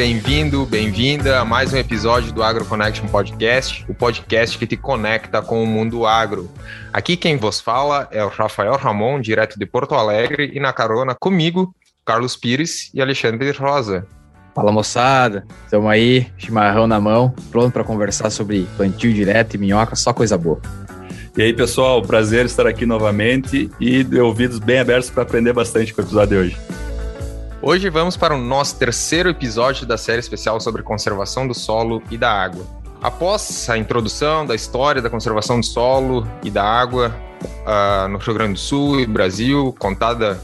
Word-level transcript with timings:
bem-vindo, 0.00 0.64
bem-vinda 0.64 1.40
a 1.40 1.44
mais 1.44 1.74
um 1.74 1.76
episódio 1.76 2.32
do 2.32 2.42
Agro 2.42 2.64
Connection 2.64 3.06
Podcast, 3.06 3.84
o 3.86 3.92
podcast 3.92 4.56
que 4.56 4.66
te 4.66 4.74
conecta 4.74 5.42
com 5.42 5.62
o 5.62 5.66
mundo 5.66 6.06
agro. 6.06 6.50
Aqui 6.90 7.18
quem 7.18 7.36
vos 7.36 7.60
fala 7.60 8.08
é 8.10 8.24
o 8.24 8.28
Rafael 8.28 8.78
Ramon, 8.78 9.20
direto 9.20 9.58
de 9.58 9.66
Porto 9.66 9.94
Alegre, 9.94 10.52
e 10.54 10.58
na 10.58 10.72
carona 10.72 11.14
comigo, 11.14 11.74
Carlos 12.02 12.34
Pires 12.34 12.90
e 12.94 13.02
Alexandre 13.02 13.50
Rosa. 13.50 14.06
Fala 14.54 14.72
moçada, 14.72 15.44
estamos 15.66 15.90
aí, 15.90 16.28
chimarrão 16.38 16.86
na 16.86 16.98
mão, 16.98 17.34
pronto 17.50 17.70
para 17.70 17.84
conversar 17.84 18.30
sobre 18.30 18.66
plantio 18.78 19.12
direto 19.12 19.56
e 19.56 19.58
minhoca, 19.58 19.94
só 19.96 20.14
coisa 20.14 20.38
boa. 20.38 20.62
E 21.36 21.42
aí, 21.42 21.52
pessoal, 21.52 22.00
prazer 22.00 22.46
estar 22.46 22.66
aqui 22.66 22.86
novamente 22.86 23.70
e 23.78 24.02
de 24.02 24.18
ouvidos 24.18 24.60
bem 24.60 24.78
abertos 24.78 25.10
para 25.10 25.24
aprender 25.24 25.52
bastante 25.52 25.92
com 25.92 26.00
o 26.00 26.04
episódio 26.06 26.28
de 26.28 26.36
hoje. 26.36 26.89
Hoje 27.62 27.90
vamos 27.90 28.16
para 28.16 28.34
o 28.34 28.38
nosso 28.38 28.78
terceiro 28.78 29.28
episódio 29.28 29.86
da 29.86 29.98
série 29.98 30.20
especial 30.20 30.58
sobre 30.58 30.82
conservação 30.82 31.46
do 31.46 31.52
solo 31.52 32.02
e 32.10 32.16
da 32.16 32.32
água. 32.32 32.64
Após 33.02 33.68
a 33.68 33.76
introdução 33.76 34.46
da 34.46 34.54
história 34.54 35.02
da 35.02 35.10
conservação 35.10 35.60
do 35.60 35.66
solo 35.66 36.26
e 36.42 36.50
da 36.50 36.64
água 36.64 37.14
uh, 37.44 38.08
no 38.08 38.16
Rio 38.16 38.32
Grande 38.32 38.54
do 38.54 38.58
Sul 38.58 38.98
e 38.98 39.06
Brasil, 39.06 39.74
contada 39.78 40.40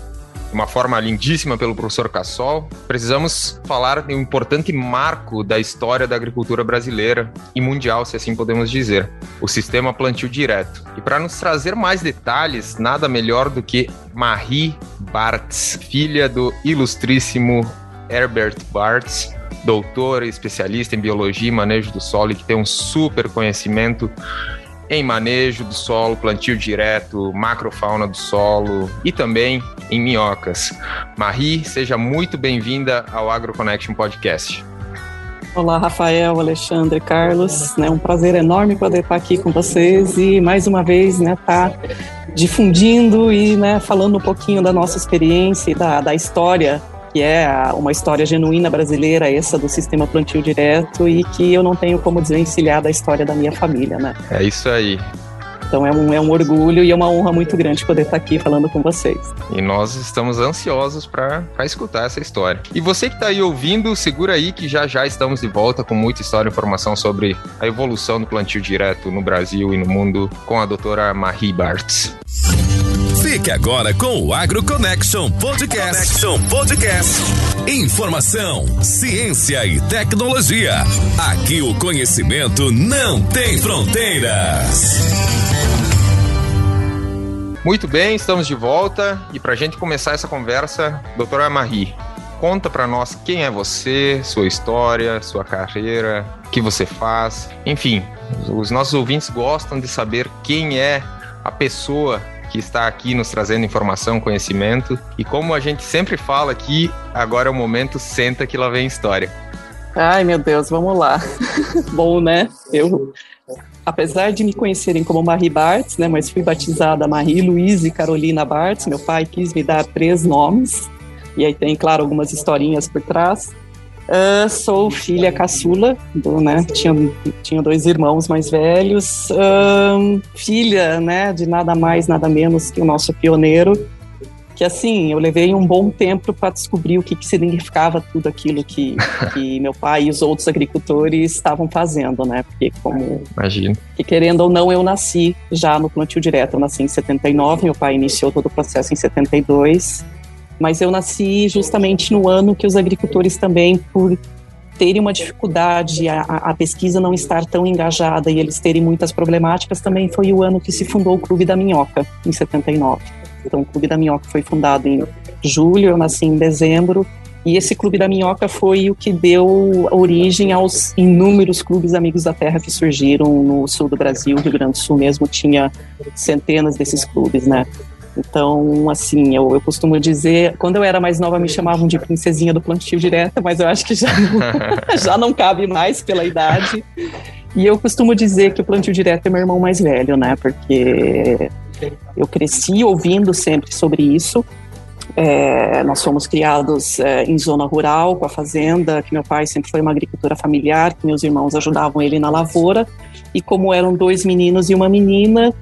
uma 0.57 0.67
forma 0.67 0.99
lindíssima 0.99 1.59
pelo 1.59 1.75
professor 1.75 2.09
Cassol, 2.09 2.67
precisamos 2.89 3.61
falar 3.67 4.01
de 4.01 4.15
um 4.15 4.21
importante 4.21 4.73
marco 4.73 5.45
da 5.45 5.59
história 5.59 6.07
da 6.07 6.17
agricultura 6.17 6.65
brasileira 6.65 7.31
e 7.55 7.61
mundial, 7.61 8.07
se 8.07 8.17
assim 8.17 8.35
podemos 8.35 8.71
dizer, 8.71 9.07
o 9.39 9.47
sistema 9.47 9.93
plantio 9.93 10.31
direto. 10.31 10.83
E 10.97 11.03
para 11.03 11.19
nos 11.19 11.39
trazer 11.39 11.77
mais 11.77 12.01
detalhes, 12.01 12.79
nada 12.79 13.07
melhor 13.07 13.51
do 13.51 13.63
que 13.63 13.91
Marie 14.15 14.75
Bartz, 15.13 15.79
filha 15.91 16.27
do 16.27 16.55
ilustríssimo 16.65 17.61
Herbert 18.09 18.57
Bartz, 18.71 19.35
doutor 19.63 20.23
e 20.23 20.29
especialista 20.29 20.97
em 20.97 21.01
biologia 21.01 21.49
e 21.49 21.53
manejo 21.53 21.93
do 21.93 22.01
solo 22.01 22.33
e 22.33 22.35
que 22.35 22.45
tem 22.45 22.57
um 22.57 22.65
super 22.65 23.29
conhecimento 23.29 24.11
em 24.89 25.03
manejo 25.03 25.65
do 25.65 25.75
solo, 25.75 26.17
plantio 26.17 26.57
direto, 26.57 27.33
macrofauna 27.33 28.07
do 28.07 28.17
solo 28.17 28.91
e 29.05 29.13
também 29.13 29.63
em 29.91 30.01
minhocas. 30.01 30.73
Marie, 31.17 31.65
seja 31.65 31.97
muito 31.97 32.39
bem-vinda 32.39 33.05
ao 33.13 33.31
AgroConnection 33.31 33.95
Podcast. 33.95 34.65
Olá, 35.55 35.79
Rafael, 35.79 36.39
Alexandre, 36.39 37.01
Carlos. 37.01 37.77
É 37.79 37.83
né, 37.83 37.91
um 37.91 37.99
prazer 37.99 38.35
enorme 38.35 38.77
poder 38.77 39.01
estar 39.01 39.17
aqui 39.17 39.39
com 39.39 39.51
vocês 39.51 40.19
e 40.19 40.41
mais 40.41 40.67
uma 40.67 40.85
vez 40.85 41.19
né, 41.19 41.37
tá 41.47 41.73
difundindo 42.35 43.33
e 43.33 43.57
né, 43.57 43.81
falando 43.81 44.19
um 44.19 44.21
pouquinho 44.21 44.61
da 44.61 44.71
nossa 44.71 44.99
experiência 44.99 45.71
e 45.71 45.75
da, 45.75 46.03
da 46.03 46.15
história 46.15 46.83
que 47.17 47.23
é 47.23 47.49
uma 47.73 47.91
história 47.91 48.27
genuína 48.27 48.69
brasileira, 48.69 49.33
essa 49.33 49.57
do 49.57 49.71
sistema 49.71 50.07
plantio 50.07 50.43
direto, 50.43 51.09
e 51.09 51.25
que 51.25 51.55
eu 51.55 51.63
não 51.63 51.75
tenho 51.75 51.99
como 51.99 52.21
desvencilhar 52.21 52.83
da 52.83 52.91
história 52.91 53.25
da 53.25 53.35
minha 53.35 53.51
família, 53.53 53.97
né? 53.97 54.15
É 54.31 54.43
isso 54.43 54.69
aí. 54.69 55.01
Então 55.67 55.87
é 55.87 55.91
um, 55.91 56.13
é 56.13 56.21
um 56.21 56.31
orgulho 56.31 56.85
e 56.85 56.91
é 56.91 56.95
uma 56.95 57.09
honra 57.09 57.33
muito 57.33 57.57
grande 57.57 57.87
poder 57.87 58.03
estar 58.03 58.19
aqui 58.19 58.39
falando 58.39 58.69
com 58.69 58.83
vocês. 58.83 59.17
E 59.51 59.63
nós 59.63 59.95
estamos 59.95 60.39
ansiosos 60.39 61.07
para 61.07 61.43
escutar 61.61 62.05
essa 62.05 62.21
história. 62.21 62.61
E 62.75 62.83
você 62.83 63.09
que 63.09 63.15
está 63.15 63.29
aí 63.29 63.41
ouvindo, 63.41 63.97
segura 63.97 64.35
aí 64.35 64.53
que 64.53 64.69
já 64.69 64.87
já 64.87 65.07
estamos 65.07 65.41
de 65.41 65.49
volta 65.49 65.83
com 65.83 65.95
muita 65.95 66.21
história 66.21 66.51
e 66.51 66.53
informação 66.53 66.95
sobre 66.95 67.35
a 67.59 67.67
evolução 67.67 68.21
do 68.21 68.27
plantio 68.27 68.61
direto 68.61 69.11
no 69.11 69.23
Brasil 69.23 69.73
e 69.73 69.79
no 69.79 69.89
mundo 69.89 70.31
com 70.45 70.61
a 70.61 70.67
doutora 70.67 71.15
Marie 71.15 71.51
Bartz. 71.51 72.15
Fique 73.37 73.51
agora 73.51 73.93
com 73.93 74.29
o 74.29 74.33
Agro 74.33 74.65
Connection 74.65 75.31
Podcast. 75.31 76.25
Connection 76.25 76.49
Podcast. 76.49 77.23
Informação, 77.69 78.83
ciência 78.83 79.63
e 79.67 79.79
tecnologia. 79.79 80.77
Aqui 81.19 81.61
o 81.61 81.75
conhecimento 81.75 82.73
não 82.73 83.23
tem 83.23 83.59
fronteiras. 83.59 85.01
Muito 87.63 87.87
bem, 87.87 88.17
estamos 88.17 88.47
de 88.47 88.55
volta 88.55 89.21
e 89.35 89.39
para 89.39 89.53
a 89.53 89.57
gente 89.57 89.77
começar 89.77 90.13
essa 90.13 90.27
conversa, 90.27 90.99
doutora 91.15 91.51
Marie, 91.51 91.95
conta 92.41 92.71
para 92.71 92.87
nós 92.87 93.19
quem 93.23 93.45
é 93.45 93.51
você, 93.51 94.19
sua 94.25 94.47
história, 94.47 95.21
sua 95.21 95.45
carreira, 95.45 96.25
o 96.47 96.49
que 96.49 96.63
você 96.63 96.87
faz, 96.87 97.51
enfim, 97.67 98.03
os 98.49 98.71
nossos 98.71 98.95
ouvintes 98.95 99.29
gostam 99.29 99.79
de 99.79 99.87
saber 99.87 100.27
quem 100.43 100.79
é 100.79 101.03
a 101.45 101.53
pessoa 101.53 102.23
que 102.51 102.59
está 102.59 102.87
aqui 102.87 103.15
nos 103.15 103.31
trazendo 103.31 103.65
informação, 103.65 104.21
conhecimento. 104.21 104.99
E 105.19 105.25
como 105.25 105.55
a 105.55 105.61
gente 105.61 105.83
sempre 105.83 106.17
fala 106.17 106.53
aqui, 106.53 106.91
agora 107.15 107.49
é 107.49 107.51
o 107.51 107.55
momento, 107.55 107.99
senta 107.99 108.47
que 108.47 108.57
lá 108.57 108.69
vem 108.69 108.87
história. 108.87 109.31
Ai, 109.95 110.25
meu 110.25 110.39
Deus, 110.39 110.69
vamos 110.69 110.99
lá. 110.99 111.21
Bom, 111.93 112.21
né? 112.21 112.49
Eu, 112.73 113.13
apesar 113.85 114.31
de 114.31 114.45
me 114.45 114.53
conhecerem 114.53 115.03
como 115.03 115.23
Marie 115.23 115.49
Bartz, 115.49 115.97
né, 115.97 116.07
mas 116.07 116.29
fui 116.29 116.43
batizada 116.43 117.09
Marie 117.09 117.41
Louise 117.41 117.91
Carolina 117.91 118.45
Bartz, 118.45 118.87
meu 118.87 118.99
pai 118.99 119.25
quis 119.25 119.55
me 119.55 119.63
dar 119.63 119.85
três 119.85 120.25
nomes, 120.25 120.91
e 121.37 121.45
aí 121.45 121.55
tem, 121.55 121.75
claro, 121.77 122.03
algumas 122.03 122.33
historinhas 122.33 122.89
por 122.89 123.01
trás. 123.01 123.55
Uh, 124.09 124.49
sou 124.49 124.91
filha 124.91 125.33
caçula, 125.33 125.97
do, 126.15 126.41
né? 126.41 126.65
Tinha, 126.73 126.95
tinha 127.43 127.61
dois 127.61 127.87
irmãos 127.87 128.29
mais 128.29 128.49
velhos. 128.51 129.29
Uh, 129.31 130.23
filha, 130.35 131.01
né? 131.01 131.33
De 131.33 131.47
nada 131.47 131.75
mais, 131.75 132.07
nada 132.07 132.29
menos 132.29 132.71
que 132.71 132.81
o 132.81 132.85
nosso 132.85 133.13
pioneiro. 133.13 133.73
Que 134.55 134.65
assim, 134.65 135.13
eu 135.13 135.19
levei 135.19 135.55
um 135.55 135.67
bom 135.67 135.91
tempo 135.91 136.33
para 136.33 136.49
descobrir 136.49 136.97
o 136.97 137.03
que, 137.03 137.15
que, 137.15 137.27
significava 137.27 138.01
tudo 138.01 138.27
aquilo 138.27 138.65
que, 138.65 138.97
que 139.35 139.61
meu 139.61 139.75
pai 139.75 140.05
e 140.05 140.11
os 140.11 140.23
outros 140.23 140.49
agricultores 140.49 141.33
estavam 141.33 141.69
fazendo, 141.69 142.25
né? 142.25 142.43
Porque 142.43 142.73
como... 142.83 143.21
Imagino. 143.37 143.77
Que 143.95 144.03
querendo 144.03 144.41
ou 144.41 144.49
não, 144.49 144.73
eu 144.73 144.83
nasci 144.83 145.37
já 145.53 145.79
no 145.79 145.91
plantio 145.91 146.23
direto. 146.23 146.55
Eu 146.55 146.61
nasci 146.61 146.83
em 146.83 146.89
79, 146.89 147.65
meu 147.65 147.75
pai 147.75 147.97
iniciou 147.97 148.33
todo 148.33 148.47
o 148.47 148.51
processo 148.51 148.95
em 148.95 148.97
72 148.97 150.03
mas 150.59 150.81
eu 150.81 150.91
nasci 150.91 151.49
justamente 151.49 152.13
no 152.13 152.29
ano 152.29 152.55
que 152.55 152.67
os 152.67 152.77
agricultores 152.77 153.37
também, 153.37 153.79
por 153.93 154.17
terem 154.79 155.01
uma 155.01 155.13
dificuldade, 155.13 156.09
a, 156.09 156.21
a, 156.21 156.55
pesquisa 156.55 157.01
não 157.01 157.15
estar 157.15 157.45
tão 157.47 157.67
engajada 157.67 158.31
e 158.31 158.39
eles 158.39 158.61
terem 158.61 158.83
muitas 158.83 159.11
problemáticas, 159.11 159.81
também 159.81 160.09
foi 160.09 160.33
o 160.33 160.43
ano 160.43 160.61
que 160.61 160.71
se 160.71 160.85
fundou 160.85 161.15
o 161.15 161.19
Clube 161.19 161.45
da 161.45 161.57
Minhoca, 161.57 162.07
em 162.25 162.33
79. 162.33 163.03
Então, 163.45 163.61
o 163.61 163.65
Clube 163.65 163.87
da 163.87 163.97
Minhoca 163.97 164.29
foi 164.29 164.43
fundado 164.43 164.87
em 164.89 165.03
julho, 165.43 165.91
eu 165.91 165.97
nasci 165.97 166.27
em 166.27 166.37
dezembro, 166.37 167.07
e 167.47 167.57
esse 167.57 167.77
Clube 167.77 167.97
da 167.97 168.09
Minhoca 168.09 168.49
foi 168.49 168.91
o 168.91 168.95
que 168.95 169.13
deu 169.13 169.87
origem 169.93 170.53
aos 170.53 170.93
inúmeros 170.97 171.63
clubes 171.63 171.95
amigos 171.95 172.25
da 172.25 172.33
terra 172.33 172.59
que 172.59 172.73
surgiram 172.73 173.43
no 173.45 173.69
sul 173.69 173.89
do 173.89 173.97
Brasil, 173.97 174.37
Rio 174.37 174.51
Grande 174.51 174.73
do 174.73 174.79
Sul 174.79 174.99
mesmo 174.99 175.29
tinha 175.29 175.71
centenas 176.13 176.77
desses 176.77 177.05
clubes, 177.05 177.47
né? 177.47 177.65
Então, 178.17 178.89
assim, 178.89 179.37
eu, 179.37 179.51
eu 179.53 179.61
costumo 179.61 179.99
dizer, 180.01 180.57
quando 180.57 180.77
eu 180.77 180.85
era 180.85 180.99
mais 180.99 181.21
nova 181.21 181.39
me 181.39 181.49
chamavam 181.49 181.87
de 181.87 181.99
princesinha 181.99 182.53
do 182.53 182.61
plantio 182.61 182.99
direta, 182.99 183.41
mas 183.41 183.61
eu 183.61 183.69
acho 183.69 183.85
que 183.85 183.95
já 183.95 184.09
não, 184.19 184.41
já 184.99 185.19
não 185.19 185.33
cabe 185.33 185.67
mais 185.67 186.03
pela 186.03 186.25
idade. 186.25 186.83
E 187.55 187.67
eu 187.67 187.79
costumo 187.79 188.15
dizer 188.15 188.53
que 188.53 188.61
o 188.61 188.65
plantio 188.65 188.93
direto 188.93 189.27
é 189.27 189.31
meu 189.31 189.41
irmão 189.41 189.59
mais 189.59 189.81
velho, 189.81 190.17
né? 190.17 190.37
Porque 190.37 191.51
eu 192.17 192.27
cresci 192.27 192.85
ouvindo 192.85 193.33
sempre 193.35 193.75
sobre 193.75 194.03
isso. 194.03 194.45
É, 195.15 195.83
nós 195.83 196.03
fomos 196.03 196.27
criados 196.27 196.99
é, 197.01 197.25
em 197.25 197.39
zona 197.39 197.65
rural, 197.65 198.17
com 198.17 198.27
a 198.27 198.29
fazenda, 198.29 199.01
que 199.03 199.15
meu 199.15 199.23
pai 199.23 199.47
sempre 199.47 199.71
foi 199.71 199.81
uma 199.81 199.91
agricultura 199.91 200.37
familiar, 200.37 200.93
que 200.93 201.07
meus 201.07 201.23
irmãos 201.23 201.55
ajudavam 201.55 202.03
ele 202.03 202.19
na 202.19 202.29
lavoura. 202.29 202.87
E 203.33 203.41
como 203.41 203.73
eram 203.73 203.95
dois 203.95 204.25
meninos 204.25 204.69
e 204.69 204.75
uma 204.75 204.89
menina, 204.89 205.55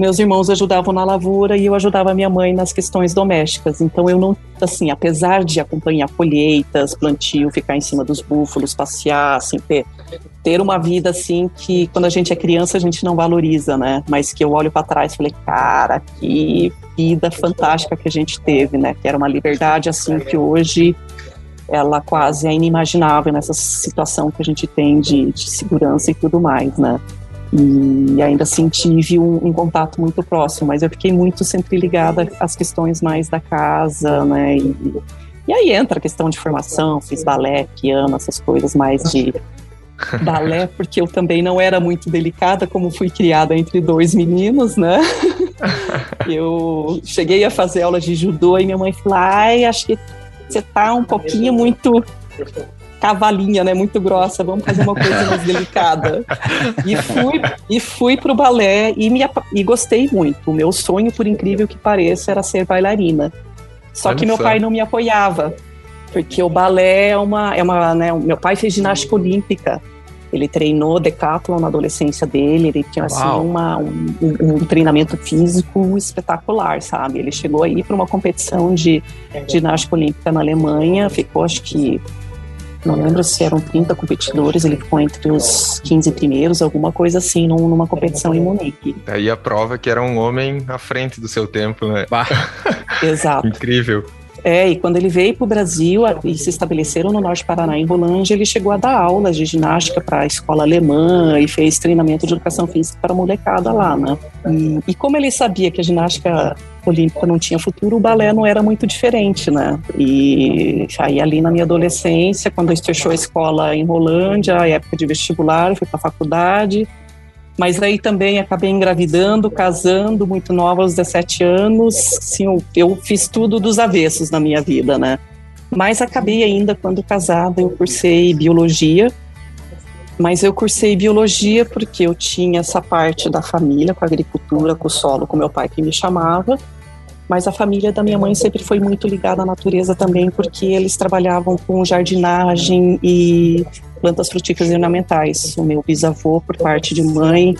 meus 0.00 0.18
irmãos 0.18 0.48
ajudavam 0.48 0.92
na 0.94 1.04
lavoura 1.04 1.56
e 1.56 1.66
eu 1.66 1.74
ajudava 1.74 2.14
minha 2.14 2.30
mãe 2.30 2.54
nas 2.54 2.72
questões 2.72 3.12
domésticas. 3.12 3.80
Então 3.80 4.08
eu 4.08 4.18
não, 4.18 4.36
assim, 4.60 4.90
apesar 4.90 5.44
de 5.44 5.60
acompanhar 5.60 6.08
colheitas, 6.08 6.94
plantio, 6.94 7.50
ficar 7.50 7.76
em 7.76 7.80
cima 7.80 8.02
dos 8.02 8.22
búfalos, 8.22 8.74
passear, 8.74 9.36
assim, 9.36 9.58
ter, 9.58 9.84
ter 10.42 10.60
uma 10.60 10.78
vida 10.78 11.10
assim 11.10 11.50
que 11.54 11.86
quando 11.88 12.06
a 12.06 12.08
gente 12.08 12.32
é 12.32 12.36
criança 12.36 12.78
a 12.78 12.80
gente 12.80 13.04
não 13.04 13.14
valoriza, 13.14 13.76
né? 13.76 14.02
Mas 14.08 14.32
que 14.32 14.42
eu 14.42 14.50
olho 14.52 14.72
para 14.72 14.82
trás 14.82 15.12
e 15.12 15.16
falei, 15.18 15.34
cara, 15.44 16.00
que 16.18 16.72
vida 16.96 17.30
fantástica 17.30 17.96
que 17.96 18.08
a 18.08 18.10
gente 18.10 18.40
teve, 18.40 18.78
né? 18.78 18.94
Que 18.94 19.06
era 19.06 19.16
uma 19.16 19.28
liberdade 19.28 19.90
assim 19.90 20.18
que 20.18 20.36
hoje 20.36 20.96
ela 21.68 22.00
quase 22.00 22.48
é 22.48 22.52
inimaginável 22.52 23.32
nessa 23.32 23.52
situação 23.52 24.30
que 24.30 24.42
a 24.42 24.44
gente 24.44 24.66
tem 24.66 24.98
de, 24.98 25.30
de 25.30 25.48
segurança 25.48 26.10
e 26.10 26.14
tudo 26.14 26.40
mais, 26.40 26.76
né? 26.76 26.98
E 27.52 28.22
ainda 28.22 28.44
assim 28.44 28.68
tive 28.68 29.18
um, 29.18 29.48
um, 29.48 29.52
contato 29.52 30.00
muito 30.00 30.22
próximo, 30.22 30.68
mas 30.68 30.82
eu 30.82 30.90
fiquei 30.90 31.12
muito 31.12 31.44
sempre 31.44 31.76
ligada 31.76 32.30
às 32.38 32.54
questões 32.54 33.02
mais 33.02 33.28
da 33.28 33.40
casa, 33.40 34.24
né? 34.24 34.56
E, 34.56 34.76
e 35.48 35.52
aí 35.52 35.72
entra 35.72 35.98
a 35.98 36.00
questão 36.00 36.30
de 36.30 36.38
formação, 36.38 37.00
fiz 37.00 37.24
balé, 37.24 37.66
piano, 37.80 38.14
essas 38.14 38.38
coisas 38.38 38.76
mais 38.76 39.02
de 39.10 39.34
balé, 40.22 40.68
porque 40.68 41.00
eu 41.00 41.08
também 41.08 41.42
não 41.42 41.60
era 41.60 41.80
muito 41.80 42.08
delicada, 42.08 42.68
como 42.68 42.88
fui 42.88 43.10
criada 43.10 43.56
entre 43.56 43.80
dois 43.80 44.14
meninos, 44.14 44.76
né? 44.76 45.00
eu 46.28 47.00
cheguei 47.04 47.44
a 47.44 47.50
fazer 47.50 47.82
aula 47.82 48.00
de 48.00 48.14
judô 48.14 48.58
e 48.58 48.64
minha 48.64 48.78
mãe 48.78 48.92
falou: 48.92 49.18
ai, 49.18 49.64
acho 49.64 49.86
que 49.86 49.98
você 50.48 50.62
tá 50.62 50.94
um 50.94 51.04
pouquinho 51.04 51.52
muito 51.52 52.04
cavalinha, 53.00 53.64
né? 53.64 53.72
Muito 53.72 54.00
grossa, 54.00 54.44
vamos 54.44 54.64
fazer 54.64 54.82
uma 54.82 54.94
coisa 54.94 55.24
mais 55.24 55.42
delicada. 55.42 56.24
E 56.86 56.94
fui, 56.96 57.40
e 57.68 57.80
fui 57.80 58.16
pro 58.16 58.34
balé 58.34 58.92
e, 58.96 59.08
me, 59.08 59.20
e 59.54 59.62
gostei 59.64 60.08
muito. 60.12 60.50
O 60.50 60.54
meu 60.54 60.70
sonho, 60.70 61.10
por 61.10 61.26
incrível 61.26 61.66
que 61.66 61.78
pareça, 61.78 62.30
era 62.30 62.42
ser 62.42 62.66
bailarina. 62.66 63.32
Só 63.92 64.14
que 64.14 64.26
meu 64.26 64.38
pai 64.38 64.58
não 64.58 64.70
me 64.70 64.80
apoiava, 64.80 65.54
porque 66.12 66.42
o 66.42 66.48
balé 66.48 67.08
é 67.08 67.18
uma. 67.18 67.54
É 67.56 67.62
uma 67.62 67.94
né, 67.94 68.12
meu 68.12 68.36
pai 68.36 68.54
fez 68.54 68.74
ginástica 68.74 69.14
olímpica. 69.14 69.80
Ele 70.32 70.46
treinou 70.46 71.00
decathlon 71.00 71.58
na 71.58 71.66
adolescência 71.66 72.24
dele, 72.24 72.68
ele 72.68 72.84
tinha 72.84 73.04
assim, 73.06 73.24
uma, 73.24 73.78
um, 73.78 74.06
um, 74.22 74.58
treinamento 74.64 75.16
físico 75.16 75.98
espetacular, 75.98 76.80
sabe? 76.82 77.18
Ele 77.18 77.32
chegou 77.32 77.64
aí 77.64 77.82
para 77.82 77.96
uma 77.96 78.06
competição 78.06 78.72
de 78.72 79.02
ginástica 79.48 79.96
olímpica 79.96 80.30
na 80.30 80.38
Alemanha, 80.38 81.10
ficou 81.10 81.42
acho 81.42 81.60
que 81.62 82.00
não 82.84 83.02
lembro 83.02 83.22
se 83.22 83.44
eram 83.44 83.60
30 83.60 83.94
competidores, 83.94 84.64
ele 84.64 84.76
ficou 84.76 85.00
entre 85.00 85.30
os 85.30 85.80
15 85.84 86.12
primeiros, 86.12 86.62
alguma 86.62 86.90
coisa 86.90 87.18
assim, 87.18 87.46
numa 87.46 87.86
competição 87.86 88.34
em 88.34 88.40
Munique. 88.40 88.96
Aí 89.06 89.30
a 89.30 89.36
prova 89.36 89.76
que 89.76 89.90
era 89.90 90.02
um 90.02 90.16
homem 90.16 90.64
à 90.68 90.78
frente 90.78 91.20
do 91.20 91.28
seu 91.28 91.46
tempo, 91.46 91.86
né? 91.86 92.06
Exato. 93.02 93.46
Incrível. 93.46 94.04
É, 94.42 94.68
e 94.68 94.76
quando 94.76 94.96
ele 94.96 95.08
veio 95.08 95.34
para 95.34 95.44
o 95.44 95.46
Brasil 95.46 96.02
e 96.24 96.36
se 96.36 96.50
estabeleceram 96.50 97.10
no 97.12 97.20
Norte 97.20 97.44
Paraná, 97.44 97.78
em 97.78 97.84
Rolândia, 97.84 98.34
ele 98.34 98.46
chegou 98.46 98.72
a 98.72 98.76
dar 98.76 98.96
aulas 98.96 99.36
de 99.36 99.44
ginástica 99.44 100.00
para 100.00 100.20
a 100.20 100.26
escola 100.26 100.62
alemã 100.62 101.38
e 101.38 101.46
fez 101.46 101.78
treinamento 101.78 102.26
de 102.26 102.34
educação 102.34 102.66
física 102.66 102.98
para 103.00 103.12
a 103.12 103.16
molecada 103.16 103.72
lá, 103.72 103.96
né? 103.96 104.16
E, 104.48 104.80
e 104.88 104.94
como 104.94 105.16
ele 105.16 105.30
sabia 105.30 105.70
que 105.70 105.80
a 105.80 105.84
ginástica 105.84 106.56
olímpica 106.86 107.26
não 107.26 107.38
tinha 107.38 107.58
futuro, 107.58 107.96
o 107.96 108.00
balé 108.00 108.32
não 108.32 108.46
era 108.46 108.62
muito 108.62 108.86
diferente, 108.86 109.50
né? 109.50 109.78
E 109.98 110.86
aí 110.98 111.20
ali 111.20 111.40
na 111.40 111.50
minha 111.50 111.64
adolescência, 111.64 112.50
quando 112.50 112.74
fechou 112.84 113.12
a 113.12 113.14
escola 113.14 113.74
em 113.74 113.84
Rolândia, 113.84 114.66
época 114.66 114.96
de 114.96 115.06
vestibular, 115.06 115.76
fui 115.76 115.86
para 115.86 115.98
a 115.98 116.00
faculdade, 116.00 116.88
mas 117.60 117.82
aí 117.82 117.98
também 117.98 118.38
acabei 118.38 118.70
engravidando, 118.70 119.50
casando, 119.50 120.26
muito 120.26 120.50
nova, 120.50 120.80
aos 120.80 120.94
17 120.94 121.44
anos. 121.44 121.94
Sim, 121.94 122.44
eu, 122.46 122.64
eu 122.74 122.96
fiz 122.96 123.28
tudo 123.28 123.60
dos 123.60 123.78
avessos 123.78 124.30
na 124.30 124.40
minha 124.40 124.62
vida, 124.62 124.96
né? 124.96 125.18
Mas 125.70 126.00
acabei 126.00 126.42
ainda, 126.42 126.74
quando 126.74 127.02
casada, 127.02 127.60
eu 127.60 127.68
cursei 127.68 128.32
biologia. 128.32 129.12
Mas 130.18 130.42
eu 130.42 130.54
cursei 130.54 130.96
biologia 130.96 131.66
porque 131.66 132.04
eu 132.04 132.14
tinha 132.14 132.60
essa 132.60 132.80
parte 132.80 133.28
da 133.28 133.42
família, 133.42 133.92
com 133.92 134.06
a 134.06 134.08
agricultura, 134.08 134.74
com 134.74 134.88
o 134.88 134.90
solo, 134.90 135.26
com 135.26 135.36
meu 135.36 135.50
pai 135.50 135.68
que 135.68 135.82
me 135.82 135.92
chamava. 135.92 136.58
Mas 137.28 137.46
a 137.46 137.52
família 137.52 137.92
da 137.92 138.02
minha 138.02 138.18
mãe 138.18 138.34
sempre 138.34 138.64
foi 138.64 138.80
muito 138.80 139.06
ligada 139.06 139.42
à 139.42 139.44
natureza 139.44 139.94
também, 139.94 140.30
porque 140.30 140.64
eles 140.64 140.96
trabalhavam 140.96 141.58
com 141.58 141.84
jardinagem 141.84 142.98
e 143.02 143.66
plantas 144.00 144.28
frutíferas 144.28 144.70
e 144.70 144.74
ornamentais. 144.74 145.56
O 145.56 145.62
meu 145.62 145.84
bisavô, 145.86 146.40
por 146.40 146.56
parte 146.56 146.94
de 146.94 147.02
mãe, 147.02 147.54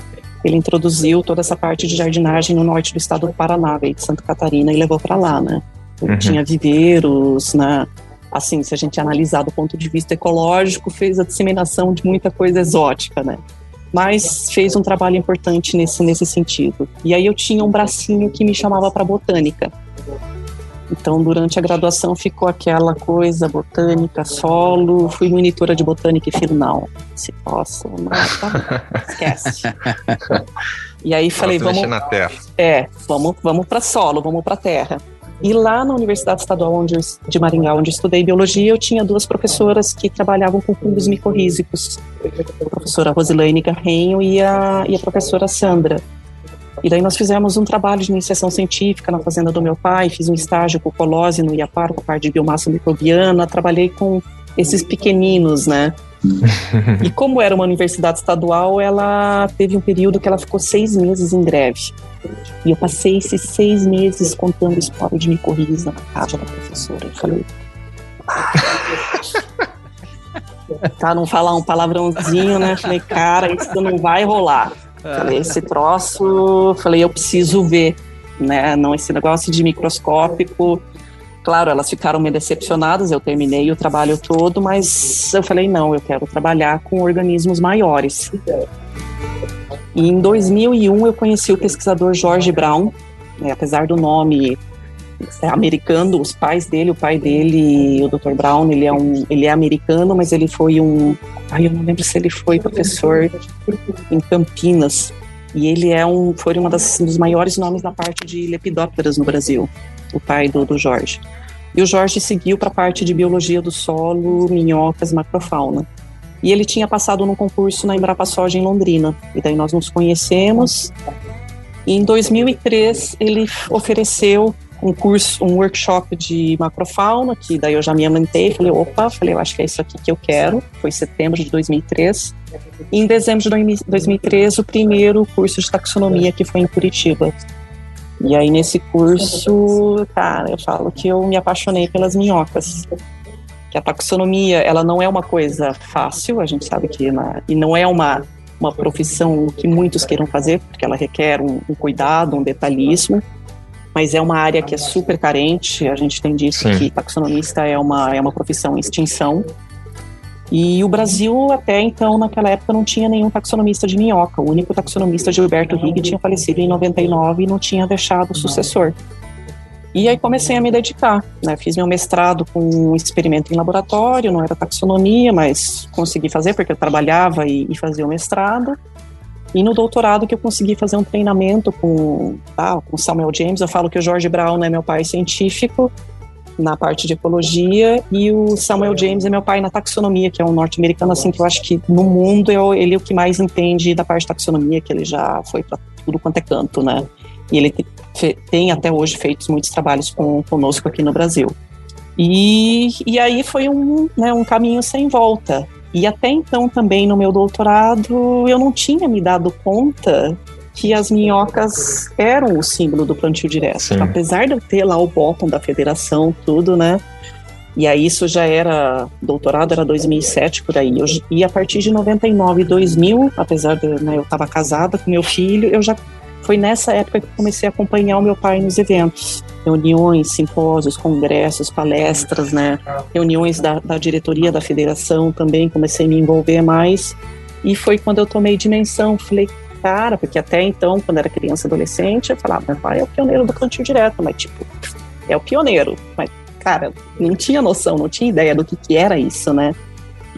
ele 0.44 0.56
introduziu 0.56 1.22
toda 1.22 1.40
essa 1.40 1.56
parte 1.56 1.86
de 1.86 1.96
jardinagem 1.96 2.56
no 2.56 2.64
norte 2.64 2.92
do 2.92 2.98
estado 2.98 3.26
do 3.26 3.32
Paraná, 3.32 3.76
veio 3.78 3.94
de 3.94 4.02
Santa 4.02 4.22
Catarina 4.22 4.72
e 4.72 4.76
levou 4.76 4.98
para 4.98 5.16
lá, 5.16 5.40
né? 5.40 5.62
Uhum. 6.00 6.18
Tinha 6.18 6.44
viveiros, 6.44 7.54
né? 7.54 7.86
Assim, 8.32 8.62
se 8.62 8.72
a 8.72 8.76
gente 8.76 9.00
analisar 9.00 9.42
do 9.42 9.50
ponto 9.50 9.76
de 9.76 9.88
vista 9.88 10.14
ecológico, 10.14 10.90
fez 10.90 11.18
a 11.18 11.24
disseminação 11.24 11.92
de 11.92 12.06
muita 12.06 12.30
coisa 12.30 12.60
exótica, 12.60 13.22
né? 13.22 13.36
Mas 13.92 14.50
fez 14.52 14.76
um 14.76 14.82
trabalho 14.82 15.16
importante 15.16 15.76
nesse, 15.76 16.02
nesse 16.02 16.24
sentido. 16.24 16.88
E 17.04 17.12
aí 17.12 17.26
eu 17.26 17.34
tinha 17.34 17.64
um 17.64 17.70
bracinho 17.70 18.30
que 18.30 18.44
me 18.44 18.54
chamava 18.54 18.90
para 18.90 19.04
botânica. 19.04 19.70
Então, 20.90 21.22
durante 21.22 21.58
a 21.58 21.62
graduação 21.62 22.16
ficou 22.16 22.48
aquela 22.48 22.94
coisa 22.94 23.48
botânica, 23.48 24.24
solo, 24.24 25.08
fui 25.08 25.28
monitora 25.28 25.76
de 25.76 25.84
botânica 25.84 26.28
e 26.28 26.52
não, 26.52 26.88
se 27.14 27.32
posso, 27.44 27.88
não, 27.88 28.10
tá 28.10 28.82
esquece. 29.08 29.62
e 31.04 31.14
aí 31.14 31.30
falei, 31.30 31.58
vamos... 31.58 31.88
na 31.88 32.00
terra. 32.00 32.32
É, 32.58 32.88
vamos, 33.06 33.36
vamos 33.42 33.66
para 33.66 33.80
solo, 33.80 34.20
vamos 34.20 34.42
para 34.42 34.56
terra. 34.56 34.98
E 35.42 35.54
lá 35.54 35.84
na 35.84 35.94
Universidade 35.94 36.42
Estadual 36.42 36.74
onde 36.74 36.94
eu, 36.94 37.00
de 37.26 37.38
Maringá, 37.38 37.74
onde 37.74 37.90
eu 37.90 37.92
estudei 37.92 38.22
biologia, 38.22 38.70
eu 38.70 38.78
tinha 38.78 39.02
duas 39.02 39.24
professoras 39.24 39.94
que 39.94 40.10
trabalhavam 40.10 40.60
com 40.60 40.74
fungos 40.74 41.08
micorrízicos, 41.08 41.98
a 42.60 42.68
professora 42.68 43.10
Rosilaine 43.10 43.62
Garrenho 43.62 44.20
e 44.20 44.40
a, 44.42 44.84
e 44.86 44.94
a 44.94 44.98
professora 44.98 45.48
Sandra. 45.48 45.96
E 46.82 46.88
daí 46.88 47.02
nós 47.02 47.16
fizemos 47.16 47.56
um 47.56 47.64
trabalho 47.64 48.00
de 48.00 48.10
iniciação 48.10 48.50
científica 48.50 49.12
na 49.12 49.18
fazenda 49.18 49.52
do 49.52 49.60
meu 49.60 49.76
pai, 49.76 50.08
fiz 50.08 50.28
um 50.28 50.34
estágio 50.34 50.80
com 50.80 50.90
colose 50.90 51.42
no 51.42 51.54
Iapar, 51.54 51.92
com 51.92 52.00
a 52.00 52.04
parte 52.04 52.22
de 52.22 52.32
biomassa 52.32 52.70
microbiana, 52.70 53.46
trabalhei 53.46 53.88
com 53.88 54.22
esses 54.56 54.82
pequeninos, 54.82 55.66
né? 55.66 55.94
e 57.02 57.10
como 57.10 57.40
era 57.40 57.54
uma 57.54 57.64
universidade 57.64 58.18
estadual, 58.18 58.80
ela 58.80 59.48
teve 59.56 59.76
um 59.76 59.80
período 59.80 60.20
que 60.20 60.28
ela 60.28 60.38
ficou 60.38 60.60
seis 60.60 60.96
meses 60.96 61.32
em 61.32 61.42
greve. 61.42 61.92
E 62.64 62.70
eu 62.70 62.76
passei 62.76 63.18
esses 63.18 63.42
seis 63.42 63.86
meses 63.86 64.34
contando 64.34 64.78
história 64.78 65.18
de 65.18 65.28
micorriza 65.28 65.92
na 65.92 66.00
casa 66.12 66.36
da 66.36 66.44
professora. 66.44 67.06
Eu 67.06 67.12
falei. 67.12 67.44
Ah. 68.28 68.52
tá, 70.98 71.14
não 71.14 71.26
falar 71.26 71.56
um 71.56 71.62
palavrãozinho, 71.62 72.58
né? 72.58 72.76
Falei, 72.76 73.00
cara, 73.00 73.52
isso 73.52 73.80
não 73.80 73.96
vai 73.96 74.24
rolar. 74.24 74.72
Falei, 75.02 75.38
esse 75.38 75.62
troço, 75.62 76.74
falei, 76.78 77.02
eu 77.02 77.08
preciso 77.08 77.64
ver, 77.64 77.96
né? 78.38 78.76
Não 78.76 78.94
esse 78.94 79.12
negócio 79.12 79.50
de 79.50 79.62
microscópico. 79.62 80.80
Claro, 81.42 81.70
elas 81.70 81.88
ficaram 81.88 82.20
meio 82.20 82.34
decepcionadas, 82.34 83.10
eu 83.10 83.18
terminei 83.18 83.70
o 83.70 83.76
trabalho 83.76 84.18
todo, 84.18 84.60
mas 84.60 85.32
eu 85.32 85.42
falei, 85.42 85.68
não, 85.68 85.94
eu 85.94 86.00
quero 86.00 86.26
trabalhar 86.26 86.80
com 86.80 87.00
organismos 87.00 87.58
maiores. 87.58 88.30
E 89.94 90.08
em 90.08 90.20
2001 90.20 91.06
eu 91.06 91.12
conheci 91.14 91.52
o 91.52 91.56
pesquisador 91.56 92.12
George 92.12 92.52
Brown, 92.52 92.92
né, 93.38 93.52
apesar 93.52 93.86
do 93.86 93.96
nome 93.96 94.58
americano, 95.42 96.20
os 96.20 96.32
pais 96.32 96.66
dele, 96.66 96.90
o 96.90 96.94
pai 96.94 97.18
dele, 97.18 98.02
o 98.02 98.08
Dr. 98.08 98.32
Brown, 98.34 98.70
ele 98.70 98.84
é 98.84 98.92
um, 98.92 99.24
ele 99.28 99.46
é 99.46 99.50
americano, 99.50 100.14
mas 100.14 100.32
ele 100.32 100.48
foi 100.48 100.80
um, 100.80 101.16
ai, 101.50 101.66
eu 101.66 101.70
não 101.70 101.82
lembro 101.82 102.02
se 102.02 102.16
ele 102.18 102.30
foi 102.30 102.58
professor 102.58 103.30
em 104.10 104.20
Campinas. 104.20 105.12
E 105.54 105.66
ele 105.66 105.90
é 105.90 106.06
um, 106.06 106.32
foi 106.36 106.54
uma 106.54 106.70
das, 106.70 107.00
um 107.00 107.04
dos 107.04 107.18
maiores 107.18 107.56
nomes 107.56 107.82
na 107.82 107.92
parte 107.92 108.24
de 108.24 108.46
lepidópteras 108.46 109.18
no 109.18 109.24
Brasil, 109.24 109.68
o 110.14 110.20
pai 110.20 110.48
do, 110.48 110.64
do 110.64 110.78
Jorge. 110.78 111.20
E 111.74 111.82
o 111.82 111.86
Jorge 111.86 112.20
seguiu 112.20 112.56
para 112.58 112.68
a 112.68 112.72
parte 112.72 113.04
de 113.04 113.14
biologia 113.14 113.60
do 113.60 113.70
solo, 113.70 114.48
minhocas, 114.48 115.12
macrofauna. 115.12 115.86
E 116.42 116.52
ele 116.52 116.64
tinha 116.64 116.88
passado 116.88 117.26
num 117.26 117.34
concurso 117.34 117.86
na 117.86 117.94
Embrapa 117.94 118.24
Soja 118.24 118.58
em 118.58 118.62
Londrina. 118.62 119.14
E 119.34 119.40
daí 119.40 119.54
nós 119.54 119.72
nos 119.72 119.90
conhecemos. 119.90 120.92
E 121.86 121.94
em 121.94 122.04
2003 122.04 123.16
ele 123.20 123.46
ofereceu 123.68 124.54
um 124.82 124.92
curso, 124.92 125.44
um 125.44 125.56
workshop 125.56 126.16
de 126.16 126.56
macrofauna, 126.58 127.36
que 127.36 127.58
daí 127.58 127.74
eu 127.74 127.82
já 127.82 127.94
me 127.94 128.04
amantei, 128.04 128.52
falei, 128.52 128.72
opa, 128.72 129.10
falei, 129.10 129.34
eu 129.34 129.38
acho 129.38 129.54
que 129.54 129.62
é 129.62 129.64
isso 129.64 129.80
aqui 129.80 129.98
que 129.98 130.10
eu 130.10 130.16
quero. 130.16 130.62
Foi 130.80 130.90
setembro 130.90 131.42
de 131.42 131.50
2003. 131.50 132.34
E 132.90 132.98
em 132.98 133.06
dezembro 133.06 133.42
de 133.42 133.84
2003, 133.86 134.58
o 134.58 134.64
primeiro 134.64 135.26
curso 135.34 135.60
de 135.60 135.70
taxonomia 135.70 136.32
que 136.32 136.44
foi 136.44 136.62
em 136.62 136.66
Curitiba. 136.66 137.32
E 138.20 138.34
aí 138.34 138.50
nesse 138.50 138.78
curso, 138.78 140.06
cara, 140.14 140.50
eu 140.50 140.58
falo 140.58 140.90
que 140.90 141.08
eu 141.08 141.22
me 141.26 141.36
apaixonei 141.36 141.88
pelas 141.88 142.16
minhocas. 142.16 142.86
Que 143.70 143.78
a 143.78 143.82
taxonomia, 143.82 144.58
ela 144.58 144.82
não 144.82 145.00
é 145.00 145.08
uma 145.08 145.22
coisa 145.22 145.72
fácil, 145.74 146.40
a 146.40 146.46
gente 146.46 146.64
sabe 146.64 146.88
que 146.88 147.10
na, 147.10 147.42
e 147.48 147.54
não 147.54 147.76
é 147.76 147.86
uma 147.86 148.22
uma 148.60 148.70
profissão 148.70 149.46
que 149.46 149.66
muitos 149.66 150.04
queiram 150.04 150.26
fazer, 150.26 150.60
porque 150.60 150.84
ela 150.84 150.94
requer 150.94 151.40
um, 151.40 151.62
um 151.66 151.74
cuidado, 151.74 152.36
um 152.36 152.42
detalhismo 152.42 153.22
mas 153.94 154.14
é 154.14 154.20
uma 154.20 154.36
área 154.36 154.62
que 154.62 154.74
é 154.74 154.78
super 154.78 155.18
carente. 155.18 155.88
A 155.88 155.96
gente 155.96 156.20
tem 156.20 156.34
dito 156.34 156.56
Sim. 156.56 156.78
que 156.78 156.90
taxonomista 156.90 157.66
é 157.66 157.78
uma, 157.78 158.14
é 158.14 158.20
uma 158.20 158.32
profissão 158.32 158.76
em 158.76 158.80
extinção. 158.80 159.44
E 160.50 160.82
o 160.82 160.88
Brasil, 160.88 161.52
até 161.52 161.80
então, 161.80 162.18
naquela 162.18 162.50
época, 162.50 162.72
não 162.72 162.84
tinha 162.84 163.08
nenhum 163.08 163.30
taxonomista 163.30 163.86
de 163.86 163.96
minhoca. 163.96 164.42
O 164.42 164.50
único 164.50 164.74
taxonomista, 164.74 165.30
Gilberto 165.30 165.76
Rigg, 165.76 166.00
tinha 166.00 166.18
falecido 166.18 166.60
em 166.60 166.66
99 166.66 167.44
e 167.44 167.46
não 167.46 167.58
tinha 167.58 167.86
deixado 167.86 168.36
sucessor. 168.36 168.92
E 169.94 170.08
aí 170.08 170.18
comecei 170.18 170.56
a 170.56 170.60
me 170.60 170.70
dedicar. 170.70 171.24
Né? 171.44 171.56
Fiz 171.56 171.76
meu 171.76 171.86
mestrado 171.86 172.44
com 172.52 172.60
um 172.60 172.96
experimento 172.96 173.52
em 173.52 173.56
laboratório, 173.56 174.32
não 174.32 174.42
era 174.42 174.54
taxonomia, 174.54 175.32
mas 175.32 175.88
consegui 175.92 176.28
fazer 176.28 176.54
porque 176.54 176.72
eu 176.72 176.76
trabalhava 176.76 177.46
e, 177.46 177.66
e 177.68 177.76
fazia 177.76 178.04
o 178.04 178.08
mestrado. 178.08 178.76
E 179.54 179.62
no 179.62 179.74
doutorado 179.74 180.26
que 180.26 180.34
eu 180.34 180.38
consegui 180.38 180.74
fazer 180.74 180.96
um 180.96 181.04
treinamento 181.04 181.72
com, 181.72 182.38
ah, 182.56 182.80
com 182.80 182.96
Samuel 182.96 183.30
James, 183.34 183.60
eu 183.60 183.68
falo 183.68 183.90
que 183.90 183.98
o 183.98 184.02
George 184.02 184.28
Brown 184.28 184.62
é 184.62 184.70
meu 184.70 184.82
pai 184.82 185.04
científico 185.04 185.90
na 186.58 186.76
parte 186.76 187.06
de 187.06 187.14
ecologia 187.14 188.02
e 188.12 188.30
o 188.30 188.56
Samuel 188.56 188.96
James 188.96 189.24
é 189.24 189.30
meu 189.30 189.42
pai 189.42 189.60
na 189.60 189.70
taxonomia, 189.70 190.30
que 190.30 190.40
é 190.42 190.44
um 190.44 190.52
norte-americano 190.52 191.12
assim 191.12 191.30
que 191.30 191.40
eu 191.40 191.46
acho 191.46 191.62
que 191.62 191.80
no 191.88 192.04
mundo 192.04 192.52
eu, 192.52 192.74
ele 192.74 192.94
é 192.94 192.96
o 192.96 193.00
que 193.00 193.14
mais 193.14 193.40
entende 193.40 193.94
da 193.94 194.04
parte 194.04 194.22
de 194.22 194.28
taxonomia, 194.28 194.80
que 194.80 194.92
ele 194.92 195.04
já 195.04 195.42
foi 195.50 195.62
para 195.62 195.78
tudo 196.04 196.18
quanto 196.18 196.36
é 196.36 196.40
canto, 196.40 196.82
né? 196.82 197.06
E 197.50 197.58
ele 197.58 197.74
tem 198.50 198.70
até 198.70 198.92
hoje 198.92 199.16
feito 199.16 199.50
muitos 199.50 199.70
trabalhos 199.70 200.10
com, 200.10 200.42
conosco 200.44 200.86
aqui 200.86 201.02
no 201.02 201.12
Brasil. 201.12 201.48
E, 202.16 202.90
e 203.06 203.18
aí 203.18 203.42
foi 203.42 203.68
um, 203.68 204.08
né, 204.16 204.32
um 204.32 204.44
caminho 204.44 204.82
sem 204.82 205.08
volta. 205.08 205.66
E 205.92 206.06
até 206.06 206.28
então 206.28 206.68
também 206.68 207.06
no 207.06 207.16
meu 207.16 207.32
doutorado 207.32 208.46
eu 208.48 208.58
não 208.58 208.70
tinha 208.70 209.08
me 209.08 209.20
dado 209.20 209.52
conta 209.64 210.36
que 210.74 210.94
as 210.94 211.10
minhocas 211.10 212.10
eram 212.16 212.58
o 212.58 212.62
símbolo 212.62 213.04
do 213.04 213.14
plantio 213.14 213.48
direto. 213.48 213.80
Sim. 213.80 214.00
Apesar 214.00 214.46
de 214.46 214.52
eu 214.52 214.60
ter 214.60 214.84
lá 214.84 214.96
o 214.96 215.06
bottom 215.06 215.48
da 215.48 215.60
federação, 215.60 216.34
tudo, 216.46 216.76
né? 216.76 217.00
E 217.76 217.86
aí 217.86 218.04
isso 218.04 218.26
já 218.26 218.44
era, 218.44 219.06
doutorado 219.22 219.72
era 219.72 219.84
2007 219.84 220.62
por 220.62 220.76
aí. 220.76 220.98
Eu, 220.98 221.06
e 221.30 221.44
a 221.44 221.48
partir 221.48 221.78
de 221.78 221.92
99 221.92 222.62
e 222.62 222.64
2000, 222.64 223.32
apesar 223.36 223.76
de 223.76 223.86
né, 224.02 224.16
eu 224.16 224.22
estava 224.22 224.46
casada 224.46 224.98
com 224.98 225.10
meu 225.10 225.22
filho, 225.22 225.68
eu 225.68 225.82
já 225.82 225.96
foi 226.50 226.56
nessa 226.56 226.92
época 226.92 227.20
que 227.20 227.28
comecei 227.36 227.68
a 227.68 227.70
acompanhar 227.70 228.18
o 228.18 228.22
meu 228.22 228.34
pai 228.34 228.58
nos 228.58 228.76
eventos, 228.76 229.44
reuniões, 229.64 230.32
simpósios, 230.32 230.96
congressos, 230.96 231.70
palestras, 231.70 232.52
né, 232.52 232.76
reuniões 233.14 233.60
da, 233.60 233.78
da 233.78 233.96
diretoria 233.98 234.50
da 234.50 234.60
federação 234.60 235.30
também 235.30 235.68
comecei 235.68 236.06
a 236.06 236.08
me 236.08 236.18
envolver 236.18 236.60
mais. 236.60 237.14
E 237.62 237.76
foi 237.76 237.98
quando 237.98 238.18
eu 238.18 238.26
tomei 238.26 238.56
dimensão, 238.56 239.16
falei, 239.16 239.48
cara, 239.80 240.18
porque 240.18 240.40
até 240.40 240.60
então, 240.60 240.98
quando 240.98 241.18
era 241.18 241.28
criança 241.28 241.68
adolescente, 241.68 242.30
eu 242.30 242.36
falava, 242.36 242.64
meu 242.66 242.76
pai 242.78 242.98
é 242.98 243.04
o 243.04 243.06
pioneiro 243.06 243.46
do 243.46 243.52
cantinho 243.52 243.84
direto, 243.84 244.20
mas 244.20 244.34
tipo, 244.34 244.66
é 245.28 245.36
o 245.36 245.40
pioneiro, 245.40 245.94
mas 246.16 246.28
cara, 246.58 246.92
não 247.20 247.36
tinha 247.36 247.62
noção, 247.62 247.96
não 247.96 248.08
tinha 248.08 248.28
ideia 248.28 248.56
do 248.56 248.64
que, 248.64 248.74
que 248.74 248.96
era 248.96 249.16
isso, 249.16 249.54
né? 249.54 249.72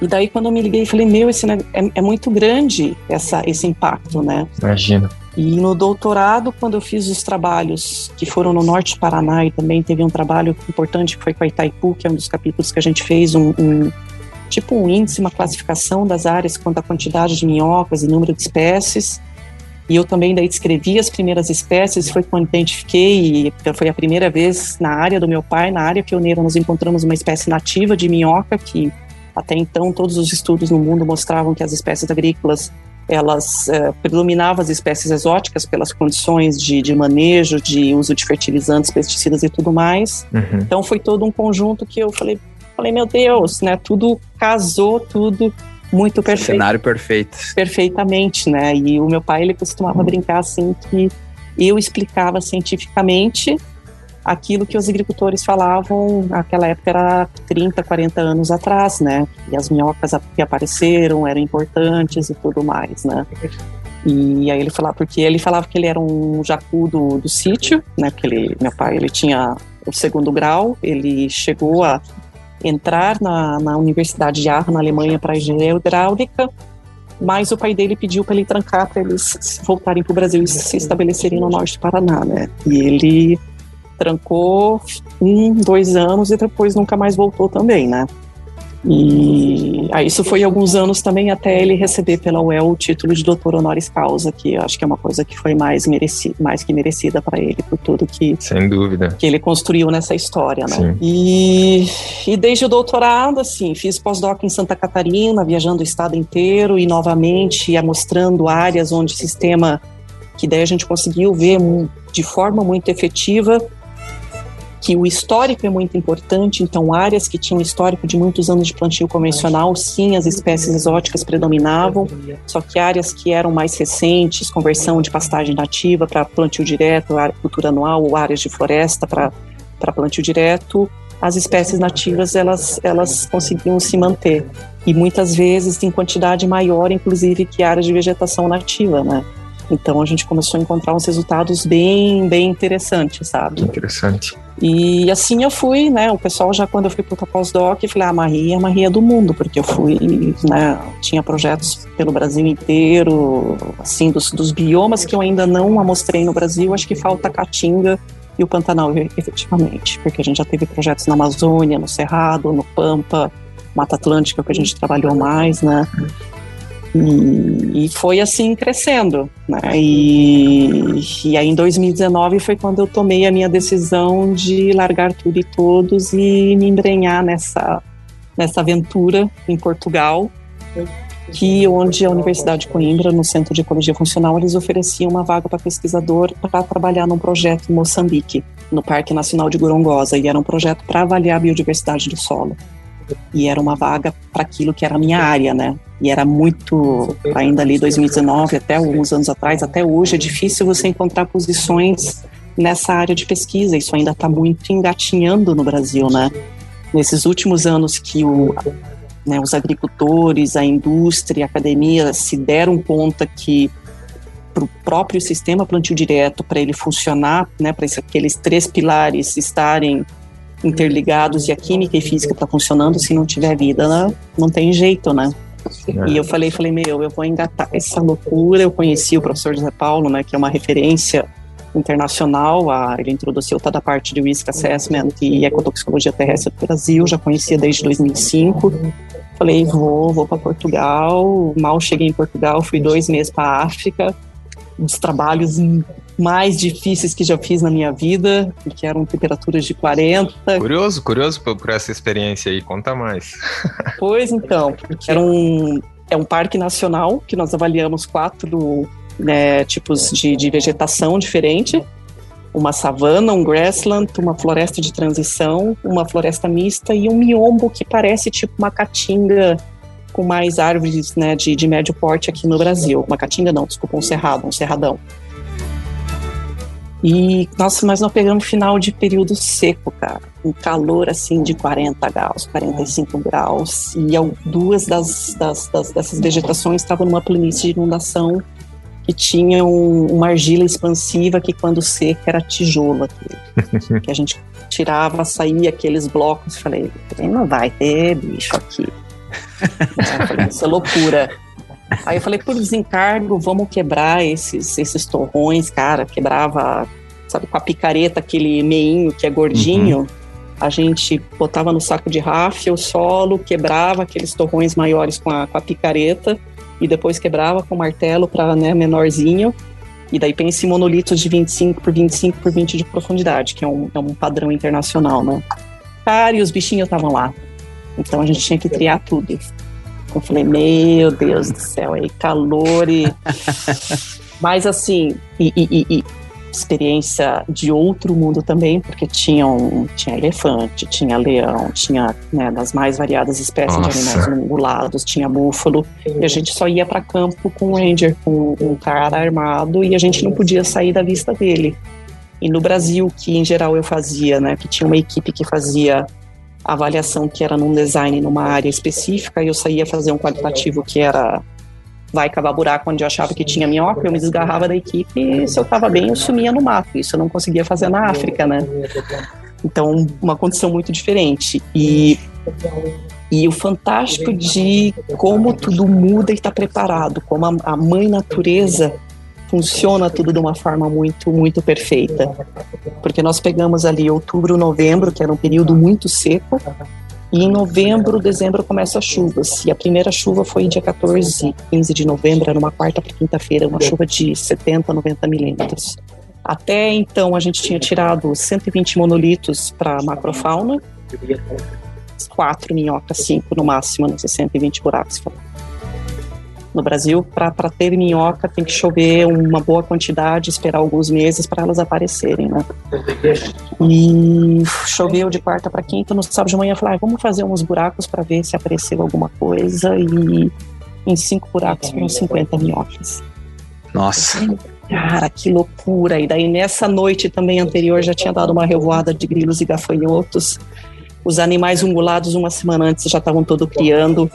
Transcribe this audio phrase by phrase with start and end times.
[0.02, 1.59] E daí quando eu me liguei, falei, meu, esse é,
[1.94, 4.49] é muito grande essa, esse impacto, né?
[4.61, 5.09] Imagina.
[5.37, 9.80] E no doutorado, quando eu fiz os trabalhos que foram no Norte Paraná e também
[9.80, 12.80] teve um trabalho importante que foi com a Itaipu, que é um dos capítulos que
[12.80, 13.92] a gente fez, um, um
[14.50, 18.42] tipo um índice, uma classificação das áreas quanto à quantidade de minhocas e número de
[18.42, 19.21] espécies.
[19.88, 24.78] E eu também daí descrevi as primeiras espécies, foi quando identifiquei, foi a primeira vez
[24.80, 28.59] na área do meu pai, na área pioneira, nós encontramos uma espécie nativa de minhoca,
[28.59, 28.92] que
[29.34, 32.72] até então todos os estudos no mundo mostravam que as espécies agrícolas
[33.08, 38.90] elas é, predominavam as espécies exóticas pelas condições de, de, manejo, de uso de fertilizantes,
[38.90, 40.26] pesticidas e tudo mais.
[40.32, 40.60] Uhum.
[40.60, 42.38] Então foi todo um conjunto que eu falei,
[42.76, 43.76] falei meu Deus, né?
[43.76, 45.52] Tudo casou, tudo
[45.92, 46.52] muito perfeito.
[46.52, 47.36] Cenário perfeito.
[47.54, 48.74] Perfeitamente, né?
[48.74, 51.10] E o meu pai, ele costumava brincar assim que
[51.58, 53.56] eu explicava cientificamente
[54.24, 59.26] aquilo que os agricultores falavam naquela época era 30, 40 anos atrás, né?
[59.50, 63.26] E as minhocas que apareceram eram importantes e tudo mais, né?
[64.04, 67.82] E aí ele falava, porque ele falava que ele era um jacu do, do sítio,
[67.98, 68.10] né?
[68.10, 72.00] Porque ele, meu pai, ele tinha o segundo grau, ele chegou a
[72.64, 76.48] entrar na, na Universidade de Arra, na Alemanha, para engenharia hidráulica,
[77.20, 80.48] mas o pai dele pediu para ele trancar para eles voltarem para o Brasil e
[80.48, 82.48] se estabelecerem no norte do Paraná, né?
[82.66, 83.38] E ele
[84.02, 84.80] trancou
[85.21, 88.06] um, dois anos e depois nunca mais voltou também, né?
[88.85, 93.23] E aí isso foi alguns anos também até ele receber pela UEL o título de
[93.23, 96.73] doutor honoris causa, que acho que é uma coisa que foi mais merecida, mais que
[96.73, 100.97] merecida para ele por tudo que sem dúvida que ele construiu nessa história, né?
[101.00, 101.87] E,
[102.26, 106.85] e desde o doutorado, assim, fiz pós-doc em Santa Catarina, viajando o estado inteiro e
[106.85, 109.80] novamente mostrando áreas onde o sistema
[110.37, 111.59] que daí a gente conseguiu ver
[112.12, 113.64] de forma muito efetiva
[114.82, 118.74] que o histórico é muito importante, então áreas que tinham histórico de muitos anos de
[118.74, 122.08] plantio convencional, sim, as espécies exóticas predominavam,
[122.44, 127.68] só que áreas que eram mais recentes, conversão de pastagem nativa para plantio direto, cultura
[127.68, 129.32] anual ou áreas de floresta para
[129.78, 130.88] para plantio direto,
[131.20, 134.46] as espécies nativas elas elas conseguiam se manter
[134.86, 139.24] e muitas vezes em quantidade maior, inclusive que áreas de vegetação nativa, né?
[139.70, 143.62] Então a gente começou a encontrar uns resultados bem, bem interessantes, sabe?
[143.62, 144.36] Interessante.
[144.61, 146.11] E assim eu fui, né?
[146.12, 148.90] O pessoal já quando eu fui para o pós-doc, falei, ah, a Maria é Maria
[148.90, 149.99] do mundo, porque eu fui,
[150.49, 150.78] né?
[151.00, 156.32] Tinha projetos pelo Brasil inteiro, assim, dos, dos biomas que eu ainda não amostrei no
[156.32, 157.99] Brasil, acho que falta Caatinga
[158.38, 162.64] e o Pantanal, efetivamente, porque a gente já teve projetos na Amazônia, no Cerrado, no
[162.64, 163.30] Pampa,
[163.75, 165.87] Mata Atlântica, que a gente trabalhou mais, né?
[166.94, 169.28] E, foi assim crescendo.
[169.49, 169.61] Né?
[169.75, 175.38] E, e aí em 2019 foi quando eu tomei a minha decisão de largar tudo
[175.38, 177.82] e todos e me embrenhar nessa,
[178.37, 180.30] nessa aventura em Portugal
[181.32, 185.49] que onde a Universidade de Coimbra, no Centro de Ecologia Funcional, eles ofereciam uma vaga
[185.49, 190.38] para pesquisador para trabalhar num projeto em Moçambique, no Parque Nacional de Gorongosa, e era
[190.38, 192.56] um projeto para avaliar a biodiversidade do solo.
[193.32, 195.76] E era uma vaga para aquilo que era a minha área, né?
[196.02, 200.88] E era muito, ainda ali 2019, até alguns anos atrás, até hoje, é difícil você
[200.88, 202.25] encontrar posições
[202.59, 203.76] nessa área de pesquisa.
[203.76, 206.28] Isso ainda está muito engatinhando no Brasil, né?
[206.92, 208.52] Nesses últimos anos que o,
[209.25, 213.71] né, os agricultores, a indústria, a academia se deram conta que
[214.52, 220.04] para o próprio sistema plantio direto, para ele funcionar, né, para aqueles três pilares estarem
[220.64, 225.12] interligados e a química e física está funcionando, se não tiver vida, não tem jeito,
[225.14, 225.32] né?
[225.88, 226.11] É.
[226.11, 228.62] E eu falei, falei, meu, eu vou engatar essa loucura.
[228.62, 231.28] Eu conheci o professor José Paulo, né, que é uma referência
[231.75, 232.71] internacional.
[232.71, 237.19] A, ele introduziu toda a parte de Risk Assessment e Ecotoxicologia Terrestre do Brasil, já
[237.19, 238.73] conhecia desde 2005.
[239.38, 241.54] Falei, vou, vou para Portugal.
[241.57, 244.14] Mal cheguei em Portugal, fui dois meses para a África.
[244.78, 245.59] Os trabalhos
[246.19, 250.59] mais difíceis que já fiz na minha vida, que eram temperaturas de 40.
[250.59, 253.33] Curioso, curioso por, por essa experiência aí, conta mais.
[253.99, 258.88] Pois então, porque era um, é um parque nacional que nós avaliamos quatro
[259.19, 261.83] né, tipos de, de vegetação diferente
[262.54, 267.85] uma savana, um grassland, uma floresta de transição, uma floresta mista e um miombo que
[267.85, 269.57] parece tipo uma caatinga
[270.12, 273.02] com mais árvores né, de, de médio porte aqui no Brasil.
[273.07, 274.99] Uma caatinga não, desculpa, um cerrado, um cerradão.
[277.02, 280.21] E, nossa, mas nós pegamos final de período seco, cara.
[280.44, 283.94] Um calor, assim, de 40 graus, 45 graus.
[283.97, 284.06] E
[284.47, 288.40] duas das, das, das dessas vegetações estavam numa planície de inundação
[289.04, 293.99] que tinha um, uma argila expansiva que quando seca era tijolo aqui.
[294.00, 296.56] que a gente tirava, saía aqueles blocos.
[296.56, 298.87] Falei, não vai ter bicho aqui.
[300.28, 301.30] falei, isso é loucura.
[302.06, 306.04] Aí eu falei, por desencargo, vamos quebrar esses, esses torrões, cara.
[306.04, 306.88] Quebrava,
[307.28, 309.99] sabe, com a picareta, aquele meinho que é gordinho.
[310.00, 310.06] Uhum.
[310.61, 315.46] A gente botava no saco de rafia o solo, quebrava aqueles torrões maiores com a,
[315.46, 316.38] com a picareta
[316.80, 319.54] e depois quebrava com martelo para né, menorzinho.
[320.12, 323.68] E daí pensa em monolitos de 25 por 25 por 20 de profundidade, que é
[323.68, 325.42] um, é um padrão internacional, né?
[326.04, 327.32] Cara, e os bichinhos estavam lá.
[327.96, 329.38] Então a gente tinha que criar tudo.
[330.14, 333.12] Eu falei, meu Deus do céu, aí calor e.
[334.40, 336.04] Mas assim, e, e, e,
[336.52, 342.99] experiência de outro mundo também, porque tinham, tinha elefante, tinha leão, tinha né, das mais
[342.99, 343.90] variadas espécies Nossa.
[343.90, 348.14] de animais ungulados, tinha búfalo, e a gente só ia para campo com um ranger,
[348.25, 351.76] com um cara armado, e a gente não podia sair da vista dele.
[352.40, 356.07] E no Brasil, que em geral eu fazia, né, que tinha uma equipe que fazia
[356.64, 361.00] avaliação que era num design numa área específica, e eu saía fazer um qualitativo que
[361.00, 361.42] era
[362.12, 365.49] vai cavar buraco onde eu achava que tinha minhoca, eu me desgarrava da equipe e
[365.49, 366.98] se eu estava bem, eu sumia no mato.
[366.98, 368.59] Isso eu não conseguia fazer na África, né?
[369.64, 371.62] Então, uma condição muito diferente.
[371.75, 372.18] E,
[373.31, 378.92] e o fantástico de como tudo muda e está preparado, como a, a mãe natureza
[379.52, 382.26] funciona tudo de uma forma muito, muito perfeita.
[383.02, 386.58] Porque nós pegamos ali outubro, novembro, que era um período muito seco,
[387.30, 389.62] e em novembro, dezembro começam as chuvas.
[389.66, 393.68] E a primeira chuva foi dia 14, 15 de novembro, era uma quarta para quinta-feira,
[393.68, 395.98] uma chuva de 70, 90 milímetros.
[396.42, 400.80] Até então a gente tinha tirado 120 monolitos para macrofauna,
[402.30, 405.22] quatro minhocas, cinco no máximo, nesses 120 buracos
[406.74, 411.62] no Brasil, para ter minhoca tem que chover uma boa quantidade, esperar alguns meses para
[411.62, 412.64] elas aparecerem, né?
[413.80, 417.44] E choveu de quarta para quinta, no sábado de manhã eu falei, ah, vamos fazer
[417.44, 420.50] uns buracos para ver se apareceu alguma coisa e
[421.06, 423.22] em cinco buracos foram 50 minhocas.
[423.92, 424.38] Nossa.
[424.88, 426.20] Cara, que loucura!
[426.20, 430.58] E daí nessa noite também anterior já tinha dado uma revoada de grilos e gafanhotos.
[431.24, 434.30] Os animais ungulados uma semana antes já estavam todo criando.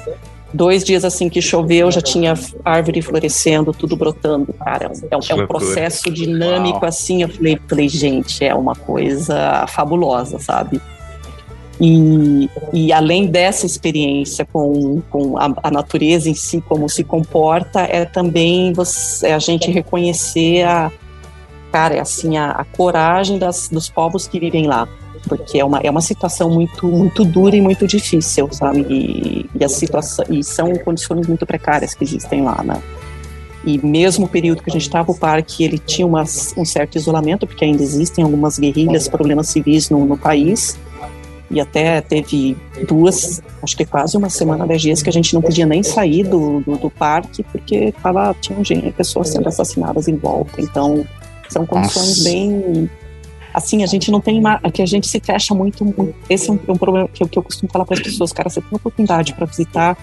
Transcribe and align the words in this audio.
Dois 0.57 0.83
dias 0.83 1.05
assim 1.05 1.29
que 1.29 1.39
choveu, 1.39 1.91
já 1.91 2.01
tinha 2.01 2.33
árvore 2.65 2.99
florescendo, 2.99 3.71
tudo 3.71 3.95
brotando, 3.95 4.51
cara. 4.53 4.91
É 5.11 5.15
um, 5.15 5.19
é 5.29 5.43
um 5.43 5.45
processo 5.45 6.09
dinâmico 6.09 6.79
Uau. 6.79 6.85
assim. 6.85 7.21
Eu 7.21 7.29
falei, 7.29 7.59
falei, 7.67 7.87
gente, 7.87 8.43
é 8.43 8.55
uma 8.55 8.75
coisa 8.75 9.67
fabulosa, 9.67 10.39
sabe? 10.39 10.81
E, 11.79 12.49
e 12.73 12.91
além 12.91 13.27
dessa 13.27 13.67
experiência 13.67 14.47
com, 14.51 14.99
com 15.11 15.37
a, 15.37 15.53
a, 15.61 15.69
natureza 15.69 16.27
em 16.27 16.33
si, 16.33 16.59
como 16.59 16.89
se 16.89 17.03
comporta, 17.03 17.81
é 17.81 18.03
também 18.03 18.73
você, 18.73 19.27
é 19.27 19.33
a 19.35 19.39
gente 19.39 19.69
reconhecer 19.69 20.63
a, 20.63 20.91
cara, 21.71 21.93
é 21.93 21.99
assim, 21.99 22.35
a, 22.35 22.49
a 22.49 22.65
coragem 22.65 23.37
das, 23.37 23.69
dos 23.69 23.91
povos 23.91 24.27
que 24.27 24.39
vivem 24.39 24.65
lá 24.65 24.89
porque 25.27 25.59
é 25.59 25.65
uma, 25.65 25.79
é 25.79 25.89
uma 25.89 26.01
situação 26.01 26.49
muito, 26.49 26.87
muito 26.87 27.23
dura 27.23 27.55
e 27.55 27.61
muito 27.61 27.85
difícil, 27.85 28.49
sabe? 28.51 28.85
E, 28.89 29.49
e, 29.53 29.63
a 29.63 29.69
situação, 29.69 30.25
e 30.29 30.43
são 30.43 30.73
condições 30.75 31.27
muito 31.27 31.45
precárias 31.45 31.93
que 31.93 32.03
existem 32.03 32.41
lá, 32.41 32.63
né? 32.63 32.81
E 33.65 33.85
mesmo 33.85 34.25
o 34.25 34.29
período 34.29 34.63
que 34.63 34.69
a 34.69 34.73
gente 34.73 34.83
estava, 34.83 35.11
o 35.11 35.15
parque 35.17 35.63
ele 35.63 35.77
tinha 35.77 36.07
uma, 36.07 36.21
um 36.21 36.63
certo 36.63 36.95
isolamento, 36.95 37.45
porque 37.45 37.65
ainda 37.65 37.83
existem 37.83 38.23
algumas 38.23 38.57
guerrilhas, 38.57 39.07
problemas 39.09 39.47
civis 39.49 39.89
no, 39.89 40.05
no 40.05 40.17
país. 40.17 40.77
E 41.49 41.61
até 41.61 42.01
teve 42.01 42.57
duas, 42.87 43.41
acho 43.63 43.75
que 43.75 43.85
quase 43.85 44.17
uma 44.17 44.29
semana, 44.29 44.67
dez 44.67 44.81
dias, 44.81 45.01
que 45.01 45.09
a 45.09 45.13
gente 45.13 45.33
não 45.33 45.41
podia 45.41 45.65
nem 45.65 45.81
sair 45.81 46.23
do, 46.23 46.61
do, 46.61 46.77
do 46.77 46.89
parque, 46.89 47.43
porque 47.43 47.93
tava, 48.03 48.35
gente, 48.61 48.91
pessoas 48.91 49.29
sendo 49.29 49.47
assassinadas 49.47 50.07
em 50.07 50.15
volta. 50.15 50.61
Então, 50.61 51.05
são 51.49 51.65
condições 51.65 52.17
Nossa. 52.17 52.23
bem 52.23 52.89
assim, 53.57 53.83
a 53.83 53.87
gente 53.87 54.11
não 54.11 54.21
tem 54.21 54.39
uma, 54.39 54.59
que 54.71 54.81
a 54.83 54.85
gente 54.85 55.07
se 55.07 55.19
fecha 55.19 55.53
muito, 55.55 55.83
muito 55.83 56.13
esse 56.29 56.49
é 56.49 56.53
um, 56.53 56.59
um 56.69 56.77
problema 56.77 57.07
que 57.07 57.23
eu, 57.23 57.27
que 57.27 57.39
eu 57.39 57.43
costumo 57.43 57.71
falar 57.71 57.85
para 57.85 57.95
as 57.95 58.01
pessoas, 58.01 58.31
cara, 58.31 58.49
você 58.49 58.61
tem 58.61 58.75
oportunidade 58.75 59.33
para 59.33 59.45
visitar 59.47 59.97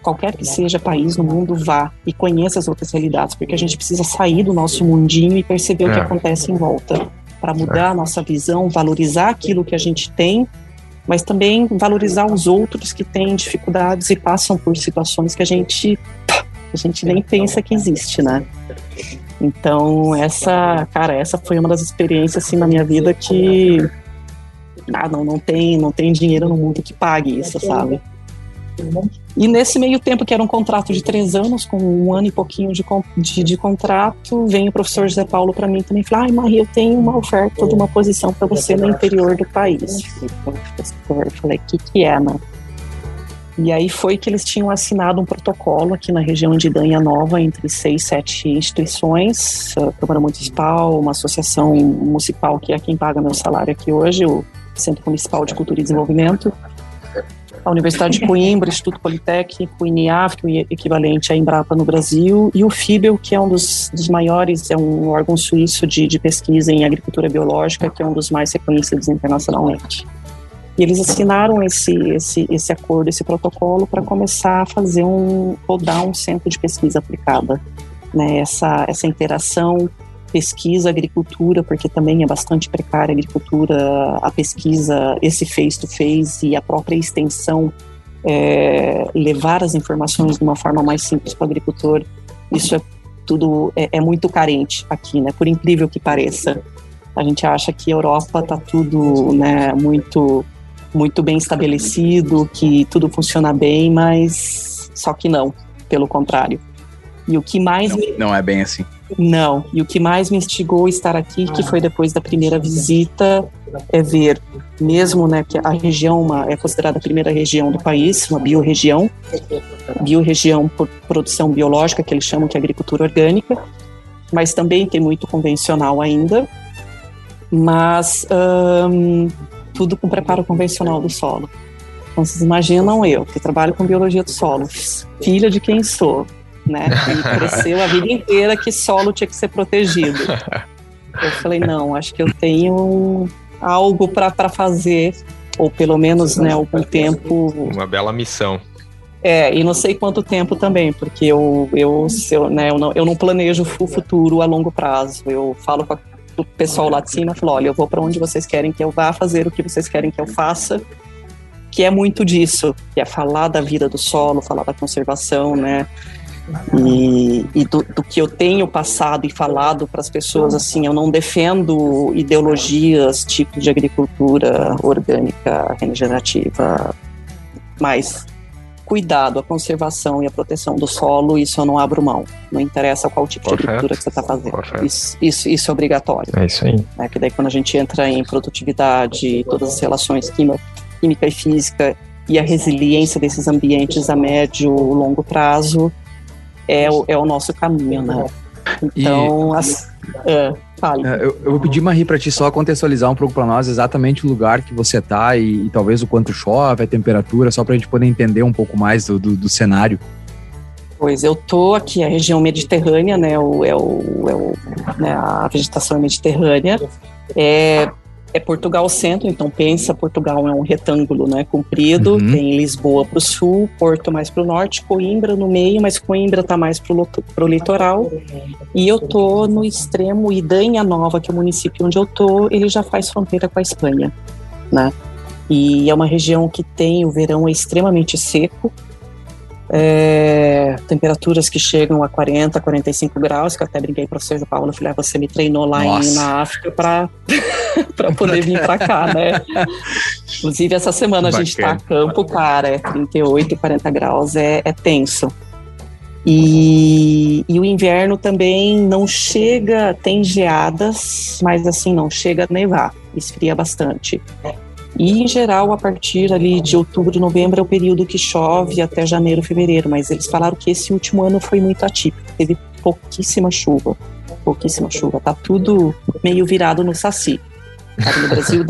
qualquer 0.00 0.36
que 0.36 0.44
seja 0.44 0.78
país 0.78 1.16
no 1.16 1.24
mundo, 1.24 1.56
vá 1.56 1.92
e 2.06 2.12
conheça 2.12 2.58
as 2.58 2.68
outras 2.68 2.92
realidades, 2.92 3.34
porque 3.34 3.54
a 3.54 3.58
gente 3.58 3.76
precisa 3.76 4.04
sair 4.04 4.44
do 4.44 4.52
nosso 4.52 4.84
mundinho 4.84 5.36
e 5.36 5.42
perceber 5.42 5.84
é. 5.84 5.88
o 5.88 5.92
que 5.92 5.98
é. 5.98 6.02
acontece 6.02 6.52
em 6.52 6.54
volta, 6.54 7.08
para 7.40 7.52
mudar 7.52 7.90
a 7.90 7.94
nossa 7.94 8.22
visão, 8.22 8.68
valorizar 8.68 9.30
aquilo 9.30 9.64
que 9.64 9.74
a 9.74 9.78
gente 9.78 10.10
tem, 10.12 10.46
mas 11.06 11.22
também 11.22 11.66
valorizar 11.66 12.26
os 12.26 12.46
outros 12.46 12.92
que 12.92 13.02
têm 13.02 13.34
dificuldades 13.34 14.08
e 14.10 14.14
passam 14.16 14.56
por 14.56 14.76
situações 14.76 15.34
que 15.34 15.42
a 15.42 15.46
gente 15.46 15.98
a 16.72 16.76
gente 16.76 17.04
nem 17.04 17.20
pensa 17.20 17.60
que 17.60 17.74
existe, 17.74 18.22
né? 18.22 18.46
Então, 19.42 20.14
essa, 20.14 20.86
cara, 20.92 21.14
essa 21.14 21.36
foi 21.36 21.58
uma 21.58 21.68
das 21.68 21.82
experiências 21.82 22.44
assim 22.44 22.56
na 22.56 22.66
minha 22.66 22.84
vida 22.84 23.12
que 23.12 23.78
ah, 24.94 25.08
não, 25.08 25.24
não 25.24 25.38
tem, 25.38 25.76
não 25.76 25.90
tem 25.90 26.12
dinheiro 26.12 26.48
no 26.48 26.56
mundo 26.56 26.80
que 26.80 26.92
pague 26.92 27.40
isso, 27.40 27.58
sabe? 27.58 28.00
E 29.36 29.48
nesse 29.48 29.78
meio 29.78 29.98
tempo, 29.98 30.24
que 30.24 30.32
era 30.32 30.42
um 30.42 30.46
contrato 30.46 30.92
de 30.92 31.02
três 31.02 31.34
anos, 31.34 31.64
com 31.64 31.76
um 31.76 32.14
ano 32.14 32.28
e 32.28 32.32
pouquinho 32.32 32.72
de, 32.72 32.84
de, 33.16 33.42
de 33.42 33.56
contrato, 33.56 34.46
vem 34.46 34.68
o 34.68 34.72
professor 34.72 35.08
José 35.08 35.24
Paulo 35.24 35.52
para 35.52 35.66
mim 35.66 35.82
também 35.82 36.02
e 36.02 36.06
fala: 36.06 36.24
Ai, 36.24 36.32
Maria, 36.32 36.62
eu 36.62 36.66
tenho 36.66 36.98
uma 36.98 37.16
oferta 37.16 37.66
de 37.66 37.74
uma 37.74 37.88
posição 37.88 38.32
para 38.32 38.46
você 38.46 38.76
no 38.76 38.88
interior 38.88 39.36
do 39.36 39.46
país. 39.46 40.02
Eu 40.22 41.30
falei: 41.32 41.58
O 41.58 41.60
que, 41.66 41.78
que 41.78 42.04
é, 42.04 42.18
né? 42.18 42.34
E 43.62 43.70
aí 43.70 43.88
foi 43.88 44.16
que 44.16 44.28
eles 44.28 44.44
tinham 44.44 44.70
assinado 44.70 45.20
um 45.20 45.24
protocolo 45.24 45.94
aqui 45.94 46.10
na 46.10 46.20
região 46.20 46.56
de 46.56 46.68
Danha 46.68 46.98
Nova 46.98 47.40
entre 47.40 47.68
seis, 47.68 48.02
sete 48.02 48.48
instituições, 48.48 49.72
a 49.78 49.92
Câmara 49.92 50.18
Municipal, 50.18 50.98
uma 50.98 51.12
associação 51.12 51.72
municipal 51.72 52.58
que 52.58 52.72
é 52.72 52.78
quem 52.80 52.96
paga 52.96 53.22
meu 53.22 53.32
salário 53.32 53.70
aqui 53.70 53.92
hoje, 53.92 54.26
o 54.26 54.44
Centro 54.74 55.04
Municipal 55.06 55.44
de 55.44 55.54
Cultura 55.54 55.78
e 55.78 55.82
Desenvolvimento, 55.84 56.52
a 57.64 57.70
Universidade 57.70 58.18
de 58.18 58.26
Coimbra, 58.26 58.68
Instituto 58.68 58.98
Politécnico, 58.98 59.86
INIAF, 59.86 60.38
que 60.38 60.58
é 60.58 60.62
o 60.62 60.66
equivalente 60.68 61.32
à 61.32 61.36
Embrapa 61.36 61.76
no 61.76 61.84
Brasil, 61.84 62.50
e 62.52 62.64
o 62.64 62.70
FIBEL, 62.70 63.16
que 63.16 63.32
é 63.32 63.40
um 63.40 63.48
dos, 63.48 63.92
dos 63.94 64.08
maiores, 64.08 64.72
é 64.72 64.76
um 64.76 65.08
órgão 65.10 65.36
suíço 65.36 65.86
de, 65.86 66.08
de 66.08 66.18
pesquisa 66.18 66.72
em 66.72 66.84
agricultura 66.84 67.28
biológica, 67.28 67.88
que 67.88 68.02
é 68.02 68.06
um 68.06 68.12
dos 68.12 68.28
mais 68.28 68.52
reconhecidos 68.52 69.06
internacionalmente. 69.06 70.04
E 70.82 70.84
eles 70.84 70.98
assinaram 70.98 71.62
esse, 71.62 71.94
esse, 72.08 72.44
esse 72.50 72.72
acordo, 72.72 73.06
esse 73.06 73.22
protocolo, 73.22 73.86
para 73.86 74.02
começar 74.02 74.62
a 74.62 74.66
fazer 74.66 75.04
um, 75.04 75.56
rodar 75.64 76.04
um 76.04 76.12
centro 76.12 76.50
de 76.50 76.58
pesquisa 76.58 76.98
aplicada. 76.98 77.60
Né? 78.12 78.38
Essa, 78.38 78.84
essa 78.88 79.06
interação 79.06 79.88
pesquisa, 80.32 80.90
agricultura, 80.90 81.62
porque 81.62 81.88
também 81.88 82.24
é 82.24 82.26
bastante 82.26 82.68
precária 82.68 83.12
a 83.12 83.16
agricultura, 83.16 84.16
a 84.22 84.28
pesquisa, 84.32 85.16
esse 85.22 85.46
face-to-face 85.46 86.48
e 86.48 86.56
a 86.56 86.60
própria 86.60 86.96
extensão, 86.96 87.72
é, 88.24 89.08
levar 89.14 89.62
as 89.62 89.76
informações 89.76 90.36
de 90.36 90.42
uma 90.42 90.56
forma 90.56 90.82
mais 90.82 91.02
simples 91.02 91.32
para 91.32 91.44
o 91.44 91.48
agricultor, 91.48 92.02
isso 92.50 92.74
é 92.74 92.80
tudo, 93.24 93.72
é, 93.76 93.88
é, 93.92 94.00
muito 94.00 94.28
carente 94.28 94.84
aqui, 94.90 95.20
né? 95.20 95.30
Por 95.30 95.46
incrível 95.46 95.88
que 95.88 96.00
pareça. 96.00 96.60
A 97.14 97.22
gente 97.22 97.46
acha 97.46 97.72
que 97.72 97.92
a 97.92 97.94
Europa 97.94 98.40
está 98.40 98.56
tudo 98.56 99.32
né, 99.32 99.72
muito, 99.74 100.44
muito 100.94 101.22
bem 101.22 101.36
estabelecido, 101.36 102.48
que 102.52 102.84
tudo 102.86 103.08
funciona 103.08 103.52
bem, 103.52 103.90
mas 103.90 104.90
só 104.94 105.12
que 105.12 105.28
não, 105.28 105.52
pelo 105.88 106.06
contrário. 106.06 106.60
E 107.26 107.38
o 107.38 107.42
que 107.42 107.60
mais. 107.60 107.90
Não, 107.90 107.98
não 108.18 108.34
é 108.34 108.42
bem 108.42 108.62
assim. 108.62 108.84
Não. 109.18 109.64
E 109.72 109.80
o 109.80 109.84
que 109.84 110.00
mais 110.00 110.30
me 110.30 110.38
instigou 110.38 110.86
a 110.86 110.88
estar 110.88 111.16
aqui, 111.16 111.46
que 111.46 111.62
foi 111.62 111.80
depois 111.80 112.12
da 112.12 112.20
primeira 112.20 112.58
visita, 112.58 113.44
é 113.90 114.02
ver, 114.02 114.40
mesmo 114.80 115.28
né, 115.28 115.44
que 115.46 115.58
a 115.58 115.70
região 115.70 116.20
uma, 116.20 116.50
é 116.50 116.56
considerada 116.56 116.98
a 116.98 117.00
primeira 117.00 117.30
região 117.30 117.70
do 117.70 117.78
país, 117.78 118.30
uma 118.30 118.40
biorregião, 118.40 119.10
biorregião 120.00 120.68
por 120.68 120.88
produção 121.06 121.50
biológica, 121.50 122.02
que 122.02 122.12
eles 122.12 122.24
chamam 122.24 122.48
de 122.48 122.56
agricultura 122.56 123.04
orgânica, 123.04 123.56
mas 124.32 124.54
também 124.54 124.86
tem 124.86 125.00
muito 125.00 125.26
convencional 125.26 126.00
ainda, 126.00 126.48
mas 127.50 128.26
hum, 128.90 129.28
tudo 129.82 129.96
com 129.96 130.08
preparo 130.08 130.44
convencional 130.44 131.00
do 131.00 131.10
solo. 131.10 131.50
Então, 132.12 132.24
vocês 132.24 132.40
imaginam 132.40 133.04
eu, 133.04 133.24
que 133.26 133.40
trabalho 133.40 133.74
com 133.74 133.84
biologia 133.84 134.22
do 134.22 134.30
solo, 134.30 134.68
filha 135.20 135.50
de 135.50 135.58
quem 135.58 135.82
sou, 135.82 136.26
né? 136.64 136.86
E 137.10 137.22
cresceu 137.36 137.82
a 137.82 137.86
vida 137.88 138.12
inteira 138.12 138.56
que 138.56 138.70
solo 138.70 139.12
tinha 139.12 139.26
que 139.26 139.34
ser 139.34 139.48
protegido. 139.48 140.18
Eu 141.20 141.30
falei, 141.42 141.58
não, 141.58 141.96
acho 141.96 142.14
que 142.14 142.22
eu 142.22 142.32
tenho 142.32 143.28
algo 143.60 144.06
para 144.06 144.48
fazer, 144.48 145.16
ou 145.58 145.68
pelo 145.68 145.98
menos, 145.98 146.36
né, 146.36 146.52
algum 146.52 146.82
tempo. 146.82 147.52
Uma 147.74 147.86
bela 147.86 148.12
missão. 148.12 148.60
É, 149.20 149.54
e 149.54 149.64
não 149.64 149.74
sei 149.74 149.94
quanto 149.94 150.22
tempo 150.22 150.54
também, 150.54 150.92
porque 150.92 151.26
eu, 151.26 151.68
eu, 151.72 152.06
eu, 152.30 152.50
né, 152.50 152.70
eu, 152.70 152.78
não, 152.78 152.92
eu 152.94 153.04
não 153.04 153.16
planejo 153.16 153.66
o 153.80 153.86
futuro 153.86 154.42
a 154.42 154.46
longo 154.46 154.70
prazo. 154.70 155.24
Eu 155.26 155.56
falo 155.60 155.84
com 155.84 155.94
o 156.36 156.44
pessoal 156.44 156.88
lá 156.88 157.00
de 157.00 157.10
cima, 157.10 157.34
falo, 157.34 157.52
olha, 157.52 157.68
eu 157.68 157.74
vou 157.74 157.86
para 157.86 158.00
onde 158.00 158.18
vocês 158.18 158.46
querem 158.46 158.72
que 158.72 158.82
eu 158.82 158.90
vá 158.90 159.12
fazer 159.12 159.46
o 159.46 159.50
que 159.50 159.62
vocês 159.62 159.88
querem 159.88 160.10
que 160.10 160.20
eu 160.20 160.26
faça, 160.26 160.80
que 161.70 161.82
é 161.82 161.90
muito 161.90 162.24
disso, 162.24 162.74
que 162.94 163.00
é 163.00 163.04
falar 163.04 163.48
da 163.48 163.60
vida 163.60 163.88
do 163.88 163.98
solo, 163.98 164.42
falar 164.42 164.64
da 164.64 164.74
conservação, 164.74 165.56
né, 165.56 165.86
e, 166.76 167.46
e 167.54 167.64
do, 167.64 167.82
do, 167.82 168.02
que 168.02 168.20
eu 168.20 168.28
tenho 168.28 168.66
passado 168.66 169.26
e 169.26 169.30
falado 169.30 169.86
para 169.86 170.00
as 170.00 170.10
pessoas, 170.10 170.54
assim, 170.54 170.86
eu 170.86 170.92
não 170.92 171.10
defendo 171.10 172.12
ideologias, 172.14 173.24
tipos 173.24 173.62
de 173.62 173.70
agricultura 173.70 174.76
orgânica, 174.82 175.76
regenerativa, 175.80 176.94
mas 177.80 178.26
cuidado, 178.84 179.38
a 179.38 179.42
conservação 179.42 180.22
e 180.22 180.26
a 180.26 180.30
proteção 180.30 180.76
do 180.76 180.86
solo, 180.86 181.38
isso 181.38 181.60
eu 181.60 181.64
não 181.64 181.78
abro 181.78 182.02
mão. 182.02 182.24
Não 182.50 182.60
interessa 182.60 183.08
qual 183.08 183.26
tipo 183.26 183.44
Correto. 183.44 183.62
de 183.62 183.68
agricultura 183.68 183.96
que 183.96 184.02
você 184.02 184.08
está 184.08 184.22
fazendo. 184.22 184.84
Isso, 184.84 185.16
isso, 185.20 185.48
isso, 185.48 185.70
é 185.70 185.72
obrigatório. 185.72 186.32
É 186.36 186.46
isso 186.46 186.64
aí. 186.64 186.84
É, 186.98 187.08
que 187.08 187.18
daí 187.18 187.30
quando 187.30 187.46
a 187.46 187.50
gente 187.50 187.76
entra 187.76 188.08
em 188.08 188.22
produtividade, 188.22 189.44
todas 189.44 189.74
as 189.74 189.80
relações 189.80 190.30
química, 190.30 190.60
química 191.00 191.26
e 191.26 191.30
física 191.30 191.96
e 192.28 192.38
a 192.38 192.42
resiliência 192.42 193.20
desses 193.20 193.48
ambientes 193.48 194.08
a 194.08 194.16
médio 194.16 194.74
e 194.74 194.94
longo 194.94 195.22
prazo, 195.22 195.92
é 196.68 196.90
o, 196.90 197.04
é 197.08 197.16
o 197.16 197.24
nosso 197.24 197.52
caminho, 197.52 198.02
né? 198.02 198.26
Então, 198.94 199.54
e... 199.54 199.58
as, 199.58 199.91
é, 200.26 200.52
fale. 200.76 201.06
É, 201.06 201.16
eu, 201.16 201.38
eu, 201.44 201.50
vou 201.52 201.60
pedir, 201.60 201.80
Marie, 201.80 202.04
para 202.04 202.18
ti 202.18 202.30
só 202.30 202.50
contextualizar 202.50 203.10
um 203.10 203.14
pouco 203.14 203.34
para 203.34 203.46
nós 203.46 203.68
exatamente 203.68 204.26
o 204.26 204.28
lugar 204.28 204.62
que 204.62 204.74
você 204.74 205.00
tá 205.00 205.36
e, 205.36 205.66
e, 205.66 205.70
talvez 205.70 206.02
o 206.02 206.06
quanto 206.06 206.32
chove, 206.32 206.84
a 206.84 206.86
temperatura, 206.86 207.50
só 207.50 207.64
para 207.64 207.74
a 207.74 207.78
gente 207.78 207.88
poder 207.88 208.06
entender 208.06 208.42
um 208.42 208.52
pouco 208.52 208.76
mais 208.76 209.06
do, 209.06 209.18
do, 209.18 209.36
do, 209.36 209.48
cenário. 209.48 209.98
Pois 210.98 211.24
eu 211.24 211.34
tô 211.34 211.74
aqui, 211.74 212.02
a 212.02 212.08
região 212.08 212.40
mediterrânea, 212.40 213.16
né, 213.16 213.38
o, 213.38 213.64
é, 213.64 213.74
o, 213.74 214.28
é 214.28 214.34
o, 214.34 214.52
né, 214.98 215.12
a 215.12 215.48
vegetação 215.48 215.96
é 215.96 216.00
mediterrânea, 216.00 216.80
é 217.36 217.90
é 218.34 218.40
Portugal 218.40 218.88
centro, 218.88 219.28
então 219.28 219.50
pensa, 219.50 219.94
Portugal 219.94 220.48
é 220.48 220.52
um 220.52 220.62
retângulo, 220.62 221.28
né, 221.28 221.44
comprido, 221.44 222.12
uhum. 222.14 222.32
tem 222.32 222.56
Lisboa 222.56 223.04
para 223.04 223.18
o 223.18 223.20
sul, 223.20 223.68
Porto 223.78 224.10
mais 224.10 224.30
para 224.30 224.42
o 224.42 224.46
norte, 224.46 224.82
Coimbra 224.82 225.36
no 225.36 225.48
meio, 225.48 225.80
mas 225.80 225.98
Coimbra 225.98 226.40
está 226.40 226.56
mais 226.56 226.78
para 226.78 226.94
o 226.94 227.48
litoral, 227.48 228.10
e 228.74 228.88
eu 228.88 228.98
tô 228.98 229.46
no 229.46 229.64
extremo 229.64 230.32
Idanha 230.32 230.82
Nova, 230.82 231.20
que 231.20 231.30
é 231.30 231.32
o 231.32 231.36
município 231.36 231.86
onde 231.86 231.98
eu 231.98 232.06
tô, 232.06 232.48
ele 232.50 232.68
já 232.68 232.82
faz 232.82 233.10
fronteira 233.10 233.48
com 233.48 233.58
a 233.58 233.62
Espanha, 233.62 234.12
né, 234.70 234.92
e 235.50 235.90
é 235.90 235.94
uma 235.94 236.06
região 236.06 236.48
que 236.48 236.62
tem 236.62 237.04
o 237.04 237.10
verão 237.10 237.48
extremamente 237.48 238.16
seco, 238.16 238.72
é, 239.74 240.76
temperaturas 240.86 241.48
que 241.48 241.58
chegam 241.58 242.04
a 242.04 242.08
40, 242.08 242.60
45 242.60 243.18
graus, 243.18 243.56
que 243.56 243.62
eu 243.62 243.66
até 243.66 243.80
brinquei 243.80 244.06
para 244.06 244.18
vocês, 244.18 244.44
Paulo, 244.44 244.68
eu 244.68 244.72
falei, 244.74 244.90
ah, 244.90 244.94
você 244.94 245.18
me 245.18 245.26
treinou 245.26 245.64
lá 245.64 245.82
em, 245.82 246.12
na 246.12 246.42
África 246.42 246.70
para 246.70 247.08
poder 248.14 248.44
vir 248.44 248.60
para 248.60 248.76
cá, 248.76 249.14
né? 249.14 249.40
Inclusive, 250.38 250.74
essa 250.74 250.92
semana 250.92 251.28
Bacana. 251.28 251.36
a 251.38 251.44
gente 251.44 251.58
está 251.58 251.70
a 251.70 251.76
campo, 251.76 252.22
cara, 252.26 252.68
é 252.68 252.78
38, 252.78 253.56
40 253.56 253.90
graus, 253.90 254.36
é, 254.36 254.60
é 254.62 254.72
tenso. 254.74 255.32
E, 256.24 257.42
e, 257.48 257.58
o 257.58 257.64
inverno 257.64 258.18
também 258.18 258.78
não 258.78 259.06
chega, 259.06 259.96
tem 260.02 260.22
geadas, 260.22 261.40
mas 261.42 261.66
assim, 261.66 261.94
não 261.94 262.10
chega 262.10 262.44
a 262.44 262.52
nevar, 262.52 262.94
esfria 263.16 263.54
bastante. 263.54 264.20
E, 264.98 265.22
em 265.22 265.26
geral, 265.26 265.72
a 265.72 265.76
partir 265.76 266.32
ali 266.32 266.60
de 266.60 266.76
outubro, 266.76 267.18
novembro 267.18 267.60
é 267.60 267.62
o 267.62 267.66
período 267.66 268.04
que 268.04 268.18
chove 268.18 268.80
até 268.80 269.06
janeiro, 269.06 269.42
fevereiro. 269.42 269.88
Mas 269.88 270.10
eles 270.10 270.26
falaram 270.26 270.56
que 270.56 270.70
esse 270.70 270.92
último 270.92 271.22
ano 271.22 271.40
foi 271.40 271.60
muito 271.60 271.84
atípico. 271.84 272.30
Teve 272.36 272.56
pouquíssima 272.82 273.50
chuva. 273.50 273.96
Pouquíssima 274.44 274.90
chuva. 274.90 275.20
Tá 275.20 275.34
tudo 275.34 275.94
meio 276.22 276.44
virado 276.44 276.84
no 276.84 276.94
saci. 276.94 277.40
no 278.22 278.28
Brasil 278.28 278.64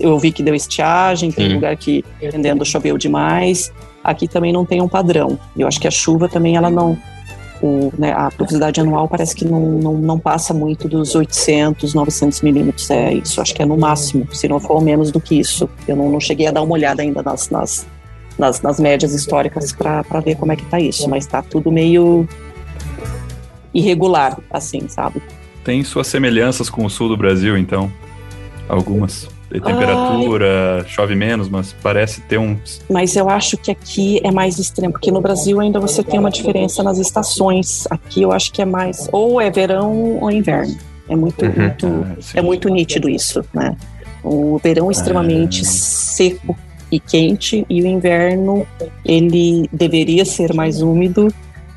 eu 0.00 0.18
vi 0.18 0.30
que 0.30 0.42
deu 0.42 0.54
estiagem, 0.54 1.30
tem 1.30 1.48
Sim. 1.48 1.54
lugar 1.54 1.76
que, 1.76 2.04
dependendo, 2.20 2.64
choveu 2.64 2.96
demais. 2.96 3.72
Aqui 4.02 4.28
também 4.28 4.52
não 4.52 4.64
tem 4.64 4.80
um 4.80 4.88
padrão. 4.88 5.38
Eu 5.56 5.66
acho 5.66 5.80
que 5.80 5.88
a 5.88 5.90
chuva 5.90 6.28
também 6.28 6.56
ela 6.56 6.70
não 6.70 6.96
o, 7.64 7.90
né, 7.98 8.12
a 8.12 8.30
pluviosidade 8.30 8.78
anual 8.78 9.08
parece 9.08 9.34
que 9.34 9.44
não, 9.46 9.60
não, 9.78 9.94
não, 9.94 10.18
passa 10.18 10.52
muito 10.52 10.86
dos 10.86 11.14
800, 11.14 11.94
900 11.94 12.42
milímetros. 12.42 12.90
É 12.90 13.14
isso, 13.14 13.40
acho 13.40 13.54
que 13.54 13.62
é 13.62 13.64
no 13.64 13.76
máximo, 13.76 14.28
se 14.34 14.46
não 14.46 14.60
for 14.60 14.82
menos 14.82 15.10
do 15.10 15.18
que 15.18 15.40
isso. 15.40 15.68
Eu 15.88 15.96
não, 15.96 16.10
não 16.10 16.20
cheguei 16.20 16.46
a 16.46 16.50
dar 16.50 16.60
uma 16.60 16.74
olhada 16.74 17.00
ainda 17.00 17.22
nas, 17.22 17.48
nas, 17.48 17.86
nas, 18.38 18.60
nas 18.60 18.78
médias 18.78 19.14
históricas 19.14 19.72
para 19.72 20.02
ver 20.20 20.36
como 20.36 20.52
é 20.52 20.56
que 20.56 20.62
está 20.62 20.78
isso, 20.78 21.08
mas 21.08 21.24
está 21.24 21.40
tudo 21.40 21.72
meio 21.72 22.28
irregular, 23.72 24.38
assim, 24.50 24.86
sabe? 24.86 25.22
Tem 25.64 25.82
suas 25.82 26.06
semelhanças 26.06 26.68
com 26.68 26.84
o 26.84 26.90
sul 26.90 27.08
do 27.08 27.16
Brasil, 27.16 27.56
então? 27.56 27.90
Algumas? 28.68 29.26
Temperatura, 29.60 30.82
Ai. 30.82 30.88
chove 30.88 31.14
menos, 31.14 31.48
mas 31.48 31.74
parece 31.82 32.20
ter 32.22 32.38
um. 32.38 32.56
Mas 32.90 33.14
eu 33.16 33.28
acho 33.28 33.56
que 33.56 33.70
aqui 33.70 34.20
é 34.24 34.30
mais 34.30 34.58
extremo, 34.58 34.92
porque 34.92 35.10
no 35.10 35.20
Brasil 35.20 35.60
ainda 35.60 35.78
você 35.78 36.02
tem 36.02 36.18
uma 36.18 36.30
diferença 36.30 36.82
nas 36.82 36.98
estações. 36.98 37.86
Aqui 37.90 38.22
eu 38.22 38.32
acho 38.32 38.52
que 38.52 38.62
é 38.62 38.64
mais 38.64 39.08
ou 39.12 39.40
é 39.40 39.50
verão 39.50 40.18
ou 40.20 40.30
inverno. 40.30 40.76
É 41.08 41.14
muito, 41.14 41.44
uhum. 41.44 41.52
muito 41.56 41.86
ah, 41.86 42.16
é 42.34 42.42
muito 42.42 42.68
nítido 42.68 43.08
isso, 43.08 43.44
né? 43.52 43.76
O 44.22 44.58
verão 44.58 44.88
é 44.88 44.92
extremamente 44.92 45.62
ah. 45.62 45.64
seco 45.64 46.56
e 46.90 46.98
quente 46.98 47.66
e 47.68 47.82
o 47.82 47.86
inverno 47.86 48.66
ele 49.04 49.68
deveria 49.72 50.24
ser 50.24 50.54
mais 50.54 50.80
úmido 50.80 51.32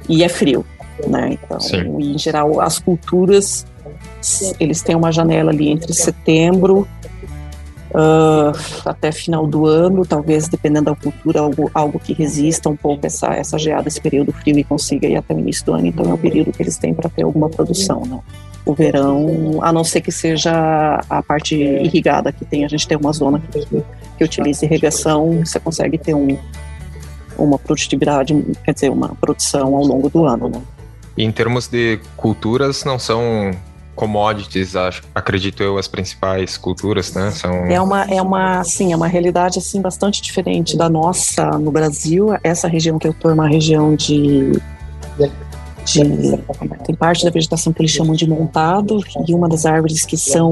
e 0.08 0.24
é 0.24 0.30
frio, 0.30 0.66
né? 1.08 1.38
Então, 1.44 1.60
Sim. 1.60 1.98
em 2.00 2.18
geral, 2.18 2.62
as 2.62 2.80
culturas 2.80 3.66
eles 4.60 4.82
têm 4.82 4.96
uma 4.96 5.12
janela 5.12 5.52
ali 5.52 5.70
entre 5.70 5.94
setembro 5.94 6.88
uh, 7.92 8.58
até 8.86 9.12
final 9.12 9.46
do 9.48 9.66
ano, 9.66 10.06
talvez 10.06 10.48
dependendo 10.48 10.86
da 10.86 10.96
cultura, 10.96 11.40
algo, 11.40 11.72
algo 11.74 12.00
que 12.00 12.14
resista 12.14 12.70
um 12.70 12.76
pouco 12.76 13.06
essa, 13.06 13.28
essa 13.34 13.58
geada, 13.58 13.88
esse 13.88 14.02
período 14.02 14.32
frio 14.32 14.58
e 14.58 14.64
consiga 14.64 15.08
ir 15.08 15.16
até 15.16 15.34
o 15.34 15.40
início 15.40 15.66
do 15.66 15.74
ano. 15.74 15.88
Então 15.88 16.10
é 16.10 16.14
o 16.14 16.18
período 16.18 16.52
que 16.52 16.62
eles 16.62 16.78
têm 16.78 16.94
para 16.94 17.10
ter 17.10 17.24
alguma 17.24 17.50
produção. 17.50 18.04
Né? 18.06 18.20
O 18.66 18.74
verão, 18.74 19.60
a 19.62 19.72
não 19.72 19.84
ser 19.84 20.02
que 20.02 20.12
seja 20.12 21.02
a 21.10 21.24
parte 21.24 21.56
irrigada 21.56 22.32
que 22.32 22.44
tem, 22.44 22.66
a 22.66 22.68
gente 22.68 22.88
tem 22.88 22.98
uma 22.98 23.14
zona 23.14 23.40
que, 23.40 23.66
que 24.18 24.24
utiliza 24.24 24.66
irrigação, 24.66 25.40
você 25.46 25.60
consegue 25.60 25.98
ter 25.98 26.14
um, 26.14 26.38
uma 27.38 27.58
produtividade, 27.58 28.34
quer 28.66 28.74
dizer, 28.74 28.90
uma 28.90 29.10
produção 29.10 29.76
ao 29.76 29.84
longo 29.84 30.10
do 30.10 30.26
ano. 30.26 30.50
Né? 30.50 30.62
Em 31.18 31.32
termos 31.32 31.68
de 31.68 32.00
culturas, 32.16 32.84
não 32.84 33.00
são 33.00 33.52
commodities, 33.98 34.76
acho, 34.76 35.02
acredito 35.14 35.62
eu, 35.62 35.78
as 35.78 35.88
principais 35.88 36.56
culturas, 36.56 37.14
né? 37.14 37.32
São... 37.32 37.52
É 37.66 37.82
uma, 37.82 38.04
é 38.04 38.22
uma, 38.22 38.64
sim, 38.64 38.94
é 38.94 38.96
uma 38.96 39.08
realidade 39.08 39.58
assim 39.58 39.82
bastante 39.82 40.22
diferente 40.22 40.78
da 40.78 40.88
nossa 40.88 41.50
no 41.58 41.72
Brasil. 41.72 42.28
Essa 42.44 42.68
região 42.68 43.00
que 43.00 43.08
eu 43.08 43.12
estou 43.12 43.32
é 43.32 43.34
uma 43.34 43.50
região 43.50 43.96
de, 43.96 44.52
de 45.18 45.32
tem 46.86 46.94
parte 46.96 47.24
da 47.24 47.32
vegetação 47.32 47.72
que 47.72 47.82
eles 47.82 47.92
chamam 47.92 48.14
de 48.14 48.28
montado 48.28 49.00
e 49.26 49.34
uma 49.34 49.48
das 49.48 49.66
árvores 49.66 50.06
que 50.06 50.18
são 50.18 50.52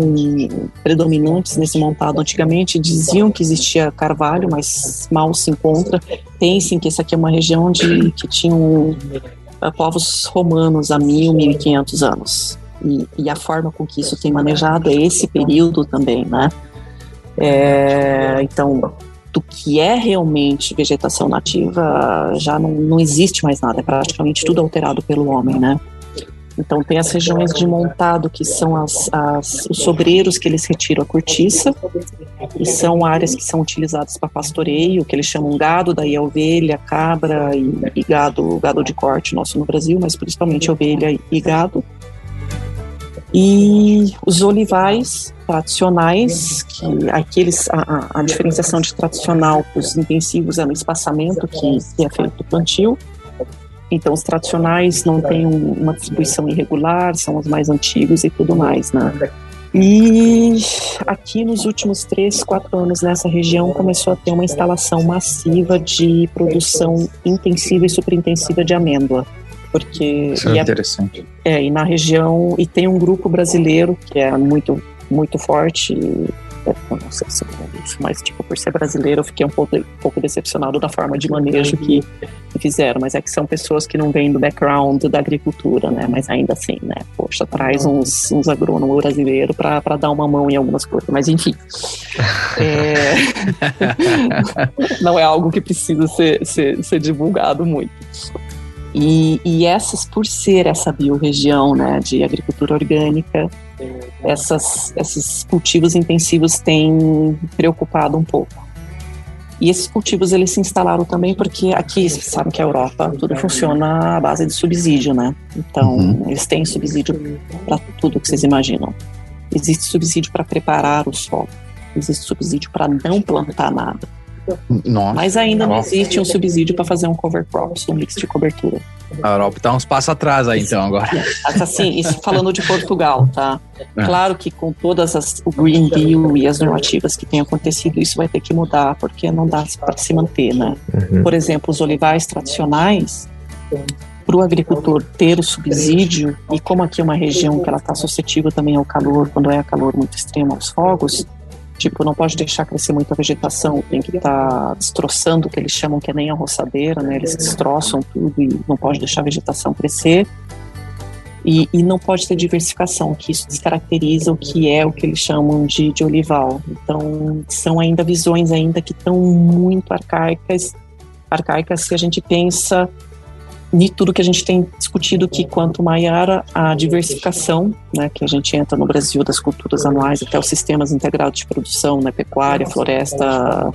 predominantes 0.81 1.57
nesse 1.57 1.77
montado 1.77 2.21
antigamente 2.21 2.79
diziam 2.79 3.29
que 3.29 3.43
existia 3.43 3.91
carvalho, 3.91 4.47
mas 4.49 5.09
mal 5.11 5.33
se 5.33 5.51
encontra. 5.51 5.99
Pensem 6.39 6.79
que 6.79 6.87
essa 6.87 7.01
aqui 7.01 7.13
é 7.13 7.17
uma 7.17 7.29
região 7.29 7.69
de 7.69 8.11
que 8.13 8.27
tinham 8.29 8.91
uh, 8.91 9.71
povos 9.75 10.23
romanos 10.23 10.89
há 10.89 10.97
mil, 10.97 11.33
mil 11.33 11.51
e 11.51 11.55
quinhentos 11.55 12.01
anos 12.01 12.57
e, 12.85 13.07
e, 13.17 13.29
a 13.29 13.35
forma 13.35 13.71
com 13.71 13.85
que 13.85 14.01
isso 14.01 14.19
tem 14.19 14.31
manejado 14.31 14.89
é 14.89 14.93
esse 14.93 15.27
período 15.27 15.83
também, 15.83 16.25
né? 16.25 16.49
É, 17.37 18.37
então, 18.41 18.93
do 19.33 19.41
que 19.41 19.79
é 19.79 19.95
realmente 19.95 20.73
vegetação 20.73 21.27
nativa, 21.27 22.31
já 22.35 22.57
não, 22.57 22.71
não 22.71 22.99
existe 22.99 23.43
mais 23.43 23.59
nada, 23.59 23.81
é 23.81 23.83
praticamente 23.83 24.45
tudo 24.45 24.61
alterado 24.61 25.01
pelo 25.01 25.27
homem, 25.27 25.59
né? 25.59 25.79
Então 26.57 26.81
tem 26.81 26.97
as 26.97 27.11
regiões 27.11 27.51
de 27.51 27.67
montado 27.67 28.29
que 28.29 28.45
são 28.45 28.75
as, 28.77 29.09
as, 29.11 29.67
os 29.69 29.79
sobreiros 29.79 30.37
que 30.37 30.47
eles 30.47 30.65
retiram 30.65 31.03
a 31.03 31.05
cortiça 31.05 31.75
e 32.57 32.65
são 32.65 33.03
áreas 33.03 33.35
que 33.35 33.43
são 33.43 33.59
utilizadas 33.59 34.17
para 34.17 34.29
pastoreio, 34.29 35.03
que 35.03 35.15
eles 35.15 35.25
chamam 35.25 35.57
gado, 35.57 35.93
daí 35.93 36.15
a 36.15 36.21
ovelha, 36.21 36.77
cabra 36.77 37.55
e, 37.55 37.73
e, 37.95 38.03
gado, 38.03 38.57
gado 38.59 38.83
de 38.83 38.93
corte 38.93 39.35
nosso 39.35 39.59
no 39.59 39.65
Brasil, 39.65 39.99
mas 40.01 40.15
principalmente 40.15 40.71
ovelha 40.71 41.19
e 41.29 41.41
gado. 41.41 41.83
E 43.37 44.15
os 44.25 44.41
olivais 44.41 45.33
tradicionais, 45.45 46.63
que 46.63 46.85
aqueles 47.09 47.67
a, 47.69 48.07
a 48.21 48.23
diferenciação 48.23 48.79
de 48.79 48.93
tradicional 48.95 49.61
para 49.73 49.79
os 49.81 49.97
intensivos 49.97 50.57
é 50.57 50.65
no 50.65 50.71
espaçamento 50.71 51.45
que, 51.45 51.77
que 51.97 52.05
é 52.05 52.09
feito 52.09 52.37
do 52.37 52.45
plantio. 52.45 52.97
Então, 53.91 54.13
os 54.13 54.23
tradicionais 54.23 55.03
não 55.03 55.19
têm 55.19 55.45
uma 55.45 55.93
distribuição 55.93 56.47
irregular, 56.47 57.13
são 57.15 57.35
os 57.35 57.45
mais 57.45 57.69
antigos 57.69 58.23
e 58.23 58.29
tudo 58.29 58.55
mais, 58.55 58.93
né? 58.93 59.29
E 59.73 60.55
aqui 61.05 61.43
nos 61.43 61.65
últimos 61.65 62.05
três, 62.05 62.41
quatro 62.41 62.77
anos 62.77 63.01
nessa 63.01 63.27
região 63.27 63.73
começou 63.73 64.13
a 64.13 64.15
ter 64.15 64.31
uma 64.31 64.45
instalação 64.45 65.03
massiva 65.03 65.77
de 65.77 66.29
produção 66.33 67.09
intensiva 67.25 67.85
e 67.85 67.89
superintensiva 67.89 68.63
de 68.63 68.73
amêndoa 68.73 69.27
porque 69.79 70.31
Isso 70.33 70.47
é 70.47 70.57
interessante. 70.57 71.25
É, 71.43 71.61
e 71.61 71.69
na 71.69 71.83
região 71.83 72.55
e 72.57 72.65
tem 72.65 72.87
um 72.87 72.97
grupo 72.97 73.27
brasileiro 73.27 73.97
que 74.05 74.19
é 74.19 74.31
muito 74.37 74.81
muito 75.11 75.37
forte. 75.37 75.93
É, 76.65 76.73
não 76.89 77.11
sei 77.11 77.27
se 77.29 77.43
é 77.43 77.83
isso, 77.83 77.97
mas 77.99 78.21
tipo 78.21 78.43
por 78.43 78.57
ser 78.57 78.71
brasileiro 78.71 79.19
eu 79.19 79.23
fiquei 79.23 79.45
um 79.45 79.49
pouco, 79.49 79.75
um 79.75 79.83
pouco 80.01 80.19
decepcionado 80.19 80.79
da 80.79 80.89
forma 80.89 81.15
de 81.15 81.29
manejo 81.29 81.77
que, 81.77 82.01
que 82.51 82.59
fizeram, 82.59 82.99
mas 82.99 83.13
é 83.13 83.21
que 83.21 83.29
são 83.29 83.45
pessoas 83.45 83.85
que 83.85 83.97
não 83.97 84.11
vêm 84.11 84.31
do 84.31 84.39
background 84.39 85.03
da 85.03 85.19
agricultura, 85.19 85.91
né? 85.91 86.07
Mas 86.09 86.27
ainda 86.27 86.53
assim, 86.53 86.79
né? 86.81 86.95
Poxa, 87.15 87.45
traz 87.45 87.85
uns, 87.85 88.31
uns 88.31 88.47
agrônomos 88.47 88.97
brasileiros 89.03 89.55
para 89.55 89.97
dar 89.97 90.09
uma 90.09 90.27
mão 90.27 90.49
em 90.49 90.55
algumas 90.55 90.85
coisas, 90.85 91.09
mas 91.09 91.27
enfim. 91.27 91.53
É... 92.57 93.15
não 95.03 95.19
é 95.19 95.23
algo 95.23 95.51
que 95.51 95.59
precisa 95.59 96.07
ser, 96.07 96.45
ser, 96.45 96.81
ser 96.81 96.99
divulgado 96.99 97.65
muito. 97.65 97.91
E, 98.97 99.41
e 99.43 99.65
essas, 99.65 100.05
por 100.05 100.25
ser 100.25 100.67
essa 100.67 100.89
biorregião 100.89 101.75
né, 101.75 101.99
de 101.99 102.23
agricultura 102.23 102.75
orgânica, 102.75 103.51
essas, 104.23 104.93
esses 104.95 105.43
cultivos 105.43 105.95
intensivos 105.95 106.59
têm 106.59 107.37
preocupado 107.57 108.17
um 108.17 108.23
pouco. 108.23 108.65
E 109.59 109.69
esses 109.69 109.87
cultivos 109.87 110.31
eles 110.31 110.51
se 110.51 110.61
instalaram 110.61 111.03
também 111.03 111.35
porque 111.35 111.73
aqui, 111.73 112.09
vocês 112.09 112.25
sabem 112.25 112.53
que 112.53 112.61
a 112.61 112.65
Europa 112.65 113.13
tudo 113.19 113.35
funciona 113.35 114.15
à 114.15 114.19
base 114.21 114.45
de 114.45 114.53
subsídio, 114.53 115.13
né? 115.13 115.35
Então, 115.57 115.97
uhum. 115.97 116.23
eles 116.27 116.45
têm 116.47 116.63
subsídio 116.63 117.39
para 117.65 117.77
tudo 117.99 118.17
que 118.19 118.29
vocês 118.29 118.43
imaginam. 118.43 118.93
Existe 119.53 119.83
subsídio 119.83 120.31
para 120.31 120.43
preparar 120.45 121.07
o 121.07 121.13
solo, 121.13 121.49
existe 121.95 122.23
subsídio 122.23 122.69
para 122.71 122.87
não 122.87 123.21
plantar 123.21 123.71
nada. 123.71 124.07
Nossa. 124.85 125.13
Mas 125.13 125.37
ainda 125.37 125.65
não 125.65 125.77
existe 125.77 126.19
um 126.19 126.25
subsídio 126.25 126.75
para 126.75 126.85
fazer 126.85 127.07
um 127.07 127.15
cover 127.15 127.45
crops, 127.51 127.87
um 127.89 127.93
mix 127.93 128.15
de 128.15 128.27
cobertura. 128.27 128.79
A 129.21 129.29
Europa 129.29 129.57
está 129.57 129.73
uns 129.73 129.85
passos 129.85 130.09
atrás 130.09 130.47
aí, 130.47 130.61
então, 130.61 130.81
agora. 130.81 131.07
Assim, 131.45 131.99
isso 131.99 132.19
falando 132.21 132.51
de 132.51 132.61
Portugal, 132.63 133.27
tá? 133.33 133.59
É. 133.95 134.03
Claro 134.03 134.35
que 134.35 134.49
com 134.51 134.73
todas 134.73 135.15
as 135.15 135.41
o 135.45 135.51
Green 135.51 135.89
Deal 135.89 136.35
e 136.35 136.47
as 136.47 136.59
normativas 136.59 137.15
que 137.15 137.25
têm 137.25 137.39
acontecido, 137.39 137.99
isso 137.99 138.17
vai 138.17 138.27
ter 138.27 138.39
que 138.39 138.53
mudar, 138.53 138.95
porque 138.95 139.31
não 139.31 139.47
dá 139.47 139.63
para 139.79 139.97
se 139.97 140.13
manter, 140.13 140.53
né? 140.53 140.75
Uhum. 140.93 141.23
Por 141.23 141.33
exemplo, 141.33 141.71
os 141.71 141.81
olivais 141.81 142.25
tradicionais, 142.25 143.29
para 144.25 144.35
o 144.35 144.41
agricultor 144.41 145.03
ter 145.03 145.39
o 145.39 145.43
subsídio, 145.43 146.35
e 146.51 146.59
como 146.59 146.81
aqui 146.81 146.99
é 146.99 147.03
uma 147.03 147.15
região 147.15 147.59
que 147.59 147.69
ela 147.69 147.77
está 147.77 147.93
suscetível 147.93 148.51
também 148.51 148.75
ao 148.75 148.83
calor, 148.83 149.29
quando 149.29 149.51
é 149.51 149.61
calor 149.61 149.95
muito 149.95 150.17
extremo 150.17 150.53
aos 150.53 150.69
fogos, 150.69 151.27
Tipo, 151.77 152.05
não 152.05 152.13
pode 152.13 152.37
deixar 152.37 152.65
crescer 152.65 152.93
muito 152.93 153.11
a 153.11 153.15
vegetação, 153.15 153.83
tem 153.89 154.01
que 154.01 154.15
estar 154.15 154.49
tá 154.49 154.73
destroçando 154.75 155.49
que 155.49 155.59
eles 155.59 155.71
chamam 155.71 155.99
que 155.99 156.09
é 156.09 156.13
nem 156.13 156.29
a 156.29 156.33
roçadeira, 156.33 157.01
né? 157.01 157.17
Eles 157.17 157.35
destroçam 157.35 157.99
tudo 158.01 158.33
e 158.41 158.61
não 158.67 158.77
pode 158.77 158.99
deixar 158.99 159.21
a 159.21 159.23
vegetação 159.25 159.73
crescer. 159.73 160.25
E, 161.43 161.69
e, 161.71 161.83
não 161.83 161.99
pode 161.99 162.27
ter 162.27 162.35
diversificação, 162.35 163.13
que 163.13 163.31
isso 163.31 163.47
descaracteriza 163.47 164.31
o 164.31 164.37
que 164.37 164.67
é 164.67 164.83
o 164.83 164.91
que 164.91 165.05
eles 165.05 165.19
chamam 165.19 165.67
de, 165.67 165.93
de 165.93 166.03
olival. 166.03 166.59
Então, 166.67 167.43
são 167.47 167.79
ainda 167.79 168.03
visões 168.03 168.51
ainda 168.51 168.81
que 168.81 168.93
estão 168.93 169.15
muito 169.19 169.93
arcaicas, 169.93 170.73
arcaicas 171.29 171.81
se 171.81 171.93
a 171.93 171.97
gente 171.97 172.19
pensa 172.19 172.89
de 173.77 173.91
tudo 173.91 174.13
que 174.13 174.21
a 174.21 174.25
gente 174.25 174.43
tem 174.45 174.67
discutido 174.77 175.27
que 175.27 175.45
quanto 175.45 175.83
maior 175.83 176.43
a 176.53 176.73
diversificação, 176.75 177.73
né, 177.95 178.09
que 178.09 178.23
a 178.23 178.27
gente 178.27 178.55
entra 178.55 178.77
no 178.77 178.85
Brasil 178.85 179.23
das 179.23 179.39
culturas 179.39 179.85
anuais 179.85 180.23
até 180.23 180.39
os 180.39 180.47
sistemas 180.47 180.91
integrados 180.91 181.39
de 181.39 181.45
produção, 181.45 181.99
né, 181.99 182.11
pecuária, 182.11 182.65
floresta, 182.65 183.73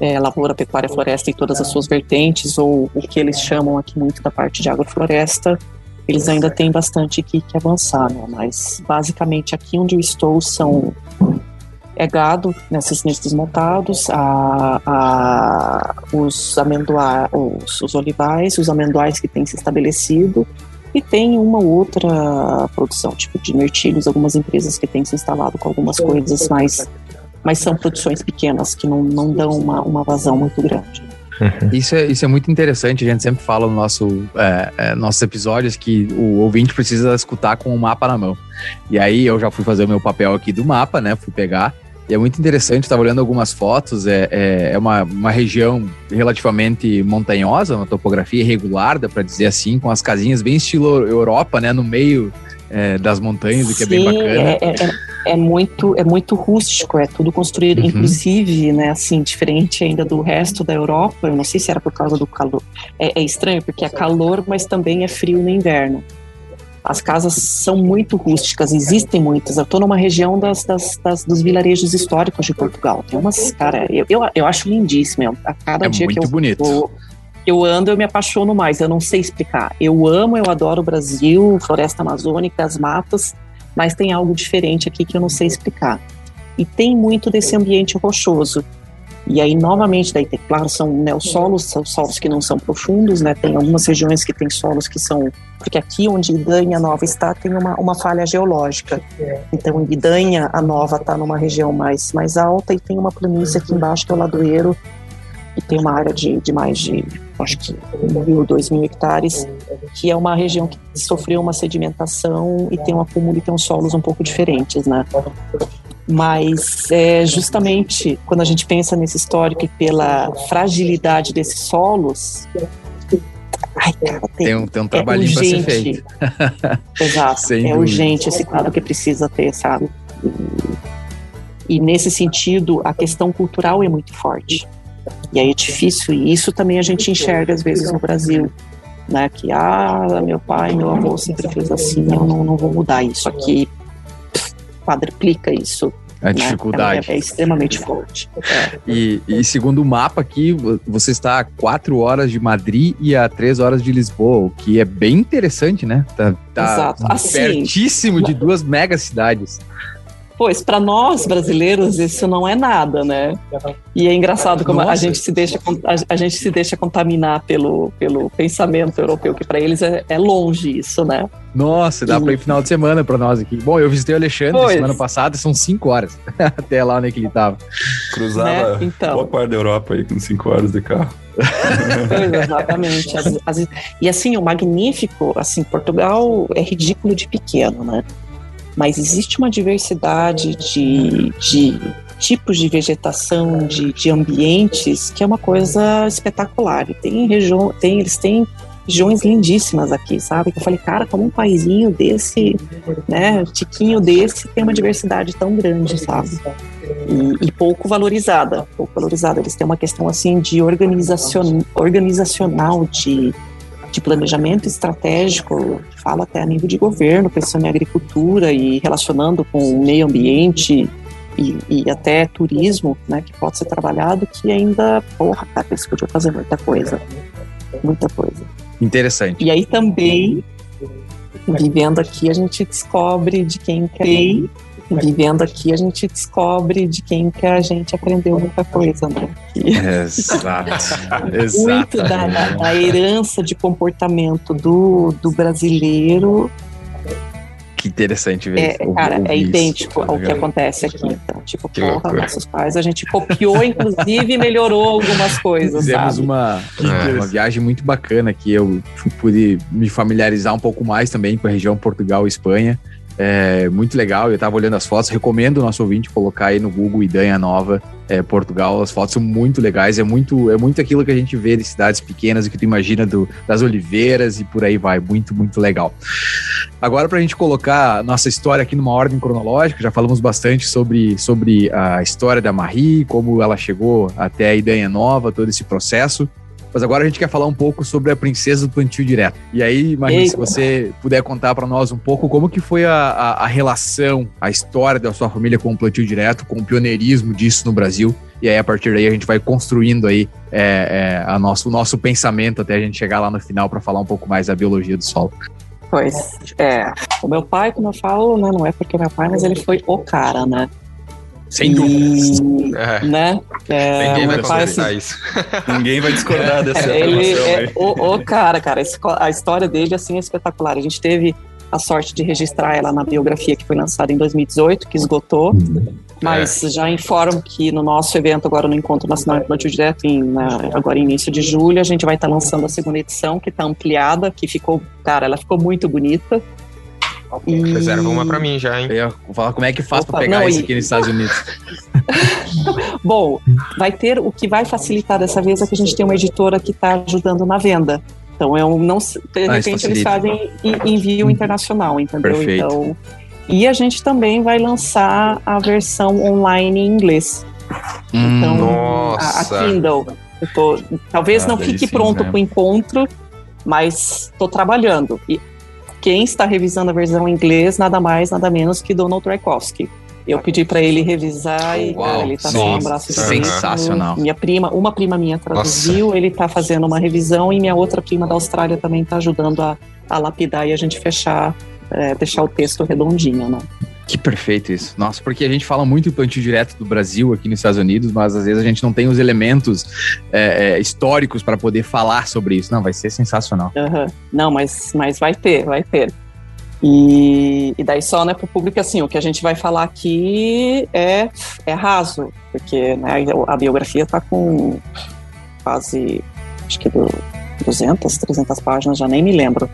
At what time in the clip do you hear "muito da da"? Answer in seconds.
241.62-242.50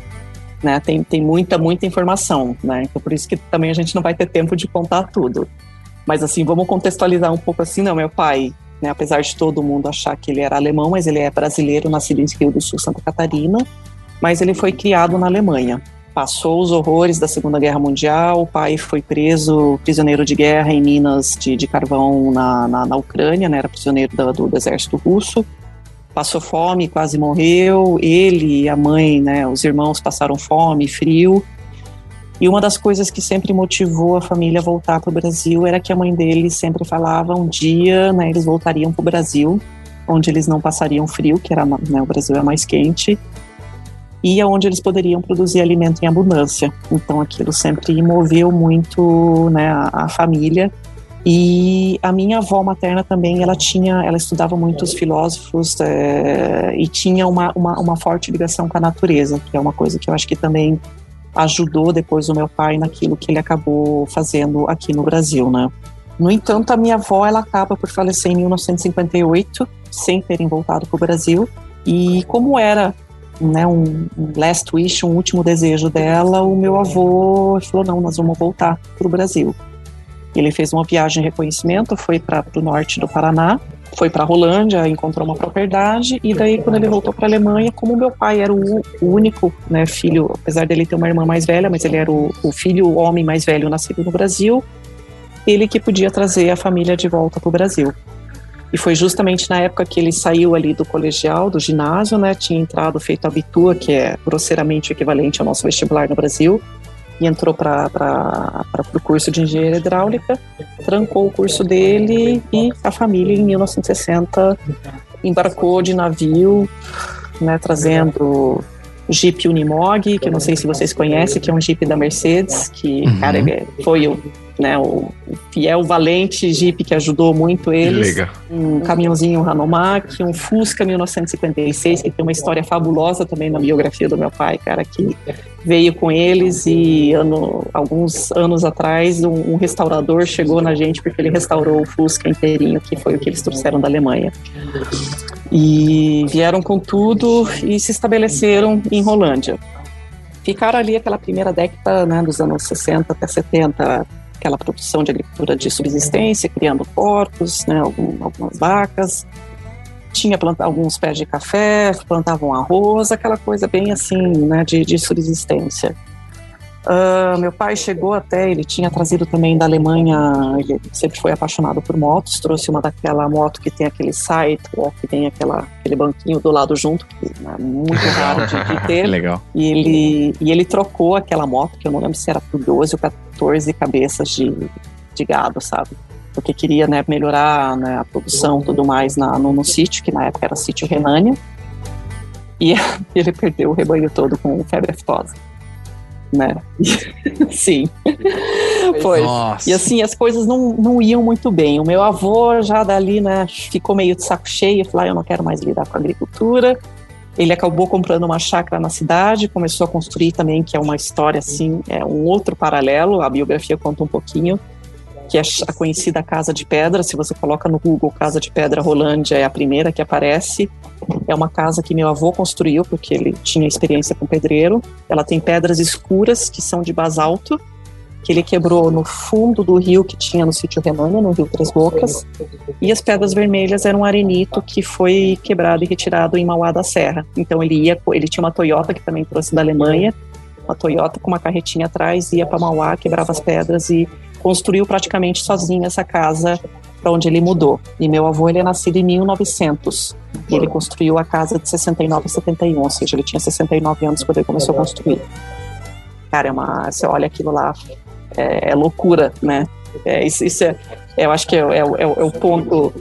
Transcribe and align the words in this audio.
Né, 0.62 0.78
tem, 0.78 1.02
tem 1.02 1.22
muita, 1.22 1.56
muita 1.56 1.86
informação, 1.86 2.54
né, 2.62 2.82
então 2.82 3.00
por 3.00 3.14
isso 3.14 3.26
que 3.26 3.34
também 3.34 3.70
a 3.70 3.72
gente 3.72 3.94
não 3.94 4.02
vai 4.02 4.12
ter 4.12 4.26
tempo 4.26 4.54
de 4.54 4.68
contar 4.68 5.04
tudo. 5.04 5.48
Mas 6.06 6.22
assim, 6.22 6.44
vamos 6.44 6.66
contextualizar 6.66 7.32
um 7.32 7.38
pouco 7.38 7.62
assim, 7.62 7.80
não, 7.80 7.94
meu 7.94 8.10
pai, 8.10 8.52
né, 8.82 8.90
apesar 8.90 9.22
de 9.22 9.34
todo 9.34 9.62
mundo 9.62 9.88
achar 9.88 10.14
que 10.18 10.30
ele 10.30 10.40
era 10.40 10.56
alemão, 10.56 10.90
mas 10.90 11.06
ele 11.06 11.18
é 11.18 11.30
brasileiro, 11.30 11.88
nascido 11.88 12.20
em 12.20 12.26
Rio 12.38 12.50
do 12.50 12.60
Sul, 12.60 12.78
Santa 12.78 13.00
Catarina, 13.00 13.56
mas 14.20 14.42
ele 14.42 14.52
foi 14.52 14.70
criado 14.70 15.16
na 15.16 15.28
Alemanha 15.28 15.80
passou 16.14 16.60
os 16.60 16.70
horrores 16.70 17.18
da 17.18 17.28
Segunda 17.28 17.58
Guerra 17.58 17.78
Mundial. 17.78 18.42
O 18.42 18.46
pai 18.46 18.76
foi 18.76 19.00
preso, 19.00 19.78
prisioneiro 19.82 20.24
de 20.24 20.34
guerra 20.34 20.72
em 20.72 20.80
minas 20.80 21.36
de, 21.38 21.56
de 21.56 21.66
carvão 21.66 22.30
na, 22.30 22.68
na, 22.68 22.86
na, 22.86 22.96
Ucrânia, 22.96 23.48
né? 23.48 23.58
era 23.58 23.68
prisioneiro 23.68 24.14
do, 24.16 24.48
do, 24.48 24.56
exército 24.56 24.96
russo. 24.96 25.44
Passou 26.14 26.40
fome, 26.40 26.88
quase 26.88 27.18
morreu. 27.18 27.98
Ele, 28.00 28.68
a 28.68 28.76
mãe, 28.76 29.20
né, 29.20 29.46
os 29.46 29.64
irmãos 29.64 30.00
passaram 30.00 30.36
fome, 30.36 30.88
frio. 30.88 31.44
E 32.40 32.48
uma 32.48 32.60
das 32.60 32.78
coisas 32.78 33.10
que 33.10 33.20
sempre 33.20 33.52
motivou 33.52 34.16
a 34.16 34.20
família 34.20 34.60
a 34.60 34.62
voltar 34.62 34.98
para 35.00 35.10
o 35.10 35.12
Brasil 35.12 35.66
era 35.66 35.78
que 35.78 35.92
a 35.92 35.96
mãe 35.96 36.14
dele 36.14 36.50
sempre 36.50 36.86
falava 36.86 37.34
um 37.34 37.46
dia 37.46 38.14
né, 38.14 38.30
eles 38.30 38.46
voltariam 38.46 38.90
para 38.90 39.02
o 39.02 39.04
Brasil, 39.04 39.60
onde 40.08 40.30
eles 40.30 40.48
não 40.48 40.58
passariam 40.58 41.06
frio, 41.06 41.38
que 41.38 41.52
era 41.52 41.66
né, 41.66 42.00
o 42.00 42.06
Brasil 42.06 42.34
é 42.36 42.42
mais 42.42 42.64
quente 42.64 43.18
e 44.22 44.40
aonde 44.40 44.66
eles 44.66 44.80
poderiam 44.80 45.20
produzir 45.20 45.60
alimento 45.60 46.02
em 46.02 46.06
abundância. 46.06 46.72
Então 46.90 47.20
aquilo 47.20 47.52
sempre 47.52 48.00
moveu 48.02 48.52
muito 48.52 49.48
né, 49.50 49.70
a, 49.70 50.04
a, 50.04 50.08
família. 50.08 50.70
E 51.24 51.98
a 52.02 52.12
minha 52.12 52.38
avó 52.38 52.62
materna 52.62 53.04
também, 53.04 53.42
ela 53.42 53.54
tinha, 53.54 54.02
ela 54.04 54.16
estudava 54.16 54.56
muitos 54.56 54.94
filósofos 54.94 55.78
é, 55.80 56.74
e 56.76 56.88
tinha 56.88 57.26
uma, 57.26 57.52
uma, 57.54 57.78
uma 57.78 57.96
forte 57.96 58.30
ligação 58.30 58.68
com 58.68 58.78
a 58.78 58.80
natureza, 58.80 59.38
que 59.38 59.56
é 59.56 59.60
uma 59.60 59.72
coisa 59.72 59.98
que 59.98 60.08
eu 60.08 60.14
acho 60.14 60.26
que 60.26 60.34
também 60.34 60.80
ajudou 61.36 61.92
depois 61.92 62.28
o 62.28 62.34
meu 62.34 62.48
pai 62.48 62.78
naquilo 62.78 63.16
que 63.16 63.30
ele 63.30 63.38
acabou 63.38 64.06
fazendo 64.06 64.68
aqui 64.68 64.94
no 64.94 65.02
Brasil, 65.02 65.50
né? 65.50 65.70
No 66.18 66.30
entanto, 66.30 66.70
a 66.72 66.76
minha 66.76 66.96
avó 66.96 67.24
ela 67.24 67.40
acaba 67.40 67.76
por 67.76 67.88
falecer 67.88 68.32
em 68.32 68.36
1958, 68.36 69.66
sem 69.90 70.20
terem 70.20 70.48
voltado 70.48 70.86
para 70.86 70.96
o 70.96 70.98
Brasil. 70.98 71.48
E 71.86 72.22
como 72.24 72.58
era 72.58 72.94
né, 73.40 73.66
um, 73.66 74.06
um 74.18 74.32
last 74.36 74.74
wish, 74.74 75.04
um 75.04 75.16
último 75.16 75.42
desejo 75.42 75.88
dela, 75.88 76.42
o 76.42 76.54
meu 76.54 76.76
avô 76.76 77.58
falou: 77.62 77.86
não, 77.86 78.00
nós 78.02 78.18
vamos 78.18 78.38
voltar 78.38 78.78
para 78.98 79.06
o 79.06 79.10
Brasil. 79.10 79.54
Ele 80.34 80.50
fez 80.50 80.72
uma 80.72 80.84
viagem 80.84 81.22
de 81.22 81.28
reconhecimento, 81.28 81.96
foi 81.96 82.18
para 82.18 82.44
o 82.54 82.60
norte 82.60 83.00
do 83.00 83.08
Paraná, 83.08 83.60
foi 83.96 84.08
para 84.08 84.24
Rolândia, 84.24 84.86
encontrou 84.86 85.26
uma 85.26 85.34
propriedade 85.34 86.20
e 86.22 86.32
daí 86.32 86.62
quando 86.62 86.76
ele 86.76 86.88
voltou 86.88 87.12
para 87.12 87.26
a 87.26 87.28
Alemanha, 87.28 87.72
como 87.72 87.96
meu 87.96 88.10
pai 88.10 88.40
era 88.40 88.52
o, 88.52 88.82
único 89.02 89.52
né, 89.68 89.84
filho, 89.86 90.30
apesar 90.34 90.66
dele 90.66 90.86
ter 90.86 90.94
uma 90.94 91.08
irmã 91.08 91.26
mais 91.26 91.44
velha, 91.44 91.68
mas 91.68 91.84
ele 91.84 91.96
era 91.96 92.10
o, 92.10 92.32
o 92.42 92.52
filho, 92.52 92.86
o 92.86 92.96
homem 92.96 93.24
mais 93.24 93.44
velho 93.44 93.68
nascido 93.68 94.04
no 94.04 94.10
Brasil, 94.10 94.62
ele 95.46 95.66
que 95.66 95.80
podia 95.80 96.10
trazer 96.10 96.50
a 96.50 96.56
família 96.56 96.96
de 96.96 97.08
volta 97.08 97.40
para 97.40 97.48
o 97.48 97.52
Brasil. 97.52 97.92
E 98.72 98.78
foi 98.78 98.94
justamente 98.94 99.50
na 99.50 99.58
época 99.58 99.84
que 99.84 99.98
ele 99.98 100.12
saiu 100.12 100.54
ali 100.54 100.72
do 100.72 100.84
colegial, 100.84 101.50
do 101.50 101.58
ginásio, 101.58 102.16
né? 102.16 102.34
Tinha 102.36 102.60
entrado, 102.60 103.00
feito 103.00 103.26
Abitua, 103.26 103.74
que 103.74 103.92
é 103.92 104.16
grosseiramente 104.24 104.92
o 104.92 104.92
equivalente 104.92 105.40
ao 105.40 105.44
nosso 105.44 105.64
vestibular 105.64 106.08
no 106.08 106.14
Brasil, 106.14 106.62
e 107.20 107.26
entrou 107.26 107.54
para 107.54 107.90
o 108.94 109.00
curso 109.00 109.30
de 109.30 109.42
engenharia 109.42 109.76
hidráulica, 109.76 110.38
trancou 110.84 111.26
o 111.26 111.30
curso 111.30 111.62
dele 111.62 112.42
e 112.52 112.72
a 112.82 112.90
família, 112.90 113.34
em 113.36 113.44
1960, 113.44 114.58
embarcou 115.22 115.82
de 115.82 115.94
navio, 115.94 116.68
né? 117.40 117.58
Trazendo 117.58 118.64
o 119.08 119.12
Jeep 119.12 119.46
Unimog, 119.48 120.18
que 120.18 120.28
eu 120.28 120.32
não 120.32 120.40
sei 120.40 120.56
se 120.56 120.66
vocês 120.66 120.92
conhecem, 120.92 121.42
que 121.42 121.50
é 121.50 121.54
um 121.54 121.60
Jeep 121.60 121.84
da 121.84 121.96
Mercedes, 121.96 122.68
que, 122.72 123.02
uhum. 123.02 123.20
cara, 123.20 123.38
foi 123.84 124.06
o 124.06 124.18
né, 124.60 124.78
o 124.78 125.10
fiel 125.52 125.82
valente 125.82 126.52
Jeep 126.52 126.84
que 126.84 126.94
ajudou 126.94 127.34
muito 127.34 127.72
eles. 127.72 128.16
Um 128.50 128.80
caminhãozinho 128.80 129.48
Hanomag, 129.48 130.22
um 130.22 130.32
Fusca 130.32 130.84
1956, 130.84 132.02
que 132.02 132.10
tem 132.10 132.22
uma 132.22 132.32
história 132.32 132.62
fabulosa 132.62 133.24
também 133.24 133.50
na 133.50 133.58
biografia 133.58 134.08
do 134.08 134.16
meu 134.16 134.30
pai, 134.30 134.58
cara, 134.58 134.84
que 134.84 135.16
veio 135.64 135.94
com 135.94 136.10
eles 136.10 136.66
e 136.66 137.12
ano, 137.12 137.66
alguns 137.72 138.32
anos 138.32 138.64
atrás 138.64 139.22
um, 139.24 139.52
um 139.52 139.56
restaurador 139.56 140.24
chegou 140.24 140.62
na 140.62 140.74
gente 140.74 141.02
porque 141.02 141.20
ele 141.20 141.30
restaurou 141.30 141.82
o 141.82 141.86
Fusca 141.86 142.28
inteirinho, 142.28 142.80
que 142.80 142.96
foi 142.96 143.14
o 143.14 143.18
que 143.18 143.28
eles 143.28 143.42
trouxeram 143.42 143.80
da 143.80 143.88
Alemanha. 143.88 144.32
E 145.50 146.24
vieram 146.30 146.62
com 146.62 146.78
tudo 146.78 147.48
e 147.64 147.78
se 147.80 147.90
estabeleceram 147.90 148.80
em 148.90 149.02
Rolândia 149.02 149.58
ficaram 150.42 150.78
ali 150.78 150.96
aquela 150.96 151.18
primeira 151.18 151.52
década, 151.52 152.06
né, 152.06 152.22
dos 152.22 152.40
anos 152.40 152.64
60 152.64 153.12
até 153.12 153.26
70, 153.26 154.06
aquela 154.40 154.56
produção 154.56 155.04
de 155.04 155.10
agricultura 155.10 155.54
de 155.54 155.70
subsistência, 155.70 156.48
criando 156.48 156.82
porcos, 156.86 157.66
né, 157.66 157.78
algumas 157.80 158.58
vacas. 158.58 159.26
Tinha 160.12 160.38
planta, 160.38 160.64
alguns 160.64 160.98
pés 160.98 161.18
de 161.18 161.26
café, 161.26 161.92
plantavam 162.08 162.52
arroz, 162.54 163.12
aquela 163.12 163.36
coisa 163.36 163.68
bem 163.68 163.92
assim, 163.92 164.20
né, 164.46 164.64
de, 164.64 164.84
de 164.84 164.98
subsistência. 164.98 165.94
Uh, 166.86 167.38
meu 167.38 167.52
pai 167.52 167.76
chegou 167.76 168.14
até, 168.14 168.50
ele 168.50 168.64
tinha 168.64 168.90
trazido 168.90 169.26
também 169.26 169.56
da 169.56 169.66
Alemanha, 169.66 170.56
ele 170.58 170.80
sempre 170.92 171.20
foi 171.20 171.30
apaixonado 171.30 171.82
por 171.82 171.94
motos, 171.94 172.40
trouxe 172.40 172.70
uma 172.70 172.80
daquela 172.80 173.28
moto 173.28 173.60
que 173.60 173.70
tem 173.70 173.86
aquele 173.86 174.14
sidewalk, 174.14 174.96
que 174.98 175.06
tem 175.06 175.26
aquela, 175.26 175.68
aquele 175.78 175.94
banquinho 175.94 176.40
do 176.40 176.50
lado 176.50 176.74
junto, 176.74 177.04
que 177.06 177.26
é 177.26 177.62
muito 177.62 178.00
raro 178.00 178.46
de, 178.46 178.86
ter. 178.86 179.04
Legal. 179.06 179.42
E 179.54 179.70
ele, 179.70 180.34
e 180.40 180.50
ele 180.50 180.64
trocou 180.64 181.16
aquela 181.16 181.46
moto, 181.46 181.76
que 181.78 181.86
eu 181.86 181.92
não 181.92 182.00
lembro 182.00 182.16
se 182.16 182.30
era 182.30 182.40
por 182.40 182.58
12 182.58 182.94
ou 182.94 182.98
14 182.98 183.72
cabeças 183.74 184.30
de, 184.30 184.50
de 185.14 185.24
gado, 185.26 185.60
sabe? 185.60 185.90
Porque 186.32 186.54
queria 186.54 186.86
né, 186.86 187.04
melhorar 187.06 187.76
né, 187.76 187.98
a 187.98 188.04
produção 188.06 188.60
e 188.60 188.64
tudo 188.64 188.86
mais 188.86 189.16
na, 189.16 189.38
no, 189.38 189.52
no 189.52 189.64
sítio, 189.64 190.02
que 190.02 190.10
na 190.10 190.26
época 190.26 190.46
era 190.46 190.56
sítio 190.56 190.88
Renânia. 190.88 191.34
E 192.58 192.72
ele 193.14 193.32
perdeu 193.32 193.70
o 193.70 193.74
rebanho 193.74 194.08
todo 194.08 194.38
com 194.38 194.64
febre 194.64 194.92
aftosa 194.92 195.34
né? 196.32 196.56
Sim. 197.50 197.88
Foi. 199.00 199.22
Nossa. 199.22 199.68
E 199.68 199.72
assim, 199.72 200.02
as 200.02 200.14
coisas 200.14 200.46
não, 200.46 200.74
não 200.74 201.02
iam 201.02 201.22
muito 201.22 201.50
bem. 201.50 201.80
O 201.80 201.84
meu 201.84 202.02
avô 202.02 202.60
já 202.62 202.84
dali, 202.84 203.20
né, 203.20 203.46
ficou 203.48 203.94
meio 203.94 204.14
de 204.14 204.24
saco 204.24 204.48
cheio, 204.48 204.84
falou: 204.84 205.04
ah, 205.04 205.08
eu 205.08 205.14
não 205.14 205.24
quero 205.24 205.42
mais 205.42 205.60
lidar 205.60 205.86
com 205.86 205.96
a 205.96 206.00
agricultura. 206.00 206.78
Ele 207.38 207.52
acabou 207.52 207.86
comprando 207.86 208.24
uma 208.24 208.38
chácara 208.38 208.80
na 208.80 208.90
cidade, 208.90 209.48
começou 209.48 209.84
a 209.86 209.88
construir 209.88 210.32
também, 210.32 210.62
que 210.62 210.76
é 210.76 210.80
uma 210.80 210.96
história 210.96 211.38
assim, 211.38 211.80
é 211.88 212.04
um 212.04 212.24
outro 212.24 212.56
paralelo, 212.56 213.22
a 213.22 213.30
biografia 213.30 213.78
conta 213.78 214.02
um 214.02 214.06
pouquinho, 214.06 214.58
que 215.30 215.38
é 215.38 215.42
a 215.68 215.72
conhecida 215.72 216.24
Casa 216.24 216.52
de 216.52 216.66
Pedra. 216.66 217.04
Se 217.04 217.16
você 217.16 217.32
coloca 217.32 217.68
no 217.68 217.78
Google 217.78 218.10
Casa 218.10 218.40
de 218.40 218.50
Pedra 218.50 218.82
Rolândia, 218.82 219.36
é 219.36 219.44
a 219.44 219.50
primeira 219.50 219.92
que 219.92 220.02
aparece. 220.02 220.68
É 221.28 221.34
uma 221.34 221.48
casa 221.48 221.82
que 221.82 221.94
meu 221.94 222.08
avô 222.08 222.32
construiu, 222.32 222.84
porque 222.84 223.14
ele 223.14 223.32
tinha 223.44 223.66
experiência 223.68 224.12
com 224.12 224.26
pedreiro. 224.26 224.82
Ela 225.08 225.22
tem 225.22 225.38
pedras 225.38 225.78
escuras, 225.78 226.50
que 226.50 226.60
são 226.60 226.82
de 226.82 226.92
basalto, 226.92 227.60
que 228.24 228.32
ele 228.32 228.42
quebrou 228.42 228.90
no 228.90 229.04
fundo 229.04 229.62
do 229.62 229.76
rio 229.76 230.02
que 230.02 230.16
tinha 230.16 230.44
no 230.44 230.52
sítio 230.52 230.82
Renânia, 230.84 231.22
no 231.22 231.30
rio 231.30 231.48
Três 231.50 231.70
Bocas. 231.70 232.26
E 232.82 232.90
as 232.90 233.00
pedras 233.00 233.32
vermelhas 233.32 233.84
eram 233.84 234.04
arenito 234.04 234.60
que 234.60 234.82
foi 234.82 235.38
quebrado 235.44 235.84
e 235.84 235.86
retirado 235.86 236.36
em 236.36 236.44
Mauá 236.44 236.72
da 236.72 236.82
Serra. 236.82 237.24
Então 237.36 237.62
ele 237.62 237.84
ia, 237.84 237.96
ele 238.12 238.26
tinha 238.26 238.42
uma 238.42 238.50
Toyota 238.50 238.92
que 238.92 239.00
também 239.00 239.24
trouxe 239.24 239.54
da 239.54 239.60
Alemanha, 239.60 240.12
uma 240.64 240.74
Toyota 240.74 241.20
com 241.20 241.30
uma 241.30 241.38
carretinha 241.38 241.86
atrás, 241.86 242.32
ia 242.32 242.44
para 242.44 242.58
Mauá, 242.58 242.96
quebrava 242.96 243.30
as 243.30 243.38
pedras 243.38 243.90
e 243.90 244.08
construiu 244.42 244.86
praticamente 244.86 245.42
sozinho 245.42 245.84
essa 245.84 246.04
casa 246.04 246.58
para 247.00 247.10
onde 247.10 247.28
ele 247.28 247.40
mudou. 247.40 247.80
E 247.98 248.08
meu 248.08 248.26
avô 248.26 248.48
ele 248.48 248.58
é 248.58 248.62
nascido 248.62 248.96
em 248.96 249.04
1900 249.04 250.16
e 250.48 250.54
ele 250.54 250.66
construiu 250.66 251.18
a 251.18 251.24
casa 251.24 251.58
de 251.58 251.68
69 251.68 252.26
a 252.26 252.28
71, 252.28 252.80
ou 252.80 252.90
seja, 252.90 253.16
ele 253.16 253.22
tinha 253.22 253.40
69 253.40 254.06
anos 254.06 254.22
quando 254.22 254.38
ele 254.38 254.44
começou 254.44 254.74
a 254.74 254.78
construir. 254.78 255.20
cara, 256.30 256.48
é 256.48 256.52
uma, 256.52 256.90
você 256.90 257.06
olha 257.06 257.26
aquilo 257.26 257.50
lá, 257.50 257.72
é, 258.36 258.70
é 258.70 258.74
loucura, 258.74 259.32
né? 259.42 259.66
É, 260.04 260.24
isso, 260.24 260.44
isso 260.44 260.64
é, 260.64 260.76
eu 261.16 261.30
acho 261.30 261.46
que 261.46 261.56
é, 261.56 261.60
é, 261.60 261.78
é, 261.78 262.02
é 262.02 262.24
o 262.24 262.30
ponto. 262.30 262.92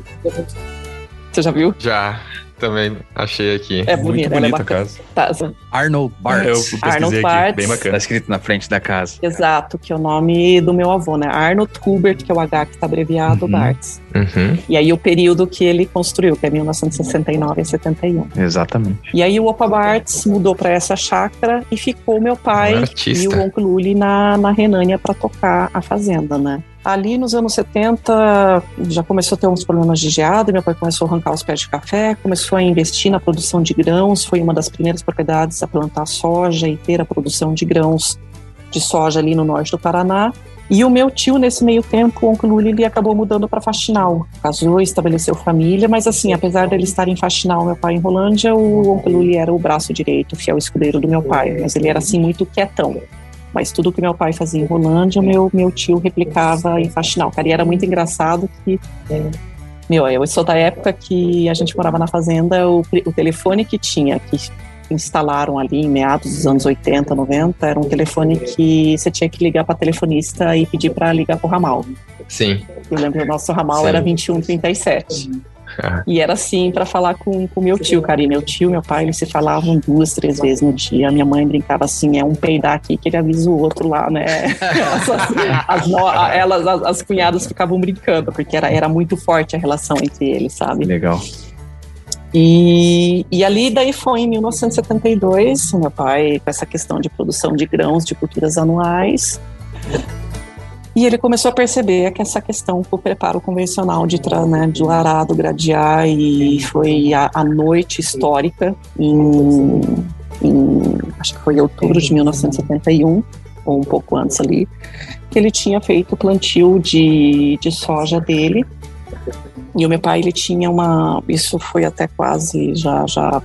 Você 1.31 1.41
já 1.41 1.51
viu? 1.51 1.73
Já. 1.77 2.19
Também 2.59 2.97
achei 3.15 3.55
aqui. 3.55 3.83
É 3.87 3.95
bonita, 3.95 4.29
Muito 4.29 4.41
bonita 4.41 4.57
é 4.57 4.61
a 4.61 4.65
casa. 4.65 4.99
Tá. 5.15 5.31
Arnold 5.71 6.13
Bart. 6.19 6.45
Eu 6.45 6.61
Arnold 6.81 7.21
Bart. 7.21 7.55
bem 7.55 7.67
bacana. 7.67 7.91
Tá 7.91 7.97
escrito 7.97 8.29
na 8.29 8.39
frente 8.39 8.69
da 8.69 8.79
casa. 8.79 9.17
Exato, 9.21 9.77
que 9.77 9.93
é 9.93 9.95
o 9.95 9.99
nome 9.99 10.59
do 10.61 10.73
meu 10.73 10.91
avô, 10.91 11.17
né? 11.17 11.27
Arnold 11.31 11.71
Hubert, 11.85 12.17
que 12.17 12.31
é 12.31 12.35
o 12.35 12.39
H 12.39 12.65
que 12.65 12.77
tá 12.77 12.85
abreviado, 12.85 13.45
uhum. 13.45 13.51
Bartz. 13.51 14.01
Uhum. 14.13 14.57
E 14.67 14.75
aí 14.75 14.91
o 14.91 14.97
período 14.97 15.47
que 15.47 15.63
ele 15.63 15.85
construiu, 15.85 16.35
que 16.35 16.45
é 16.45 16.49
1969 16.49 17.61
e 17.61 17.65
71. 17.65 18.27
Exatamente. 18.37 18.99
E 19.13 19.23
aí 19.23 19.39
o 19.39 19.45
Opa 19.45 19.67
Bartz 19.67 20.25
mudou 20.25 20.55
para 20.55 20.69
essa 20.69 20.95
chácara 20.95 21.63
e 21.71 21.77
ficou 21.77 22.19
meu 22.19 22.35
pai 22.35 22.75
um 22.75 22.83
e 23.07 23.27
o 23.27 23.39
Oncle 23.39 23.63
Luli 23.63 23.95
na, 23.95 24.37
na 24.37 24.51
Renânia 24.51 24.97
para 24.99 25.13
tocar 25.13 25.69
a 25.73 25.81
fazenda, 25.81 26.37
né? 26.37 26.61
Ali 26.89 27.19
nos 27.19 27.35
anos 27.35 27.53
70 27.53 28.63
já 28.87 29.03
começou 29.03 29.35
a 29.35 29.39
ter 29.39 29.45
uns 29.45 29.63
problemas 29.63 29.99
de 29.99 30.09
geada, 30.09 30.51
meu 30.51 30.63
pai 30.63 30.73
começou 30.73 31.05
a 31.05 31.11
arrancar 31.11 31.33
os 31.33 31.43
pés 31.43 31.59
de 31.59 31.69
café, 31.69 32.15
começou 32.15 32.57
a 32.57 32.63
investir 32.63 33.11
na 33.11 33.19
produção 33.19 33.61
de 33.61 33.75
grãos, 33.75 34.25
foi 34.25 34.41
uma 34.41 34.55
das 34.55 34.69
primeiras 34.69 35.03
propriedades 35.03 35.61
a 35.61 35.67
plantar 35.67 36.07
soja 36.07 36.67
e 36.67 36.75
ter 36.77 36.99
a 36.99 37.05
produção 37.05 37.53
de 37.53 37.63
grãos 37.63 38.17
de 38.71 38.81
soja 38.81 39.19
ali 39.19 39.35
no 39.35 39.45
norte 39.45 39.69
do 39.69 39.77
Paraná. 39.77 40.33
E 40.67 40.83
o 40.83 40.89
meu 40.89 41.11
tio, 41.11 41.37
nesse 41.37 41.63
meio 41.63 41.83
tempo, 41.83 42.25
o 42.25 42.31
Oncle 42.31 42.49
Luli, 42.49 42.69
ele 42.69 42.85
acabou 42.85 43.13
mudando 43.13 43.47
para 43.47 43.61
Faxinal. 43.61 44.25
Casou, 44.41 44.81
estabeleceu 44.81 45.35
família, 45.35 45.87
mas 45.87 46.07
assim, 46.07 46.33
apesar 46.33 46.67
dele 46.67 46.85
estar 46.85 47.07
em 47.07 47.15
Faxinal, 47.15 47.65
meu 47.65 47.75
pai 47.75 47.93
em 47.93 47.99
Rolândia, 47.99 48.55
o 48.55 48.95
Oncle 48.95 49.13
Luli 49.13 49.37
era 49.37 49.53
o 49.53 49.59
braço 49.59 49.93
direito, 49.93 50.35
fiel 50.35 50.57
escudeiro 50.57 50.99
do 50.99 51.07
meu 51.07 51.21
pai. 51.21 51.55
Mas 51.59 51.75
ele 51.75 51.87
era 51.87 51.99
assim, 51.99 52.19
muito 52.19 52.47
quietão. 52.47 52.99
Mas 53.53 53.71
tudo 53.71 53.91
que 53.91 54.01
meu 54.01 54.13
pai 54.13 54.31
fazia 54.33 54.61
em 54.61 54.65
Rolândia, 54.65 55.21
meu, 55.21 55.49
meu 55.53 55.71
tio 55.71 55.97
replicava 55.97 56.79
em 56.79 56.89
Faxinal. 56.89 57.31
Cara, 57.31 57.47
e 57.47 57.51
era 57.51 57.65
muito 57.65 57.85
engraçado 57.85 58.49
que. 58.63 58.79
Meu, 59.89 60.07
eu 60.07 60.25
sou 60.27 60.43
da 60.43 60.55
época 60.55 60.93
que 60.93 61.49
a 61.49 61.53
gente 61.55 61.75
morava 61.75 61.97
na 61.97 62.05
fazenda, 62.05 62.69
o, 62.69 62.81
o 63.05 63.11
telefone 63.11 63.65
que 63.65 63.77
tinha, 63.77 64.19
que 64.19 64.37
instalaram 64.91 65.57
ali 65.57 65.81
em 65.81 65.89
meados 65.89 66.31
dos 66.31 66.47
anos 66.47 66.65
80, 66.65 67.13
90, 67.15 67.67
era 67.67 67.79
um 67.79 67.83
telefone 67.83 68.37
que 68.37 68.97
você 68.97 69.09
tinha 69.09 69.29
que 69.29 69.43
ligar 69.43 69.63
para 69.63 69.75
telefonista 69.75 70.55
e 70.55 70.65
pedir 70.65 70.91
para 70.91 71.11
ligar 71.11 71.37
para 71.37 71.47
o 71.47 71.49
ramal. 71.49 71.85
Sim. 72.27 72.63
Eu 72.89 72.97
lembro 72.99 73.19
que 73.19 73.25
o 73.25 73.27
nosso 73.27 73.51
ramal 73.51 73.81
Sim. 73.81 73.87
era 73.87 74.01
2137. 74.01 75.31
E 76.05 76.19
era 76.19 76.33
assim 76.33 76.71
para 76.71 76.85
falar 76.85 77.15
com 77.15 77.47
o 77.55 77.61
meu 77.61 77.77
tio, 77.77 78.01
cara. 78.01 78.21
E 78.21 78.27
meu 78.27 78.41
tio, 78.41 78.69
meu 78.69 78.81
pai, 78.81 79.03
eles 79.03 79.17
se 79.17 79.25
falavam 79.25 79.79
duas, 79.85 80.13
três 80.13 80.39
vezes 80.39 80.61
no 80.61 80.73
dia. 80.73 81.11
Minha 81.11 81.25
mãe 81.25 81.47
brincava 81.47 81.85
assim: 81.85 82.17
é 82.17 82.23
um 82.23 82.35
peidar 82.35 82.73
aqui 82.73 82.97
que 82.97 83.09
ele 83.09 83.17
avisa 83.17 83.49
o 83.49 83.59
outro 83.59 83.87
lá, 83.87 84.09
né? 84.09 84.25
as, 84.93 85.09
as, 85.09 85.29
as, 85.67 86.33
elas, 86.33 86.67
as, 86.67 86.83
as 86.83 87.01
cunhadas 87.01 87.47
ficavam 87.47 87.79
brincando, 87.79 88.31
porque 88.31 88.55
era, 88.55 88.69
era 88.71 88.89
muito 88.89 89.15
forte 89.17 89.55
a 89.55 89.59
relação 89.59 89.97
entre 89.97 90.29
eles, 90.29 90.53
sabe? 90.53 90.85
Legal. 90.85 91.19
E, 92.33 93.25
e 93.31 93.43
ali 93.43 93.71
daí 93.71 93.91
foi 93.91 94.21
em 94.21 94.29
1972, 94.29 95.73
meu 95.73 95.89
pai 95.89 96.39
com 96.39 96.49
essa 96.49 96.65
questão 96.65 96.99
de 96.99 97.09
produção 97.09 97.55
de 97.55 97.65
grãos 97.65 98.05
de 98.05 98.13
culturas 98.13 98.55
anuais 98.55 99.39
e 100.95 101.05
ele 101.05 101.17
começou 101.17 101.49
a 101.49 101.53
perceber 101.53 102.11
que 102.11 102.21
essa 102.21 102.41
questão 102.41 102.81
do 102.81 102.97
preparo 102.97 103.39
convencional 103.39 104.07
de, 104.07 104.19
né, 104.47 104.67
de 104.67 104.83
arado, 104.87 105.35
gradear, 105.35 106.07
e 106.07 106.59
foi 106.61 107.13
a, 107.13 107.29
a 107.33 107.43
noite 107.43 108.01
histórica, 108.01 108.75
em, 108.97 109.81
em, 110.41 110.81
acho 111.19 111.35
que 111.35 111.39
foi 111.41 111.61
outubro 111.61 111.99
de 111.99 112.13
1971, 112.13 113.23
ou 113.65 113.79
um 113.79 113.83
pouco 113.83 114.17
antes 114.17 114.39
ali, 114.39 114.67
que 115.29 115.37
ele 115.37 115.51
tinha 115.51 115.79
feito 115.79 116.13
o 116.13 116.17
plantio 116.17 116.79
de, 116.79 117.57
de 117.61 117.71
soja 117.71 118.19
dele. 118.19 118.65
E 119.77 119.85
o 119.85 119.89
meu 119.89 119.99
pai, 119.99 120.19
ele 120.19 120.31
tinha 120.31 120.69
uma. 120.69 121.23
Isso 121.29 121.59
foi 121.59 121.85
até 121.85 122.07
quase 122.07 122.73
já, 122.75 123.05
já 123.05 123.41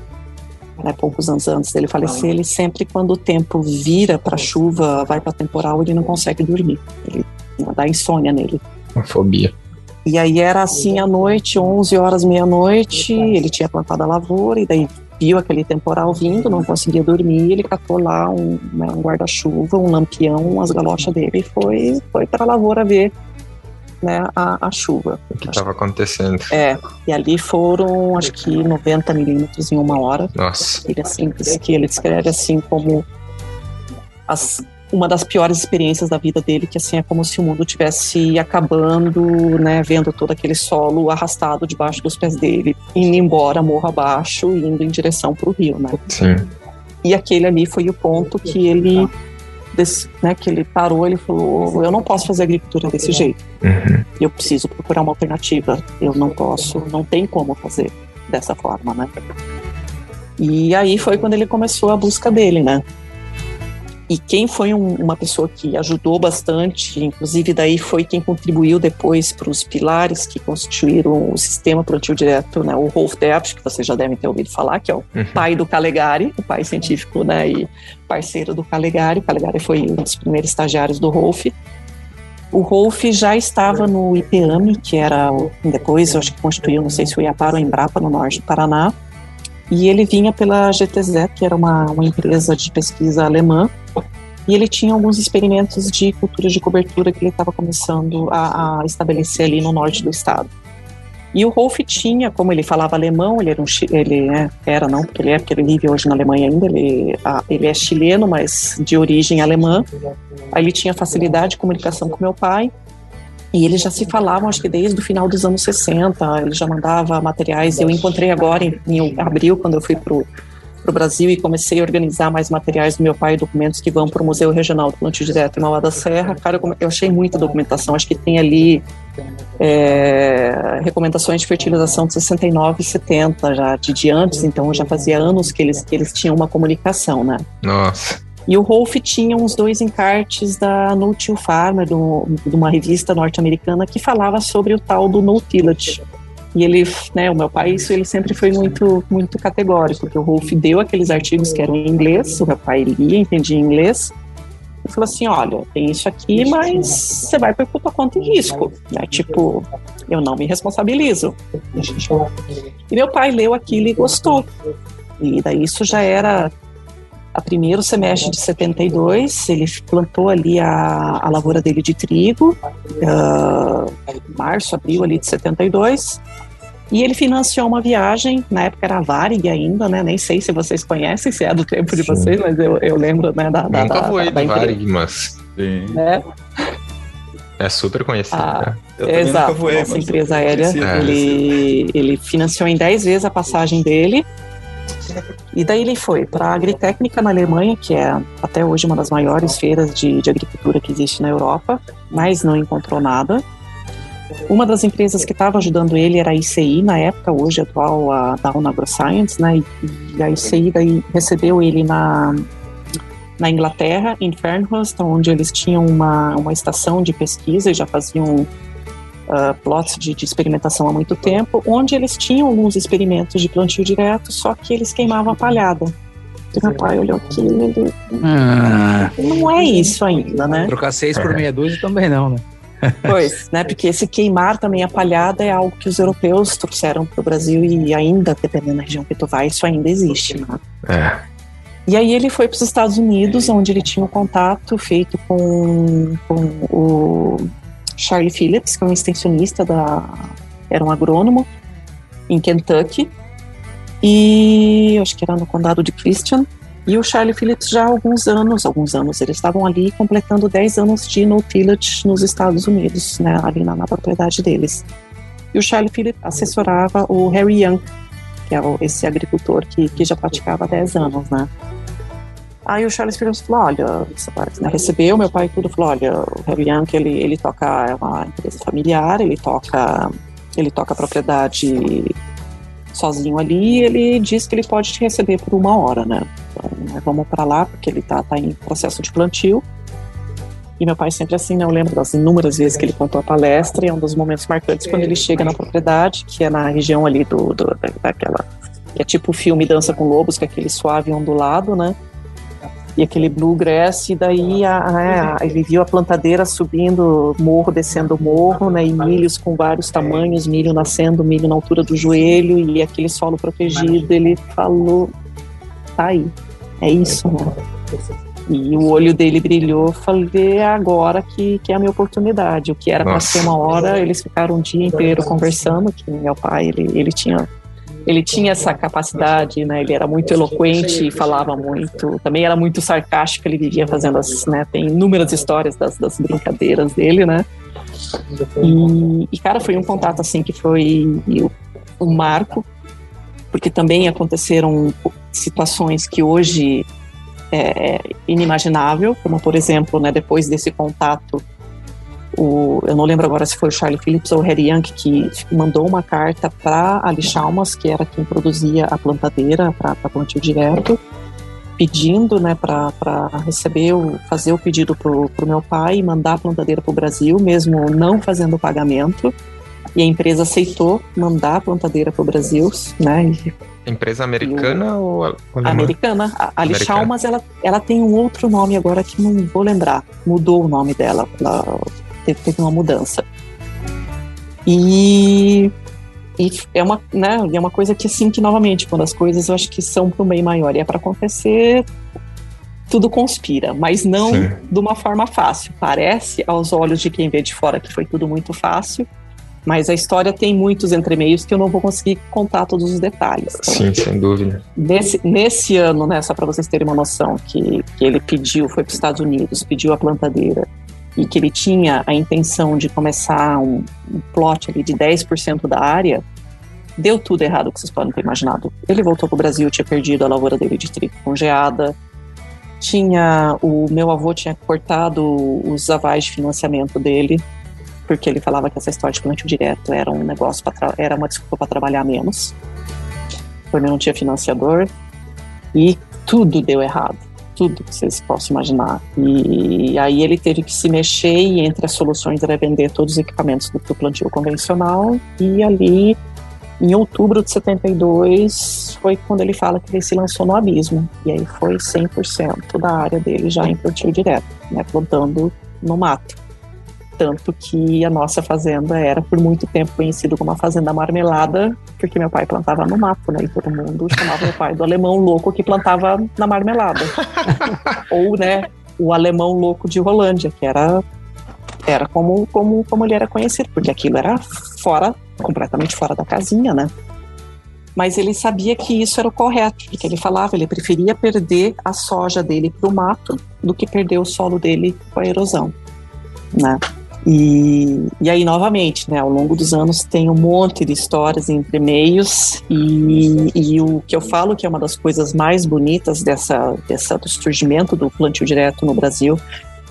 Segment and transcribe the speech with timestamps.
[0.85, 5.20] né, poucos anos antes dele falecer, ele sempre, quando o tempo vira para chuva, vai
[5.20, 6.78] para temporal, ele não consegue dormir.
[7.09, 7.24] Ele
[7.74, 8.61] dá insônia nele.
[8.95, 9.53] Uma fobia.
[10.05, 14.66] E aí era assim à noite, 11 horas, meia-noite, ele tinha plantado a lavoura e
[14.66, 14.87] daí
[15.18, 19.91] viu aquele temporal vindo, não conseguia dormir, ele catou lá um, né, um guarda-chuva, um
[19.91, 23.11] lampião, as galochas dele e foi, foi para a lavoura ver
[24.05, 25.19] né, a, a chuva.
[25.31, 26.43] O que estava acontecendo.
[26.53, 30.29] É, e ali foram acho que 90 milímetros em uma hora.
[30.35, 30.83] Nossa.
[30.89, 33.05] Ele, assim, que ele descreve assim como
[34.29, 37.65] as uma das piores experiências da vida dele, que assim é como se o mundo
[37.65, 43.89] tivesse acabando, né, vendo todo aquele solo arrastado debaixo dos pés dele, indo embora morro
[43.89, 45.91] abaixo, indo em direção para o rio, né?
[46.09, 46.37] Sim.
[47.03, 49.09] E aquele ali foi o ponto que ele,
[49.75, 53.45] desse, né, que ele parou, ele falou, eu não posso fazer agricultura desse jeito.
[53.62, 54.05] Uhum.
[54.20, 55.83] Eu preciso procurar uma alternativa.
[56.01, 57.91] Eu não posso, não tem como fazer
[58.29, 59.09] dessa forma, né?
[60.39, 62.83] E aí foi quando ele começou a busca dele, né?
[64.09, 69.33] E quem foi um, uma pessoa que ajudou bastante, inclusive daí foi quem contribuiu depois
[69.33, 73.87] para os pilares que constituíram o sistema plantio direto, né, o Rolf Debs, que vocês
[73.87, 75.25] já devem ter ouvido falar, que é o uhum.
[75.33, 77.69] pai do Calegari, o pai científico né, e
[78.07, 79.21] parceiro do Calegari.
[79.21, 81.47] O Calegari foi um dos primeiros estagiários do Rolf.
[82.53, 85.31] O Rolf já estava no IPAME, que era
[85.65, 88.45] depois, eu acho que constituiu, não sei se o Iapar ou Embrapa, no norte do
[88.45, 88.93] Paraná.
[89.71, 93.69] E ele vinha pela GTZ, que era uma, uma empresa de pesquisa alemã,
[94.47, 98.85] e ele tinha alguns experimentos de cultura de cobertura que ele estava começando a, a,
[98.85, 100.51] estabelecer ali no norte do estado.
[101.35, 105.03] E o Rolf tinha, como ele falava alemão, ele era, um, ele é, era não,
[105.03, 108.29] porque ele é, porque ele vive hoje na Alemanha ainda, ele, a, ele é chileno,
[108.29, 109.85] mas de origem alemã.
[110.53, 112.71] Aí ele tinha facilidade de comunicação com meu pai,
[113.55, 116.67] e eles já se falavam, acho que desde o final dos anos 60, ele já
[116.67, 117.79] mandava materiais.
[117.79, 120.27] Eu encontrei agora, em, em abril, quando eu fui para o
[120.93, 124.27] Brasil e comecei a organizar mais materiais do meu pai, documentos que vão para o
[124.27, 126.35] Museu Regional do Plantio Direto em Mauá da Serra.
[126.35, 127.95] Cara, eu, eu achei muita documentação.
[127.95, 128.83] Acho que tem ali
[129.61, 135.17] é, recomendações de fertilização de 69 e 70 já, de, de antes, então já fazia
[135.17, 137.37] anos que eles, que eles tinham uma comunicação, né?
[137.63, 138.24] Nossa.
[138.47, 143.86] E o Rolf tinha uns dois encartes da No Till Farmer, de uma revista norte-americana
[143.86, 146.03] que falava sobre o tal do no tillage.
[146.55, 150.22] E ele, né, o meu pai, isso ele sempre foi muito, muito categórico, porque o
[150.22, 154.12] Rolf deu aqueles artigos que eram em inglês, o meu pai lia, entendia inglês,
[154.84, 158.72] e falou assim, olha, tem isso aqui, mas você vai por tua conta em risco,
[158.92, 159.64] né, tipo,
[160.09, 161.34] eu não me responsabilizo.
[162.88, 164.45] E meu pai leu aquilo e gostou.
[165.20, 166.53] E daí isso já era
[167.35, 173.93] a primeiro semestre de 72, ele plantou ali a, a lavoura dele de trigo, uh,
[174.39, 176.20] março, abril ali de 72,
[176.93, 180.03] e ele financiou uma viagem, na época era Varig ainda, né?
[180.03, 183.32] Nem sei se vocês conhecem, se é do tempo de vocês, mas eu, eu lembro,
[183.35, 183.51] né?
[183.51, 185.87] Da, da, Nunca da, foi da, de Varig, mas Sim.
[185.93, 186.22] né?
[187.59, 188.37] é super conhecido.
[188.41, 189.20] Ah, né?
[189.20, 190.99] Exato, nunca voei, essa mas empresa aérea, É.
[190.99, 194.24] ele, ele financiou em 10 vezes a passagem dele.
[195.55, 199.11] E daí ele foi para a Agritécnica na Alemanha, que é até hoje uma das
[199.11, 203.43] maiores feiras de, de agricultura que existe na Europa, mas não encontrou nada.
[204.49, 208.37] Uma das empresas que estava ajudando ele era a ICI, na época, hoje atual a
[208.37, 209.59] Down AgroScience, né?
[209.59, 212.35] E, a ICI daí recebeu ele na,
[213.39, 218.47] na Inglaterra, em Fernhurst, onde eles tinham uma, uma estação de pesquisa e já faziam
[219.29, 223.85] uh, plots de, de experimentação há muito tempo, onde eles tinham alguns experimentos de plantio
[223.85, 225.87] direto, só que eles queimavam a palhada.
[226.57, 230.66] E meu pai olhou aquilo e ele, Ah, não é isso ainda, né?
[230.66, 232.37] trocar seis por meia dúzia também não, né?
[233.03, 233.64] Pois, né?
[233.64, 237.64] Porque esse queimar também a palhada é algo que os europeus trouxeram para o Brasil
[237.64, 240.47] e ainda, dependendo da região que tu vai, isso ainda existe, né?
[240.89, 241.35] É.
[241.87, 246.16] E aí ele foi para os Estados Unidos, onde ele tinha um contato feito com,
[246.27, 246.35] com
[246.70, 247.37] o
[247.97, 250.03] Charlie Phillips, que é um extensionista da,
[250.70, 251.47] era um agrônomo
[252.28, 253.09] em Kentucky,
[254.03, 256.45] e acho que era no condado de Christian.
[256.86, 260.78] E o Charlie Phillips já há alguns anos, alguns anos, eles estavam ali completando 10
[260.78, 264.84] anos de no tillage nos Estados Unidos, né, ali na, na propriedade deles.
[265.55, 267.80] E o Charlie Phillips assessorava o Harry Young,
[268.47, 271.49] que é esse agricultor que, que já praticava há 10 anos, né.
[272.67, 273.87] Aí o Charles Phillips falou, olha,
[274.61, 278.27] né, recebeu meu pai tudo, falou, olha, o Harry Young, ele, ele toca, é uma
[278.27, 280.11] empresa familiar, ele toca,
[280.57, 282.05] ele toca a propriedade
[282.93, 286.23] sozinho ali, ele diz que ele pode te receber por uma hora, né,
[286.57, 289.62] então, né, vamos para lá, porque ele tá, tá em processo de plantio,
[290.81, 293.25] e meu pai sempre assim, né, eu lembro das inúmeras vezes que ele contou a
[293.25, 296.69] palestra, e é um dos momentos marcantes quando ele chega na propriedade, que é na
[296.69, 298.43] região ali do, do da- daquela,
[298.95, 301.95] que é tipo o filme Dança com Lobos, que é aquele suave ondulado, né,
[302.97, 308.16] e aquele bluegrass, e daí a, a- a- ele viu a plantadeira subindo morro, descendo
[308.20, 312.80] morro, né, e milhos com vários tamanhos, milho nascendo, milho na altura do joelho, e
[312.82, 315.11] aquele solo protegido, ele falou,
[315.97, 316.26] tá aí,
[316.80, 317.53] é isso, né.
[318.49, 322.70] E o olho dele brilhou, falei, é agora que, que é a minha oportunidade.
[322.70, 326.34] O que era para ser uma hora, eles ficaram um dia inteiro conversando, que meu
[326.34, 327.49] pai, ele, ele tinha
[328.07, 329.81] ele tinha essa capacidade, né?
[329.81, 332.21] Ele era muito eloquente falava muito.
[332.23, 334.67] Também era muito sarcástico, ele vivia fazendo as, né?
[334.71, 337.45] Tem inúmeras histórias das, das brincadeiras dele, né?
[338.63, 341.23] E, e, cara, foi um contato assim que foi
[342.01, 342.65] um marco,
[343.51, 344.93] porque também aconteceram
[345.33, 346.85] situações que hoje
[347.51, 350.13] é inimaginável, como por exemplo, né?
[350.13, 351.43] Depois desse contato
[352.37, 355.30] o, eu não lembro agora se foi o Charlie Phillips ou o Harry Young que
[355.51, 360.99] mandou uma carta para Ali Chalmers, que era quem produzia a plantadeira para plantio direto,
[361.76, 362.93] pedindo né, para
[363.45, 366.95] receber, o, fazer o pedido para o meu pai e mandar a plantadeira para o
[366.95, 369.32] Brasil, mesmo não fazendo o pagamento.
[369.95, 373.32] E a empresa aceitou mandar a plantadeira para o Brasil, né?
[373.87, 375.70] Empresa americana ou alemã?
[375.70, 376.32] Americana.
[376.37, 376.74] A Ali.
[376.74, 380.03] Chalmers, ela, ela tem um outro nome agora que não vou lembrar.
[380.26, 381.28] Mudou o nome dela.
[381.39, 381.80] Ela
[382.25, 383.25] teve, teve uma mudança.
[384.66, 385.70] E,
[386.39, 389.55] e é uma, né, é uma coisa que assim que novamente quando as coisas eu
[389.55, 391.85] acho que são para o bem maior e é para acontecer
[392.89, 394.51] tudo conspira, mas não Sim.
[394.70, 395.72] de uma forma fácil.
[395.81, 399.07] Parece aos olhos de quem vê de fora que foi tudo muito fácil,
[399.64, 403.57] mas a história tem muitos entremeios que eu não vou conseguir contar todos os detalhes.
[403.57, 404.62] Então, Sim, sem dúvida.
[404.77, 408.85] Nesse, nesse ano, né, só para vocês terem uma noção, que, que ele pediu, foi
[408.85, 410.68] para os Estados Unidos, pediu a plantadeira,
[411.17, 415.81] e que ele tinha a intenção de começar um, um plot ali de 10% da
[415.81, 416.23] área,
[416.97, 418.73] deu tudo errado que vocês podem ter imaginado.
[418.89, 421.95] Ele voltou para o Brasil, tinha perdido a lavoura dele de trigo congeada,
[422.81, 425.25] tinha o meu avô tinha cortado
[425.67, 427.41] os avais de financiamento dele,
[428.07, 431.29] porque ele falava que essa história de plantio direto era um negócio para era uma
[431.29, 432.55] desculpa para trabalhar menos.
[433.71, 434.87] Porque não tinha financiador
[435.75, 437.17] e tudo deu errado,
[437.55, 439.01] tudo que vocês possam imaginar.
[439.17, 443.19] E aí ele teve que se mexer e entre as soluções era vender todos os
[443.19, 446.17] equipamentos do, do plantio convencional e ali
[446.81, 451.09] em outubro de 72 foi quando ele fala que ele se lançou no abismo.
[451.25, 455.53] E aí foi 100% da área dele já em plantio direto, né, plantando
[455.83, 456.43] no mato.
[457.17, 462.19] Tanto que a nossa fazenda era por muito tempo conhecida como a Fazenda Marmelada, porque
[462.19, 463.41] meu pai plantava no mato, né?
[463.43, 467.01] E todo mundo chamava meu pai do alemão louco que plantava na marmelada.
[468.11, 468.65] Ou, né,
[468.99, 471.03] o alemão louco de Rolândia, que era
[471.87, 474.39] era como, como, como ele era conhecido, porque aquilo era
[474.81, 476.89] fora, completamente fora da casinha, né?
[477.95, 481.93] Mas ele sabia que isso era o correto, porque ele falava, ele preferia perder a
[481.93, 485.73] soja dele para o mato do que perder o solo dele com a erosão,
[486.53, 486.79] né?
[487.27, 491.79] E, e aí, novamente, né, ao longo dos anos tem um monte de histórias entre
[491.79, 496.77] meios e, e o que eu falo que é uma das coisas mais bonitas dessa,
[496.87, 499.41] dessa, do surgimento do plantio direto no Brasil,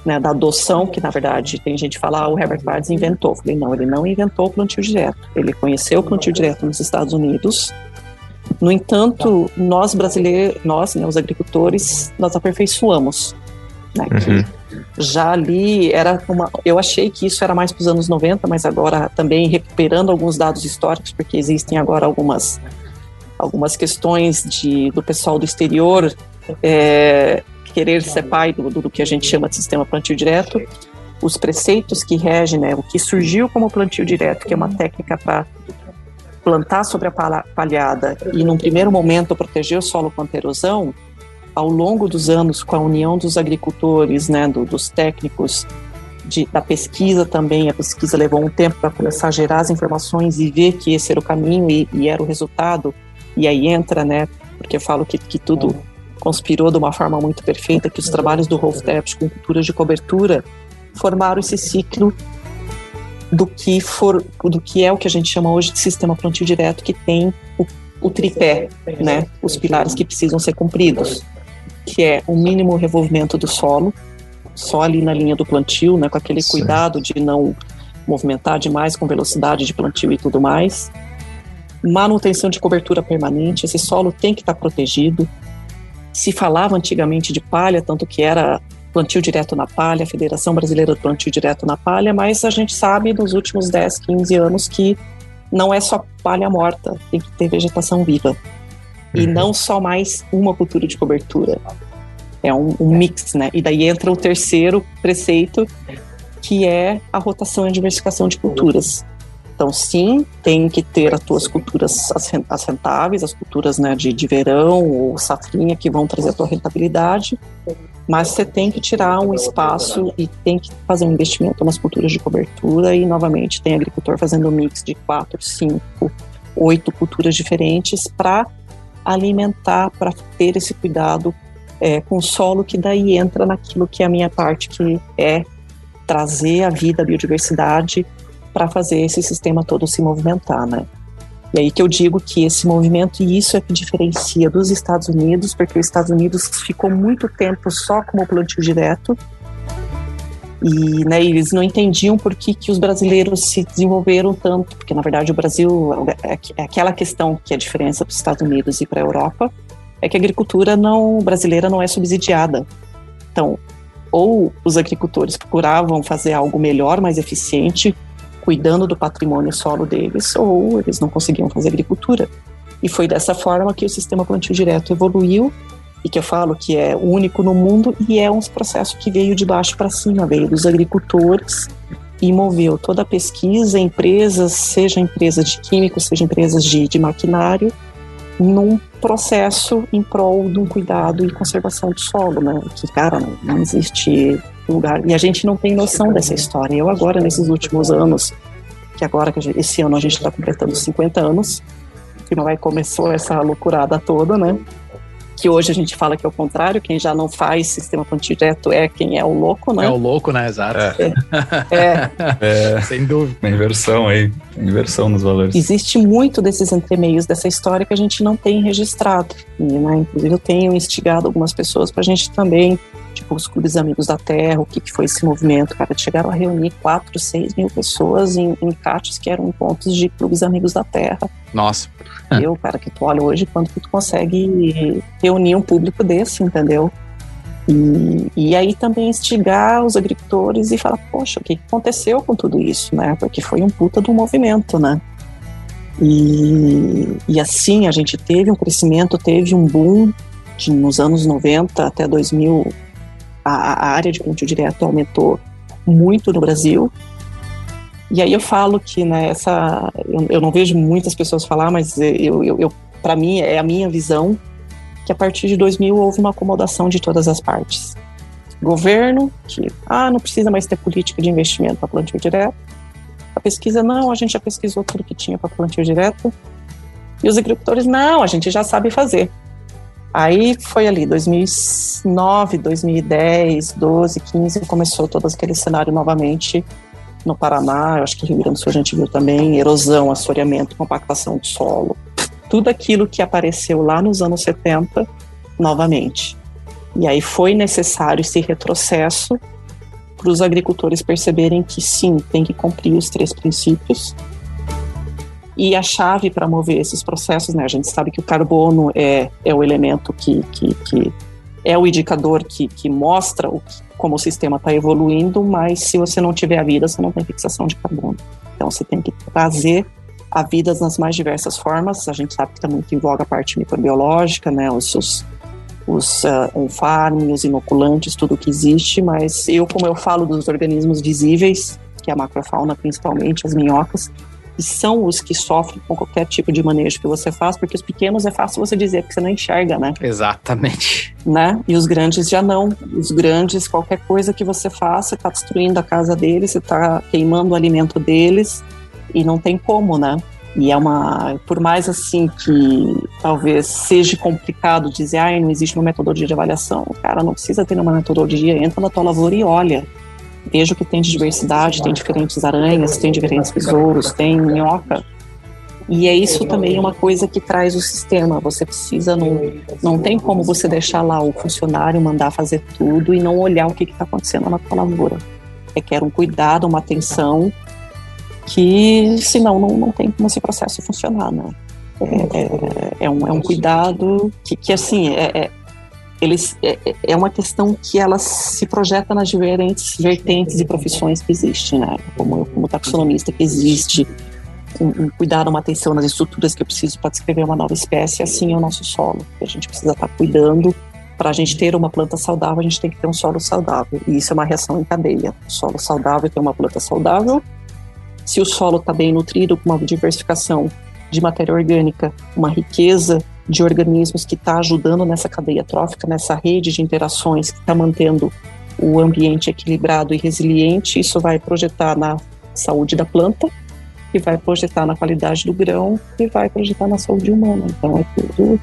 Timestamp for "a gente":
29.01-29.25, 65.07-65.27, 92.45-92.73, 195.13-195.45, 199.97-200.13, 205.71-205.95, 217.93-218.23, 222.01-222.31, 247.87-248.17, 274.09-274.31, 278.23-278.49, 288.69-288.95, 307.63-307.87, 322.07-322.33, 399.41-399.67, 401.29-401.57, 402.59-402.79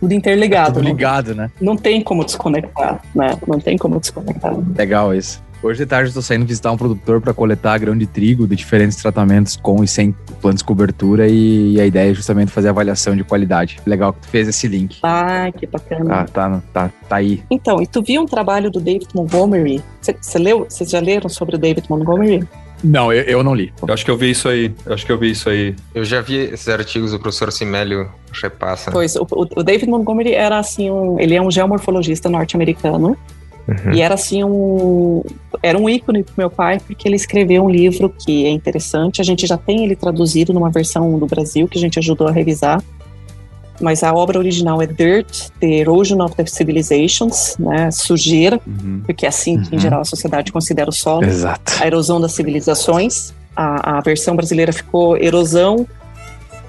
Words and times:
tudo 0.00 0.14
interligado. 0.14 0.70
É 0.70 0.74
tudo 0.74 0.84
ligado, 0.84 1.34
né? 1.34 1.50
Não 1.60 1.76
tem 1.76 2.00
como 2.00 2.24
desconectar, 2.24 3.02
né? 3.14 3.36
Não 3.46 3.58
tem 3.58 3.76
como 3.76 3.98
desconectar. 3.98 4.54
Legal 4.76 5.14
isso. 5.14 5.42
Hoje 5.62 5.78
de 5.78 5.86
tarde 5.86 6.10
eu 6.10 6.14
tô 6.14 6.20
saindo 6.20 6.44
visitar 6.44 6.72
um 6.72 6.76
produtor 6.76 7.20
para 7.20 7.32
coletar 7.32 7.78
grão 7.78 7.96
de 7.96 8.04
trigo 8.04 8.48
de 8.48 8.56
diferentes 8.56 8.96
tratamentos 8.96 9.56
com 9.56 9.84
e 9.84 9.86
sem 9.86 10.10
plantas 10.40 10.58
de 10.58 10.64
cobertura 10.64 11.28
e, 11.28 11.80
a 11.80 11.86
ideia 11.86 12.10
é 12.10 12.14
justamente 12.14 12.50
fazer 12.50 12.68
avaliação 12.68 13.14
de 13.14 13.22
qualidade. 13.22 13.78
Legal 13.86 14.12
que 14.12 14.20
tu 14.22 14.28
fez 14.28 14.48
esse 14.48 14.66
link. 14.66 14.98
Ah, 15.04 15.52
que 15.56 15.64
bacana. 15.64 16.14
Ah, 16.14 16.24
tá, 16.24 16.62
tá, 16.72 16.90
tá 17.08 17.16
aí. 17.16 17.44
Então, 17.48 17.80
e 17.80 17.86
tu 17.86 18.02
viu 18.02 18.22
um 18.22 18.26
trabalho 18.26 18.72
do 18.72 18.80
David 18.80 19.06
Montgomery? 19.14 19.80
Você 20.00 20.38
leu? 20.38 20.66
Vocês 20.68 20.90
já 20.90 20.98
leram 20.98 21.28
sobre 21.28 21.54
o 21.54 21.58
David 21.58 21.88
Montgomery? 21.88 22.44
Não, 22.82 23.12
eu, 23.12 23.22
eu, 23.22 23.42
não 23.44 23.54
li. 23.54 23.72
Eu 23.86 23.94
acho 23.94 24.04
que 24.04 24.10
eu 24.10 24.16
vi 24.16 24.30
isso 24.30 24.48
aí. 24.48 24.74
Eu 24.84 24.94
acho 24.94 25.06
que 25.06 25.12
eu 25.12 25.18
vi 25.18 25.30
isso 25.30 25.48
aí. 25.48 25.76
Eu 25.94 26.04
já 26.04 26.20
vi 26.20 26.38
esses 26.38 26.68
artigos 26.68 27.12
do 27.12 27.20
professor 27.20 27.52
Simélio 27.52 28.10
repassa. 28.32 28.90
Pois, 28.90 29.14
o, 29.14 29.24
o 29.30 29.62
David 29.62 29.88
Montgomery 29.88 30.32
era 30.32 30.58
assim, 30.58 30.90
um, 30.90 31.20
ele 31.20 31.36
é 31.36 31.40
um 31.40 31.50
geomorfologista 31.50 32.28
norte-americano 32.28 33.16
Uhum. 33.68 33.92
E 33.92 34.02
era 34.02 34.14
assim 34.14 34.42
um 34.42 35.22
era 35.62 35.78
um 35.78 35.88
ícone 35.88 36.24
para 36.24 36.34
meu 36.36 36.50
pai 36.50 36.80
porque 36.84 37.06
ele 37.06 37.14
escreveu 37.14 37.64
um 37.64 37.70
livro 37.70 38.10
que 38.10 38.44
é 38.44 38.50
interessante. 38.50 39.20
A 39.20 39.24
gente 39.24 39.46
já 39.46 39.56
tem 39.56 39.84
ele 39.84 39.94
traduzido 39.94 40.52
numa 40.52 40.70
versão 40.70 41.18
do 41.18 41.26
Brasil 41.26 41.68
que 41.68 41.78
a 41.78 41.80
gente 41.80 41.98
ajudou 41.98 42.26
a 42.26 42.32
revisar. 42.32 42.82
Mas 43.80 44.02
a 44.02 44.12
obra 44.12 44.38
original 44.38 44.80
é 44.82 44.86
Dirt, 44.86 45.48
The 45.58 45.66
Erosion 45.66 46.22
of 46.22 46.36
the 46.36 46.46
Civilizations, 46.46 47.56
né, 47.58 47.90
sujeira, 47.90 48.60
uhum. 48.66 49.02
porque 49.04 49.24
é 49.24 49.28
assim 49.28 49.60
que 49.60 49.70
em 49.70 49.74
uhum. 49.74 49.80
geral 49.80 50.00
a 50.02 50.04
sociedade 50.04 50.52
considera 50.52 50.88
o 50.88 50.92
solo. 50.92 51.24
Exato. 51.24 51.72
A 51.80 51.86
erosão 51.86 52.20
das 52.20 52.32
civilizações. 52.32 53.32
A, 53.56 53.98
a 53.98 54.00
versão 54.00 54.36
brasileira 54.36 54.72
ficou 54.72 55.16
erosão 55.16 55.86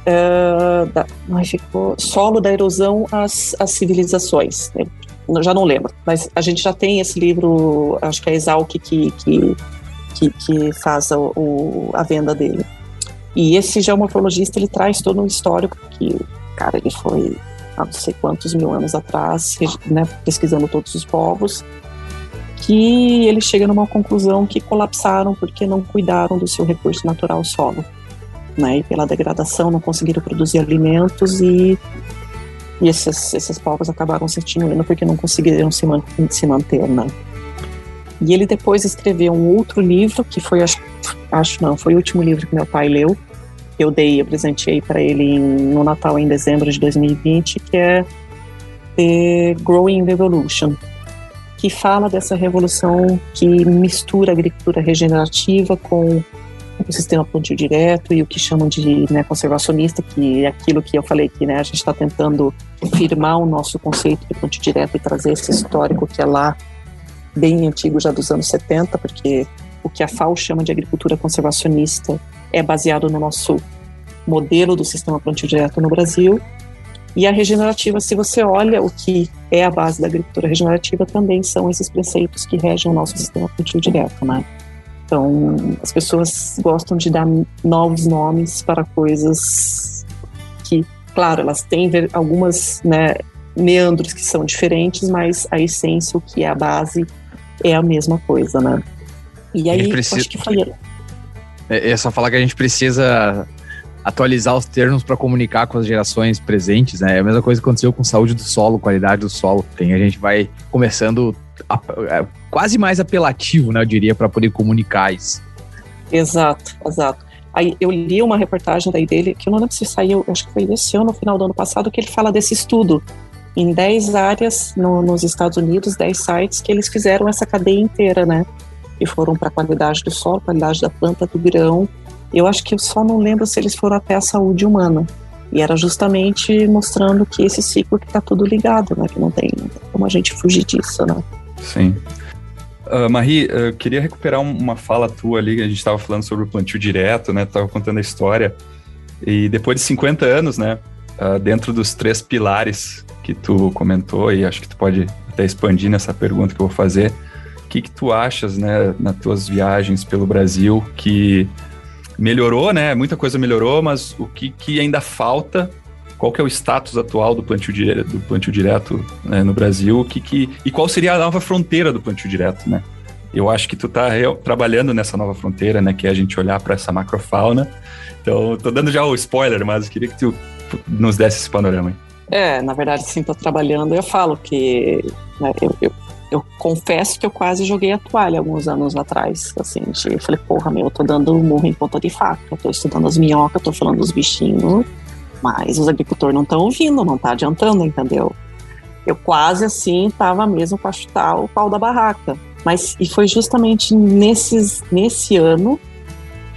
Uh, 0.06 0.86
da, 0.88 1.06
ficou 1.46 1.96
solo 1.98 2.42
da 2.42 2.52
erosão 2.52 3.08
às, 3.10 3.56
às 3.58 3.72
civilizações 3.72 4.70
já 5.42 5.54
não 5.54 5.64
lembro, 5.64 5.94
mas 6.06 6.30
a 6.36 6.42
gente 6.42 6.62
já 6.62 6.74
tem 6.74 7.00
esse 7.00 7.20
livro, 7.20 7.98
acho 8.02 8.22
que 8.22 8.30
é 8.30 8.36
Exalc 8.36 8.68
que, 8.68 9.12
que, 9.12 9.56
que, 10.16 10.30
que 10.30 10.74
faz 10.74 11.12
a, 11.12 11.18
o, 11.18 11.92
a 11.94 12.04
venda 12.04 12.36
dele. 12.36 12.66
E 13.36 13.56
esse 13.56 13.82
geomorfologista, 13.82 14.60
ele 14.60 14.68
traz 14.68 15.02
todo 15.02 15.22
um 15.22 15.26
histórico 15.26 15.78
que, 15.92 16.20
cara, 16.56 16.78
ele 16.78 16.92
foi 16.92 17.36
há 17.78 17.86
não 17.86 17.92
sei 17.92 18.14
quantos 18.20 18.54
mil 18.54 18.72
anos 18.72 18.94
atrás, 18.94 19.58
né, 19.86 20.08
pesquisando 20.24 20.68
todos 20.68 20.94
os 20.94 21.04
povos, 21.04 21.64
que 22.58 23.26
ele 23.26 23.42
chega 23.42 23.68
numa 23.68 23.88
conclusão 23.88 24.46
que 24.46 24.62
colapsaram 24.62 25.34
porque 25.36 25.66
não 25.66 25.82
cuidaram 25.82 26.38
do 26.38 26.48
seu 26.48 26.64
recurso 26.66 27.06
natural 27.06 27.44
solo. 27.44 27.84
Né, 28.56 28.78
e 28.78 28.84
pela 28.84 29.08
degradação 29.08 29.72
não 29.72 29.80
conseguiram 29.80 30.22
produzir 30.22 30.60
alimentos 30.60 31.42
e 31.42 31.78
e 32.84 32.90
esses, 32.90 33.34
esses 33.34 33.58
povos 33.58 33.90
acabaram 33.90 34.28
se 34.28 34.40
extinguindo 34.40 34.84
porque 34.84 35.06
não 35.06 35.16
conseguiram 35.16 35.72
se, 35.72 35.86
man 35.86 36.04
se 36.30 36.46
manter, 36.46 36.86
né? 36.86 37.08
E 38.20 38.34
ele 38.34 38.46
depois 38.46 38.84
escreveu 38.84 39.32
um 39.32 39.56
outro 39.56 39.80
livro, 39.80 40.22
que 40.24 40.42
foi, 40.42 40.62
acho, 40.62 40.82
acho 41.32 41.64
não, 41.64 41.78
foi 41.78 41.94
o 41.94 41.98
último 41.98 42.22
livro 42.22 42.46
que 42.46 42.54
meu 42.54 42.66
pai 42.66 42.90
leu. 42.90 43.18
Eu 43.80 43.90
dei, 43.90 44.20
eu 44.20 44.26
presenteei 44.26 44.82
para 44.82 45.02
ele 45.02 45.24
em, 45.24 45.40
no 45.40 45.82
Natal 45.82 46.20
em 46.20 46.28
dezembro 46.28 46.70
de 46.70 46.78
2020, 46.78 47.60
que 47.62 47.78
é 47.78 48.06
The 48.98 49.56
Growing 49.64 50.04
Revolution, 50.04 50.76
que 51.58 51.70
fala 51.70 52.10
dessa 52.10 52.36
revolução 52.36 53.18
que 53.34 53.48
mistura 53.66 54.34
agricultura 54.34 54.82
regenerativa 54.82 55.78
com 55.78 56.22
o 56.90 56.94
sistema 56.94 57.26
plantio 57.26 57.56
direto 57.56 58.14
e 58.14 58.22
o 58.22 58.26
que 58.26 58.40
chamam 58.40 58.68
de 58.68 59.12
né, 59.12 59.24
conservacionista, 59.24 60.02
que 60.02 60.46
é 60.46 60.48
aquilo 60.48 60.82
que 60.82 60.98
eu 60.98 61.04
falei 61.04 61.30
que 61.30 61.46
né, 61.46 61.60
a 61.60 61.64
gente 61.64 61.76
está 61.76 61.94
tentando 61.94 62.54
firmar 62.96 63.38
o 63.38 63.46
nosso 63.46 63.80
conceito 63.80 64.26
de 64.28 64.40
plantio 64.40 64.62
direto 64.62 64.96
e 64.96 65.00
trazer 65.00 65.34
esse 65.34 65.52
histórico 65.52 66.08
que 66.08 66.22
é 66.22 66.26
lá 66.26 66.56
bem 67.36 67.68
antigo, 67.68 68.00
já 68.00 68.12
dos 68.12 68.32
anos 68.32 68.48
70, 68.48 68.98
porque 68.98 69.48
o 69.84 69.90
que 69.90 70.04
a 70.04 70.08
FAO 70.08 70.36
chama 70.36 70.64
de 70.64 70.72
agricultura 70.72 71.18
conservacionista 71.18 72.20
é 72.52 72.62
baseado 72.62 73.10
no 73.10 73.20
nosso 73.20 73.58
modelo 74.26 74.76
do 74.76 74.86
sistema 74.86 75.20
plantio 75.20 75.48
direto 75.48 75.82
no 75.82 75.90
Brasil. 75.90 76.40
E 77.16 77.28
a 77.28 77.32
regenerativa, 77.32 78.00
se 78.00 78.16
você 78.16 78.44
olha 78.44 78.82
o 78.82 78.90
que 78.90 79.30
é 79.52 79.64
a 79.64 79.70
base 79.70 80.02
da 80.02 80.08
agricultura 80.08 80.48
regenerativa, 80.48 81.06
também 81.06 81.44
são 81.44 81.70
esses 81.70 81.90
preceitos 81.90 82.46
que 82.46 82.58
regem 82.58 82.92
o 82.92 82.96
nosso 82.96 83.16
sistema 83.18 83.48
plantio 83.50 83.80
direto, 83.80 84.26
né? 84.26 84.44
Então, 85.06 85.56
as 85.82 85.92
pessoas 85.92 86.60
gostam 86.62 86.98
de 86.98 87.10
dar 87.10 87.28
novos 87.64 88.08
nomes 88.08 88.62
para 88.62 88.84
coisas 88.84 90.06
que, 90.64 90.86
claro, 91.14 91.42
elas 91.42 91.62
têm 91.62 91.92
algumas 92.14 92.82
né, 92.84 93.16
meandros 93.56 94.14
que 94.14 94.24
são 94.24 94.46
diferentes, 94.46 95.10
mas 95.10 95.48
a 95.52 95.60
essência, 95.60 96.18
o 96.18 96.22
que 96.22 96.44
é 96.44 96.48
a 96.48 96.56
base, 96.56 97.06
é 97.64 97.76
a 97.76 97.82
mesma 97.82 98.18
coisa, 98.20 98.60
né? 98.60 98.82
E 99.54 99.70
aí, 99.70 99.90
precisa... 99.90 100.18
acho 100.18 100.30
que 100.30 100.38
foi. 100.38 100.74
É, 101.70 101.92
é 101.92 101.98
só 101.98 102.10
falar 102.10 102.32
que 102.32 102.38
a 102.38 102.40
gente 102.40 102.56
precisa 102.56 103.48
atualizar 104.04 104.56
os 104.56 104.66
termos 104.66 105.04
para 105.04 105.16
comunicar 105.16 105.68
com 105.68 105.78
as 105.78 105.86
gerações 105.86 106.40
presentes, 106.40 107.00
né? 107.00 107.18
É 107.18 107.20
a 107.20 107.24
mesma 107.24 107.42
coisa 107.42 107.62
que 107.62 107.66
aconteceu 107.66 107.94
com 107.94 108.04
saúde 108.04 108.34
do 108.34 108.42
solo, 108.42 108.80
qualidade 108.80 109.22
do 109.22 109.30
solo. 109.30 109.66
Tem, 109.78 109.94
a 109.94 109.98
gente 109.98 110.18
vai 110.18 110.50
começando 110.72 111.36
é, 112.10 112.26
quase 112.50 112.78
mais 112.78 113.00
apelativo, 113.00 113.72
né? 113.72 113.82
Eu 113.82 113.86
diria, 113.86 114.16
para 114.16 114.30
poder 114.30 114.52
comunicar 114.52 115.14
isso. 115.14 115.42
Exato, 116.12 116.76
exato. 116.86 117.26
Aí 117.54 117.78
eu 117.80 117.92
li 117.92 118.22
uma 118.22 118.38
reportagem 118.38 118.92
daí 118.92 119.06
dele, 119.06 119.36
que 119.36 119.48
eu 119.48 119.52
não 119.52 119.60
lembro 119.60 119.76
se 119.76 119.86
saiu, 119.86 120.26
acho 120.28 120.48
que 120.48 120.54
foi 120.54 120.64
esse 120.64 120.96
ano, 120.98 121.08
no 121.08 121.14
final 121.14 121.38
do 121.38 121.46
ano 121.46 121.54
passado, 121.54 121.92
que 121.92 122.02
ele 122.02 122.08
fala 122.08 122.32
desse 122.32 122.54
estudo 122.54 123.02
em 123.56 123.72
10 123.72 124.16
áreas 124.16 124.74
no, 124.76 125.02
nos 125.02 125.24
Estados 125.24 125.58
Unidos, 125.58 125.96
10 125.96 126.18
sites, 126.18 126.62
que 126.62 126.72
eles 126.72 126.88
fizeram 126.88 127.30
essa 127.30 127.46
cadeia 127.46 127.80
inteira, 127.80 128.26
né? 128.26 128.46
E 129.00 129.06
foram 129.06 129.36
para 129.36 129.50
a 129.50 129.52
qualidade 129.52 130.04
do 130.04 130.10
solo, 130.10 130.42
qualidade 130.42 130.82
da 130.82 130.90
planta, 130.90 131.28
do 131.28 131.38
grão, 131.38 131.88
eu 132.34 132.48
acho 132.48 132.64
que 132.64 132.74
eu 132.74 132.80
só 132.80 133.04
não 133.04 133.20
lembro 133.20 133.46
se 133.46 133.60
eles 133.60 133.76
foram 133.76 133.98
até 133.98 134.16
a 134.16 134.22
saúde 134.22 134.66
humana. 134.66 135.06
E 135.52 135.62
era 135.62 135.78
justamente 135.78 136.68
mostrando 136.68 137.28
que 137.28 137.44
esse 137.44 137.62
ciclo 137.62 138.00
que 138.00 138.08
está 138.08 138.20
tudo 138.20 138.44
ligado, 138.44 138.96
né? 138.98 139.08
Que 139.08 139.20
não 139.20 139.30
tem, 139.30 139.52
como 139.92 140.04
a 140.04 140.10
gente 140.10 140.34
fugir 140.34 140.66
disso, 140.66 141.06
né? 141.06 141.16
Sim. 141.64 141.96
Uh, 142.86 143.10
Marie, 143.10 143.48
eu 143.50 143.74
queria 143.74 144.02
recuperar 144.02 144.42
uma 144.42 144.76
fala 144.76 145.10
tua 145.10 145.40
ali, 145.40 145.62
a 145.62 145.68
gente 145.68 145.78
estava 145.78 145.98
falando 145.98 146.24
sobre 146.24 146.44
o 146.44 146.48
plantio 146.48 146.78
direto, 146.78 147.32
né? 147.32 147.46
Tava 147.46 147.68
contando 147.68 147.98
a 147.98 148.02
história. 148.02 148.54
E 149.26 149.48
depois 149.48 149.80
de 149.80 149.82
50 149.82 150.26
anos, 150.26 150.58
né? 150.58 150.78
Uh, 151.18 151.40
dentro 151.40 151.72
dos 151.72 151.94
três 151.94 152.22
pilares 152.22 153.06
que 153.24 153.34
tu 153.34 153.72
comentou, 153.72 154.32
e 154.34 154.44
acho 154.44 154.62
que 154.62 154.68
tu 154.68 154.76
pode 154.76 155.08
até 155.30 155.46
expandir 155.46 155.90
nessa 155.90 156.14
pergunta 156.14 156.54
que 156.54 156.62
eu 156.62 156.68
vou 156.68 156.76
fazer, 156.76 157.12
o 157.66 157.68
que, 157.70 157.82
que 157.82 157.90
tu 157.90 158.12
achas, 158.12 158.58
né, 158.58 158.94
nas 159.00 159.16
tuas 159.16 159.48
viagens 159.48 160.04
pelo 160.04 160.28
Brasil, 160.28 160.84
que 160.96 161.48
melhorou, 162.20 162.74
né? 162.74 162.94
Muita 162.94 163.16
coisa 163.16 163.40
melhorou, 163.40 163.82
mas 163.82 164.14
o 164.20 164.28
que, 164.28 164.50
que 164.50 164.80
ainda 164.80 165.02
falta? 165.02 165.72
Qual 166.24 166.32
que 166.32 166.40
é 166.40 166.44
o 166.46 166.48
status 166.48 166.98
atual 166.98 167.36
do 167.36 167.44
plantio 167.44 167.74
direto, 167.74 168.08
do 168.08 168.20
plantio 168.22 168.50
direto 168.50 169.06
né, 169.26 169.44
no 169.44 169.54
Brasil? 169.54 170.06
Que, 170.06 170.22
que, 170.22 170.50
e 170.64 170.72
qual 170.72 170.88
seria 170.88 171.16
a 171.16 171.18
nova 171.18 171.42
fronteira 171.42 171.92
do 171.92 172.00
plantio 172.00 172.30
direto, 172.30 172.70
né? 172.70 172.82
Eu 173.34 173.50
acho 173.50 173.68
que 173.68 173.76
tu 173.76 173.88
está 173.88 174.08
trabalhando 174.42 174.94
nessa 174.94 175.18
nova 175.18 175.36
fronteira, 175.36 175.82
né? 175.82 175.92
Que 175.92 176.08
é 176.08 176.10
a 176.10 176.14
gente 176.14 176.40
olhar 176.40 176.62
para 176.62 176.76
essa 176.76 176.94
macrofauna. 176.94 177.70
Então, 178.22 178.56
tô 178.56 178.72
dando 178.72 178.90
já 178.90 179.04
o 179.04 179.14
spoiler, 179.16 179.66
mas 179.66 179.90
queria 179.90 180.08
que 180.08 180.18
tu 180.18 180.34
nos 180.88 181.18
desse 181.18 181.42
esse 181.42 181.50
panorama 181.50 181.90
aí. 181.90 181.96
É, 182.32 182.62
na 182.62 182.74
verdade, 182.74 183.04
sim, 183.04 183.22
tô 183.22 183.36
trabalhando. 183.36 183.94
Eu 183.94 184.02
falo 184.02 184.38
que 184.38 185.04
né, 185.42 185.52
eu, 185.62 185.76
eu 185.82 185.92
eu 186.32 186.44
confesso 186.58 187.20
que 187.20 187.26
eu 187.26 187.30
quase 187.30 187.64
joguei 187.64 187.92
a 187.92 188.00
toalha 188.00 188.40
alguns 188.40 188.68
anos 188.68 188.96
atrás. 188.96 189.54
Assim, 189.60 189.82
eu 190.10 190.20
falei, 190.20 190.40
porra, 190.48 190.72
meu, 190.72 190.86
eu 190.86 190.90
tô 190.90 191.04
dando 191.04 191.36
murro 191.36 191.68
em 191.68 191.74
ponta 191.74 192.00
de 192.00 192.10
faca, 192.10 192.42
eu 192.50 192.58
tô 192.58 192.72
estudando 192.72 193.08
as 193.08 193.18
minhocas, 193.18 193.62
tô 193.62 193.72
falando 193.72 194.00
dos 194.00 194.12
bichinhos, 194.12 194.84
mas 195.44 195.78
os 195.78 195.90
agricultores 195.90 196.34
não 196.34 196.44
estão 196.44 196.62
ouvindo, 196.62 197.04
não 197.04 197.18
tá 197.18 197.32
adiantando, 197.32 197.86
entendeu? 197.86 198.32
Eu 199.06 199.16
quase 199.16 199.66
assim 199.66 200.10
tava 200.18 200.48
mesmo 200.48 200.78
para 200.78 200.94
chutar 200.94 201.36
o 201.36 201.50
pau 201.50 201.70
da 201.70 201.78
barraca. 201.78 202.38
Mas 202.64 202.96
e 202.98 203.08
foi 203.08 203.28
justamente 203.28 203.94
nesses, 203.94 204.82
nesse 204.90 205.36
ano 205.36 205.78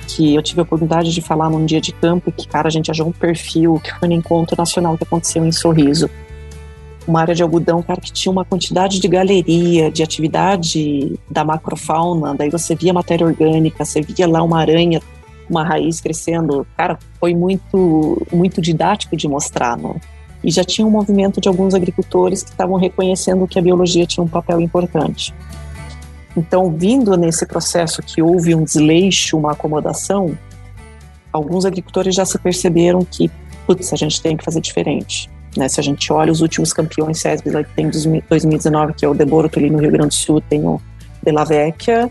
que 0.06 0.36
eu 0.36 0.42
tive 0.42 0.60
a 0.60 0.62
oportunidade 0.62 1.12
de 1.12 1.20
falar 1.20 1.50
num 1.50 1.66
dia 1.66 1.80
de 1.80 1.92
campo 1.92 2.30
que, 2.30 2.46
cara, 2.46 2.68
a 2.68 2.70
gente 2.70 2.88
achou 2.88 3.08
um 3.08 3.12
perfil 3.12 3.80
que 3.82 3.92
foi 3.98 4.06
no 4.06 4.14
encontro 4.14 4.54
nacional 4.56 4.96
que 4.96 5.02
aconteceu 5.02 5.44
em 5.44 5.50
Sorriso 5.50 6.08
uma 7.06 7.20
área 7.20 7.34
de 7.34 7.42
algodão, 7.42 7.82
cara, 7.82 8.00
que 8.00 8.12
tinha 8.12 8.32
uma 8.32 8.44
quantidade 8.44 8.98
de 8.98 9.08
galeria, 9.08 9.90
de 9.90 10.02
atividade 10.02 11.14
da 11.30 11.44
macrofauna, 11.44 12.34
daí 12.34 12.50
você 12.50 12.74
via 12.74 12.92
matéria 12.92 13.26
orgânica, 13.26 13.84
você 13.84 14.00
via 14.00 14.26
lá 14.26 14.42
uma 14.42 14.58
aranha, 14.60 15.00
uma 15.48 15.64
raiz 15.64 16.00
crescendo, 16.00 16.66
cara, 16.76 16.98
foi 17.18 17.34
muito, 17.34 18.26
muito 18.32 18.60
didático 18.60 19.16
de 19.16 19.28
mostrar, 19.28 19.76
né? 19.76 19.94
E 20.42 20.50
já 20.50 20.62
tinha 20.62 20.86
um 20.86 20.90
movimento 20.90 21.40
de 21.40 21.48
alguns 21.48 21.74
agricultores 21.74 22.42
que 22.42 22.50
estavam 22.50 22.76
reconhecendo 22.76 23.46
que 23.46 23.58
a 23.58 23.62
biologia 23.62 24.06
tinha 24.06 24.22
um 24.22 24.28
papel 24.28 24.60
importante. 24.60 25.34
Então, 26.36 26.70
vindo 26.70 27.16
nesse 27.16 27.46
processo 27.46 28.02
que 28.02 28.20
houve 28.20 28.54
um 28.54 28.62
desleixo, 28.62 29.36
uma 29.36 29.52
acomodação, 29.52 30.36
alguns 31.32 31.64
agricultores 31.64 32.14
já 32.14 32.24
se 32.24 32.38
perceberam 32.38 33.00
que, 33.04 33.30
putz, 33.66 33.92
a 33.92 33.96
gente 33.96 34.20
tem 34.20 34.36
que 34.36 34.44
fazer 34.44 34.60
diferente. 34.60 35.30
Né? 35.56 35.68
Se 35.68 35.80
a 35.80 35.82
gente 35.82 36.12
olha 36.12 36.30
os 36.30 36.42
últimos 36.42 36.72
campeões 36.72 37.18
SESB, 37.18 37.50
tem 37.74 37.88
2019, 37.88 38.92
que 38.92 39.04
é 39.04 39.08
o 39.08 39.14
Deboruto 39.14 39.58
ali 39.58 39.70
no 39.70 39.78
Rio 39.78 39.90
Grande 39.90 40.08
do 40.08 40.14
Sul, 40.14 40.40
tem 40.40 40.64
o 40.64 40.80
De 41.22 41.32
La 41.32 41.44
Vecchia, 41.44 42.10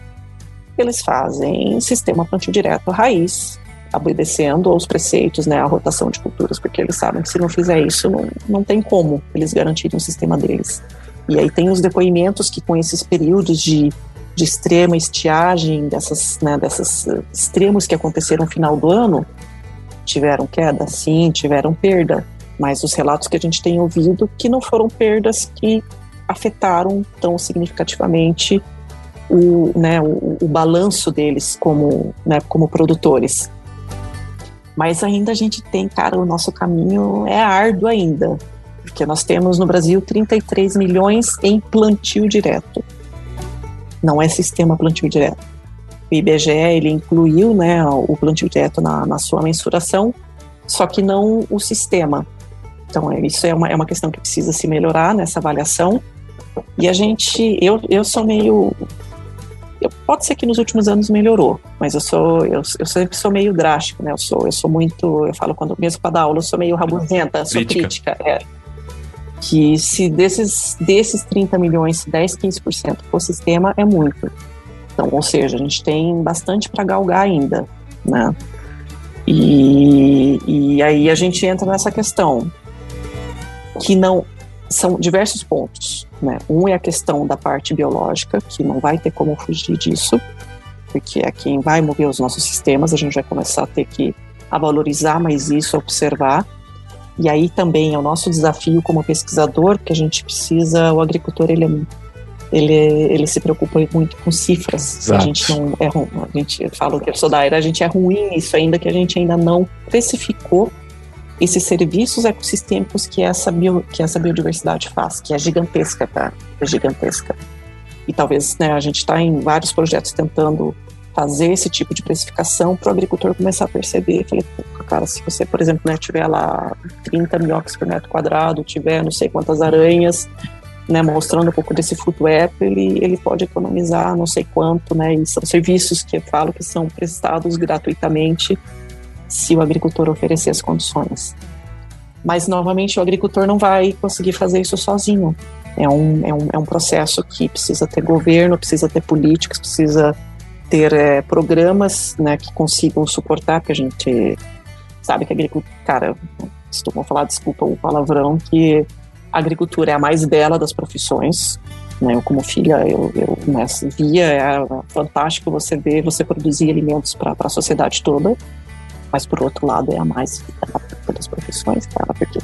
eles 0.82 1.02
fazem 1.02 1.80
sistema 1.80 2.26
plantio 2.26 2.52
direto 2.52 2.92
raiz, 2.92 3.60
obedecendo 3.94 4.70
aos 4.70 4.86
preceitos, 4.86 5.46
né, 5.46 5.60
a 5.60 5.66
rotação 5.66 6.10
de 6.10 6.20
culturas, 6.20 6.60
porque 6.60 6.82
eles 6.82 6.96
sabem 6.96 7.22
que 7.22 7.30
se 7.30 7.40
não 7.40 7.48
fizer 7.48 7.80
isso, 7.80 8.10
não, 8.10 8.28
não 8.48 8.64
tem 8.64 8.82
como 8.82 9.22
eles 9.34 9.54
garantirem 9.54 9.98
o 9.98 10.02
sistema 10.02 10.38
deles. 10.38 10.84
E 11.30 11.40
aí 11.40 11.50
tem 11.50 11.70
os 11.70 11.82
depoimentos 11.82 12.50
que 12.50 12.62
com 12.62 12.76
esses 12.76 13.02
períodos 13.02 13.62
de, 13.62 13.90
de 14.36 14.44
extrema 14.44 14.98
estiagem, 14.98 15.88
dessas, 15.88 16.40
né, 16.42 16.58
dessas 16.58 17.06
uh, 17.08 17.24
extremos 17.34 17.88
que 17.88 17.96
aconteceram 17.96 18.46
no 18.46 18.52
final 18.52 18.76
do 18.76 18.92
ano, 18.92 19.26
tiveram 20.04 20.46
queda? 20.46 20.86
Sim, 20.88 21.32
tiveram 21.32 21.74
perda 21.74 22.26
mas 22.58 22.84
os 22.84 22.94
relatos 22.94 23.28
que 23.28 23.38
a 23.38 23.40
gente 23.40 23.62
tem 23.62 23.80
ouvido 23.80 24.30
que 24.38 24.50
não 24.50 24.62
foram 24.62 24.88
perdas 24.88 25.52
que 25.56 25.84
afetaram 26.28 27.06
tão 27.20 27.38
significativamente 27.38 28.62
o, 29.30 29.72
né, 29.76 30.02
o, 30.02 30.38
o 30.42 30.48
balanço 30.48 31.12
deles 31.12 31.58
como, 31.60 32.14
né, 32.26 32.40
como 32.48 32.68
produtores. 32.68 33.50
Mas 34.76 35.04
ainda 35.04 35.32
a 35.32 35.36
gente 35.36 35.62
tem, 35.62 35.88
cara, 35.88 36.20
o 36.20 36.26
nosso 36.26 36.52
caminho 36.52 37.26
é 37.28 37.42
árduo 37.42 37.88
ainda, 37.88 38.38
porque 38.82 39.06
nós 39.06 39.24
temos 39.24 39.58
no 39.58 39.66
Brasil 39.66 40.02
33 40.02 40.76
milhões 40.76 41.38
em 41.42 41.60
plantio 41.60 42.28
direto. 42.28 42.84
Não 44.04 44.22
é 44.22 44.28
sistema 44.28 44.78
plantio 44.78 45.10
direto. 45.10 45.56
O 46.12 46.14
IBGE 46.14 46.52
ele 46.52 46.90
incluiu 46.90 47.54
né, 47.54 47.84
o 47.86 48.16
plantio 48.16 48.50
direto 48.50 48.80
na, 48.82 49.06
na 49.06 49.18
sua 49.18 49.42
mensuração, 49.42 50.14
só 50.68 50.86
que 50.86 51.02
não 51.02 51.46
o 51.50 51.60
sistema. 51.60 52.26
Então, 52.90 53.12
é, 53.12 53.20
isso 53.22 53.46
é 53.46 53.54
uma, 53.54 53.68
é 53.68 53.76
uma 53.76 53.86
questão 53.86 54.12
que 54.12 54.20
precisa 54.20 54.54
se 54.54 54.68
melhorar 54.68 55.14
nessa 55.14 55.40
avaliação. 55.40 56.02
E 56.78 56.88
a 56.88 56.94
gente, 56.94 57.58
eu, 57.62 57.82
eu 57.90 58.04
sou 58.04 58.24
meio. 58.24 58.72
Pode 60.06 60.26
ser 60.26 60.36
que 60.36 60.46
nos 60.46 60.60
últimos 60.60 60.88
anos 60.88 61.10
melhorou, 61.10 61.60
mas 61.80 61.96
eu 61.96 62.00
sou, 62.00 62.46
eu, 62.46 62.62
eu 62.78 62.86
sempre 62.86 63.18
sou 63.18 63.32
meio 63.32 63.52
drástico, 63.52 64.04
né? 64.04 64.12
Eu 64.12 64.18
sou, 64.18 64.46
eu 64.46 64.52
sou 64.52 64.70
muito, 64.70 65.26
eu 65.26 65.34
falo 65.34 65.56
quando 65.56 65.76
mesmo 65.80 66.00
para 66.00 66.12
dar 66.12 66.22
aula, 66.22 66.38
eu 66.38 66.44
sou 66.44 66.60
meio 66.60 66.76
rabugenta, 66.76 67.44
sou 67.44 67.66
crítica. 67.66 68.16
é. 68.24 68.40
Que 69.42 69.78
se 69.78 70.08
desses, 70.10 70.78
desses 70.80 71.24
30 71.24 71.58
milhões, 71.58 72.06
10, 72.06 72.38
15% 72.38 72.98
for 73.10 73.20
sistema, 73.20 73.74
é 73.76 73.84
muito. 73.84 74.32
Então, 74.94 75.10
ou 75.12 75.22
seja, 75.22 75.58
a 75.58 75.60
gente 75.60 75.84
tem 75.84 76.22
bastante 76.22 76.70
para 76.70 76.84
galgar 76.84 77.22
ainda, 77.22 77.68
né? 78.06 78.34
E, 79.28 80.40
e 80.46 80.84
aí 80.84 81.10
a 81.10 81.16
gente 81.16 81.46
entra 81.46 81.66
nessa 81.66 81.92
questão 81.92 82.52
que 83.82 83.96
não 83.96 84.24
são 84.70 85.00
diversos 85.00 85.44
pontos. 85.44 86.08
Né? 86.22 86.40
Um 86.50 86.68
é 86.68 86.74
a 86.74 86.80
questão 86.80 87.26
da 87.26 87.38
parte 87.38 87.74
biológica, 87.74 88.40
que 88.42 88.64
não 88.64 88.80
vai 88.80 88.98
ter 88.98 89.12
como 89.12 89.36
fugir 89.36 89.78
disso, 89.78 90.20
porque 90.92 91.20
é 91.20 91.32
quem 91.32 91.60
vai 91.60 91.82
mover 91.82 92.08
os 92.08 92.20
nossos 92.20 92.44
sistemas, 92.44 92.94
a 92.94 92.98
gente 92.98 93.14
vai 93.14 93.24
começar 93.24 93.64
a 93.64 93.68
ter 93.68 93.86
que 93.86 94.16
a 94.50 94.58
valorizar 94.58 95.20
mais 95.20 95.50
isso, 95.50 95.78
observar. 95.78 96.46
E 97.18 97.30
aí 97.30 97.50
também 97.50 97.94
é 97.94 97.98
o 97.98 98.02
nosso 98.02 98.30
desafio 98.30 98.82
como 98.82 99.04
pesquisador, 99.04 99.80
que 99.80 99.92
a 99.92 99.96
gente 99.96 100.24
precisa, 100.24 100.94
o 100.94 101.02
agricultor 101.02 101.50
ele 101.50 101.66
é 101.66 101.70
ele, 102.52 102.74
ele 102.74 103.28
se 103.28 103.40
preocupa 103.40 103.80
muito 103.92 104.16
com 104.18 104.32
cifras. 104.32 105.00
Exato. 105.00 105.22
A 105.22 105.26
gente 105.26 105.52
não 105.52 105.74
é 105.80 105.88
ruim, 105.88 106.08
a 106.14 106.38
gente 106.38 106.70
fala 106.70 107.00
que 107.00 107.10
eu 107.10 107.16
sou 107.16 107.28
da 107.28 107.44
era, 107.44 107.58
a 107.58 107.62
gente 107.62 107.84
é 107.84 107.88
ruim 107.88 108.30
nisso 108.30 108.56
ainda 108.56 108.78
que 108.78 108.88
a 108.88 108.94
gente 108.94 109.18
ainda 109.20 109.36
não 109.36 109.68
precificou 109.90 110.72
esses 111.40 111.64
serviços 111.64 112.26
ecossistêmicos 112.26 113.06
que 113.06 113.22
essa, 113.22 113.52
bio, 113.52 113.84
que 113.92 114.02
essa 114.02 114.20
biodiversidade 114.20 114.90
faz, 114.90 115.20
que 115.20 115.34
é 115.34 115.40
gigantesca, 115.40 116.08
tá? 116.08 116.32
É 116.60 116.66
gigantesca. 116.66 117.36
E 118.08 118.14
talvez 118.14 118.58
né, 118.58 118.72
a 118.72 118.80
gente 118.80 118.98
está 118.98 119.20
em 119.20 119.40
vários 119.40 119.74
projetos 119.74 120.12
tentando 120.12 120.76
fazer 121.14 121.52
esse 121.52 121.70
tipo 121.70 121.94
de 121.94 122.04
precificação 122.04 122.76
para 122.76 122.90
o 122.90 122.92
agricultor 122.92 123.34
começar 123.34 123.66
a 123.66 123.68
perceber. 123.70 124.26
Falei, 124.28 124.46
cara, 124.88 125.08
se 125.08 125.24
você, 125.24 125.46
por 125.46 125.62
exemplo, 125.62 125.82
né, 125.86 125.98
tiver 125.98 126.28
lá 126.28 126.76
30 127.04 127.40
minhocas 127.40 127.76
por 127.76 127.88
metro 127.88 128.10
quadrado, 128.10 128.64
tiver 128.64 129.02
não 129.04 129.12
sei 129.12 129.30
quantas 129.30 129.62
aranhas, 129.62 130.30
né, 130.88 131.02
mostrando 131.02 131.50
um 131.50 131.54
pouco 131.54 131.74
desse 131.74 131.96
food 131.96 132.22
web, 132.22 132.54
ele, 132.62 133.04
ele 133.04 133.18
pode 133.18 133.46
economizar 133.46 134.16
não 134.16 134.28
sei 134.28 134.46
quanto, 134.54 134.94
né, 134.94 135.14
e 135.14 135.26
são 135.26 135.44
serviços 135.46 136.04
que 136.04 136.18
eu 136.18 136.22
falo 136.22 136.54
que 136.54 136.64
são 136.64 136.88
prestados 136.88 137.56
gratuitamente 137.56 138.58
se 139.28 139.56
o 139.56 139.62
agricultor 139.62 140.10
oferecer 140.10 140.50
as 140.50 140.62
condições. 140.62 141.36
Mas, 142.24 142.48
novamente, 142.48 142.98
o 143.00 143.02
agricultor 143.02 143.46
não 143.46 143.58
vai 143.58 143.94
conseguir 143.94 144.34
fazer 144.34 144.60
isso 144.60 144.76
sozinho. 144.76 145.36
É 145.78 145.88
um, 145.88 146.26
é 146.26 146.34
um, 146.34 146.48
é 146.54 146.58
um 146.58 146.66
processo 146.66 147.24
que 147.24 147.48
precisa 147.48 147.86
ter 147.86 148.02
governo, 148.02 148.58
precisa 148.58 148.90
ter 148.90 149.02
políticos, 149.02 149.60
precisa 149.60 150.16
ter 150.70 150.94
é, 150.94 151.22
programas 151.22 152.16
né, 152.18 152.38
que 152.38 152.52
consigam 152.54 153.06
suportar, 153.06 153.60
porque 153.60 153.74
a 153.74 153.76
gente 153.76 154.38
sabe 155.02 155.26
que 155.26 155.34
agricultura, 155.34 155.76
cara, 155.86 156.16
estou 156.72 157.04
falar, 157.04 157.26
desculpa 157.26 157.66
o 157.66 157.78
palavrão, 157.78 158.38
que 158.38 158.86
a 159.32 159.38
agricultura 159.38 159.92
é 159.92 159.94
a 159.94 160.00
mais 160.00 160.26
bela 160.26 160.58
das 160.58 160.74
profissões. 160.74 161.60
Né, 162.02 162.16
eu, 162.16 162.22
como 162.22 162.42
filha, 162.42 162.86
eu, 162.88 163.12
eu 163.16 163.38
né, 163.48 163.66
via, 163.98 164.26
é 164.26 164.68
fantástico 164.88 165.52
você 165.52 165.78
ver, 165.78 166.02
você 166.02 166.26
produzir 166.26 166.70
alimentos 166.70 167.14
para 167.14 167.36
a 167.40 167.50
sociedade 167.50 168.02
toda, 168.04 168.36
mas 169.16 169.26
por 169.26 169.42
outro 169.42 169.66
lado 169.66 169.94
é 169.94 169.98
a 169.98 170.04
mais 170.04 170.44
das 171.08 171.26
profissões, 171.26 171.86
cara, 171.86 172.14
porque 172.14 172.38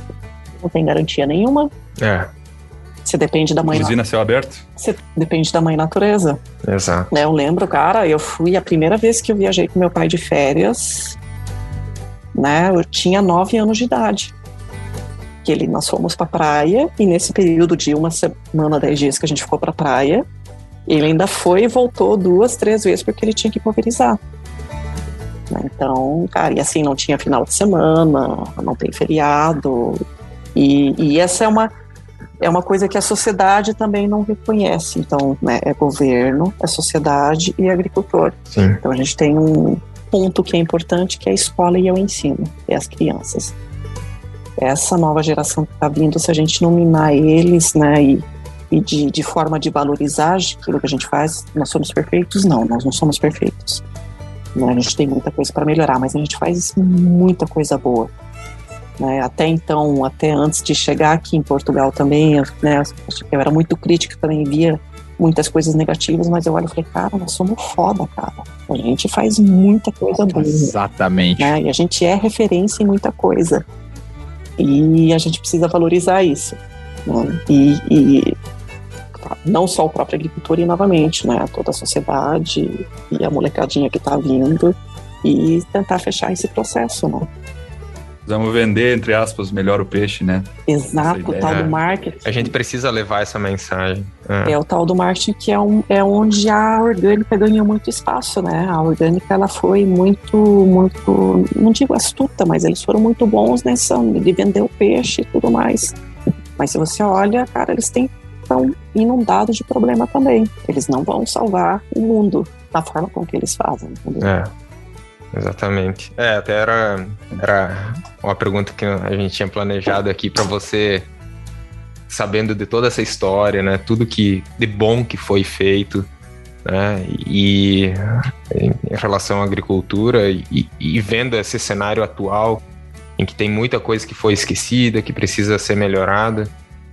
não 0.64 0.70
tem 0.70 0.86
garantia 0.86 1.26
nenhuma. 1.26 1.70
É. 2.00 2.30
Você 3.04 3.18
depende 3.18 3.54
da 3.54 3.62
mãe. 3.62 3.82
Usina 3.82 4.06
céu 4.06 4.22
aberto? 4.22 4.58
Você 4.74 4.96
depende 5.18 5.52
da 5.52 5.60
mãe 5.60 5.76
natureza. 5.76 6.40
Exato. 6.66 7.14
Né, 7.14 7.26
eu 7.26 7.32
lembro, 7.34 7.68
cara, 7.68 8.08
eu 8.08 8.18
fui 8.18 8.56
a 8.56 8.62
primeira 8.62 8.96
vez 8.96 9.20
que 9.20 9.34
eu 9.34 9.36
viajei 9.36 9.68
com 9.68 9.80
meu 9.80 9.90
pai 9.92 10.08
de 10.08 10.18
férias, 10.18 11.18
né? 12.34 12.70
Eu 12.74 12.86
tinha 12.86 13.22
nove 13.22 13.58
anos 13.58 13.78
de 13.78 13.84
idade. 13.84 14.34
Que 15.44 15.52
ele, 15.52 15.68
nós 15.68 15.90
fomos 15.90 16.16
pra 16.16 16.26
praia, 16.26 16.90
e 16.98 17.06
nesse 17.06 17.34
período 17.34 17.76
de 17.76 17.94
uma 17.94 18.12
semana, 18.12 18.80
dez 18.80 18.98
dias 18.98 19.20
que 19.20 19.26
a 19.26 19.28
gente 19.28 19.44
ficou 19.44 19.60
pra 19.60 19.74
praia, 19.74 20.26
ele 20.88 21.08
ainda 21.08 21.28
foi 21.28 21.64
e 21.64 21.68
voltou 21.68 22.16
duas, 22.16 22.56
três 22.56 22.86
vezes 22.86 23.04
porque 23.04 23.26
ele 23.26 23.34
tinha 23.34 23.52
que 23.52 23.60
pulverizar. 23.60 24.18
Né, 25.52 25.62
então, 25.66 26.26
cara, 26.32 26.54
e 26.54 26.60
assim, 26.60 26.82
não 26.82 26.96
tinha 26.96 27.20
final 27.20 27.44
de 27.44 27.54
semana, 27.54 28.38
não 28.64 28.74
tem 28.74 28.92
feriado. 28.92 29.96
E, 30.56 30.96
e 30.98 31.20
essa 31.20 31.44
é 31.44 31.48
uma, 31.48 31.70
é 32.40 32.50
uma 32.50 32.62
coisa 32.62 32.88
que 32.88 32.98
a 32.98 33.02
sociedade 33.02 33.74
também 33.74 34.08
não 34.08 34.24
reconhece. 34.24 35.00
Então, 35.00 35.38
né, 35.42 35.60
é 35.64 35.74
governo, 35.74 36.54
é 36.62 36.68
sociedade 36.68 37.54
e 37.58 37.70
agricultor. 37.70 38.32
Sim. 38.46 38.66
Então, 38.66 38.92
a 38.92 38.96
gente 38.96 39.16
tem 39.18 39.38
um 39.38 39.76
ponto 40.10 40.42
que 40.42 40.56
é 40.56 40.60
importante, 40.60 41.18
que 41.18 41.28
é 41.28 41.32
a 41.34 41.36
escola 41.36 41.78
e 41.78 41.92
o 41.92 41.98
ensino, 41.98 42.44
é 42.68 42.76
as 42.76 42.88
crianças. 42.88 43.54
Essa 44.58 44.98
nova 44.98 45.22
geração 45.22 45.66
que 45.66 45.74
está 45.74 45.90
vindo, 45.90 46.18
se 46.20 46.32
a 46.32 46.34
gente 46.34 46.62
não 46.62 46.72
mimar 46.72 47.14
eles, 47.14 47.74
né, 47.74 48.02
e, 48.02 48.24
e 48.72 48.80
de, 48.80 49.12
de 49.12 49.24
forma 49.24 49.60
de 49.60 49.70
valorizar 49.70 50.38
aquilo 50.38 50.80
que 50.80 50.86
a 50.86 50.90
gente 50.90 51.08
faz, 51.08 51.46
nós 51.54 51.70
somos 51.70 51.92
perfeitos? 51.92 52.46
Não, 52.46 52.64
nós 52.64 52.86
não 52.86 52.92
somos 52.92 53.20
perfeitos. 53.20 53.84
Né, 54.56 54.70
a 54.70 54.74
gente 54.74 54.96
tem 54.96 55.08
muita 55.08 55.32
coisa 55.32 55.52
para 55.52 55.66
melhorar, 55.66 56.00
mas 56.00 56.16
a 56.16 56.20
gente 56.20 56.38
faz 56.38 56.74
muita 56.76 57.46
coisa 57.46 57.78
boa. 57.78 58.10
Né? 59.00 59.22
Até 59.22 59.48
então, 59.48 60.04
até 60.06 60.32
antes 60.32 60.62
de 60.62 60.76
chegar 60.76 61.14
aqui 61.14 61.38
em 61.38 61.42
Portugal 61.42 61.92
também, 61.92 62.36
eu, 62.36 62.44
né, 62.62 62.84
eu 63.32 63.40
era 63.40 63.50
muito 63.50 63.76
crítica, 63.78 64.18
também 64.20 64.44
via 64.44 64.80
muitas 65.18 65.48
coisas 65.48 65.76
negativas, 65.76 66.28
mas 66.28 66.46
eu 66.46 66.54
olho 66.54 66.66
e 66.66 66.68
falei, 66.68 66.86
cara, 66.92 67.18
nós 67.18 67.32
somos 67.32 67.62
foda, 67.76 68.08
cara. 68.16 68.34
A 68.70 68.76
gente 68.76 69.08
faz 69.08 69.38
muita 69.38 69.92
coisa 69.92 70.26
boa. 70.26 70.44
Exatamente. 70.44 71.40
Né? 71.40 71.62
E 71.64 71.70
a 71.70 71.74
gente 71.74 72.04
é 72.04 72.16
referência 72.16 72.82
em 72.82 72.88
muita 72.88 73.12
coisa. 73.12 73.66
E 74.58 75.14
a 75.14 75.18
gente 75.18 75.40
precisa 75.40 75.68
valorizar 75.68 76.24
isso. 76.24 76.56
Né? 77.06 77.40
E, 77.50 77.78
e 77.90 78.38
não 79.46 79.68
só 79.68 79.86
o 79.86 79.90
próprio 79.90 80.18
agricultor, 80.18 80.60
e 80.60 80.66
novamente, 80.66 81.28
né? 81.28 81.46
toda 81.54 81.72
a 81.72 81.74
sociedade 81.74 82.88
e 83.12 83.24
a 83.24 83.30
molecadinha 83.30 83.90
que 83.90 83.98
está 83.98 84.18
vindo 84.18 84.76
e 85.24 85.62
tentar 85.72 86.00
fechar 86.00 86.32
esse 86.32 86.48
processo, 86.48 87.08
né? 87.08 87.28
Vamos 88.26 88.54
vender, 88.54 88.96
entre 88.96 89.14
aspas, 89.14 89.52
melhor 89.52 89.82
o 89.82 89.86
peixe, 89.86 90.24
né? 90.24 90.44
Exato, 90.68 91.32
o 91.32 91.34
tal 91.34 91.56
do 91.56 91.70
marketing. 91.70 92.18
A 92.24 92.32
gente 92.32 92.50
precisa 92.50 92.90
levar 92.92 93.22
essa 93.24 93.40
mensagem. 93.40 94.06
É. 94.30 94.52
É 94.52 94.58
o 94.58 94.64
tal 94.64 94.86
do 94.86 94.96
marketing 94.96 95.34
que 95.34 95.52
é, 95.52 95.60
um, 95.60 95.84
é 95.90 96.04
onde 96.04 96.48
a 96.48 96.80
orgânica 96.82 97.36
ganhou 97.36 97.66
muito 97.66 97.90
espaço, 97.90 98.42
né? 98.42 98.68
A 98.70 98.80
orgânica 98.82 99.34
ela 99.34 99.48
foi 99.48 99.86
muito, 99.86 100.38
muito, 100.38 101.46
não 101.56 101.72
digo 101.72 101.96
astuta, 101.96 102.46
mas 102.46 102.64
eles 102.64 102.84
foram 102.84 103.00
muito 103.00 103.26
bons 103.26 103.64
nessa 103.64 103.98
de 103.98 104.32
vender 104.32 104.62
o 104.62 104.70
peixe 104.70 105.22
e 105.22 105.26
tudo 105.26 105.50
mais. 105.50 105.94
Mas 106.58 106.70
se 106.72 106.78
você 106.78 107.02
olha, 107.02 107.46
cara, 107.48 107.74
eles 107.74 107.90
têm 107.90 108.08
estão 108.52 108.76
inundados 108.94 109.56
de 109.56 109.64
problema 109.64 110.06
também. 110.06 110.44
Eles 110.68 110.88
não 110.88 111.04
vão 111.04 111.26
salvar 111.26 111.82
o 111.96 112.02
mundo 112.02 112.46
da 112.72 112.82
forma 112.82 113.10
com 113.10 113.26
que 113.26 113.38
eles 113.38 113.56
fazem. 113.56 113.90
Entendeu? 113.90 114.28
É, 114.28 114.44
exatamente. 115.38 116.12
É, 116.18 116.36
até 116.36 116.54
era, 116.54 117.08
era 117.40 117.94
uma 118.22 118.36
pergunta 118.36 118.74
que 118.76 118.86
a 118.86 119.16
gente 119.16 119.34
tinha 119.34 119.48
planejado 119.48 120.10
aqui 120.10 120.30
para 120.30 120.44
você, 120.44 121.02
sabendo 122.08 122.54
de 122.54 122.66
toda 122.66 122.88
essa 122.88 123.02
história, 123.02 123.64
né? 123.64 123.78
Tudo 123.78 124.06
que 124.06 124.44
de 124.60 124.68
bom 124.68 125.06
que 125.06 125.16
foi 125.16 125.44
feito, 125.44 126.06
né? 126.66 127.06
E 127.26 127.94
em 128.56 128.96
relação 128.96 129.42
à 129.42 129.46
agricultura 129.46 130.30
e, 130.30 130.70
e 130.80 131.00
vendo 131.00 131.36
esse 131.36 131.58
cenário 131.58 132.04
atual 132.04 132.62
em 133.18 133.26
que 133.26 133.36
tem 133.36 133.50
muita 133.50 133.80
coisa 133.80 134.06
que 134.06 134.16
foi 134.16 134.34
esquecida, 134.34 135.02
que 135.02 135.14
precisa 135.14 135.60
ser 135.60 135.76
melhorada. 135.76 136.50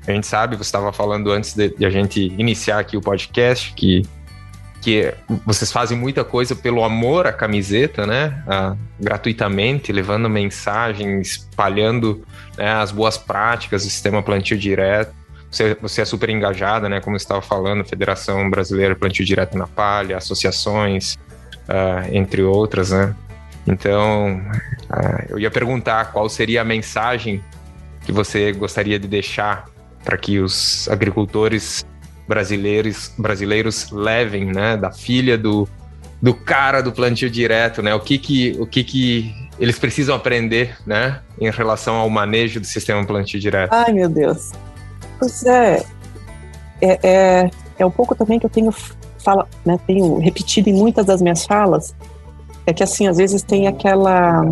A 0.08 0.12
gente 0.12 0.26
sabe, 0.26 0.56
você 0.56 0.62
estava 0.62 0.90
falando 0.90 1.30
antes 1.30 1.54
de, 1.54 1.68
de 1.68 1.84
a 1.84 1.90
gente 1.90 2.32
iniciar 2.38 2.78
aqui 2.78 2.96
o 2.96 3.00
podcast, 3.00 3.74
que 3.74 4.02
que 4.80 5.12
vocês 5.44 5.72
fazem 5.72 5.98
muita 5.98 6.24
coisa 6.24 6.54
pelo 6.54 6.84
amor 6.84 7.26
à 7.26 7.32
camiseta, 7.32 8.06
né? 8.06 8.42
Ah, 8.46 8.76
gratuitamente, 8.98 9.92
levando 9.92 10.30
mensagem, 10.30 11.20
espalhando 11.20 12.24
né, 12.56 12.70
as 12.74 12.92
boas 12.92 13.18
práticas 13.18 13.82
do 13.84 13.90
sistema 13.90 14.22
plantio 14.22 14.56
direto. 14.56 15.12
Você, 15.50 15.76
você 15.82 16.02
é 16.02 16.04
super 16.04 16.30
engajada, 16.30 16.88
né? 16.88 17.00
Como 17.00 17.18
você 17.18 17.24
estava 17.24 17.42
falando, 17.42 17.84
Federação 17.84 18.48
Brasileira 18.48 18.94
Plantio 18.94 19.24
Direto 19.24 19.58
na 19.58 19.66
Palha, 19.66 20.16
associações, 20.16 21.18
ah, 21.68 22.06
entre 22.12 22.42
outras, 22.42 22.90
né? 22.90 23.14
Então, 23.66 24.40
ah, 24.88 25.24
eu 25.28 25.38
ia 25.40 25.50
perguntar 25.50 26.12
qual 26.12 26.28
seria 26.28 26.62
a 26.62 26.64
mensagem 26.64 27.42
que 28.06 28.12
você 28.12 28.52
gostaria 28.52 28.98
de 28.98 29.08
deixar 29.08 29.66
para 30.08 30.16
que 30.16 30.40
os 30.40 30.88
agricultores 30.88 31.84
brasileiros, 32.26 33.12
brasileiros 33.18 33.90
levem, 33.90 34.46
né, 34.46 34.74
da 34.74 34.90
filha 34.90 35.36
do, 35.36 35.68
do 36.22 36.32
cara 36.32 36.80
do 36.80 36.90
plantio 36.90 37.28
direto, 37.28 37.82
né, 37.82 37.94
o 37.94 38.00
que 38.00 38.16
que, 38.16 38.56
o 38.58 38.66
que 38.66 38.82
que 38.82 39.34
eles 39.60 39.78
precisam 39.78 40.16
aprender, 40.16 40.74
né, 40.86 41.20
em 41.38 41.50
relação 41.50 41.96
ao 41.96 42.08
manejo 42.08 42.58
do 42.58 42.66
sistema 42.66 43.04
plantio 43.04 43.38
direto. 43.38 43.70
Ai, 43.70 43.92
meu 43.92 44.08
Deus. 44.08 44.52
Pois 45.18 45.44
é, 45.44 45.84
é, 46.80 46.98
é, 47.02 47.50
é 47.78 47.84
um 47.84 47.90
pouco 47.90 48.14
também 48.14 48.38
que 48.38 48.46
eu 48.46 48.50
tenho, 48.50 48.72
fala, 49.22 49.46
né, 49.62 49.78
tenho 49.86 50.18
repetido 50.20 50.70
em 50.70 50.72
muitas 50.74 51.04
das 51.04 51.20
minhas 51.20 51.44
falas, 51.44 51.94
é 52.64 52.72
que 52.72 52.82
assim, 52.82 53.06
às 53.06 53.18
vezes 53.18 53.42
tem 53.42 53.66
aquela, 53.66 54.50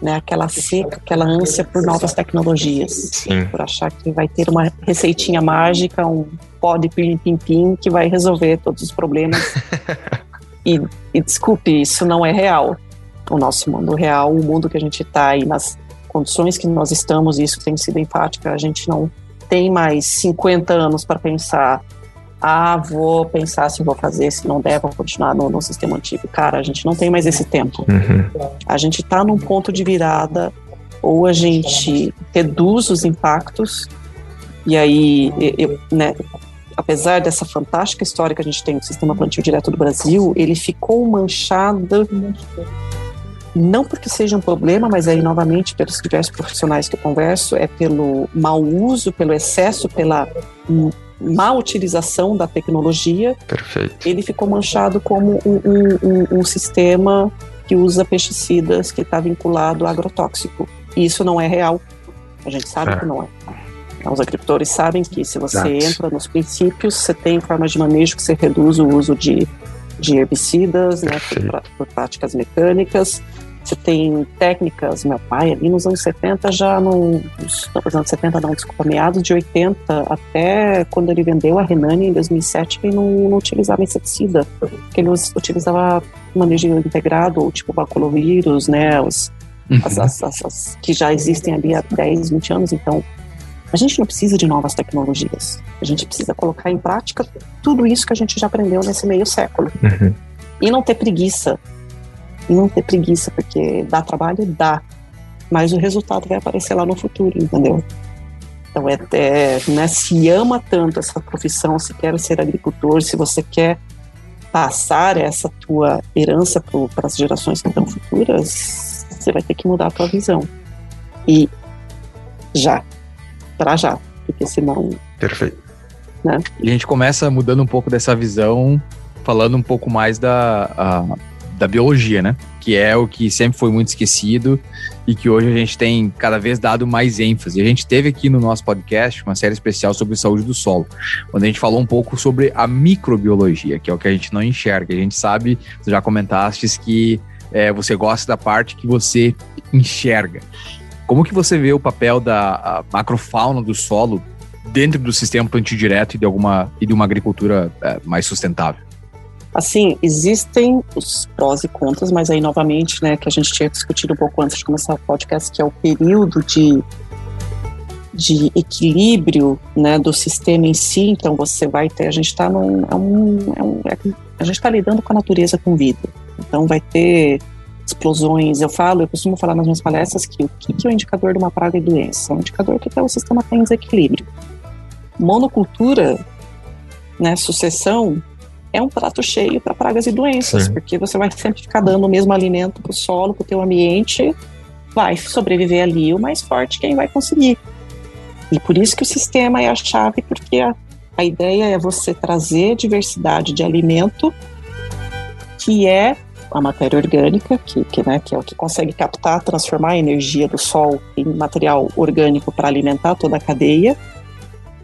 né, 0.00 0.16
aquela 0.16 0.48
seca, 0.48 0.96
aquela 0.96 1.24
ânsia 1.24 1.64
por 1.64 1.82
novas 1.82 2.12
tecnologias, 2.12 2.92
Sim. 3.12 3.46
por 3.46 3.60
achar 3.62 3.90
que 3.90 4.10
vai 4.10 4.28
ter 4.28 4.48
uma 4.48 4.70
receitinha 4.82 5.40
mágica, 5.40 6.06
um 6.06 6.26
pó 6.60 6.76
de 6.76 6.88
pim-pim-pim 6.88 7.76
que 7.76 7.90
vai 7.90 8.08
resolver 8.08 8.58
todos 8.58 8.82
os 8.82 8.92
problemas. 8.92 9.54
e, 10.64 10.80
e 11.14 11.20
desculpe, 11.20 11.80
isso 11.80 12.04
não 12.04 12.24
é 12.24 12.32
real. 12.32 12.76
O 13.30 13.38
nosso 13.38 13.70
mundo 13.70 13.94
real, 13.94 14.32
o 14.32 14.42
mundo 14.42 14.68
que 14.68 14.76
a 14.76 14.80
gente 14.80 15.02
está 15.02 15.36
e 15.36 15.44
nas 15.44 15.78
condições 16.08 16.56
que 16.56 16.66
nós 16.66 16.90
estamos, 16.90 17.38
isso 17.38 17.60
tem 17.60 17.76
sido 17.76 17.98
enfática, 17.98 18.52
a 18.52 18.58
gente 18.58 18.88
não 18.88 19.10
tem 19.48 19.70
mais 19.70 20.06
50 20.06 20.72
anos 20.72 21.04
para 21.04 21.18
pensar 21.18 21.82
ah, 22.40 22.76
vou 22.76 23.24
pensar 23.26 23.68
se 23.70 23.82
vou 23.82 23.94
fazer, 23.94 24.30
se 24.30 24.46
não 24.46 24.60
der, 24.60 24.78
vou 24.80 24.92
continuar 24.94 25.34
no, 25.34 25.48
no 25.48 25.62
sistema 25.62 25.96
antigo. 25.96 26.28
Cara, 26.28 26.58
a 26.58 26.62
gente 26.62 26.84
não 26.84 26.94
tem 26.94 27.10
mais 27.10 27.26
esse 27.26 27.44
tempo. 27.44 27.84
Uhum. 27.88 28.48
A 28.66 28.76
gente 28.76 29.00
está 29.00 29.24
num 29.24 29.38
ponto 29.38 29.72
de 29.72 29.82
virada, 29.82 30.52
ou 31.00 31.26
a 31.26 31.32
gente 31.32 32.12
reduz 32.34 32.90
os 32.90 33.04
impactos, 33.04 33.88
e 34.66 34.76
aí, 34.76 35.32
eu, 35.56 35.78
né, 35.90 36.14
apesar 36.76 37.20
dessa 37.20 37.44
fantástica 37.44 38.02
história 38.02 38.34
que 38.34 38.42
a 38.42 38.44
gente 38.44 38.62
tem 38.62 38.76
do 38.76 38.84
sistema 38.84 39.14
plantio 39.14 39.42
direto 39.42 39.70
do 39.70 39.76
Brasil, 39.76 40.32
ele 40.36 40.54
ficou 40.54 41.06
manchado, 41.06 42.08
não 43.54 43.84
porque 43.84 44.08
seja 44.08 44.36
um 44.36 44.40
problema, 44.40 44.88
mas 44.88 45.08
aí, 45.08 45.22
novamente, 45.22 45.74
pelos 45.74 46.00
diversos 46.02 46.34
profissionais 46.34 46.88
que 46.88 46.96
eu 46.96 47.00
converso, 47.00 47.56
é 47.56 47.66
pelo 47.66 48.28
mau 48.34 48.62
uso, 48.62 49.12
pelo 49.12 49.32
excesso, 49.32 49.88
pela 49.88 50.28
má 51.20 51.52
utilização 51.52 52.36
da 52.36 52.46
tecnologia, 52.46 53.36
Perfeito. 53.46 54.06
ele 54.06 54.22
ficou 54.22 54.48
manchado 54.48 55.00
como 55.00 55.40
um, 55.46 55.60
um, 55.64 55.98
um, 56.02 56.40
um 56.40 56.44
sistema 56.44 57.32
que 57.66 57.74
usa 57.74 58.04
pesticidas 58.04 58.92
que 58.92 59.02
está 59.02 59.18
vinculado 59.18 59.84
ao 59.84 59.90
agrotóxico. 59.90 60.68
E 60.96 61.04
isso 61.04 61.24
não 61.24 61.40
é 61.40 61.46
real. 61.46 61.80
A 62.44 62.50
gente 62.50 62.68
sabe 62.68 62.92
É. 62.92 62.96
que 62.96 63.06
não 63.06 63.22
é. 63.22 63.26
Então, 63.98 64.12
Os 64.12 64.20
agricultores 64.20 64.68
sabem 64.68 65.02
que 65.02 65.24
se 65.24 65.38
você 65.38 65.56
Exato. 65.58 65.68
entra 65.92 66.10
nos 66.10 66.26
princípios, 66.28 66.94
você 66.94 67.12
tem 67.12 67.40
formas 67.40 67.72
de 67.72 67.78
manejo 67.78 68.14
que 68.14 68.22
você 68.22 68.34
reduz 68.38 68.78
o 68.78 68.86
uso 68.86 69.16
de, 69.16 69.48
de 69.98 70.16
herbicidas, 70.18 71.02
né, 71.02 71.18
por, 71.28 71.62
por 71.78 71.86
práticas 71.88 72.34
mecânicas. 72.34 73.20
Você 73.66 73.74
tem 73.74 74.24
técnicas, 74.38 75.04
meu 75.04 75.18
pai 75.18 75.50
ali 75.52 75.68
nos 75.68 75.86
anos 75.86 76.00
70 76.00 76.52
já 76.52 76.78
não, 76.80 77.20
nos 77.40 77.94
anos 77.94 78.08
70 78.08 78.40
não, 78.40 78.50
desculpa, 78.52 78.84
meados 78.84 79.22
de 79.24 79.32
80 79.34 80.04
até 80.08 80.84
quando 80.84 81.10
ele 81.10 81.24
vendeu 81.24 81.58
a 81.58 81.62
Renani 81.64 82.06
em 82.06 82.12
2007, 82.12 82.78
ele 82.84 82.94
não, 82.94 83.10
não 83.28 83.38
utilizava 83.38 83.82
inseticida, 83.82 84.46
ele 84.96 85.08
utilizava 85.34 86.00
manejo 86.34 86.68
integrado, 86.78 87.40
ou 87.42 87.50
tipo 87.50 87.72
baculovírus, 87.72 88.68
né, 88.68 89.00
os, 89.00 89.32
as, 89.84 89.98
as- 89.98 90.22
as- 90.22 90.44
as 90.44 90.78
que 90.80 90.92
já 90.92 91.12
existem 91.12 91.52
ali 91.54 91.74
há 91.74 91.82
10, 91.90 92.30
20 92.30 92.52
anos, 92.52 92.72
então 92.72 93.02
a 93.72 93.76
gente 93.76 93.98
não 93.98 94.06
precisa 94.06 94.36
de 94.38 94.46
novas 94.46 94.74
tecnologias, 94.74 95.60
a 95.82 95.84
gente 95.84 96.06
precisa 96.06 96.32
colocar 96.34 96.70
em 96.70 96.78
prática 96.78 97.26
tudo 97.64 97.84
isso 97.84 98.06
que 98.06 98.12
a 98.12 98.16
gente 98.16 98.38
já 98.38 98.46
aprendeu 98.46 98.80
nesse 98.84 99.04
meio 99.08 99.26
século 99.26 99.72
Uhum. 99.82 100.14
e 100.60 100.70
não 100.70 100.82
ter 100.82 100.94
preguiça. 100.94 101.58
E 102.48 102.52
não 102.54 102.68
ter 102.68 102.82
preguiça, 102.82 103.30
porque 103.30 103.84
dá 103.88 104.02
trabalho, 104.02 104.44
dá. 104.46 104.80
Mas 105.50 105.72
o 105.72 105.78
resultado 105.78 106.28
vai 106.28 106.38
aparecer 106.38 106.74
lá 106.74 106.84
no 106.84 106.96
futuro, 106.96 107.32
entendeu? 107.36 107.82
Então, 108.70 108.88
é, 108.88 108.98
é 109.12 109.60
né, 109.68 109.86
se 109.86 110.28
ama 110.28 110.62
tanto 110.70 110.98
essa 110.98 111.20
profissão, 111.20 111.78
se 111.78 111.94
quer 111.94 112.18
ser 112.18 112.40
agricultor, 112.40 113.00
se 113.02 113.16
você 113.16 113.42
quer 113.42 113.78
passar 114.52 115.16
essa 115.16 115.48
tua 115.60 116.00
herança 116.14 116.62
para 116.94 117.06
as 117.06 117.16
gerações 117.16 117.62
que 117.62 117.68
estão 117.68 117.86
futuras, 117.86 119.06
você 119.10 119.32
vai 119.32 119.42
ter 119.42 119.54
que 119.54 119.66
mudar 119.66 119.86
a 119.86 119.90
tua 119.90 120.06
visão. 120.08 120.42
E 121.26 121.48
já, 122.54 122.82
para 123.58 123.76
já, 123.76 123.98
porque 124.24 124.46
senão 124.46 124.90
Perfeito. 125.18 125.58
E 126.60 126.68
a 126.68 126.72
gente 126.72 126.86
começa 126.86 127.30
mudando 127.30 127.62
um 127.62 127.66
pouco 127.66 127.90
dessa 127.90 128.14
visão, 128.14 128.80
falando 129.24 129.56
um 129.56 129.62
pouco 129.62 129.90
mais 129.90 130.18
da, 130.18 130.70
a- 130.76 131.16
da 131.56 131.66
biologia, 131.66 132.22
né? 132.22 132.36
Que 132.60 132.76
é 132.76 132.96
o 132.96 133.08
que 133.08 133.30
sempre 133.30 133.58
foi 133.58 133.70
muito 133.70 133.88
esquecido 133.88 134.60
e 135.06 135.14
que 135.14 135.28
hoje 135.28 135.48
a 135.48 135.56
gente 135.56 135.78
tem 135.78 136.12
cada 136.18 136.38
vez 136.38 136.58
dado 136.58 136.86
mais 136.86 137.18
ênfase. 137.18 137.60
A 137.60 137.64
gente 137.64 137.86
teve 137.86 138.08
aqui 138.08 138.28
no 138.28 138.38
nosso 138.40 138.64
podcast 138.64 139.22
uma 139.22 139.34
série 139.34 139.54
especial 139.54 139.94
sobre 139.94 140.16
saúde 140.16 140.42
do 140.42 140.52
solo, 140.52 140.86
onde 141.32 141.44
a 141.44 141.46
gente 141.46 141.60
falou 141.60 141.80
um 141.80 141.86
pouco 141.86 142.16
sobre 142.16 142.52
a 142.54 142.66
microbiologia, 142.66 143.78
que 143.78 143.90
é 143.90 143.94
o 143.94 143.98
que 143.98 144.08
a 144.08 144.12
gente 144.12 144.32
não 144.34 144.42
enxerga. 144.42 144.94
A 144.94 144.98
gente 144.98 145.14
sabe, 145.14 145.58
você 145.80 145.90
já 145.90 146.02
comentaste 146.02 146.66
que 146.80 147.20
é, 147.52 147.72
você 147.72 147.94
gosta 147.96 148.26
da 148.26 148.36
parte 148.36 148.76
que 148.76 148.86
você 148.86 149.34
enxerga. 149.72 150.40
Como 151.06 151.24
que 151.24 151.32
você 151.32 151.56
vê 151.56 151.72
o 151.72 151.80
papel 151.80 152.18
da 152.20 152.84
macrofauna 152.92 153.62
do 153.62 153.74
solo 153.74 154.20
dentro 154.72 154.98
do 154.98 155.12
sistema 155.12 155.48
plantio 155.48 155.78
direto 155.78 156.14
e 156.14 156.18
de 156.18 156.24
alguma 156.24 156.70
e 156.80 156.86
de 156.86 156.92
uma 156.92 157.04
agricultura 157.04 157.72
é, 157.80 158.00
mais 158.04 158.26
sustentável? 158.26 158.85
Assim, 159.56 159.96
existem 160.02 160.84
os 160.94 161.26
prós 161.34 161.64
e 161.64 161.68
contras, 161.68 162.12
mas 162.12 162.28
aí 162.28 162.42
novamente, 162.42 163.02
né, 163.02 163.16
que 163.16 163.26
a 163.26 163.30
gente 163.30 163.50
tinha 163.50 163.70
discutido 163.70 164.12
um 164.12 164.16
pouco 164.16 164.42
antes 164.42 164.58
de 164.58 164.64
começar 164.66 164.92
o 164.92 164.98
podcast, 164.98 165.50
que 165.50 165.62
é 165.62 165.64
o 165.64 165.70
período 165.70 166.44
de, 166.44 166.84
de 168.12 168.52
equilíbrio, 168.54 169.58
né, 169.74 169.98
do 169.98 170.12
sistema 170.12 170.66
em 170.66 170.74
si. 170.74 171.08
Então 171.08 171.34
você 171.34 171.66
vai 171.66 171.88
ter, 171.88 172.06
a 172.06 172.10
gente 172.10 172.26
está 172.26 172.50
num, 172.50 172.84
é 172.84 172.94
um, 172.94 173.38
é 173.56 173.62
um, 173.62 173.80
é- 173.86 174.14
a 174.38 174.44
gente 174.44 174.56
está 174.56 174.68
lidando 174.68 175.00
com 175.00 175.14
a 175.14 175.16
natureza 175.16 175.56
com 175.56 175.74
vida. 175.74 176.06
Então 176.38 176.66
vai 176.66 176.82
ter 176.82 177.40
explosões. 177.86 178.60
Eu 178.60 178.68
falo, 178.68 179.04
eu 179.04 179.08
costumo 179.08 179.38
falar 179.38 179.54
nas 179.54 179.64
minhas 179.64 179.80
palestras 179.80 180.26
que 180.26 180.44
o 180.44 180.50
que, 180.58 180.74
que 180.74 180.86
é 180.86 180.90
o 180.90 180.92
indicador 180.92 181.32
de 181.32 181.38
uma 181.38 181.50
praga 181.50 181.78
e 181.78 181.80
doença? 181.80 182.30
É 182.30 182.36
um 182.36 182.40
indicador 182.40 182.78
que 182.78 182.90
o 183.00 183.08
sistema 183.08 183.40
está 183.40 183.56
em 183.56 183.62
desequilíbrio. 183.62 184.26
Monocultura, 185.18 186.22
né, 187.18 187.34
sucessão 187.36 188.22
é 188.76 188.82
um 188.82 188.88
prato 188.88 189.22
cheio 189.22 189.60
para 189.60 189.74
pragas 189.74 190.06
e 190.06 190.12
doenças, 190.12 190.64
Sim. 190.64 190.72
porque 190.72 190.98
você 190.98 191.16
vai 191.16 191.30
sempre 191.30 191.62
ficar 191.62 191.80
dando 191.80 192.04
o 192.04 192.08
mesmo 192.08 192.32
alimento 192.32 192.80
para 192.80 192.90
o 192.90 192.94
solo, 192.94 193.34
para 193.34 193.42
o 193.42 193.46
teu 193.46 193.60
ambiente, 193.60 194.34
vai 194.94 195.16
sobreviver 195.16 195.82
ali 195.82 196.12
o 196.12 196.18
mais 196.18 196.42
forte 196.42 196.78
quem 196.78 196.94
vai 196.94 197.08
conseguir. 197.08 197.58
E 198.50 198.60
por 198.60 198.78
isso 198.78 198.96
que 198.96 199.02
o 199.02 199.06
sistema 199.06 199.62
é 199.62 199.68
a 199.68 199.74
chave, 199.74 200.22
porque 200.22 200.60
a, 200.60 200.74
a 201.16 201.24
ideia 201.24 201.64
é 201.64 201.78
você 201.78 202.14
trazer 202.14 202.76
diversidade 202.76 203.52
de 203.52 203.62
alimento, 203.62 204.32
que 205.58 205.86
é 205.86 206.16
a 206.50 206.60
matéria 206.60 206.98
orgânica, 206.98 207.58
que, 207.58 207.84
que, 207.84 208.06
né, 208.06 208.20
que 208.24 208.34
é 208.34 208.38
o 208.38 208.42
que 208.42 208.54
consegue 208.54 208.92
captar, 208.92 209.42
transformar 209.42 209.90
a 209.90 209.98
energia 209.98 210.46
do 210.48 210.56
sol 210.56 211.00
em 211.16 211.24
material 211.24 211.90
orgânico 211.96 212.52
para 212.52 212.68
alimentar 212.68 213.14
toda 213.16 213.36
a 213.36 213.40
cadeia. 213.40 213.96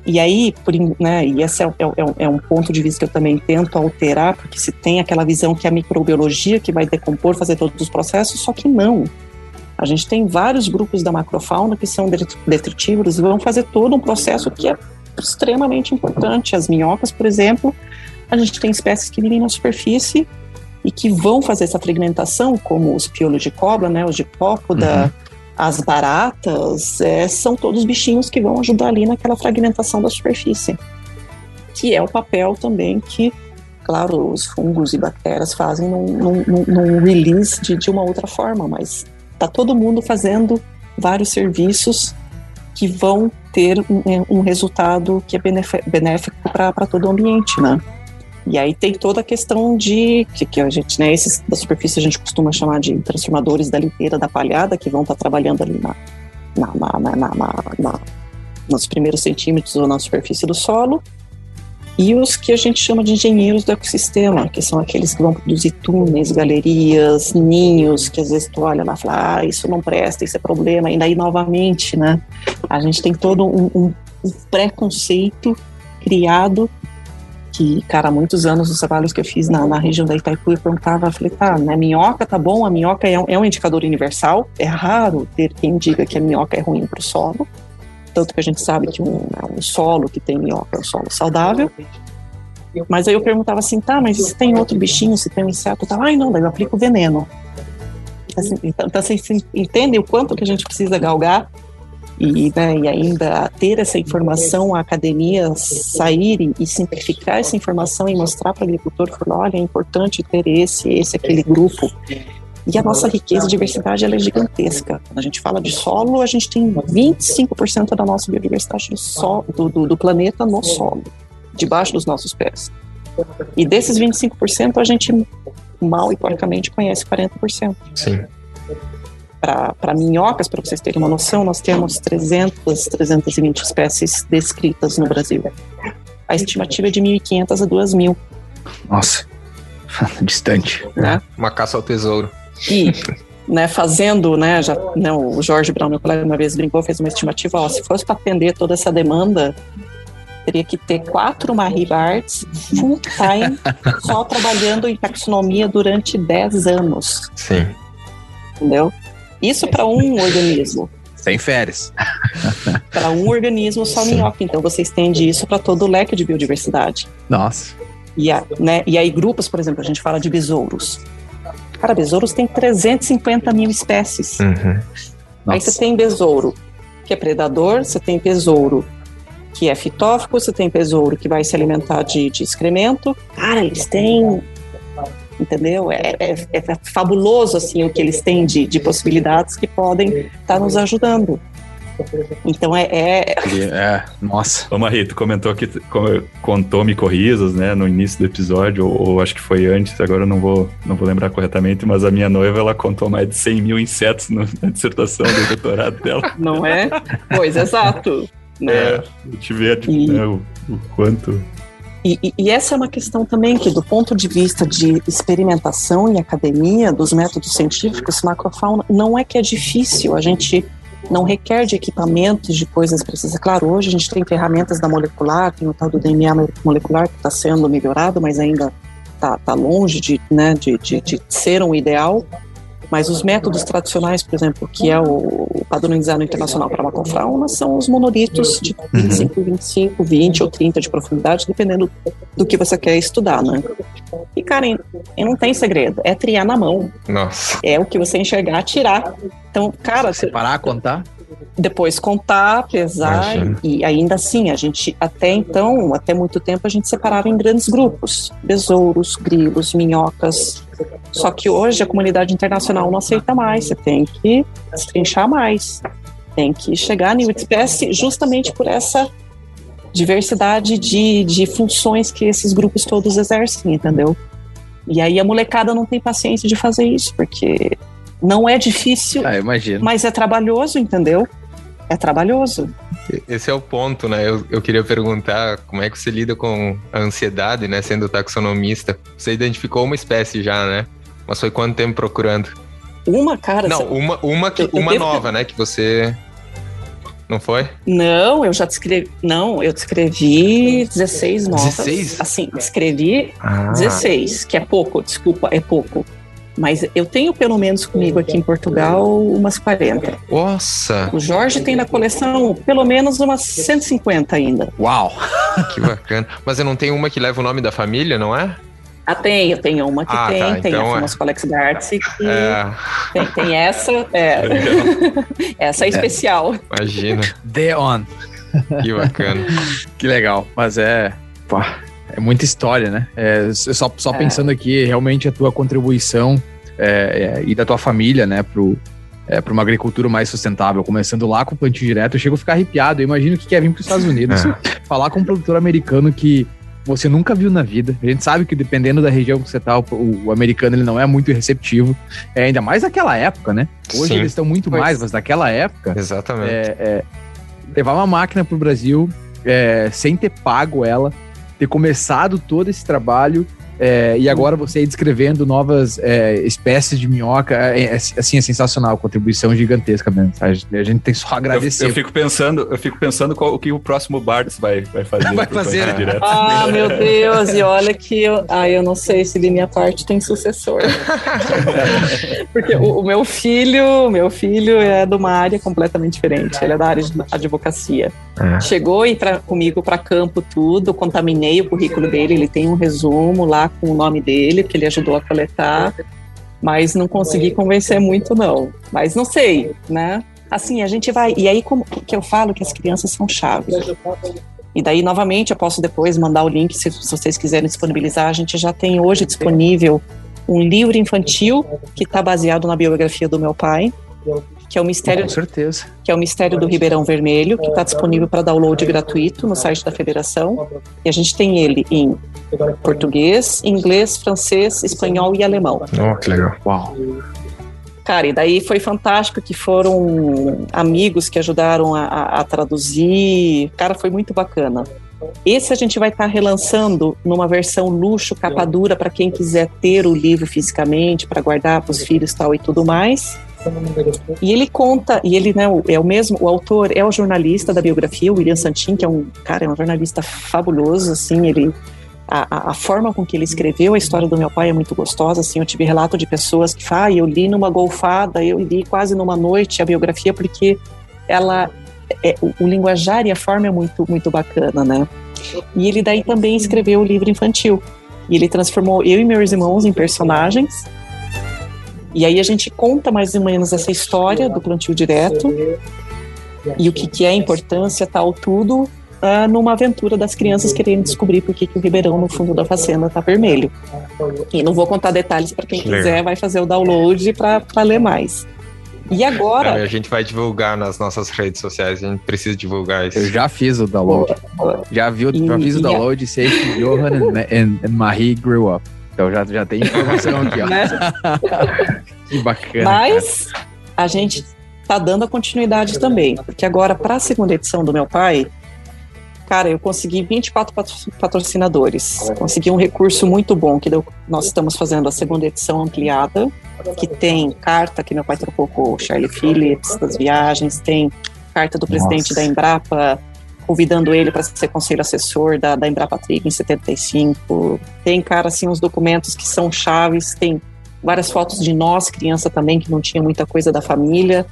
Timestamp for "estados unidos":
343.87-344.45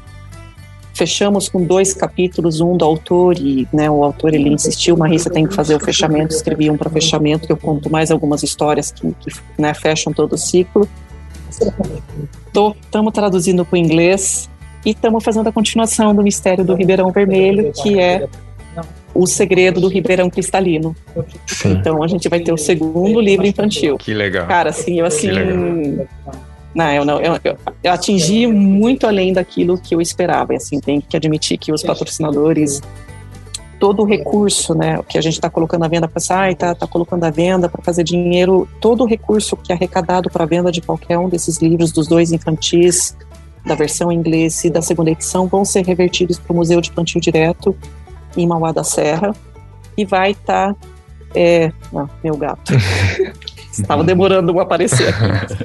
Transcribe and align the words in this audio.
fechamos 1.00 1.48
com 1.48 1.64
dois 1.64 1.94
capítulos, 1.94 2.60
um 2.60 2.76
do 2.76 2.84
autor, 2.84 3.38
e 3.38 3.66
né, 3.72 3.90
o 3.90 4.04
autor 4.04 4.34
ele 4.34 4.50
insistiu, 4.50 4.98
Marisa 4.98 5.30
tem 5.30 5.46
que 5.46 5.54
fazer 5.54 5.74
o 5.74 5.80
fechamento, 5.80 6.34
escrevi 6.34 6.68
um 6.70 6.76
para 6.76 6.90
fechamento, 6.90 7.46
que 7.46 7.52
eu 7.52 7.56
conto 7.56 7.88
mais 7.88 8.10
algumas 8.10 8.42
histórias 8.42 8.92
que, 8.92 9.10
que 9.18 9.30
né, 9.56 9.72
fecham 9.72 10.12
todo 10.12 10.34
o 10.34 10.38
ciclo. 10.38 10.86
Estamos 11.48 13.14
traduzindo 13.14 13.64
para 13.64 13.76
o 13.76 13.78
inglês 13.78 14.50
e 14.84 14.90
estamos 14.90 15.24
fazendo 15.24 15.48
a 15.48 15.52
continuação 15.52 16.14
do 16.14 16.22
Mistério 16.22 16.66
do 16.66 16.74
Ribeirão 16.74 17.10
Vermelho, 17.10 17.72
que 17.72 17.98
é 17.98 18.28
o 19.14 19.26
segredo 19.26 19.80
do 19.80 19.88
Ribeirão 19.88 20.28
Cristalino. 20.28 20.94
Sim. 21.46 21.72
Então 21.72 22.02
a 22.02 22.08
gente 22.08 22.28
vai 22.28 22.40
ter 22.40 22.52
o 22.52 22.58
segundo 22.58 23.22
livro 23.22 23.46
infantil. 23.46 23.96
Que 23.96 24.12
legal. 24.12 24.46
Cara, 24.46 24.68
assim, 24.68 25.00
eu 25.00 25.06
assim 25.06 25.30
não, 26.74 26.92
eu, 26.92 27.04
não 27.04 27.20
eu, 27.20 27.38
eu, 27.42 27.58
eu, 27.82 27.92
atingi 27.92 28.46
muito 28.46 29.06
além 29.06 29.32
daquilo 29.32 29.78
que 29.78 29.94
eu 29.94 30.00
esperava. 30.00 30.52
E, 30.52 30.56
assim, 30.56 30.78
tem 30.80 31.00
que 31.00 31.16
admitir 31.16 31.58
que 31.58 31.72
os 31.72 31.82
patrocinadores, 31.82 32.80
todo 33.78 34.02
o 34.02 34.04
recurso, 34.04 34.74
né, 34.74 35.00
que 35.08 35.18
a 35.18 35.20
gente 35.20 35.34
está 35.34 35.50
colocando 35.50 35.84
à 35.84 35.88
venda 35.88 36.06
para 36.06 36.20
sai, 36.20 36.52
está 36.52 36.74
tá 36.74 36.86
colocando 36.86 37.24
à 37.24 37.30
venda 37.30 37.68
para 37.68 37.82
fazer 37.82 38.04
dinheiro, 38.04 38.68
todo 38.80 39.02
o 39.02 39.06
recurso 39.06 39.56
que 39.56 39.72
é 39.72 39.74
arrecadado 39.74 40.30
para 40.30 40.44
a 40.44 40.46
venda 40.46 40.70
de 40.70 40.80
qualquer 40.80 41.18
um 41.18 41.28
desses 41.28 41.58
livros, 41.58 41.90
dos 41.90 42.06
dois 42.06 42.30
infantis, 42.30 43.16
da 43.64 43.74
versão 43.74 44.10
em 44.12 44.16
inglês 44.16 44.64
e 44.64 44.70
da 44.70 44.80
segunda 44.80 45.10
edição, 45.10 45.46
vão 45.46 45.64
ser 45.64 45.84
revertidos 45.84 46.38
para 46.38 46.52
o 46.52 46.56
Museu 46.56 46.80
de 46.80 46.90
Plantio 46.92 47.20
Direto 47.20 47.76
em 48.36 48.46
Mauá 48.46 48.72
da 48.72 48.84
Serra 48.84 49.34
e 49.96 50.04
vai 50.04 50.30
estar 50.30 50.72
tá, 50.72 50.80
é, 51.34 51.72
meu 52.22 52.36
gato. 52.36 52.72
Estava 53.72 54.02
demorando 54.02 54.52
para 54.52 54.62
aparecer. 54.62 55.14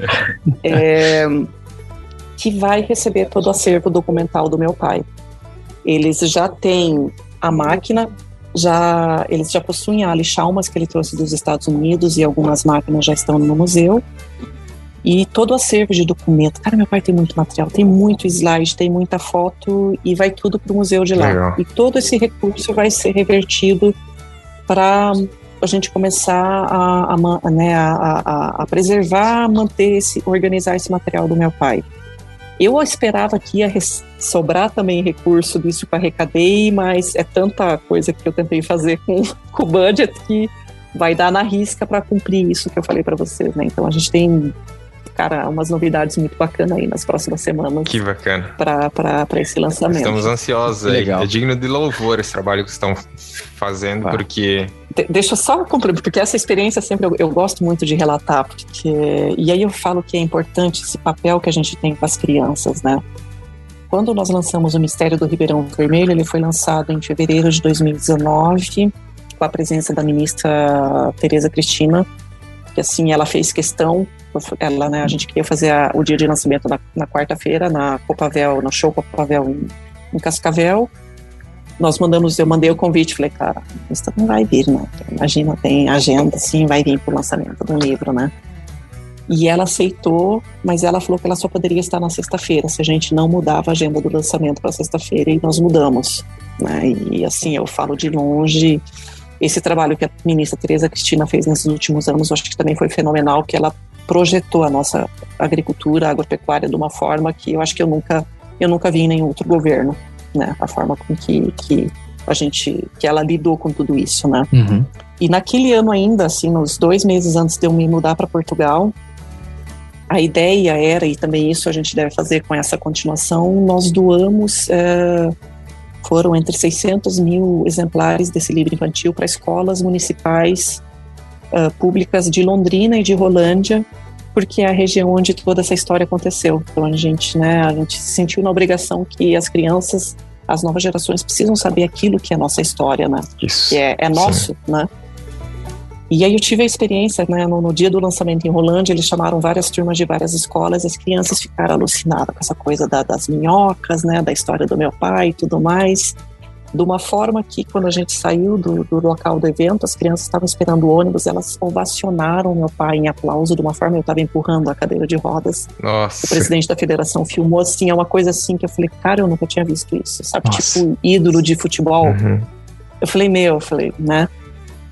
é, 0.64 1.26
que 2.38 2.52
vai 2.52 2.82
receber 2.82 3.28
todo 3.30 3.48
o 3.48 3.50
acervo 3.50 3.90
documental 3.90 4.50
do 4.50 4.58
meu 4.58 4.74
pai. 4.74 5.04
Eles 5.86 6.20
já 6.20 6.48
têm 6.48 7.12
a 7.42 7.52
máquina, 7.52 8.10
já 8.56 9.26
eles 9.30 9.52
já 9.52 9.62
possuem 9.62 10.04
a 10.04 10.24
Chalmers 10.24 10.68
que 10.68 10.78
ele 10.78 10.88
trouxe 10.88 11.16
dos 11.16 11.34
Estados 11.34 11.68
Unidos 11.68 12.18
e 12.18 12.24
algumas 12.24 12.64
máquinas 12.64 13.06
já 13.06 13.14
estão 13.14 13.38
no 13.38 13.56
museu. 13.56 14.04
E 15.04 15.24
todo 15.28 15.52
o 15.52 15.54
acervo 15.54 15.94
de 15.94 16.04
documento. 16.04 16.60
Cara, 16.60 16.76
meu 16.76 16.88
pai 16.88 17.00
tem 17.00 17.14
muito 17.14 17.36
material, 17.36 17.70
tem 17.70 17.86
muito 17.86 18.26
slide, 18.26 18.76
tem 18.76 18.90
muita 18.90 19.20
foto 19.20 19.98
e 20.04 20.16
vai 20.16 20.32
tudo 20.32 20.58
para 20.58 20.74
o 20.74 20.78
museu 20.78 21.04
de 21.04 21.14
lá. 21.14 21.28
Legal. 21.28 21.56
E 21.60 21.66
todo 21.66 22.00
esse 22.00 22.18
recurso 22.18 22.74
vai 22.74 22.90
ser 22.90 23.12
revertido 23.14 23.94
para 24.66 25.14
a 25.66 25.68
gente 25.68 25.92
começar 25.92 26.34
a, 26.36 27.14
a, 27.14 27.50
né, 27.50 27.76
a, 27.76 28.22
a, 28.26 28.64
a 28.64 28.68
preservar, 28.68 29.50
manter 29.50 29.98
esse, 29.98 30.22
organizar 30.26 30.76
esse 30.76 30.92
material 30.92 31.28
do 31.28 31.36
meu 31.36 31.52
pai. 31.52 31.84
Eu 32.60 32.82
esperava 32.82 33.38
que 33.38 33.58
ia 33.58 33.74
sobrar 34.18 34.70
também 34.70 35.04
recurso 35.04 35.60
disso 35.60 35.86
para 35.86 36.00
arrecadei, 36.00 36.72
mas 36.72 37.14
é 37.16 37.24
tanta 37.24 37.78
coisa 37.78 38.14
que 38.14 38.26
eu 38.28 38.32
tentei 38.32 38.62
fazer 38.62 38.98
com, 39.06 39.24
com 39.52 39.64
o 39.64 39.66
budget 39.66 40.14
que 40.26 40.50
vai 40.94 41.14
dar 41.14 41.32
na 41.32 41.42
risca 41.42 41.86
para 41.86 42.02
cumprir 42.02 42.50
isso 42.50 42.70
que 42.70 42.80
eu 42.80 42.84
falei 42.84 43.04
para 43.04 43.16
vocês, 43.16 43.54
né? 43.56 43.66
Então 43.66 43.86
a 43.86 43.92
gente 43.92 44.10
tem 44.10 44.54
cara, 45.16 45.48
umas 45.48 45.70
novidades 45.70 46.18
muito 46.18 46.38
bacanas 46.38 46.78
aí 46.78 46.88
nas 46.88 47.06
próximas 47.06 47.42
semanas. 47.42 47.84
Que 47.86 48.02
bacana. 48.02 48.54
Para 48.58 49.42
esse 49.42 49.60
lançamento. 49.60 49.98
Estamos 49.98 50.26
ansiosos 50.26 50.86
aí. 50.86 51.00
Legal. 51.00 51.24
É 51.24 51.26
digno 51.26 51.56
de 51.56 51.68
louvor 51.68 52.20
esse 52.20 52.32
trabalho 52.32 52.64
que 52.64 52.70
estão 52.70 52.94
fazendo, 53.56 54.10
porque. 54.10 54.68
De 54.96 55.06
deixa 55.10 55.34
eu 55.34 55.38
só 55.38 55.66
complementar, 55.66 56.04
porque 56.04 56.20
essa 56.20 56.36
experiência 56.36 56.82
sempre 56.82 57.06
eu, 57.06 57.16
eu, 57.20 57.30
gosto 57.30 57.64
muito 57.64 57.86
de 57.86 57.96
relatar, 57.96 58.48
porque. 58.48 58.90
E 59.38 59.52
aí 59.52 59.62
eu 59.62 59.70
falo 59.70 60.02
que 60.02 60.18
é 60.18 60.20
importante 60.20 60.84
esse 60.84 60.98
papel 60.98 61.40
que 61.40 61.50
a 61.50 61.54
gente 61.54 61.76
tem 61.76 61.94
com 61.94 62.06
as 62.06 62.16
crianças, 62.16 62.82
né? 62.82 63.02
Quando 63.90 64.14
nós 64.14 64.30
lançamos 64.30 64.74
o 64.74 64.80
Mistério 64.80 65.18
do 65.18 65.26
Ribeirão 65.26 65.64
Vermelho, 65.64 66.12
ele 66.12 66.24
foi 66.24 66.40
lançado 66.40 66.92
em 66.92 67.02
fevereiro 67.02 67.50
de 67.50 67.62
2019, 67.62 68.92
com 69.38 69.46
a 69.46 69.50
presença 69.50 69.94
da 69.94 70.02
ministra 70.02 71.14
Tereza 71.20 71.50
Cristina, 71.50 72.06
que 72.74 72.82
assim 72.82 73.12
ela 73.12 73.26
fez 73.26 73.52
questão 73.52 74.08
ela, 74.60 74.90
né, 74.90 75.04
a 75.04 75.08
gente 75.08 75.28
queria 75.28 75.44
fazer 75.44 75.72
a, 75.72 75.92
o 75.94 76.04
dia 76.04 76.18
de 76.18 76.28
lançamento 76.28 76.68
na, 76.68 76.80
na 76.96 77.08
quarta-feira 77.08 77.70
na 77.70 78.00
Copavel, 78.00 78.62
no 78.62 78.72
show 78.72 78.92
Copavel 78.92 79.50
em, 79.50 79.68
em 80.14 80.20
Cascavel. 80.20 80.90
Nós 81.80 82.00
mandamos, 82.00 82.40
eu 82.40 82.46
mandei 82.46 82.70
o 82.72 82.76
convite, 82.76 83.16
falei, 83.16 83.30
cara, 83.30 83.62
isso 83.92 84.04
não 84.16 84.26
vai 84.26 84.46
vir, 84.46 84.68
né? 84.68 84.86
Imagina, 85.12 85.58
tem 85.62 85.90
agenda, 85.90 86.38
sim, 86.38 86.66
vai 86.66 86.84
vir 86.84 87.00
para 87.00 87.12
o 87.12 87.16
lançamento 87.16 87.64
do 87.64 87.78
livro, 87.78 88.14
né? 88.14 88.32
E 89.28 89.48
ela 89.48 89.64
aceitou, 89.64 90.42
mas 90.64 90.84
ela 90.84 91.02
falou 91.02 91.18
que 91.18 91.26
ela 91.26 91.36
só 91.36 91.48
poderia 91.48 91.80
estar 91.80 92.00
na 92.00 92.10
sexta-feira, 92.10 92.70
se 92.70 92.82
a 92.82 92.86
gente 92.86 93.14
não 93.14 93.28
mudava 93.28 93.72
a 93.72 93.74
agenda 93.74 94.00
do 94.00 94.12
lançamento 94.12 94.62
para 94.62 94.72
sexta-feira, 94.72 95.32
e 95.32 95.40
nós 95.42 95.60
mudamos. 95.60 96.24
Né? 96.62 96.94
E 97.12 97.26
assim, 97.26 97.56
eu 97.56 97.66
falo 97.66 97.96
de 97.98 98.10
longe, 98.10 98.80
esse 99.42 99.60
trabalho 99.60 99.98
que 99.98 100.06
a 100.06 100.10
ministra 100.24 100.58
Tereza 100.58 100.88
Cristina 100.88 101.26
fez 101.26 101.46
nesses 101.46 101.66
últimos 101.66 102.08
anos, 102.08 102.30
eu 102.30 102.36
acho 102.36 102.44
que 102.44 102.56
também 102.56 102.76
foi 102.76 102.88
fenomenal, 102.88 103.44
que 103.44 103.56
ela 103.56 103.74
projetou 104.08 104.64
a 104.64 104.70
nossa 104.70 105.10
agricultura, 105.38 106.10
agropecuária 106.10 106.70
de 106.70 106.76
uma 106.76 106.90
forma 106.90 107.34
que 107.34 107.54
eu 107.54 107.62
acho 107.62 107.76
que 107.76 107.82
eu 107.82 107.88
nunca, 107.88 108.26
eu 108.60 108.70
nunca 108.70 108.92
vi 108.92 109.02
em 109.02 109.08
nenhum 109.08 109.26
outro 109.26 109.48
governo, 109.48 109.96
né? 110.38 110.56
A 110.60 110.68
forma 110.68 110.96
com 110.96 111.16
que, 111.16 111.52
que 111.54 111.92
a 112.28 112.34
gente, 112.34 112.88
que 113.00 113.08
ela 113.08 113.24
lidou 113.24 113.58
com 113.58 113.72
tudo 113.72 113.98
isso, 113.98 114.28
né? 114.28 114.44
Uhum. 114.52 114.86
E 115.20 115.30
naquele 115.30 115.74
ano 115.74 115.92
ainda, 115.92 116.26
assim, 116.26 116.50
nos 116.50 116.78
dois 116.78 117.06
meses 117.06 117.36
antes 117.36 117.58
de 117.58 117.66
eu 117.66 117.74
me 117.74 117.88
mudar 117.88 118.16
para 118.16 118.28
Portugal, 118.28 118.92
a 120.10 120.20
ideia 120.20 120.78
era, 120.78 121.06
e 121.06 121.16
também 121.16 121.50
isso 121.50 121.68
a 121.68 121.72
gente 121.72 121.96
deve 121.96 122.14
fazer 122.14 122.44
com 122.44 122.54
essa 122.54 122.78
continuação, 122.78 123.66
nós 123.66 123.92
doamos, 123.92 124.70
é, 124.70 125.30
foram 126.08 126.36
entre 126.36 126.56
600 126.56 127.20
mil 127.20 127.64
exemplares 127.66 128.30
desse 128.30 128.54
livro 128.54 128.76
infantil 128.76 129.14
para 129.14 129.26
escolas 129.26 129.82
municipais 129.82 130.82
uh, 131.52 131.72
públicas 131.80 132.30
de 132.30 132.44
Londrina 132.44 132.98
e 132.98 133.04
de 133.04 133.14
Rolândia, 133.14 133.84
porque 134.36 134.62
é 134.62 134.68
a 134.68 134.74
região 134.74 135.12
onde 135.12 135.34
toda 135.34 135.62
essa 135.62 135.74
história 135.74 136.04
aconteceu. 136.04 136.62
Então 136.70 136.84
a 136.86 136.92
gente, 136.92 137.38
né, 137.38 137.62
a 137.62 137.74
gente 137.74 137.98
se 137.98 138.12
sentiu 138.14 138.44
na 138.44 138.52
obrigação 138.52 139.06
que 139.06 139.36
as 139.36 139.48
crianças 139.50 140.16
as 140.48 140.62
novas 140.62 140.84
gerações 140.84 141.24
precisam 141.24 141.56
saber 141.56 141.84
aquilo 141.84 142.20
que 142.20 142.32
é 142.32 142.38
nossa 142.38 142.62
história, 142.62 143.10
né? 143.10 143.20
Isso. 143.42 143.70
Que 143.70 143.78
é, 143.78 143.96
é 143.98 144.10
nosso, 144.10 144.52
Sim. 144.54 144.72
né? 144.72 144.88
E 146.12 146.24
aí 146.24 146.34
eu 146.34 146.40
tive 146.40 146.62
a 146.62 146.66
experiência, 146.66 147.26
né, 147.28 147.48
no, 147.48 147.60
no, 147.60 147.74
dia 147.74 147.90
do 147.90 148.00
lançamento 148.00 148.46
em 148.46 148.52
Rolândia, 148.52 148.94
eles 148.94 149.06
chamaram 149.06 149.40
várias 149.40 149.72
turmas 149.72 149.98
de 149.98 150.06
várias 150.06 150.36
escolas, 150.36 150.86
as 150.86 150.96
crianças 150.96 151.42
ficaram 151.42 151.74
alucinadas 151.74 152.28
com 152.28 152.40
essa 152.40 152.54
coisa 152.54 152.88
da, 152.88 153.02
das 153.02 153.28
minhocas, 153.28 154.04
né, 154.04 154.22
da 154.22 154.32
história 154.32 154.68
do 154.68 154.78
meu 154.78 154.92
pai 154.92 155.30
e 155.30 155.34
tudo 155.34 155.60
mais 155.60 156.16
de 156.76 156.82
uma 156.82 157.00
forma 157.00 157.44
que, 157.44 157.64
quando 157.64 157.88
a 157.88 157.92
gente 157.92 158.14
saiu 158.14 158.58
do, 158.58 158.84
do 158.84 159.00
local 159.00 159.40
do 159.40 159.48
evento, 159.48 159.86
as 159.86 159.96
crianças 159.96 160.26
estavam 160.26 160.46
esperando 160.46 160.86
o 160.86 160.90
ônibus, 160.90 161.26
elas 161.26 161.58
ovacionaram 161.60 162.54
meu 162.54 162.70
pai 162.70 162.98
em 162.98 163.08
aplauso, 163.08 163.56
de 163.56 163.62
uma 163.62 163.74
forma 163.74 163.98
eu 163.98 164.02
estava 164.02 164.20
empurrando 164.22 164.70
a 164.70 164.76
cadeira 164.76 165.08
de 165.08 165.16
rodas. 165.16 165.68
Nossa. 165.82 166.26
O 166.26 166.30
presidente 166.30 166.68
da 166.68 166.76
federação 166.76 167.26
filmou 167.26 167.60
assim, 167.60 167.90
é 167.90 167.94
uma 167.94 168.06
coisa 168.06 168.30
assim 168.30 168.58
que 168.58 168.66
eu 168.66 168.70
falei, 168.70 168.90
cara, 169.02 169.22
eu 169.22 169.28
nunca 169.28 169.48
tinha 169.48 169.64
visto 169.64 169.96
isso, 169.96 170.24
sabe? 170.24 170.46
Nossa. 170.48 170.80
Tipo, 170.80 170.98
ídolo 171.04 171.42
de 171.42 171.56
futebol. 171.56 172.08
Uhum. 172.08 172.42
Eu 173.00 173.08
falei, 173.08 173.30
meu, 173.30 173.56
eu 173.56 173.62
falei, 173.62 173.94
né? 173.98 174.28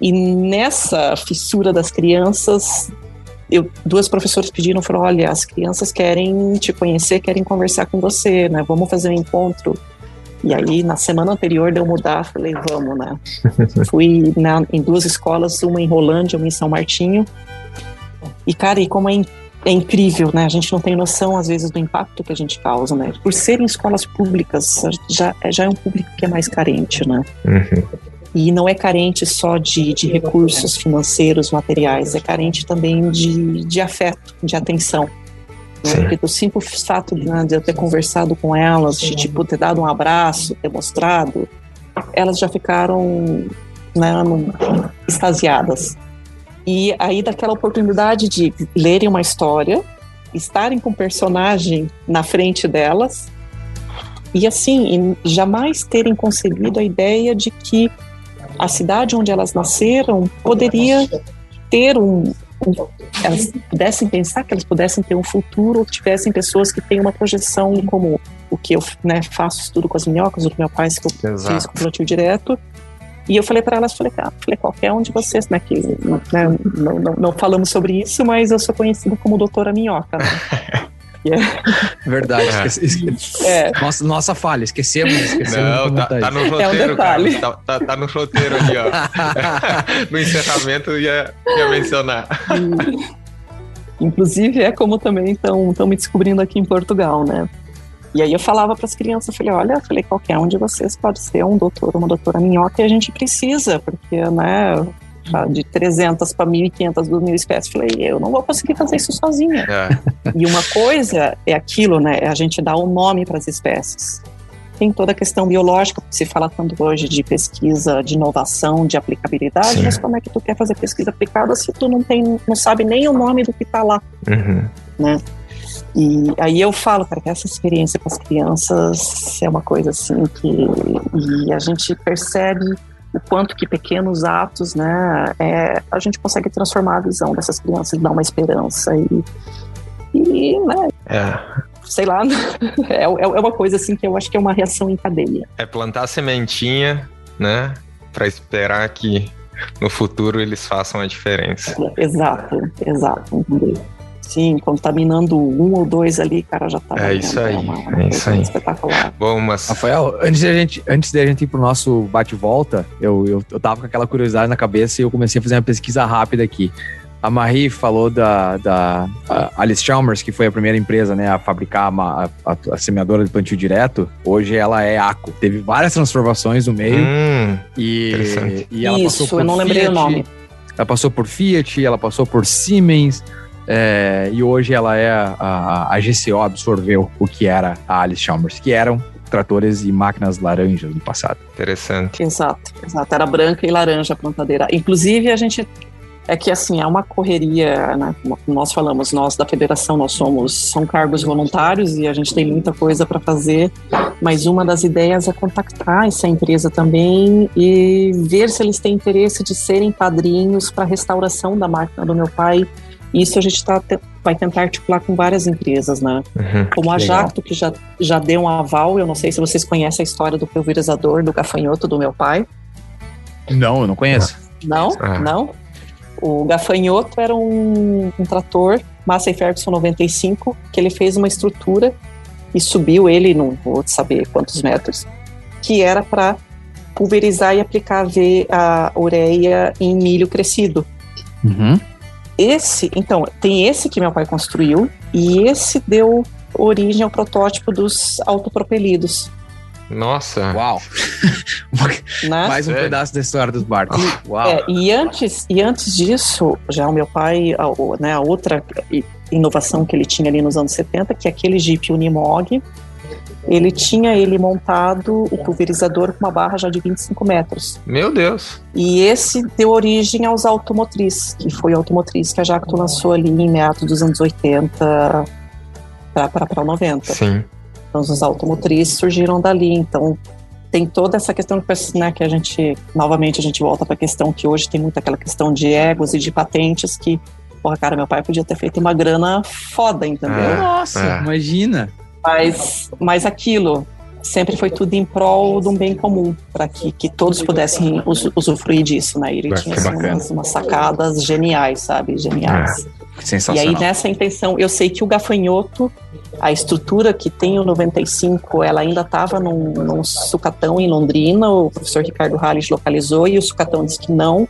E 0.01 0.11
nessa 0.11 1.15
fissura 1.15 1.71
das 1.71 1.89
crianças, 1.89 2.91
eu, 3.49 3.69
duas 3.85 4.07
professoras 4.07 4.49
pediram, 4.49 4.81
falaram, 4.81 5.05
olha, 5.05 5.29
as 5.29 5.45
crianças 5.45 5.91
querem 5.91 6.53
te 6.55 6.73
conhecer, 6.73 7.19
querem 7.19 7.43
conversar 7.43 7.85
com 7.85 7.99
você, 7.99 8.49
né? 8.49 8.63
Vamos 8.67 8.89
fazer 8.89 9.09
um 9.09 9.13
encontro. 9.13 9.77
E 10.43 10.53
aí, 10.53 10.83
na 10.83 10.97
semana 10.97 11.31
anterior 11.31 11.71
de 11.71 11.79
eu 11.79 11.85
mudar, 11.85 12.25
falei, 12.25 12.53
vamos, 12.69 12.97
né? 12.97 13.17
Fui 13.89 14.33
na, 14.35 14.65
em 14.73 14.81
duas 14.81 15.05
escolas, 15.05 15.63
uma 15.63 15.81
em 15.81 15.87
Rolândia, 15.87 16.37
uma 16.37 16.47
em 16.47 16.51
São 16.51 16.67
Martinho. 16.67 17.25
E, 18.45 18.53
cara, 18.53 18.81
e 18.81 18.87
como 18.87 19.09
é, 19.09 19.13
in, 19.13 19.25
é, 19.65 19.71
incrível, 19.71 20.31
né? 20.33 20.43
A 20.45 20.49
gente 20.49 20.71
não 20.73 20.81
tem 20.81 20.95
noção, 20.95 21.37
às 21.37 21.47
vezes, 21.47 21.71
do 21.71 21.79
impacto 21.79 22.23
que 22.23 22.33
a 22.33 22.35
gente 22.35 22.59
causa, 22.59 22.93
né? 22.93 23.13
Por 23.23 23.33
serem 23.33 23.65
escolas 23.65 24.05
públicas, 24.05 24.81
já, 25.09 25.33
já 25.49 25.63
é 25.63 25.69
um 25.69 25.75
público 25.75 26.09
que 26.17 26.25
é 26.25 26.27
mais 26.27 26.49
carente, 26.49 27.07
né? 27.07 27.21
Uhum. 27.45 27.83
E 28.35 28.51
não 28.51 28.67
é 28.67 28.73
carente 28.73 29.25
só 29.25 29.57
de, 29.57 29.93
de 29.93 30.07
recursos 30.07 30.75
financeiros, 30.75 31.51
materiais, 31.51 32.15
é 32.15 32.19
carente 32.19 32.65
também 32.65 33.11
de, 33.11 33.63
de 33.63 33.79
afeto, 33.79 34.35
de 34.43 34.55
atenção. 34.55 35.07
Né? 35.83 35.95
Porque 35.95 36.17
do 36.17 36.27
simples 36.27 36.83
fato 36.83 37.15
né, 37.15 37.43
de 37.45 37.55
eu 37.55 37.61
ter 37.61 37.73
conversado 37.73 38.35
com 38.35 38.55
elas, 38.55 38.99
de 38.99 39.15
tipo, 39.15 39.43
ter 39.43 39.57
dado 39.57 39.81
um 39.81 39.85
abraço, 39.85 40.55
ter 40.55 40.69
mostrado, 40.69 41.47
elas 42.13 42.39
já 42.39 42.47
ficaram 42.47 43.45
né, 43.95 44.13
extasiadas. 45.07 45.97
E 46.65 46.95
aí, 46.97 47.21
daquela 47.21 47.53
oportunidade 47.53 48.29
de 48.29 48.53
lerem 48.75 49.09
uma 49.09 49.19
história, 49.19 49.83
estarem 50.33 50.79
com 50.79 50.89
o 50.89 50.95
personagem 50.95 51.89
na 52.07 52.23
frente 52.23 52.67
delas, 52.67 53.31
e 54.33 54.47
assim, 54.47 55.15
jamais 55.23 55.83
terem 55.83 56.15
concebido 56.15 56.79
a 56.79 56.83
ideia 56.83 57.35
de 57.35 57.51
que 57.51 57.91
a 58.57 58.67
cidade 58.67 59.15
onde 59.15 59.31
elas 59.31 59.53
nasceram 59.53 60.29
poderia 60.41 61.07
ter 61.69 61.97
um, 61.97 62.33
elas 63.23 63.51
pudessem 63.69 64.07
pensar 64.07 64.43
que 64.43 64.53
elas 64.53 64.63
pudessem 64.63 65.03
ter 65.03 65.15
um 65.15 65.23
futuro 65.23 65.79
ou 65.79 65.85
que 65.85 65.91
tivessem 65.91 66.31
pessoas 66.31 66.71
que 66.71 66.81
têm 66.81 66.99
uma 66.99 67.11
projeção 67.11 67.73
como 67.85 68.19
o 68.49 68.57
que 68.57 68.75
eu 68.75 68.83
né, 69.03 69.21
faço 69.23 69.61
estudo 69.61 69.87
com 69.87 69.97
as 69.97 70.05
minhocas, 70.05 70.45
o 70.45 70.49
que 70.49 70.59
meu 70.59 70.69
pai 70.69 70.87
que 70.89 71.27
eu 71.27 71.33
Exato. 71.33 71.53
fiz 71.53 71.65
com 71.65 71.73
o 71.73 71.79
plantio 71.81 72.05
direto. 72.05 72.57
E 73.27 73.37
eu 73.37 73.43
falei 73.43 73.61
para 73.61 73.77
elas, 73.77 73.93
falei, 73.93 74.11
ah, 74.17 74.31
falei, 74.39 74.57
qualquer 74.57 74.91
um 74.91 75.01
de 75.01 75.11
vocês, 75.11 75.47
né, 75.47 75.59
que 75.59 75.75
né, 75.79 76.57
não, 76.75 76.99
não, 76.99 77.15
não, 77.17 77.31
falamos 77.31 77.69
sobre 77.69 78.01
isso, 78.01 78.25
mas 78.25 78.51
eu 78.51 78.59
sou 78.59 78.75
conhecida 78.75 79.15
como 79.15 79.37
doutora 79.37 79.71
minhoca, 79.71 80.17
né? 80.17 80.25
Yeah. 81.25 81.63
Verdade. 82.05 82.47
É. 82.47 82.65
Esqueci, 82.65 83.45
é. 83.45 83.71
Nossa, 83.79 84.03
nossa 84.03 84.35
falha, 84.35 84.63
esquecemos. 84.63 85.13
esquecemos 85.13 85.57
Não, 85.57 85.95
tá, 85.95 86.05
tá, 86.07 86.31
no 86.31 86.49
roteiro, 86.49 86.91
é 86.91 86.93
um 86.93 86.95
cara. 86.97 87.39
Tá, 87.39 87.51
tá, 87.65 87.79
tá, 87.79 87.95
no 87.95 88.05
roteiro 88.07 88.55
ali, 88.55 88.77
ó. 88.77 88.91
no 90.11 90.19
encerramento 90.19 90.97
ia, 90.97 91.33
ia 91.45 91.69
mencionar. 91.69 92.27
E, 93.99 94.05
inclusive, 94.05 94.61
é 94.61 94.71
como 94.71 94.97
também 94.97 95.31
estão 95.31 95.73
me 95.87 95.95
descobrindo 95.95 96.41
aqui 96.41 96.59
em 96.59 96.65
Portugal, 96.65 97.23
né? 97.25 97.47
E 98.13 98.21
aí 98.21 98.31
eu 98.31 98.39
falava 98.39 98.75
para 98.75 98.85
as 98.85 98.93
crianças, 98.93 99.29
eu 99.29 99.33
falei, 99.33 99.53
olha, 99.53 99.73
eu 99.73 99.81
falei, 99.81 100.03
qualquer 100.03 100.37
um 100.37 100.47
de 100.47 100.57
vocês 100.57 100.95
pode 100.95 101.19
ser 101.19 101.43
um 101.43 101.57
doutor, 101.57 101.95
uma 101.95 102.07
doutora 102.07 102.39
minhoca, 102.39 102.81
e 102.81 102.85
a 102.85 102.87
gente 102.87 103.11
precisa, 103.11 103.79
porque, 103.79 104.17
né, 104.29 104.85
de 105.49 105.63
300 105.63 106.33
para 106.33 106.45
1.500, 106.45 106.93
2.000 106.93 107.33
espécies. 107.33 107.71
Falei, 107.71 107.89
eu 107.97 108.19
não 108.19 108.31
vou 108.31 108.43
conseguir 108.43 108.75
fazer 108.75 108.97
isso 108.97 109.11
sozinha. 109.11 109.65
É. 109.69 110.13
E 110.35 110.45
uma 110.47 110.63
coisa 110.73 111.37
é 111.45 111.53
aquilo, 111.53 111.99
né? 111.99 112.17
É 112.21 112.27
a 112.27 112.33
gente 112.33 112.61
dar 112.61 112.75
o 112.75 112.85
um 112.85 112.93
nome 112.93 113.25
para 113.25 113.37
as 113.37 113.47
espécies. 113.47 114.21
Tem 114.79 114.91
toda 114.91 115.11
a 115.11 115.15
questão 115.15 115.45
biológica, 115.45 116.01
porque 116.01 116.15
se 116.15 116.25
fala 116.25 116.49
tanto 116.49 116.81
hoje 116.83 117.07
de 117.07 117.23
pesquisa, 117.23 118.01
de 118.01 118.15
inovação, 118.15 118.87
de 118.87 118.97
aplicabilidade, 118.97 119.75
Sim. 119.75 119.83
mas 119.83 119.97
como 119.97 120.17
é 120.17 120.21
que 120.21 120.29
tu 120.29 120.41
quer 120.41 120.55
fazer 120.55 120.75
pesquisa 120.75 121.11
aplicada 121.11 121.55
se 121.55 121.71
tu 121.71 121.87
não 121.87 122.01
tem, 122.01 122.39
não 122.47 122.55
sabe 122.55 122.83
nem 122.83 123.07
o 123.07 123.13
nome 123.13 123.43
do 123.43 123.53
que 123.53 123.63
está 123.63 123.83
lá, 123.83 124.01
uhum. 124.27 124.65
né? 124.97 125.21
E 125.95 126.33
aí 126.39 126.59
eu 126.59 126.71
falo, 126.71 127.05
cara, 127.05 127.21
que 127.21 127.29
essa 127.29 127.45
experiência 127.45 127.99
com 127.99 128.09
as 128.09 128.17
crianças 128.17 129.39
é 129.41 129.49
uma 129.49 129.61
coisa 129.61 129.91
assim 129.91 130.23
que 130.25 130.47
e 130.47 131.53
a 131.53 131.59
gente 131.59 131.95
percebe 131.95 132.65
o 133.13 133.19
quanto 133.19 133.55
que 133.55 133.67
pequenos 133.67 134.23
atos, 134.23 134.73
né, 134.73 135.33
é, 135.39 135.81
a 135.91 135.99
gente 135.99 136.17
consegue 136.19 136.49
transformar 136.49 136.97
a 136.97 136.99
visão 137.01 137.33
dessas 137.33 137.59
crianças, 137.59 137.99
dar 137.99 138.11
uma 138.11 138.21
esperança 138.21 138.95
e, 138.95 139.23
e 140.13 140.59
né, 140.59 140.87
é. 141.05 141.39
sei 141.83 142.05
lá, 142.05 142.23
é, 142.89 143.03
é 143.03 143.07
uma 143.07 143.51
coisa 143.51 143.75
assim 143.75 143.95
que 143.95 144.07
eu 144.07 144.17
acho 144.17 144.31
que 144.31 144.37
é 144.37 144.39
uma 144.39 144.53
reação 144.53 144.89
em 144.89 144.97
cadeia. 144.97 145.47
É 145.57 145.65
plantar 145.65 146.07
sementinha, 146.07 147.07
né, 147.37 147.73
para 148.11 148.25
esperar 148.25 148.89
que 148.89 149.31
no 149.79 149.89
futuro 149.89 150.41
eles 150.41 150.67
façam 150.67 150.99
a 150.99 151.07
diferença. 151.07 151.75
Exato, 151.97 152.59
exato. 152.85 153.45
Sim, 154.33 154.57
contaminando 154.57 155.37
um 155.37 155.73
ou 155.73 155.85
dois 155.85 156.19
ali, 156.19 156.41
cara, 156.41 156.67
já 156.67 156.79
tá. 156.79 156.95
É 156.97 157.13
isso 157.13 157.39
aí, 157.39 157.53
é, 157.53 157.59
uma, 157.59 158.01
é 158.01 158.07
isso 158.07 158.27
aí. 158.27 158.41
Espetacular. 158.41 159.13
Bom, 159.19 159.39
mas... 159.39 159.69
Rafael, 159.69 160.17
antes 160.19 160.41
da 160.41 160.51
gente, 160.51 160.83
antes 160.89 161.11
da 161.11 161.23
gente 161.23 161.43
ir 161.43 161.47
pro 161.47 161.61
nosso 161.61 162.01
bate-volta, 162.11 162.83
eu, 162.99 163.25
eu, 163.27 163.43
eu 163.51 163.59
tava 163.59 163.81
com 163.81 163.85
aquela 163.85 164.07
curiosidade 164.07 164.49
na 164.49 164.55
cabeça 164.55 165.01
e 165.01 165.03
eu 165.03 165.11
comecei 165.11 165.37
a 165.37 165.41
fazer 165.43 165.53
uma 165.53 165.61
pesquisa 165.61 166.03
rápida 166.03 166.41
aqui. 166.41 166.71
A 167.21 167.29
Marie 167.29 167.69
falou 167.69 168.09
da, 168.09 168.57
da 168.57 169.07
Alice 169.55 169.83
Chalmers, 169.83 170.23
que 170.23 170.31
foi 170.31 170.47
a 170.47 170.51
primeira 170.51 170.79
empresa 170.79 171.15
né, 171.15 171.29
a 171.29 171.37
fabricar 171.37 171.93
a, 171.95 172.29
a, 172.43 172.57
a, 172.71 172.77
semeadora 172.77 173.23
de 173.23 173.29
plantio 173.29 173.55
direto. 173.55 174.09
Hoje 174.25 174.55
ela 174.55 174.81
é 174.81 174.97
ACO. 174.97 175.31
Teve 175.39 175.59
várias 175.59 175.93
transformações 175.93 176.65
no 176.65 176.73
meio. 176.73 176.97
Hum, 176.97 177.57
e, 177.77 178.65
e 178.71 178.85
ela 178.85 178.97
Isso, 178.97 179.19
passou 179.19 179.27
por 179.27 179.39
eu 179.41 179.45
não 179.45 179.55
lembrei 179.55 179.83
Fiat, 179.83 179.91
o 179.91 179.93
nome. 179.93 180.25
Ela 180.75 180.85
passou 180.87 181.11
por 181.11 181.27
Fiat, 181.27 181.85
ela 181.85 181.99
passou 181.99 182.25
por 182.25 182.47
Siemens. 182.47 183.23
É, 183.67 184.29
e 184.31 184.43
hoje 184.43 184.73
ela 184.73 184.95
é 184.95 185.09
a, 185.09 185.35
a, 185.39 185.95
a, 185.95 185.99
GCO 185.99 186.41
absorveu 186.41 187.09
o 187.17 187.27
que 187.27 187.45
era 187.45 187.77
a 187.87 188.01
Alice 188.01 188.21
Chalmers, 188.21 188.59
que 188.59 188.73
eram 188.73 189.01
tratores 189.29 189.83
e 189.83 189.91
máquinas 189.91 190.39
laranjas 190.39 190.93
no 190.93 190.99
passado. 190.99 191.37
Interessante. 191.53 192.21
Exato, 192.21 192.71
exato. 192.85 193.15
Era 193.15 193.25
branca 193.25 193.65
e 193.65 193.71
laranja 193.71 194.13
a 194.13 194.17
plantadeira. 194.17 194.67
Inclusive, 194.71 195.31
a 195.31 195.35
gente. 195.35 195.67
É 196.25 196.37
que 196.37 196.49
assim, 196.49 196.79
é 196.79 196.87
uma 196.87 197.03
correria, 197.03 197.97
né? 197.97 198.15
Como 198.23 198.39
nós 198.47 198.71
falamos, 198.71 199.11
nós 199.11 199.35
da 199.35 199.45
federação, 199.45 199.97
nós 199.97 200.13
somos, 200.13 200.53
são 200.71 200.85
cargos 200.85 201.21
voluntários 201.21 201.97
e 201.97 202.07
a 202.07 202.13
gente 202.13 202.33
tem 202.33 202.49
muita 202.49 202.71
coisa 202.71 203.05
para 203.05 203.19
fazer, 203.19 203.69
mas 204.21 204.45
uma 204.45 204.63
das 204.63 204.85
ideias 204.85 205.27
é 205.27 205.33
contactar 205.33 206.07
essa 206.07 206.25
empresa 206.25 206.69
também 206.69 207.49
e 207.57 208.11
ver 208.15 208.49
se 208.49 208.63
eles 208.63 208.79
têm 208.79 208.93
interesse 208.93 209.43
de 209.43 209.53
serem 209.53 209.91
padrinhos 209.91 210.71
para 210.71 210.85
a 210.85 210.87
restauração 210.87 211.57
da 211.57 211.67
máquina 211.67 212.05
do 212.05 212.15
meu 212.15 212.29
pai 212.29 212.65
isso 213.13 213.37
a 213.37 213.41
gente 213.41 213.63
tá, 213.63 213.81
vai 214.23 214.35
tentar 214.35 214.61
articular 214.61 214.99
com 214.99 215.15
várias 215.15 215.45
empresas, 215.45 216.01
né? 216.01 216.23
Uhum, 216.35 216.67
Como 216.75 216.91
a 216.91 216.97
Jacto, 216.97 217.41
que 217.41 217.53
já, 217.53 217.71
já 217.99 218.17
deu 218.17 218.41
um 218.41 218.47
aval, 218.47 218.97
eu 218.97 219.05
não 219.05 219.13
sei 219.13 219.31
se 219.31 219.39
vocês 219.39 219.63
conhecem 219.63 220.03
a 220.03 220.05
história 220.05 220.37
do 220.37 220.47
pulverizador 220.47 221.23
do 221.23 221.31
gafanhoto 221.31 221.87
do 221.87 221.99
meu 221.99 222.11
pai. 222.11 222.45
Não, 223.49 223.81
eu 223.81 223.87
não 223.87 223.95
conheço. 223.95 224.35
Não? 224.63 224.95
Ah. 224.99 225.19
Não? 225.19 225.51
O 226.21 226.45
gafanhoto 226.45 227.19
era 227.19 227.35
um, 227.35 228.11
um 228.17 228.23
trator 228.23 228.79
Massey 229.05 229.33
Ferguson 229.33 229.71
95, 229.71 230.55
que 230.71 230.79
ele 230.79 230.89
fez 230.89 231.17
uma 231.17 231.27
estrutura 231.27 231.93
e 232.53 232.61
subiu 232.61 233.09
ele, 233.09 233.33
não 233.33 233.57
vou 233.63 233.83
saber 233.85 234.27
quantos 234.27 234.61
metros, 234.61 235.05
que 235.61 235.81
era 235.81 236.01
para 236.01 236.37
pulverizar 236.95 237.55
e 237.55 237.59
aplicar 237.59 238.07
a 238.49 238.91
ureia 238.95 239.73
em 239.79 239.95
milho 239.95 240.27
crescido. 240.27 240.85
Uhum. 241.43 241.79
Esse, 242.37 242.89
então, 242.95 243.25
tem 243.39 243.67
esse 243.67 243.89
que 243.89 243.99
meu 243.99 244.11
pai 244.11 244.25
construiu 244.25 244.89
e 245.13 245.47
esse 245.47 245.83
deu 245.87 246.23
origem 246.53 247.03
ao 247.03 247.09
protótipo 247.09 247.71
dos 247.71 248.19
autopropelidos. 248.25 249.29
Nossa. 249.89 250.53
Uau. 250.53 250.81
Né? 252.23 252.47
Mais 252.47 252.67
um 252.67 252.71
Sério? 252.71 252.83
pedaço 252.83 253.13
da 253.13 253.19
história 253.19 253.51
dos 253.51 253.63
barcos. 253.63 253.99
Uau. 254.27 254.47
É, 254.47 254.63
e, 254.69 254.91
antes, 254.91 255.45
e 255.49 255.61
antes 255.61 255.95
disso, 255.95 256.57
já 256.69 256.87
o 256.87 256.93
meu 256.93 257.05
pai, 257.05 257.53
a, 257.53 257.65
né, 257.99 258.13
a 258.13 258.19
outra 258.19 258.63
inovação 259.31 259.83
que 259.83 259.95
ele 259.95 260.05
tinha 260.05 260.29
ali 260.29 260.41
nos 260.41 260.55
anos 260.55 260.71
70, 260.71 261.13
que 261.15 261.27
é 261.27 261.31
aquele 261.31 261.59
Jeep 261.59 261.91
Unimog, 261.91 262.61
ele 263.47 263.71
tinha 263.71 264.15
ele 264.15 264.37
montado 264.37 265.25
o 265.29 265.37
pulverizador 265.37 266.13
com 266.13 266.25
uma 266.25 266.31
barra 266.31 266.57
já 266.57 266.69
de 266.69 266.79
25 266.79 267.25
metros. 267.25 267.79
Meu 267.85 268.13
Deus! 268.13 268.61
E 268.73 269.01
esse 269.01 269.45
deu 269.57 269.69
origem 269.69 270.25
aos 270.25 270.45
automotriz, 270.45 271.35
que 271.37 271.49
foi 271.49 271.73
a 271.73 271.77
automotriz 271.77 272.31
que 272.31 272.39
a 272.39 272.43
Jacto 272.43 272.75
lançou 272.75 273.11
ali 273.11 273.29
em 273.29 273.49
meados 273.49 273.83
dos 273.83 274.01
anos 274.01 274.19
80 274.19 275.25
para 276.13 276.63
90. 276.63 277.13
Sim. 277.13 277.43
Então, 277.89 278.01
os 278.01 278.23
automotrizes 278.23 278.95
surgiram 278.97 279.39
dali. 279.39 279.73
Então, 279.73 280.17
tem 280.71 280.87
toda 280.87 281.17
essa 281.17 281.33
questão 281.33 281.63
né, 281.93 282.11
que 282.11 282.23
a 282.23 282.29
gente, 282.29 282.75
novamente, 282.95 283.39
a 283.39 283.43
gente 283.43 283.59
volta 283.61 283.85
para 283.85 283.93
a 283.93 283.97
questão 283.97 284.33
que 284.33 284.47
hoje 284.47 284.67
tem 284.67 284.81
muita 284.81 284.99
aquela 284.99 285.17
questão 285.17 285.53
de 285.53 285.67
egos 285.67 286.13
e 286.13 286.19
de 286.19 286.31
patentes 286.31 286.97
que, 286.97 287.19
porra, 287.61 287.77
cara, 287.77 287.95
meu 287.95 288.07
pai 288.07 288.23
podia 288.23 288.43
ter 288.43 288.55
feito 288.55 288.79
uma 288.79 288.93
grana 288.93 289.43
foda, 289.43 290.07
entendeu? 290.07 290.39
É, 290.39 290.57
Nossa, 290.57 290.99
é. 290.99 291.19
imagina! 291.19 291.89
Mas, 292.23 292.89
mas 292.99 293.25
aquilo 293.25 293.85
sempre 294.23 294.55
foi 294.55 294.69
tudo 294.69 294.93
em 294.93 295.03
prol 295.03 295.59
de 295.59 295.67
um 295.67 295.75
bem 295.75 295.93
comum, 295.93 296.35
para 296.51 296.67
que, 296.67 296.91
que 296.93 297.09
todos 297.09 297.43
pudessem 297.43 298.01
us, 298.05 298.29
usufruir 298.35 298.81
disso, 298.81 299.19
né? 299.19 299.35
Ele 299.35 299.53
tinha 299.53 299.75
assim, 299.75 299.89
umas, 299.89 300.31
umas, 300.31 300.47
sacadas 300.47 301.23
geniais, 301.23 301.81
sabe? 301.81 302.17
Geniais. 302.17 302.87
É, 303.19 303.21
sensacional. 303.21 303.73
E 303.73 303.75
aí, 303.75 303.79
nessa 303.79 304.07
intenção, 304.07 304.57
eu 304.57 304.69
sei 304.69 304.89
que 304.89 305.03
o 305.03 305.07
gafanhoto, 305.07 305.91
a 306.39 306.51
estrutura 306.51 307.13
que 307.13 307.29
tem 307.29 307.59
o 307.59 307.65
95, 307.65 308.63
ela 308.63 308.81
ainda 308.81 309.01
estava 309.01 309.39
num, 309.39 309.73
num 309.73 310.03
sucatão 310.03 310.79
em 310.79 310.89
Londrina, 310.89 311.49
o 311.49 311.69
professor 311.69 312.03
Ricardo 312.03 312.37
Halles 312.37 312.69
localizou 312.69 313.27
e 313.27 313.37
o 313.37 313.41
sucatão 313.41 313.85
disse 313.85 313.99
que 313.99 314.11
não, 314.11 314.47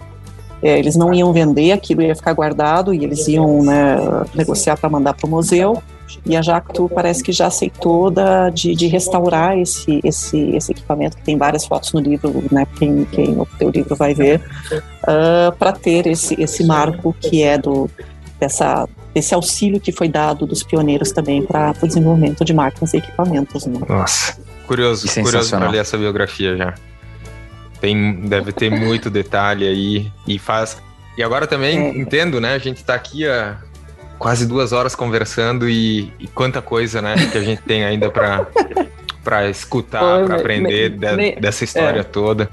é, 0.62 0.78
eles 0.78 0.96
não 0.96 1.14
iam 1.14 1.34
vender, 1.34 1.72
aquilo 1.72 2.04
ia 2.04 2.16
ficar 2.16 2.34
guardado 2.34 2.94
e 2.94 3.04
eles 3.04 3.28
iam 3.28 3.64
né, 3.64 3.98
negociar 4.36 4.78
para 4.78 4.90
mandar 4.90 5.14
para 5.14 5.26
o 5.28 5.30
museu. 5.30 5.82
E 6.26 6.36
a 6.36 6.42
Jacto 6.42 6.90
parece 6.94 7.24
que 7.24 7.32
já 7.32 7.48
aceitou 7.48 8.10
da, 8.10 8.50
de, 8.50 8.76
de, 8.76 8.88
restaurar 8.88 9.58
esse, 9.58 10.00
esse, 10.04 10.56
esse 10.56 10.72
equipamento, 10.72 11.18
que 11.18 11.24
tem 11.24 11.38
várias 11.38 11.66
fotos 11.66 11.94
no 11.94 12.00
livro, 12.00 12.44
né, 12.52 12.66
quem, 12.78 13.06
quem 13.06 13.32
o 13.40 13.46
teu 13.58 13.70
livro 13.70 13.96
vai 13.96 14.14
ver, 14.14 14.40
uh, 14.72 14.82
ah, 15.08 15.54
para 15.58 15.72
ter 15.72 16.08
esse, 16.08 16.40
esse 16.42 16.64
marco 16.66 17.14
que 17.20 17.44
é 17.44 17.58
do, 17.58 17.90
dessa, 18.40 18.88
desse 19.14 19.34
auxílio 19.34 19.80
que 19.80 19.92
foi 19.92 20.08
dado 20.08 20.46
dos 20.46 20.64
pioneiros 20.64 21.12
também 21.12 21.46
para 21.46 21.74
o 21.82 21.88
desenvolvimento 21.88 22.44
de 22.44 22.54
máquinas 22.54 22.94
e 22.94 22.98
equipamentos. 22.98 23.66
Né? 23.66 23.80
Nossa, 23.88 24.38
curioso, 24.68 25.08
curioso 25.22 25.50
para 25.52 25.70
ler 25.70 25.80
essa 25.80 25.98
biografia 25.98 26.58
já. 26.58 26.74
Tem, 27.80 28.22
deve 28.28 28.52
ter 28.54 28.70
muito 28.70 29.10
detalhe 29.10 29.68
aí 29.68 30.12
e 30.26 30.40
faz. 30.40 30.78
E 31.18 31.24
agora 31.24 31.46
também 31.46 31.78
é. 31.78 31.98
entendo, 31.98 32.40
né? 32.40 32.54
A 32.54 32.58
gente 32.58 32.78
está 32.78 32.96
aqui 32.96 33.28
a 33.28 33.58
quase 34.24 34.46
duas 34.46 34.72
horas 34.72 34.96
conversando 34.96 35.70
e, 35.70 36.10
e 36.18 36.28
quanta 36.28 36.62
coisa, 36.62 37.02
né, 37.02 37.14
que 37.30 37.38
a 37.38 37.44
gente 37.44 37.62
tem 37.62 37.84
ainda 37.84 38.10
para 38.10 38.48
para 39.22 39.50
escutar, 39.50 40.26
para 40.26 40.38
aprender 40.38 40.92
me, 40.92 40.98
de, 40.98 41.16
me, 41.16 41.36
dessa 41.36 41.64
história 41.64 42.00
é. 42.00 42.04
toda. 42.04 42.50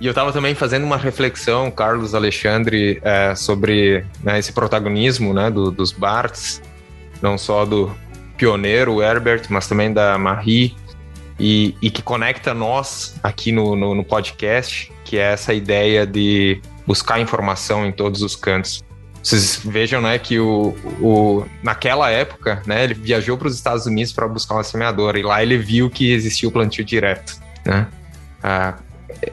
E 0.00 0.06
eu 0.06 0.10
estava 0.10 0.32
também 0.32 0.54
fazendo 0.54 0.84
uma 0.84 0.96
reflexão, 0.96 1.70
Carlos 1.70 2.14
Alexandre, 2.14 2.98
é, 3.02 3.34
sobre 3.34 4.04
né, 4.22 4.38
esse 4.38 4.52
protagonismo 4.52 5.32
né, 5.32 5.50
do, 5.50 5.70
dos 5.70 5.92
Barts, 5.92 6.60
não 7.20 7.38
só 7.38 7.64
do 7.64 7.94
pioneiro 8.36 9.02
Herbert, 9.02 9.44
mas 9.48 9.66
também 9.68 9.92
da 9.92 10.18
Marie, 10.18 10.74
e, 11.38 11.74
e 11.80 11.90
que 11.90 12.02
conecta 12.02 12.52
nós 12.52 13.16
aqui 13.22 13.52
no, 13.52 13.76
no, 13.76 13.94
no 13.94 14.04
podcast, 14.04 14.92
que 15.04 15.18
é 15.18 15.32
essa 15.32 15.54
ideia 15.54 16.06
de 16.06 16.60
buscar 16.86 17.20
informação 17.20 17.86
em 17.86 17.92
todos 17.92 18.22
os 18.22 18.34
cantos. 18.34 18.82
Vocês 19.22 19.60
vejam, 19.64 20.00
né, 20.00 20.18
que 20.18 20.40
o, 20.40 20.74
o 21.00 21.46
naquela 21.62 22.10
época, 22.10 22.60
né, 22.66 22.82
ele 22.82 22.94
viajou 22.94 23.38
para 23.38 23.46
os 23.46 23.54
Estados 23.54 23.86
Unidos 23.86 24.12
para 24.12 24.26
buscar 24.26 24.54
uma 24.54 24.64
semeadora 24.64 25.18
e 25.18 25.22
lá 25.22 25.42
ele 25.42 25.56
viu 25.56 25.88
que 25.88 26.12
existia 26.12 26.48
o 26.48 26.52
plantio 26.52 26.84
direto, 26.84 27.38
né? 27.64 27.86
Ah, 28.42 28.74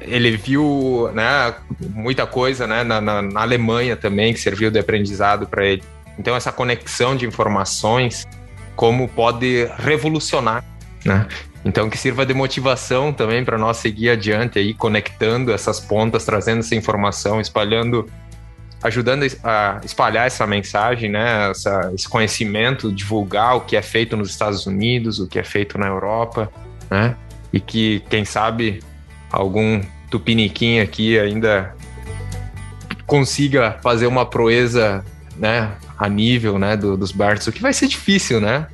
ele 0.02 0.38
viu, 0.38 1.10
né, 1.14 1.56
muita 1.80 2.28
coisa, 2.28 2.68
né, 2.68 2.84
na, 2.84 3.02
na, 3.02 3.22
na 3.24 3.42
Alemanha 3.42 3.96
também 3.96 4.32
que 4.32 4.40
serviu 4.40 4.70
de 4.70 4.78
aprendizado 4.78 5.48
para 5.48 5.66
ele. 5.66 5.82
Então 6.20 6.36
essa 6.36 6.52
conexão 6.52 7.16
de 7.16 7.26
informações 7.26 8.28
como 8.76 9.08
pode 9.08 9.68
revolucionar, 9.80 10.64
né? 11.04 11.28
Então 11.66 11.90
que 11.90 11.98
sirva 11.98 12.26
de 12.26 12.34
motivação 12.34 13.12
também 13.12 13.44
para 13.44 13.58
nós 13.58 13.78
seguir 13.78 14.12
adiante 14.12 14.60
aí, 14.60 14.74
conectando 14.74 15.52
essas 15.52 15.80
pontas, 15.80 16.26
trazendo 16.26 16.60
essa 16.60 16.76
informação, 16.76 17.42
espalhando 17.42 18.06
ajudando 18.82 19.26
a 19.44 19.82
espalhar 19.84 20.26
essa 20.28 20.48
mensagem, 20.48 21.10
né, 21.10 21.50
essa, 21.50 21.92
esse 21.94 22.08
conhecimento, 22.08 22.92
divulgar 22.92 23.58
o 23.58 23.62
que 23.62 23.76
é 23.76 23.82
feito 23.82 24.16
nos 24.16 24.30
Estados 24.30 24.66
Unidos, 24.66 25.20
o 25.20 25.28
que 25.28 25.38
é 25.38 25.44
feito 25.44 25.78
na 25.78 25.88
Europa, 25.88 26.52
né, 26.90 27.16
e 27.52 27.60
que, 27.60 28.02
quem 28.10 28.24
sabe, 28.24 28.82
algum 29.32 29.82
tupiniquim 30.10 30.80
aqui 30.80 31.20
ainda 31.20 31.76
consiga 33.06 33.78
fazer 33.84 34.08
uma 34.08 34.26
proeza, 34.26 35.04
né, 35.36 35.72
a 35.98 36.08
nível, 36.08 36.58
né, 36.58 36.78
do, 36.78 36.96
dos 36.96 37.12
Barts, 37.12 37.48
o 37.48 37.52
que 37.52 37.62
vai 37.62 37.74
ser 37.74 37.88
difícil, 37.88 38.40
né, 38.40 38.68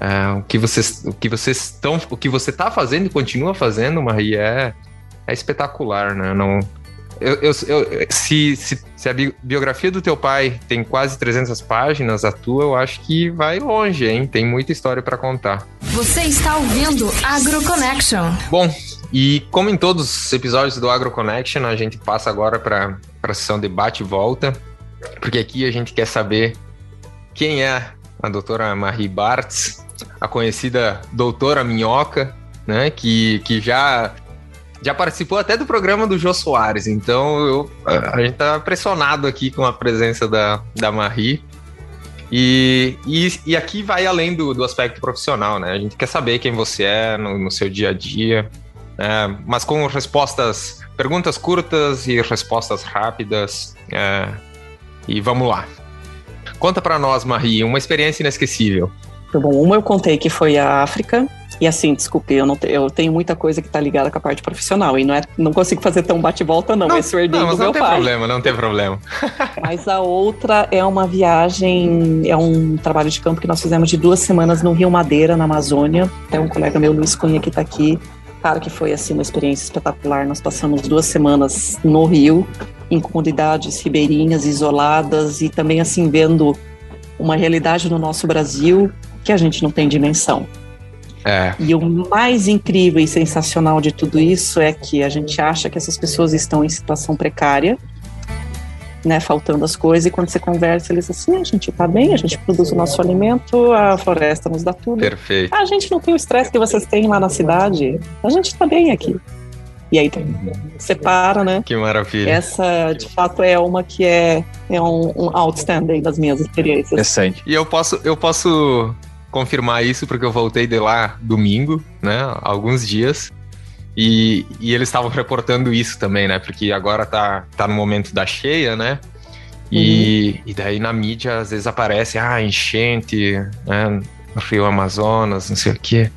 é, 0.00 0.38
o 0.38 0.42
que 0.42 0.56
vocês, 0.56 1.02
o 1.04 1.12
que 1.12 1.28
vocês 1.28 1.56
estão, 1.56 2.00
o 2.08 2.16
que 2.16 2.28
você 2.28 2.50
está 2.50 2.70
fazendo 2.70 3.06
e 3.06 3.08
continua 3.08 3.54
fazendo, 3.54 4.00
Maria, 4.00 4.40
é, 4.40 4.74
é 5.26 5.32
espetacular, 5.32 6.14
né, 6.14 6.32
não 6.32 6.60
eu, 7.20 7.34
eu, 7.34 7.52
eu, 7.66 8.06
se, 8.10 8.56
se, 8.56 8.84
se, 8.96 9.08
a 9.08 9.14
biografia 9.42 9.90
do 9.90 10.00
teu 10.00 10.16
pai 10.16 10.60
tem 10.68 10.84
quase 10.84 11.18
300 11.18 11.60
páginas, 11.62 12.24
a 12.24 12.32
tua 12.32 12.64
eu 12.64 12.76
acho 12.76 13.00
que 13.00 13.30
vai 13.30 13.58
longe, 13.58 14.06
hein? 14.06 14.26
Tem 14.26 14.46
muita 14.46 14.72
história 14.72 15.02
para 15.02 15.16
contar. 15.16 15.66
Você 15.80 16.22
está 16.22 16.56
ouvindo 16.56 17.10
AgroConnection. 17.22 18.32
Bom, 18.50 18.72
e 19.12 19.46
como 19.50 19.70
em 19.70 19.76
todos 19.76 20.26
os 20.26 20.32
episódios 20.32 20.76
do 20.78 20.88
AgroConnection, 20.88 21.64
a 21.64 21.74
gente 21.74 21.98
passa 21.98 22.30
agora 22.30 22.58
para 22.58 22.98
a 23.22 23.34
sessão 23.34 23.58
debate 23.58 24.00
e 24.00 24.06
volta, 24.06 24.52
porque 25.20 25.38
aqui 25.38 25.66
a 25.66 25.70
gente 25.70 25.92
quer 25.92 26.06
saber 26.06 26.56
quem 27.34 27.62
é 27.62 27.90
a 28.22 28.28
doutora 28.28 28.74
Marie 28.74 29.08
Bartz, 29.08 29.84
a 30.20 30.28
conhecida 30.28 31.00
doutora 31.12 31.64
Minhoca, 31.64 32.34
né, 32.66 32.90
que, 32.90 33.38
que 33.40 33.60
já 33.60 34.12
já 34.82 34.94
participou 34.94 35.38
até 35.38 35.56
do 35.56 35.66
programa 35.66 36.06
do 36.06 36.18
Jô 36.18 36.32
Soares, 36.32 36.86
então 36.86 37.46
eu, 37.46 37.70
a, 37.84 38.20
gente 38.20 38.34
tá 38.34 38.60
pressionado 38.60 39.26
aqui 39.26 39.50
com 39.50 39.64
a 39.64 39.72
presença 39.72 40.28
da, 40.28 40.62
da 40.74 40.92
Marie. 40.92 41.42
E, 42.30 42.96
e, 43.06 43.40
e 43.46 43.56
aqui 43.56 43.82
vai 43.82 44.06
além 44.06 44.34
do, 44.34 44.52
do 44.52 44.62
aspecto 44.62 45.00
profissional, 45.00 45.58
né? 45.58 45.72
A 45.72 45.78
gente 45.78 45.96
quer 45.96 46.06
saber 46.06 46.38
quem 46.38 46.52
você 46.52 46.84
é 46.84 47.16
no, 47.16 47.38
no 47.38 47.50
seu 47.50 47.70
dia 47.70 47.88
a 47.88 47.92
dia, 47.92 48.50
é, 48.98 49.34
mas 49.46 49.64
com 49.64 49.86
respostas, 49.86 50.80
perguntas 50.96 51.38
curtas 51.38 52.06
e 52.06 52.20
respostas 52.20 52.82
rápidas. 52.82 53.74
É, 53.90 54.28
e 55.08 55.20
vamos 55.20 55.48
lá. 55.48 55.66
Conta 56.58 56.82
para 56.82 56.98
nós, 56.98 57.24
Marie, 57.24 57.64
uma 57.64 57.78
experiência 57.78 58.22
inesquecível. 58.22 58.92
Bom, 59.32 59.62
uma 59.62 59.76
eu 59.76 59.82
contei 59.82 60.16
que 60.16 60.30
foi 60.30 60.56
a 60.56 60.82
África, 60.82 61.28
e 61.60 61.66
assim, 61.66 61.92
desculpe, 61.92 62.34
eu, 62.34 62.46
não 62.46 62.54
te, 62.56 62.70
eu 62.70 62.88
tenho 62.88 63.12
muita 63.12 63.34
coisa 63.34 63.60
que 63.60 63.66
está 63.66 63.80
ligada 63.80 64.10
com 64.10 64.18
a 64.18 64.20
parte 64.20 64.42
profissional 64.42 64.96
e 64.98 65.04
não, 65.04 65.14
é, 65.14 65.22
não 65.36 65.52
consigo 65.52 65.82
fazer 65.82 66.02
tão 66.02 66.20
bate-volta, 66.20 66.76
não. 66.76 66.86
não. 66.86 66.96
Esse 66.96 67.16
herdei 67.16 67.40
não, 67.40 67.48
do 67.48 67.56
meu 67.56 67.66
não 67.66 67.72
tem 67.72 67.82
problema, 67.82 68.26
não 68.28 68.40
tem 68.40 68.54
problema. 68.54 68.98
mas 69.60 69.88
a 69.88 70.00
outra 70.00 70.68
é 70.70 70.84
uma 70.84 71.06
viagem, 71.06 72.22
é 72.26 72.36
um 72.36 72.76
trabalho 72.76 73.10
de 73.10 73.20
campo 73.20 73.40
que 73.40 73.48
nós 73.48 73.60
fizemos 73.60 73.90
de 73.90 73.96
duas 73.96 74.20
semanas 74.20 74.62
no 74.62 74.72
Rio 74.72 74.90
Madeira, 74.90 75.36
na 75.36 75.44
Amazônia. 75.44 76.08
Tem 76.30 76.38
um 76.38 76.48
colega 76.48 76.78
meu, 76.78 76.92
Luiz 76.92 77.16
Cunha, 77.16 77.40
que 77.40 77.48
está 77.48 77.60
aqui. 77.60 77.98
Claro 78.40 78.60
que 78.60 78.70
foi 78.70 78.92
assim 78.92 79.14
uma 79.14 79.22
experiência 79.22 79.64
espetacular. 79.64 80.26
Nós 80.26 80.40
passamos 80.40 80.82
duas 80.82 81.06
semanas 81.06 81.76
no 81.82 82.04
Rio, 82.04 82.46
em 82.88 83.00
comunidades 83.00 83.82
ribeirinhas, 83.82 84.46
isoladas 84.46 85.40
e 85.40 85.48
também 85.48 85.80
assim 85.80 86.08
vendo 86.08 86.56
uma 87.18 87.34
realidade 87.34 87.90
no 87.90 87.98
nosso 87.98 88.28
Brasil 88.28 88.92
que 89.28 89.32
a 89.32 89.36
gente 89.36 89.62
não 89.62 89.70
tem 89.70 89.86
dimensão. 89.86 90.46
É. 91.22 91.54
E 91.58 91.74
o 91.74 91.80
mais 92.08 92.48
incrível 92.48 92.98
e 92.98 93.06
sensacional 93.06 93.78
de 93.78 93.92
tudo 93.92 94.18
isso 94.18 94.58
é 94.58 94.72
que 94.72 95.02
a 95.02 95.08
gente 95.10 95.38
acha 95.38 95.68
que 95.68 95.76
essas 95.76 95.98
pessoas 95.98 96.32
estão 96.32 96.64
em 96.64 96.68
situação 96.70 97.14
precária, 97.14 97.76
né, 99.04 99.20
faltando 99.20 99.66
as 99.66 99.76
coisas, 99.76 100.06
e 100.06 100.10
quando 100.10 100.30
você 100.30 100.38
conversa, 100.38 100.94
eles 100.94 101.10
assim, 101.10 101.36
a 101.36 101.44
gente 101.44 101.70
tá 101.70 101.86
bem, 101.86 102.14
a 102.14 102.16
gente 102.16 102.38
produz 102.38 102.72
o 102.72 102.74
nosso 102.74 103.02
alimento, 103.02 103.70
a 103.72 103.98
floresta 103.98 104.48
nos 104.48 104.62
dá 104.62 104.72
tudo. 104.72 105.00
Perfeito. 105.00 105.54
a 105.54 105.66
gente 105.66 105.90
não 105.90 106.00
tem 106.00 106.14
o 106.14 106.16
estresse 106.16 106.50
que 106.50 106.58
vocês 106.58 106.86
têm 106.86 107.06
lá 107.06 107.20
na 107.20 107.28
cidade, 107.28 108.00
a 108.24 108.30
gente 108.30 108.54
tá 108.54 108.66
bem 108.66 108.92
aqui. 108.92 109.14
E 109.92 109.98
aí 109.98 110.10
separa, 110.78 111.44
né? 111.44 111.62
Que 111.64 111.76
maravilha. 111.76 112.30
Essa, 112.30 112.94
de 112.94 113.08
fato, 113.08 113.42
é 113.42 113.58
uma 113.58 113.82
que 113.82 114.04
é, 114.04 114.42
é 114.70 114.80
um, 114.80 115.12
um 115.16 115.36
outstanding 115.36 116.00
das 116.00 116.18
minhas 116.18 116.40
experiências. 116.40 116.92
Interessante. 116.92 117.42
E 117.46 117.54
eu 117.54 117.64
posso, 117.64 117.98
eu 118.04 118.16
posso 118.16 118.94
confirmar 119.30 119.84
isso 119.84 120.06
porque 120.06 120.24
eu 120.24 120.32
voltei 120.32 120.66
de 120.66 120.78
lá 120.78 121.16
domingo, 121.20 121.82
né? 122.02 122.18
Alguns 122.42 122.86
dias. 122.86 123.30
E, 123.96 124.46
e 124.60 124.72
eles 124.72 124.88
estavam 124.88 125.10
reportando 125.10 125.72
isso 125.72 125.98
também, 125.98 126.28
né? 126.28 126.38
Porque 126.38 126.70
agora 126.72 127.04
tá, 127.04 127.44
tá 127.56 127.66
no 127.66 127.74
momento 127.74 128.14
da 128.14 128.24
cheia, 128.24 128.76
né? 128.76 129.00
E, 129.70 130.36
uhum. 130.36 130.42
e 130.46 130.54
daí 130.54 130.78
na 130.78 130.92
mídia 130.92 131.38
às 131.38 131.50
vezes 131.50 131.66
aparece, 131.66 132.18
ah, 132.18 132.40
enchente, 132.40 133.34
né? 133.66 134.00
No 134.34 134.40
Rio 134.40 134.64
Amazonas, 134.64 135.50
não 135.50 135.56
sei 135.56 135.72
o 135.72 135.78
quê. 135.80 136.10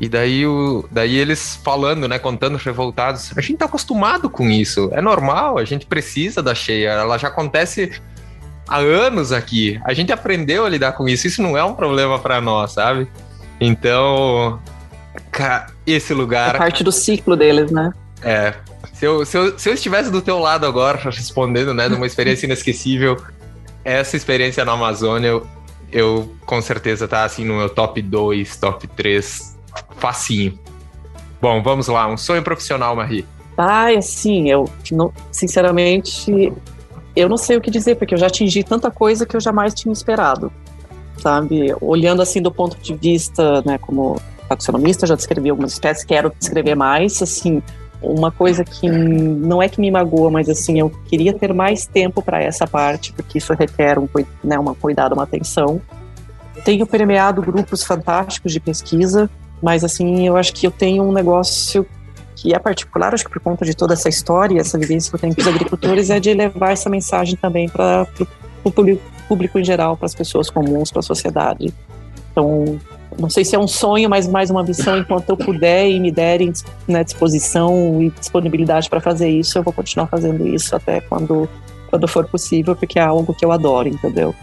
E 0.00 0.08
daí, 0.08 0.44
o, 0.44 0.88
daí 0.90 1.16
eles 1.16 1.60
falando, 1.62 2.08
né, 2.08 2.18
contando 2.18 2.56
revoltados, 2.56 3.30
a 3.36 3.40
gente 3.40 3.58
tá 3.58 3.66
acostumado 3.66 4.28
com 4.28 4.50
isso, 4.50 4.90
é 4.92 5.00
normal, 5.00 5.58
a 5.58 5.64
gente 5.64 5.86
precisa 5.86 6.42
da 6.42 6.56
cheia, 6.56 6.88
ela 6.88 7.16
já 7.18 7.28
acontece 7.28 7.92
há 8.66 8.78
anos 8.78 9.32
aqui, 9.32 9.80
a 9.84 9.92
gente 9.92 10.12
aprendeu 10.12 10.64
a 10.64 10.68
lidar 10.68 10.92
com 10.92 11.08
isso, 11.08 11.26
isso 11.26 11.42
não 11.42 11.56
é 11.56 11.64
um 11.64 11.74
problema 11.74 12.18
para 12.18 12.40
nós, 12.40 12.72
sabe? 12.72 13.08
Então, 13.60 14.60
esse 15.86 16.12
lugar... 16.14 16.54
É 16.54 16.58
parte 16.58 16.82
do 16.82 16.92
ciclo 16.92 17.36
deles, 17.36 17.70
né? 17.70 17.92
É, 18.22 18.54
se 18.92 19.06
eu, 19.06 19.24
se, 19.24 19.36
eu, 19.36 19.58
se 19.58 19.68
eu 19.68 19.74
estivesse 19.74 20.10
do 20.10 20.22
teu 20.22 20.38
lado 20.38 20.64
agora, 20.64 20.98
respondendo, 21.10 21.74
né, 21.74 21.88
de 21.88 21.94
uma 21.94 22.06
experiência 22.06 22.46
inesquecível, 22.46 23.20
essa 23.84 24.16
experiência 24.16 24.64
na 24.64 24.72
Amazônia, 24.72 25.28
eu, 25.28 25.46
eu 25.90 26.32
com 26.46 26.62
certeza 26.62 27.08
tá 27.08 27.24
assim 27.24 27.44
no 27.44 27.56
meu 27.56 27.68
top 27.68 28.00
2, 28.00 28.56
top 28.56 28.86
3 28.86 29.58
facinho. 29.96 30.58
Bom, 31.40 31.62
vamos 31.62 31.88
lá, 31.88 32.06
um 32.06 32.16
sonho 32.16 32.42
profissional, 32.42 32.94
Marie. 32.94 33.26
Ai, 33.58 33.96
assim, 33.96 34.48
eu, 34.48 34.68
não, 34.92 35.12
sinceramente, 35.30 36.52
eu 37.14 37.28
não 37.28 37.36
sei 37.36 37.56
o 37.56 37.60
que 37.60 37.70
dizer, 37.70 37.96
porque 37.96 38.14
eu 38.14 38.18
já 38.18 38.26
atingi 38.26 38.62
tanta 38.62 38.90
coisa 38.90 39.26
que 39.26 39.36
eu 39.36 39.40
jamais 39.40 39.74
tinha 39.74 39.92
esperado, 39.92 40.52
sabe? 41.18 41.74
Olhando 41.80 42.22
assim 42.22 42.40
do 42.40 42.50
ponto 42.50 42.76
de 42.80 42.94
vista, 42.94 43.62
né, 43.62 43.78
como 43.78 44.20
taxonomista, 44.48 45.06
já 45.06 45.14
descrevi 45.14 45.50
algumas 45.50 45.72
espécies, 45.72 46.04
quero 46.04 46.32
descrever 46.38 46.74
mais, 46.74 47.22
assim, 47.22 47.62
uma 48.02 48.30
coisa 48.30 48.64
que 48.64 48.88
não 48.88 49.62
é 49.62 49.68
que 49.68 49.80
me 49.80 49.90
magoa, 49.90 50.30
mas 50.30 50.48
assim, 50.48 50.80
eu 50.80 50.90
queria 51.06 51.32
ter 51.32 51.54
mais 51.54 51.86
tempo 51.86 52.20
para 52.20 52.42
essa 52.42 52.66
parte, 52.66 53.12
porque 53.12 53.38
isso 53.38 53.54
requer 53.54 53.98
um, 53.98 54.08
né, 54.42 54.58
uma 54.58 54.74
cuidado, 54.74 55.12
uma 55.12 55.22
atenção. 55.22 55.80
Tenho 56.64 56.86
permeado 56.86 57.40
grupos 57.40 57.82
fantásticos 57.82 58.52
de 58.52 58.60
pesquisa, 58.60 59.30
mas 59.62 59.84
assim, 59.84 60.26
eu 60.26 60.36
acho 60.36 60.52
que 60.52 60.66
eu 60.66 60.70
tenho 60.70 61.04
um 61.04 61.12
negócio 61.12 61.86
que 62.42 62.52
é 62.52 62.58
particular, 62.58 63.14
acho 63.14 63.24
que 63.24 63.30
por 63.30 63.40
conta 63.40 63.64
de 63.64 63.72
toda 63.72 63.94
essa 63.94 64.08
história, 64.08 64.60
essa 64.60 64.76
vivência 64.76 65.08
que 65.08 65.14
eu 65.14 65.20
tenho 65.20 65.32
com 65.32 65.40
os 65.40 65.46
agricultores, 65.46 66.10
é 66.10 66.18
de 66.18 66.34
levar 66.34 66.72
essa 66.72 66.90
mensagem 66.90 67.36
também 67.36 67.68
para 67.68 68.04
o 68.64 68.70
público, 68.70 69.00
público 69.28 69.60
em 69.60 69.64
geral, 69.64 69.96
para 69.96 70.06
as 70.06 70.14
pessoas 70.14 70.50
comuns, 70.50 70.90
para 70.90 70.98
a 70.98 71.04
sociedade. 71.04 71.72
Então, 72.32 72.80
não 73.16 73.30
sei 73.30 73.44
se 73.44 73.54
é 73.54 73.58
um 73.58 73.68
sonho, 73.68 74.10
mas 74.10 74.26
mais 74.26 74.50
uma 74.50 74.60
ambição, 74.60 74.98
enquanto 74.98 75.28
eu 75.28 75.36
puder 75.36 75.88
e 75.88 76.00
me 76.00 76.10
derem 76.10 76.52
né, 76.88 77.04
disposição 77.04 78.02
e 78.02 78.10
disponibilidade 78.10 78.90
para 78.90 79.00
fazer 79.00 79.28
isso, 79.28 79.56
eu 79.56 79.62
vou 79.62 79.72
continuar 79.72 80.08
fazendo 80.08 80.44
isso 80.44 80.74
até 80.74 81.00
quando, 81.00 81.48
quando 81.90 82.08
for 82.08 82.26
possível, 82.26 82.74
porque 82.74 82.98
é 82.98 83.02
algo 83.02 83.32
que 83.32 83.44
eu 83.44 83.52
adoro, 83.52 83.88
entendeu? 83.88 84.34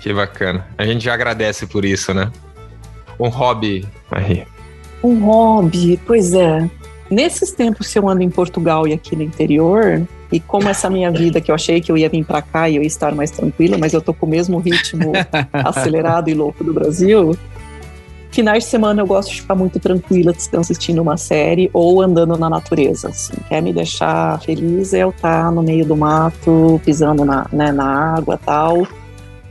Que 0.00 0.14
bacana. 0.14 0.64
A 0.78 0.86
gente 0.86 1.04
já 1.04 1.12
agradece 1.12 1.66
por 1.66 1.84
isso, 1.84 2.14
né? 2.14 2.30
Um 3.18 3.28
hobby, 3.28 3.84
Marie. 4.08 4.46
Um 5.02 5.18
hobby, 5.24 5.98
pois 6.06 6.34
é. 6.34 6.70
Nesses 7.10 7.52
tempos 7.52 7.92
que 7.92 7.98
eu 7.98 8.08
ando 8.08 8.22
em 8.22 8.30
Portugal 8.30 8.86
e 8.86 8.92
aqui 8.92 9.16
no 9.16 9.22
interior, 9.22 10.06
e 10.30 10.38
como 10.38 10.68
essa 10.68 10.90
minha 10.90 11.10
vida 11.10 11.40
que 11.40 11.50
eu 11.50 11.54
achei 11.54 11.80
que 11.80 11.90
eu 11.90 11.96
ia 11.96 12.08
vir 12.08 12.24
para 12.24 12.42
cá 12.42 12.68
e 12.68 12.76
eu 12.76 12.82
ia 12.82 12.86
estar 12.86 13.14
mais 13.14 13.30
tranquila, 13.30 13.78
mas 13.78 13.94
eu 13.94 14.00
tô 14.00 14.12
com 14.12 14.26
o 14.26 14.28
mesmo 14.28 14.58
ritmo 14.58 15.12
acelerado 15.52 16.28
e 16.28 16.34
louco 16.34 16.62
do 16.62 16.72
Brasil. 16.72 17.36
Finais 18.30 18.64
de 18.64 18.70
semana 18.70 19.00
eu 19.00 19.06
gosto 19.06 19.32
de 19.32 19.40
ficar 19.40 19.54
muito 19.54 19.80
tranquila, 19.80 20.34
assistindo 20.58 21.00
uma 21.00 21.16
série 21.16 21.70
ou 21.72 22.02
andando 22.02 22.36
na 22.36 22.50
natureza. 22.50 23.08
Assim. 23.08 23.32
Quer 23.48 23.62
me 23.62 23.72
deixar 23.72 24.38
feliz 24.42 24.92
é 24.92 25.02
eu 25.02 25.10
estar 25.10 25.44
tá 25.44 25.50
no 25.50 25.62
meio 25.62 25.86
do 25.86 25.96
mato, 25.96 26.78
pisando 26.84 27.24
na, 27.24 27.46
né, 27.50 27.72
na 27.72 28.16
água 28.16 28.38
tal. 28.44 28.86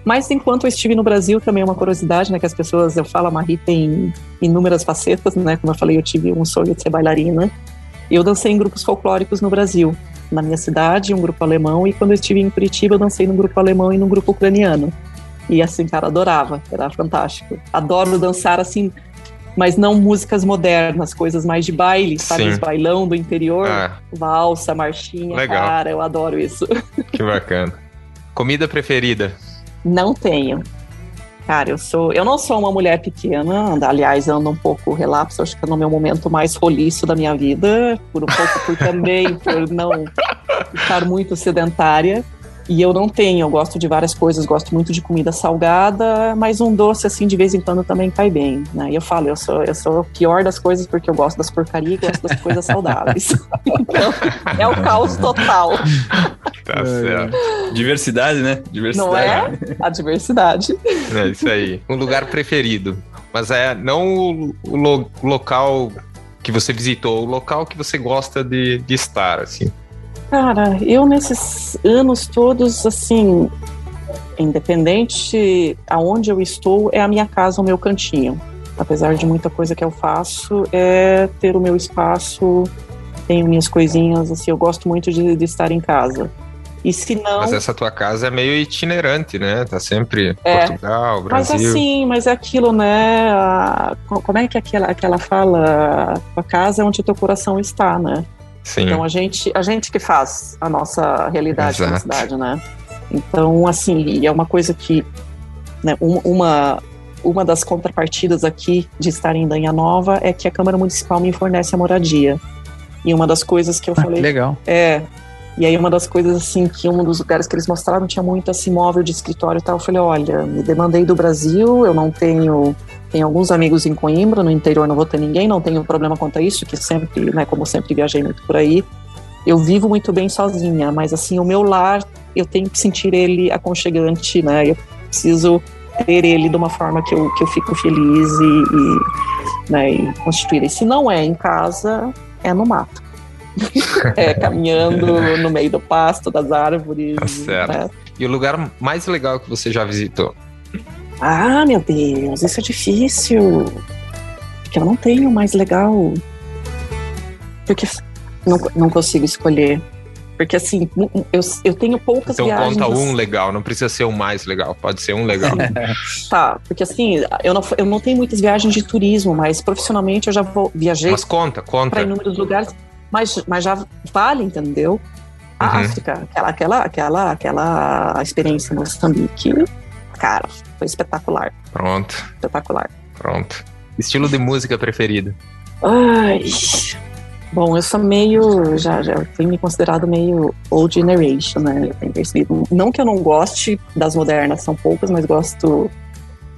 Mas 0.07 0.31
enquanto 0.31 0.63
eu 0.63 0.69
estive 0.69 0.95
no 0.95 1.03
Brasil, 1.03 1.41
também 1.41 1.61
é 1.61 1.65
uma 1.65 1.75
curiosidade, 1.75 2.31
né? 2.31 2.39
Que 2.39 2.45
as 2.45 2.53
pessoas, 2.53 2.95
eu 2.95 3.03
falo, 3.03 3.27
a 3.27 3.31
Marie 3.31 3.57
tem 3.57 4.13
inúmeras 4.41 4.81
facetas, 4.81 5.35
né? 5.35 5.57
Como 5.57 5.73
eu 5.73 5.77
falei, 5.77 5.97
eu 5.97 6.01
tive 6.01 6.31
um 6.31 6.45
sonho 6.45 6.73
de 6.73 6.81
ser 6.81 6.89
bailarina. 6.89 7.51
Eu 8.09 8.23
dancei 8.23 8.53
em 8.53 8.57
grupos 8.57 8.85
folclóricos 8.85 9.41
no 9.41 9.49
Brasil. 9.49 9.93
Na 10.31 10.41
minha 10.41 10.55
cidade, 10.55 11.13
um 11.13 11.19
grupo 11.19 11.43
alemão, 11.43 11.85
e 11.85 11.91
quando 11.91 12.11
eu 12.11 12.15
estive 12.15 12.39
em 12.39 12.49
Curitiba, 12.49 12.95
eu 12.95 12.99
dancei 12.99 13.27
num 13.27 13.35
grupo 13.35 13.59
alemão 13.59 13.91
e 13.91 13.97
num 13.97 14.07
grupo 14.07 14.31
ucraniano. 14.31 14.93
E 15.49 15.61
assim, 15.61 15.85
cara, 15.85 16.07
adorava, 16.07 16.63
era 16.71 16.89
fantástico. 16.89 17.59
Adoro 17.73 18.17
dançar 18.17 18.61
assim, 18.61 18.89
mas 19.57 19.75
não 19.75 19.95
músicas 19.95 20.45
modernas, 20.45 21.13
coisas 21.13 21.43
mais 21.43 21.65
de 21.65 21.73
baile, 21.73 22.17
sabe? 22.17 22.43
Sim. 22.43 22.49
Os 22.51 22.57
bailão 22.57 23.09
do 23.09 23.13
interior, 23.13 23.67
ah. 23.67 23.97
valsa, 24.13 24.73
marchinha, 24.73 25.35
Legal. 25.35 25.67
cara, 25.67 25.89
eu 25.89 25.99
adoro 25.99 26.39
isso. 26.39 26.65
Que 27.11 27.21
bacana. 27.21 27.73
Comida 28.33 28.69
preferida? 28.69 29.35
Não 29.87 30.13
tenho. 30.13 30.61
Cara, 31.47 31.69
eu 31.69 31.77
sou, 31.77 32.11
eu 32.11 32.25
não 32.25 32.37
sou 32.37 32.59
uma 32.59 32.71
mulher 32.73 33.01
pequena, 33.01 33.79
aliás, 33.87 34.27
ando 34.27 34.49
um 34.49 34.55
pouco 34.55 34.93
relapso, 34.93 35.41
acho 35.41 35.57
que 35.57 35.63
é 35.63 35.69
no 35.69 35.77
meu 35.77 35.89
momento 35.89 36.29
mais 36.29 36.55
roliço 36.55 37.05
da 37.05 37.15
minha 37.15 37.33
vida, 37.37 37.97
por 38.11 38.21
um 38.21 38.25
pouco 38.25 38.65
por 38.65 38.77
também 38.77 39.33
por 39.35 39.69
não 39.69 39.91
estar 40.75 41.05
muito 41.05 41.37
sedentária. 41.37 42.21
E 42.69 42.81
eu 42.81 42.93
não 42.93 43.07
tenho, 43.07 43.45
eu 43.45 43.49
gosto 43.49 43.79
de 43.79 43.87
várias 43.87 44.13
coisas, 44.13 44.45
gosto 44.45 44.73
muito 44.73 44.91
de 44.91 45.01
comida 45.01 45.31
salgada, 45.31 46.35
mas 46.35 46.59
um 46.59 46.75
doce 46.75 47.07
assim 47.07 47.25
de 47.25 47.37
vez 47.37 47.53
em 47.53 47.61
quando 47.61 47.83
também 47.83 48.11
cai 48.11 48.29
bem, 48.29 48.63
né? 48.73 48.91
E 48.91 48.95
eu 48.95 49.01
falo, 49.01 49.29
eu 49.29 49.35
sou, 49.35 49.63
eu 49.63 49.73
sou 49.73 50.01
o 50.01 50.03
pior 50.03 50.43
das 50.43 50.59
coisas 50.59 50.85
porque 50.85 51.09
eu 51.09 51.13
gosto 51.13 51.37
das 51.37 51.49
porcarias 51.49 51.93
e 51.93 52.05
gosto 52.07 52.27
das 52.27 52.39
coisas 52.41 52.65
saudáveis. 52.65 53.29
então, 53.65 54.13
é 54.57 54.67
o 54.67 54.81
caos 54.81 55.15
total. 55.17 55.71
Tá 56.65 56.85
certo. 56.85 57.73
Diversidade, 57.73 58.39
né? 58.39 58.61
Diversidade. 58.71 59.09
Não 59.09 59.17
é? 59.17 59.57
A 59.79 59.89
diversidade. 59.89 60.77
É 60.85 61.27
isso 61.27 61.47
aí. 61.47 61.81
Um 61.89 61.95
lugar 61.95 62.25
preferido. 62.25 63.01
Mas 63.33 63.51
é 63.51 63.73
não 63.75 64.07
o, 64.07 64.55
o, 64.63 64.75
lo, 64.75 65.11
o 65.21 65.27
local 65.27 65.91
que 66.43 66.51
você 66.51 66.73
visitou, 66.73 67.23
o 67.23 67.25
local 67.25 67.65
que 67.65 67.77
você 67.77 67.97
gosta 67.97 68.43
de, 68.43 68.79
de 68.79 68.93
estar, 68.93 69.39
assim. 69.39 69.71
Cara, 70.29 70.77
eu 70.81 71.05
nesses 71.05 71.77
anos 71.85 72.27
todos, 72.27 72.85
assim, 72.85 73.49
independente 74.37 75.77
aonde 75.89 76.29
eu 76.29 76.41
estou, 76.41 76.89
é 76.91 77.01
a 77.01 77.07
minha 77.07 77.25
casa, 77.25 77.61
o 77.61 77.63
meu 77.63 77.77
cantinho. 77.77 78.39
Apesar 78.77 79.15
de 79.15 79.25
muita 79.25 79.49
coisa 79.49 79.73
que 79.73 79.83
eu 79.83 79.89
faço, 79.89 80.63
é 80.71 81.29
ter 81.39 81.55
o 81.55 81.59
meu 81.59 81.75
espaço, 81.75 82.65
tenho 83.27 83.47
minhas 83.47 83.67
coisinhas, 83.67 84.31
assim, 84.31 84.51
eu 84.51 84.57
gosto 84.57 84.87
muito 84.87 85.11
de, 85.11 85.35
de 85.35 85.45
estar 85.45 85.71
em 85.71 85.79
casa. 85.79 86.29
E 86.83 86.93
se 86.93 87.15
não... 87.15 87.39
Mas 87.39 87.53
essa 87.53 87.73
tua 87.73 87.89
casa 87.89 88.27
é 88.27 88.31
meio 88.31 88.53
itinerante, 88.53 89.39
né? 89.39 89.65
Tá 89.65 89.79
sempre 89.79 90.37
é, 90.43 90.67
Portugal, 90.67 91.23
Brasil. 91.23 91.55
Mas 91.55 91.65
assim, 91.65 92.05
mas 92.05 92.27
é 92.27 92.31
aquilo, 92.31 92.71
né? 92.71 93.31
A, 93.31 93.97
como 94.07 94.37
é 94.37 94.47
que 94.47 94.57
aquela, 94.57 94.87
aquela 94.87 95.17
fala? 95.17 96.13
A 96.35 96.43
casa 96.43 96.83
é 96.83 96.85
onde 96.85 97.01
o 97.01 97.03
teu 97.03 97.15
coração 97.15 97.59
está, 97.59 97.97
né? 97.97 98.23
Sim. 98.67 98.81
Então 98.81 99.01
a 99.01 99.07
gente, 99.07 99.49
a 99.55 99.61
gente 99.61 99.89
que 99.89 99.97
faz 99.97 100.57
a 100.59 100.67
nossa 100.67 101.29
realidade 101.29 101.81
Exato. 101.81 101.91
na 101.91 101.99
cidade, 101.99 102.35
né? 102.35 102.61
Então, 103.09 103.65
assim, 103.65 104.25
é 104.25 104.29
uma 104.29 104.45
coisa 104.45 104.73
que 104.73 105.05
né, 105.81 105.95
uma, 106.01 106.83
uma 107.23 107.45
das 107.45 107.63
contrapartidas 107.63 108.43
aqui 108.43 108.89
de 108.99 109.07
estar 109.07 109.37
em 109.37 109.47
Danha 109.47 109.71
Nova 109.71 110.19
é 110.21 110.33
que 110.33 110.49
a 110.49 110.51
Câmara 110.51 110.77
Municipal 110.77 111.17
me 111.21 111.31
fornece 111.31 111.73
a 111.73 111.77
moradia. 111.77 112.37
E 113.05 113.13
uma 113.13 113.25
das 113.25 113.41
coisas 113.41 113.79
que 113.79 113.89
eu 113.89 113.93
ah, 113.97 114.01
falei. 114.01 114.21
legal. 114.21 114.57
É. 114.67 115.01
E 115.57 115.65
aí, 115.65 115.77
uma 115.77 115.89
das 115.89 116.05
coisas, 116.05 116.35
assim, 116.35 116.67
que 116.67 116.89
um 116.89 117.01
dos 117.05 117.19
lugares 117.19 117.47
que 117.47 117.55
eles 117.55 117.67
mostraram 117.67 118.05
tinha 118.05 118.21
muito 118.21 118.51
assim, 118.51 118.69
móvel 118.69 119.01
de 119.01 119.13
escritório 119.13 119.59
e 119.59 119.61
tal. 119.61 119.77
Eu 119.77 119.79
falei: 119.79 120.01
olha, 120.01 120.43
me 120.43 120.61
demandei 120.61 121.05
do 121.05 121.15
Brasil, 121.15 121.85
eu 121.85 121.93
não 121.93 122.11
tenho 122.11 122.75
tenho 123.11 123.25
alguns 123.25 123.51
amigos 123.51 123.85
em 123.85 123.95
Coimbra, 123.95 124.43
no 124.43 124.51
interior 124.51 124.87
não 124.87 124.95
vou 124.95 125.05
ter 125.05 125.19
ninguém, 125.19 125.47
não 125.47 125.61
tenho 125.61 125.83
problema 125.83 126.17
quanto 126.17 126.39
a 126.39 126.41
isso, 126.41 126.65
que 126.65 126.75
sempre, 126.75 127.31
né, 127.33 127.45
como 127.45 127.65
sempre 127.65 127.93
viajei 127.93 128.21
muito 128.21 128.43
por 128.43 128.55
aí. 128.55 128.83
Eu 129.45 129.57
vivo 129.57 129.87
muito 129.87 130.11
bem 130.11 130.27
sozinha, 130.27 130.91
mas 130.91 131.13
assim, 131.13 131.39
o 131.39 131.45
meu 131.45 131.63
lar, 131.63 132.03
eu 132.35 132.45
tenho 132.45 132.69
que 132.69 132.77
sentir 132.77 133.13
ele 133.13 133.49
aconchegante, 133.49 134.41
né? 134.41 134.71
Eu 134.71 134.77
preciso 135.07 135.63
ter 136.05 136.25
ele 136.25 136.49
de 136.49 136.55
uma 136.55 136.69
forma 136.69 137.01
que 137.01 137.15
eu, 137.15 137.33
que 137.35 137.43
eu 137.43 137.47
fico 137.47 137.73
feliz 137.75 138.29
e, 138.39 138.43
e, 138.43 139.71
né, 139.71 139.91
e 139.91 140.13
constituir. 140.23 140.63
E 140.63 140.69
se 140.69 140.83
não 140.83 141.09
é 141.09 141.23
em 141.23 141.33
casa, 141.33 142.13
é 142.43 142.53
no 142.53 142.65
mato. 142.65 143.01
é 144.17 144.33
caminhando 144.33 145.37
no 145.37 145.49
meio 145.49 145.69
do 145.69 145.79
pasto, 145.79 146.29
das 146.29 146.51
árvores. 146.51 147.15
Tá 147.15 147.27
certo. 147.27 147.71
Né? 147.71 147.89
E 148.19 148.25
o 148.25 148.29
lugar 148.29 148.69
mais 148.79 149.07
legal 149.07 149.39
que 149.39 149.49
você 149.49 149.71
já 149.71 149.85
visitou? 149.85 150.35
Ah, 151.19 151.65
meu 151.65 151.79
Deus, 151.79 152.43
isso 152.43 152.59
é 152.59 152.63
difícil. 152.63 153.65
Porque 154.63 154.79
eu 154.79 154.85
não 154.85 154.95
tenho 154.95 155.31
mais 155.31 155.53
legal. 155.53 156.13
Porque 157.65 157.87
não, 158.45 158.57
não 158.75 158.89
consigo 158.89 159.25
escolher. 159.25 159.81
Porque 160.37 160.55
assim, 160.55 160.87
eu, 161.33 161.41
eu 161.63 161.73
tenho 161.73 161.99
poucas 161.99 162.35
então, 162.35 162.45
viagens. 162.45 162.75
Então 162.75 162.89
conta 162.89 163.01
um 163.01 163.13
legal, 163.13 163.51
não 163.51 163.63
precisa 163.63 163.89
ser 163.89 164.03
o 164.03 164.11
mais 164.11 164.45
legal, 164.45 164.75
pode 164.79 165.01
ser 165.01 165.13
um 165.13 165.25
legal. 165.25 165.51
tá, 166.29 166.59
porque 166.67 166.83
assim, 166.83 167.23
eu 167.43 167.55
não, 167.55 167.63
eu 167.75 167.85
não 167.85 167.99
tenho 167.99 168.17
muitas 168.17 168.39
viagens 168.39 168.71
de 168.71 168.83
turismo, 168.83 169.33
mas 169.33 169.61
profissionalmente 169.61 170.27
eu 170.27 170.33
já 170.33 170.43
vou, 170.43 170.71
viajei. 170.75 171.09
Mas 171.09 171.23
conta, 171.23 171.63
conta. 171.63 171.89
Para 171.89 172.03
inúmeros 172.03 172.37
lugares, 172.37 172.69
mas, 173.11 173.43
mas 173.47 173.63
já 173.63 173.83
vale, 174.13 174.43
entendeu? 174.43 175.01
A 175.59 175.65
uhum. 175.65 175.85
África, 175.85 176.13
aquela, 176.13 176.49
aquela, 176.49 176.81
aquela, 176.83 177.31
aquela 177.31 178.21
experiência 178.21 178.73
em 178.73 178.77
Moçambique, 178.77 179.53
cara, 180.17 180.47
foi 180.77 180.85
espetacular. 180.85 181.53
Pronto. 181.71 182.15
Espetacular. 182.35 182.89
Pronto. 183.17 183.63
Estilo 183.97 184.29
de 184.29 184.37
música 184.37 184.77
preferido? 184.77 185.33
Ai. 185.81 186.43
Bom, 187.51 187.77
eu 187.77 187.81
sou 187.81 187.99
meio. 187.99 188.77
Já, 188.77 189.01
já 189.01 189.25
fui 189.33 189.45
me 189.45 189.57
considerado 189.57 190.07
meio 190.07 190.53
old 190.69 190.93
generation, 190.93 191.59
né? 191.59 191.91
Tem 191.99 192.11
percebido. 192.11 192.63
Não 192.69 192.91
que 192.91 192.99
eu 192.99 193.05
não 193.05 193.17
goste 193.17 193.79
das 193.95 194.15
modernas, 194.15 194.61
são 194.63 194.75
poucas, 194.75 195.09
mas 195.09 195.25
gosto. 195.25 195.89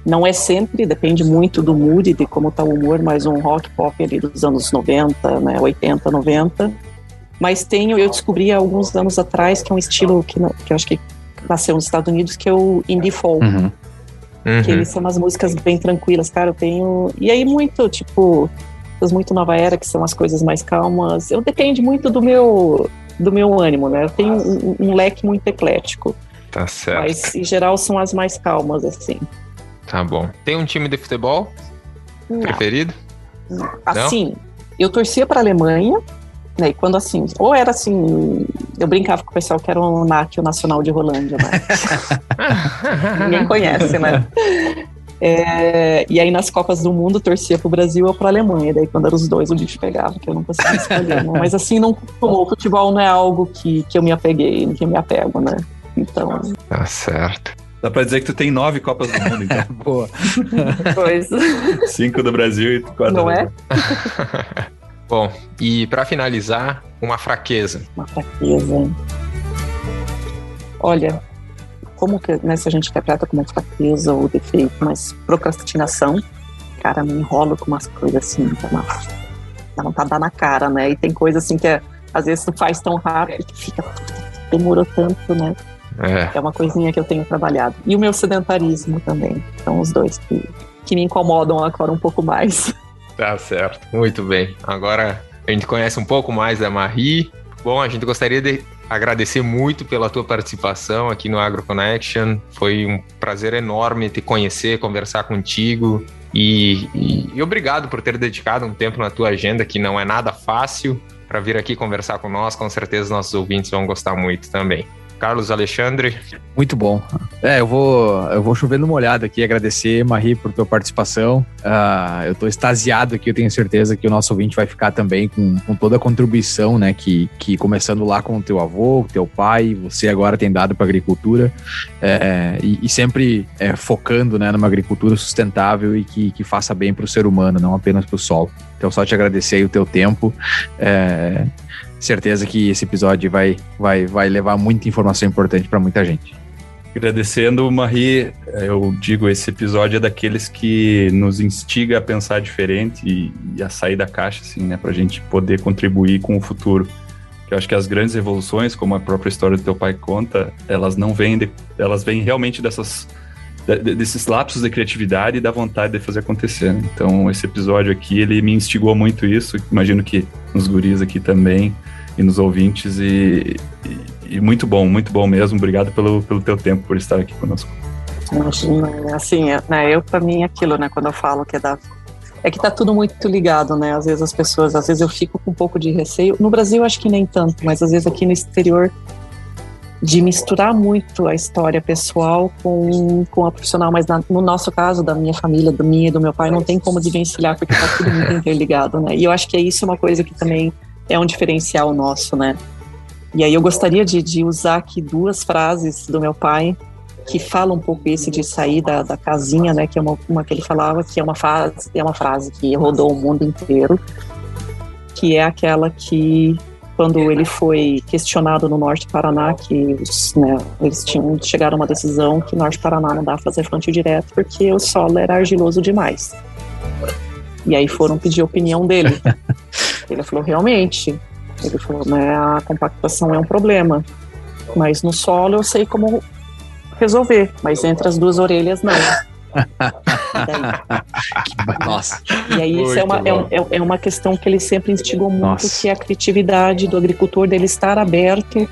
Não 0.04 0.26
é 0.26 0.32
sempre, 0.32 0.86
depende 0.86 1.22
muito 1.22 1.62
do 1.62 1.74
mood, 1.74 2.14
de 2.14 2.26
como 2.26 2.50
tá 2.50 2.64
o 2.64 2.74
humor, 2.74 3.02
mas 3.02 3.26
um 3.26 3.38
rock 3.38 3.68
pop 3.70 4.02
ali 4.02 4.18
dos 4.18 4.42
anos 4.42 4.72
90, 4.72 5.40
né? 5.40 5.60
80, 5.60 6.10
90. 6.10 6.72
Mas 7.38 7.64
tenho, 7.64 7.98
eu 7.98 8.08
descobri 8.08 8.50
há 8.50 8.56
alguns 8.56 8.94
anos 8.96 9.18
atrás 9.18 9.62
que 9.62 9.70
é 9.70 9.74
um 9.74 9.78
estilo 9.78 10.22
que, 10.22 10.40
que 10.64 10.72
eu 10.72 10.74
acho 10.74 10.86
que 10.86 10.98
nasceu 11.48 11.74
nos 11.74 11.84
Estados 11.84 12.12
Unidos, 12.12 12.36
que 12.36 12.48
é 12.48 12.52
o 12.52 12.82
indie 12.88 13.10
folk. 13.10 13.44
Uhum. 13.44 13.72
Uhum. 14.44 14.62
Que 14.62 14.70
eles 14.70 14.88
são 14.88 15.00
umas 15.00 15.18
músicas 15.18 15.54
bem 15.54 15.78
tranquilas, 15.78 16.30
cara. 16.30 16.50
Eu 16.50 16.54
tenho. 16.54 17.10
E 17.20 17.30
aí, 17.30 17.44
muito, 17.44 17.88
tipo, 17.88 18.48
as 19.00 19.12
muito 19.12 19.34
nova 19.34 19.56
era, 19.56 19.76
que 19.76 19.86
são 19.86 20.02
as 20.02 20.14
coisas 20.14 20.42
mais 20.42 20.62
calmas. 20.62 21.30
Eu 21.30 21.40
depende 21.40 21.82
muito 21.82 22.10
do 22.10 22.22
meu 22.22 22.88
do 23.18 23.30
meu 23.30 23.60
ânimo, 23.60 23.88
né? 23.88 24.04
Eu 24.04 24.10
tenho 24.10 24.32
um, 24.32 24.76
um 24.78 24.94
leque 24.94 25.26
muito 25.26 25.46
eclético. 25.46 26.16
Tá 26.50 26.66
certo. 26.66 27.02
Mas 27.02 27.34
em 27.34 27.44
geral 27.44 27.76
são 27.76 27.98
as 27.98 28.12
mais 28.12 28.38
calmas, 28.38 28.84
assim. 28.84 29.20
Tá 29.86 30.02
bom. 30.02 30.28
Tem 30.44 30.56
um 30.56 30.64
time 30.64 30.88
de 30.88 30.96
futebol 30.96 31.52
Não. 32.28 32.40
preferido? 32.40 32.94
Assim, 33.84 34.34
eu 34.78 34.88
torcia 34.88 35.26
para 35.26 35.40
Alemanha, 35.40 36.00
né? 36.60 36.68
E 36.68 36.74
quando 36.74 36.96
assim, 36.96 37.26
ou 37.38 37.54
era 37.54 37.70
assim, 37.70 38.46
eu 38.78 38.86
brincava 38.86 39.22
com 39.22 39.30
o 39.30 39.34
pessoal 39.34 39.58
que 39.58 39.70
era 39.70 39.80
o 39.80 40.04
NAC, 40.04 40.38
o 40.38 40.42
Nacional 40.42 40.82
de 40.82 40.90
Rolândia, 40.90 41.36
né? 41.38 41.50
Ninguém 43.24 43.46
conhece, 43.46 43.98
né? 43.98 44.26
É, 45.22 46.06
e 46.08 46.18
aí 46.18 46.30
nas 46.30 46.48
Copas 46.48 46.82
do 46.82 46.92
Mundo 46.92 47.20
torcia 47.20 47.58
pro 47.58 47.68
Brasil 47.68 48.06
ou 48.06 48.14
pra 48.14 48.28
Alemanha. 48.28 48.72
Daí 48.72 48.86
quando 48.86 49.06
eram 49.06 49.16
os 49.16 49.28
dois 49.28 49.50
o 49.50 49.54
bicho 49.54 49.78
pegava, 49.78 50.18
que 50.18 50.30
eu 50.30 50.34
não 50.34 50.42
conseguia 50.42 50.76
escolher. 50.76 51.24
né? 51.24 51.38
Mas 51.38 51.54
assim, 51.54 51.78
não, 51.78 51.96
o 52.20 52.46
futebol 52.46 52.90
não 52.92 53.00
é 53.00 53.06
algo 53.06 53.46
que, 53.46 53.84
que 53.88 53.98
eu 53.98 54.02
me 54.02 54.12
apeguei, 54.12 54.66
que 54.74 54.82
eu 54.84 54.88
me 54.88 54.96
apego, 54.96 55.40
né? 55.40 55.56
Então, 55.96 56.40
Tá 56.68 56.86
certo. 56.86 57.54
Dá 57.82 57.90
pra 57.90 58.04
dizer 58.04 58.20
que 58.20 58.26
tu 58.26 58.34
tem 58.34 58.50
nove 58.50 58.78
Copas 58.80 59.10
do 59.10 59.20
Mundo, 59.22 59.44
então. 59.44 59.64
Boa. 59.84 60.08
pois, 60.94 61.28
Cinco 61.86 62.22
do 62.22 62.30
Brasil 62.30 62.76
e 62.76 62.80
quatro 62.80 63.14
não 63.14 63.30
é? 63.30 63.48
Bom, 65.10 65.28
e 65.60 65.88
pra 65.88 66.04
finalizar, 66.04 66.84
uma 67.02 67.18
fraqueza. 67.18 67.82
Uma 67.96 68.06
fraqueza. 68.06 68.88
Olha, 70.78 71.20
como 71.96 72.20
que 72.20 72.38
né, 72.46 72.56
se 72.56 72.68
a 72.68 72.70
gente 72.70 72.90
interpreta 72.90 73.26
como 73.26 73.44
fraqueza 73.46 74.14
ou 74.14 74.28
defeito, 74.28 74.72
mas 74.78 75.12
procrastinação, 75.26 76.22
cara, 76.80 77.02
me 77.02 77.12
enrolo 77.12 77.56
com 77.56 77.66
umas 77.66 77.88
coisas 77.88 78.24
assim, 78.24 78.48
dá 78.62 78.68
uma, 78.68 78.82
dá 79.76 79.82
vontade 79.82 80.06
de 80.06 80.10
dar 80.10 80.20
na 80.20 80.30
cara, 80.30 80.70
né? 80.70 80.90
E 80.90 80.96
tem 80.96 81.12
coisa 81.12 81.38
assim 81.38 81.58
que 81.58 81.66
é, 81.66 81.82
às 82.14 82.26
vezes 82.26 82.44
tu 82.44 82.52
faz 82.56 82.80
tão 82.80 82.94
rápido 82.94 83.44
que 83.44 83.64
fica. 83.64 83.84
demorou 84.48 84.84
tanto, 84.84 85.34
né? 85.34 85.56
É. 85.98 86.38
É 86.38 86.40
uma 86.40 86.52
coisinha 86.52 86.92
que 86.92 87.00
eu 87.00 87.04
tenho 87.04 87.24
trabalhado. 87.24 87.74
E 87.84 87.96
o 87.96 87.98
meu 87.98 88.12
sedentarismo 88.12 89.00
também. 89.00 89.42
São 89.64 89.80
os 89.80 89.90
dois 89.90 90.18
que, 90.18 90.48
que 90.86 90.94
me 90.94 91.02
incomodam 91.02 91.64
agora 91.64 91.90
um 91.90 91.98
pouco 91.98 92.22
mais. 92.22 92.72
Tá 93.20 93.36
certo. 93.36 93.86
Muito 93.94 94.22
bem. 94.22 94.56
Agora 94.62 95.22
a 95.46 95.50
gente 95.50 95.66
conhece 95.66 96.00
um 96.00 96.04
pouco 96.06 96.32
mais 96.32 96.58
da 96.58 96.70
Marie. 96.70 97.30
Bom, 97.62 97.78
a 97.78 97.86
gente 97.86 98.06
gostaria 98.06 98.40
de 98.40 98.62
agradecer 98.88 99.42
muito 99.42 99.84
pela 99.84 100.08
tua 100.08 100.24
participação 100.24 101.10
aqui 101.10 101.28
no 101.28 101.38
Agro 101.38 101.62
Connection. 101.62 102.38
Foi 102.52 102.86
um 102.86 102.98
prazer 103.20 103.52
enorme 103.52 104.08
te 104.08 104.22
conhecer, 104.22 104.78
conversar 104.78 105.24
contigo. 105.24 106.02
E, 106.32 106.88
e, 106.94 107.30
e 107.34 107.42
obrigado 107.42 107.90
por 107.90 108.00
ter 108.00 108.16
dedicado 108.16 108.64
um 108.64 108.72
tempo 108.72 108.98
na 108.98 109.10
tua 109.10 109.28
agenda, 109.28 109.66
que 109.66 109.78
não 109.78 110.00
é 110.00 110.04
nada 110.06 110.32
fácil, 110.32 110.98
para 111.28 111.40
vir 111.40 111.58
aqui 111.58 111.76
conversar 111.76 112.20
com 112.20 112.30
nós. 112.30 112.56
Com 112.56 112.70
certeza 112.70 113.14
nossos 113.14 113.34
ouvintes 113.34 113.70
vão 113.70 113.84
gostar 113.84 114.16
muito 114.16 114.50
também. 114.50 114.86
Carlos 115.20 115.50
Alexandre. 115.50 116.16
Muito 116.56 116.74
bom. 116.74 117.02
É, 117.42 117.60
eu 117.60 117.66
vou, 117.66 118.22
eu 118.32 118.42
vou 118.42 118.54
chover 118.54 118.78
numa 118.78 118.94
olhada 118.94 119.26
aqui, 119.26 119.44
agradecer, 119.44 120.02
Marie, 120.04 120.34
por 120.34 120.50
tua 120.50 120.64
participação. 120.64 121.44
Uh, 121.60 122.24
eu 122.26 122.34
tô 122.34 122.48
extasiado 122.48 123.14
aqui, 123.14 123.28
eu 123.28 123.34
tenho 123.34 123.50
certeza 123.50 123.96
que 123.96 124.06
o 124.06 124.10
nosso 124.10 124.32
ouvinte 124.32 124.56
vai 124.56 124.66
ficar 124.66 124.90
também 124.90 125.28
com, 125.28 125.58
com 125.60 125.74
toda 125.76 125.96
a 125.96 125.98
contribuição, 125.98 126.78
né, 126.78 126.94
que, 126.94 127.28
que 127.38 127.56
começando 127.58 128.04
lá 128.04 128.22
com 128.22 128.38
o 128.38 128.42
teu 128.42 128.58
avô, 128.58 129.06
teu 129.12 129.26
pai, 129.26 129.74
você 129.74 130.08
agora 130.08 130.38
tem 130.38 130.50
dado 130.50 130.74
para 130.74 130.84
agricultura, 130.84 131.52
é, 132.00 132.58
e, 132.62 132.78
e, 132.82 132.88
sempre 132.88 133.46
é, 133.58 133.76
focando, 133.76 134.38
né, 134.38 134.50
numa 134.50 134.66
agricultura 134.66 135.14
sustentável 135.16 135.94
e 135.94 136.02
que, 136.02 136.30
que 136.30 136.42
faça 136.42 136.74
bem 136.74 136.94
para 136.94 137.04
o 137.04 137.08
ser 137.08 137.26
humano, 137.26 137.60
não 137.60 137.74
apenas 137.74 138.06
para 138.06 138.16
o 138.16 138.18
solo. 138.18 138.50
Então, 138.78 138.90
só 138.90 139.04
te 139.04 139.14
agradecer 139.14 139.56
aí 139.56 139.64
o 139.64 139.68
teu 139.68 139.84
tempo. 139.84 140.32
É, 140.78 141.44
certeza 142.04 142.46
que 142.46 142.70
esse 142.70 142.84
episódio 142.84 143.30
vai, 143.30 143.56
vai, 143.78 144.06
vai 144.06 144.28
levar 144.28 144.56
muita 144.56 144.88
informação 144.88 145.28
importante 145.28 145.68
para 145.68 145.78
muita 145.78 146.04
gente. 146.04 146.34
Agradecendo, 146.94 147.70
Marie, 147.70 148.32
eu 148.48 148.92
digo, 149.00 149.28
esse 149.28 149.48
episódio 149.48 149.98
é 149.98 150.00
daqueles 150.00 150.48
que 150.48 151.08
nos 151.12 151.38
instiga 151.38 151.98
a 151.98 152.00
pensar 152.00 152.40
diferente 152.40 153.06
e, 153.06 153.32
e 153.56 153.62
a 153.62 153.68
sair 153.68 153.94
da 153.94 154.06
caixa, 154.06 154.40
assim, 154.42 154.62
né, 154.62 154.76
para 154.76 154.90
a 154.90 154.94
gente 154.94 155.20
poder 155.22 155.60
contribuir 155.60 156.20
com 156.20 156.36
o 156.36 156.40
futuro. 156.40 156.88
Eu 157.48 157.56
acho 157.56 157.68
que 157.68 157.74
as 157.74 157.86
grandes 157.86 158.14
revoluções, 158.14 158.74
como 158.74 158.94
a 158.94 159.00
própria 159.00 159.28
história 159.28 159.56
do 159.56 159.62
teu 159.62 159.74
pai 159.74 159.94
conta, 159.94 160.52
elas 160.66 160.96
não 160.96 161.14
vêm, 161.14 161.38
de, 161.38 161.48
elas 161.78 162.02
vêm 162.02 162.22
realmente 162.22 162.60
dessas 162.60 163.06
desses 163.76 164.26
lapsos 164.26 164.62
de 164.62 164.70
criatividade 164.70 165.38
e 165.38 165.40
da 165.40 165.50
vontade 165.50 165.92
de 165.92 165.98
fazer 165.98 166.20
acontecer. 166.20 166.72
Né? 166.72 166.82
Então, 166.94 167.30
esse 167.30 167.46
episódio 167.46 167.92
aqui, 167.92 168.20
ele 168.20 168.40
me 168.42 168.52
instigou 168.52 168.94
muito 168.94 169.26
isso, 169.26 169.56
imagino 169.70 170.02
que 170.02 170.26
nos 170.54 170.66
guris 170.66 171.00
aqui 171.00 171.20
também 171.20 171.74
e 172.16 172.22
nos 172.22 172.38
ouvintes 172.38 172.98
e, 172.98 173.56
e, 173.84 174.36
e 174.36 174.40
muito 174.40 174.66
bom, 174.66 174.86
muito 174.86 175.12
bom 175.12 175.26
mesmo. 175.26 175.58
Obrigado 175.58 175.92
pelo, 175.92 176.22
pelo 176.22 176.40
teu 176.40 176.56
tempo, 176.56 176.86
por 176.86 176.96
estar 176.96 177.16
aqui 177.16 177.34
conosco. 177.34 177.70
Assim, 179.12 179.46
né, 179.68 179.92
eu 179.92 180.02
para 180.02 180.20
mim 180.20 180.44
aquilo, 180.44 180.76
né, 180.76 180.88
quando 180.88 181.06
eu 181.06 181.12
falo 181.12 181.44
que 181.44 181.56
é 181.56 181.58
da 181.58 181.76
é 182.42 182.50
que 182.50 182.58
tá 182.58 182.70
tudo 182.70 182.94
muito 182.94 183.28
ligado, 183.28 183.76
né? 183.76 183.94
Às 183.94 184.06
vezes 184.06 184.22
as 184.22 184.32
pessoas, 184.32 184.74
às 184.74 184.86
vezes 184.86 185.00
eu 185.02 185.08
fico 185.08 185.38
com 185.38 185.50
um 185.50 185.54
pouco 185.54 185.78
de 185.78 185.90
receio. 185.90 186.36
No 186.40 186.48
Brasil 186.48 186.82
acho 186.82 186.98
que 186.98 187.08
nem 187.08 187.26
tanto, 187.26 187.62
mas 187.64 187.82
às 187.82 187.90
vezes 187.90 188.06
aqui 188.06 188.24
no 188.24 188.32
exterior 188.32 188.90
de 190.02 190.22
misturar 190.22 190.72
muito 190.72 191.26
a 191.26 191.34
história 191.34 191.80
pessoal 191.80 192.50
com, 192.62 193.24
com 193.30 193.44
a 193.44 193.52
profissional, 193.52 193.92
mas 193.92 194.06
na, 194.06 194.22
no 194.30 194.40
nosso 194.40 194.72
caso, 194.72 195.02
da 195.02 195.14
minha 195.14 195.34
família, 195.34 195.70
do 195.70 195.84
minha 195.84 196.08
e 196.08 196.10
do 196.10 196.20
meu 196.20 196.32
pai, 196.32 196.50
não 196.50 196.62
tem 196.62 196.78
como 196.78 196.98
desvencilhar, 196.98 197.58
porque 197.58 197.74
tá 197.74 197.96
tudo 197.98 198.10
muito 198.10 198.32
interligado, 198.40 198.98
né? 199.00 199.14
E 199.14 199.24
eu 199.24 199.30
acho 199.30 199.46
que 199.46 199.56
é 199.56 199.60
isso 199.60 199.84
uma 199.84 199.98
coisa 199.98 200.24
que 200.24 200.34
também 200.34 200.72
é 201.08 201.18
um 201.18 201.26
diferencial 201.26 201.92
nosso, 201.92 202.34
né? 202.34 202.56
E 203.34 203.44
aí 203.44 203.52
eu 203.52 203.60
gostaria 203.60 204.04
de, 204.04 204.22
de 204.22 204.42
usar 204.42 204.76
aqui 204.76 205.02
duas 205.02 205.44
frases 205.44 206.06
do 206.06 206.20
meu 206.20 206.32
pai 206.32 206.76
que 207.26 207.38
falam 207.38 207.76
um 207.76 207.78
pouco 207.78 208.08
isso 208.08 208.30
de 208.30 208.42
sair 208.42 208.80
da, 208.80 209.02
da 209.02 209.16
casinha, 209.16 209.74
né? 209.74 209.86
Que 209.86 209.98
é 209.98 210.02
uma, 210.02 210.18
uma 210.28 210.42
que 210.42 210.54
ele 210.54 210.62
falava 210.62 211.04
que 211.04 211.20
é 211.20 211.22
uma 211.22 211.34
frase, 211.34 211.90
é 211.94 212.02
uma 212.02 212.14
frase 212.14 212.50
que 212.52 212.74
rodou 212.74 213.12
o 213.12 213.14
mundo 213.14 213.44
inteiro, 213.44 214.00
que 215.14 215.36
é 215.36 215.44
aquela 215.44 215.90
que 215.90 216.58
quando 217.00 217.32
ele 217.32 217.46
foi 217.46 218.04
questionado 218.06 218.68
no 218.68 218.76
Norte 218.76 219.06
Paraná, 219.06 219.54
que 219.54 219.74
né, 220.36 220.58
eles 220.82 221.02
tinham 221.02 221.38
chegaram 221.42 221.76
a 221.76 221.80
uma 221.80 221.86
decisão 221.86 222.42
que 222.42 222.54
no 222.54 222.58
Norte 222.58 222.78
Paraná 222.78 223.14
não 223.14 223.24
dá 223.24 223.36
para 223.36 223.44
fazer 223.44 223.66
plantio 223.66 223.90
direto 223.90 224.26
porque 224.34 224.70
o 224.70 224.78
solo 224.78 225.18
era 225.18 225.36
argiloso 225.36 225.80
demais. 225.80 226.36
E 227.64 227.74
aí 227.74 227.88
foram 227.88 228.18
pedir 228.18 228.42
a 228.42 228.44
opinião 228.44 228.86
dele. 228.86 229.18
ele 230.10 230.22
falou, 230.22 230.44
realmente. 230.44 231.18
Ele 231.64 231.78
falou, 231.78 232.04
né, 232.04 232.36
a 232.36 232.60
compactação 232.66 233.34
é 233.34 233.38
um 233.38 233.44
problema. 233.44 234.04
Mas 234.76 235.02
no 235.02 235.10
solo 235.10 235.56
eu 235.56 235.62
sei 235.62 235.86
como 235.86 236.22
resolver, 236.98 237.50
mas 237.62 237.82
entre 237.82 238.08
as 238.08 238.18
duas 238.18 238.38
orelhas 238.38 238.82
não. 238.82 238.92
Nossa. 241.84 242.22
E 242.56 242.62
aí 242.62 242.82
isso 242.82 242.98
é 242.98 243.04
uma, 243.04 243.18
é, 243.18 243.76
é, 243.76 243.82
uma 243.82 243.98
questão 243.98 244.36
que 244.36 244.48
ele 244.48 244.60
sempre 244.60 244.92
instigou 244.92 245.30
muito, 245.30 245.42
Nossa. 245.42 245.80
que 245.80 245.88
é 245.88 245.92
a 245.92 245.96
criatividade 245.96 246.86
do 246.86 246.96
agricultor, 246.96 247.46
dele 247.46 247.64
estar 247.64 247.98
aberto 247.98 248.68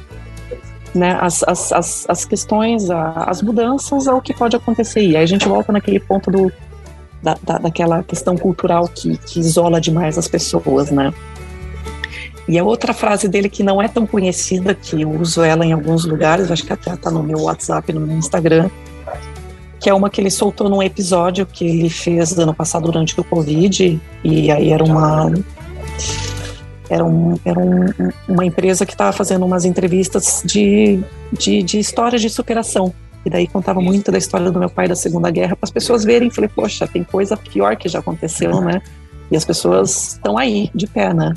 né, 0.94 1.16
as, 1.20 1.42
as, 1.42 1.72
as, 1.72 2.06
as 2.08 2.24
questões, 2.24 2.90
as 2.90 3.42
mudanças 3.42 4.08
ao 4.08 4.20
que 4.20 4.34
pode 4.34 4.56
acontecer. 4.56 5.00
E 5.00 5.16
aí 5.16 5.22
a 5.22 5.26
gente 5.26 5.48
volta 5.48 5.72
naquele 5.72 6.00
ponto 6.00 6.30
do, 6.30 6.52
da, 7.22 7.36
da, 7.42 7.58
daquela 7.58 8.02
questão 8.02 8.36
cultural 8.36 8.88
que, 8.88 9.16
que 9.18 9.40
isola 9.40 9.80
demais 9.80 10.18
as 10.18 10.28
pessoas, 10.28 10.90
né? 10.90 11.12
E 12.46 12.58
a 12.58 12.64
outra 12.64 12.94
frase 12.94 13.28
dele 13.28 13.48
que 13.48 13.62
não 13.62 13.80
é 13.80 13.88
tão 13.88 14.06
conhecida, 14.06 14.74
que 14.74 15.02
eu 15.02 15.10
uso 15.10 15.42
ela 15.42 15.66
em 15.66 15.72
alguns 15.72 16.06
lugares, 16.06 16.50
acho 16.50 16.64
que 16.64 16.72
até 16.72 16.94
está 16.94 17.10
no 17.10 17.22
meu 17.22 17.40
WhatsApp, 17.42 17.92
no 17.92 18.00
meu 18.00 18.16
Instagram, 18.16 18.70
que 19.88 19.90
é 19.90 19.94
uma 19.94 20.10
que 20.10 20.20
ele 20.20 20.30
soltou 20.30 20.68
num 20.68 20.82
episódio 20.82 21.46
que 21.46 21.64
ele 21.64 21.88
fez 21.88 22.38
ano 22.38 22.52
passado 22.52 22.84
durante 22.92 23.18
o 23.18 23.24
Covid, 23.24 23.98
e 24.22 24.50
aí 24.50 24.70
era 24.70 24.84
uma 24.84 25.32
era, 26.90 27.02
um, 27.02 27.38
era 27.42 27.58
um, 27.58 27.86
uma 28.28 28.44
empresa 28.44 28.84
que 28.84 28.92
estava 28.92 29.12
fazendo 29.12 29.46
umas 29.46 29.64
entrevistas 29.64 30.42
de, 30.44 31.00
de, 31.32 31.62
de 31.62 31.78
histórias 31.78 32.20
de 32.20 32.28
superação. 32.28 32.92
E 33.24 33.30
daí 33.30 33.46
contava 33.46 33.80
muito 33.80 34.12
da 34.12 34.18
história 34.18 34.50
do 34.50 34.58
meu 34.58 34.68
pai 34.68 34.88
da 34.88 34.94
Segunda 34.94 35.30
Guerra 35.30 35.56
para 35.56 35.64
as 35.64 35.70
pessoas 35.70 36.04
verem. 36.04 36.30
Falei, 36.30 36.50
poxa, 36.54 36.86
tem 36.86 37.02
coisa 37.02 37.34
pior 37.34 37.74
que 37.76 37.88
já 37.88 38.00
aconteceu, 38.00 38.60
né? 38.60 38.82
E 39.30 39.36
as 39.38 39.44
pessoas 39.44 40.12
estão 40.12 40.36
aí, 40.36 40.70
de 40.74 40.86
pé, 40.86 41.14
né? 41.14 41.32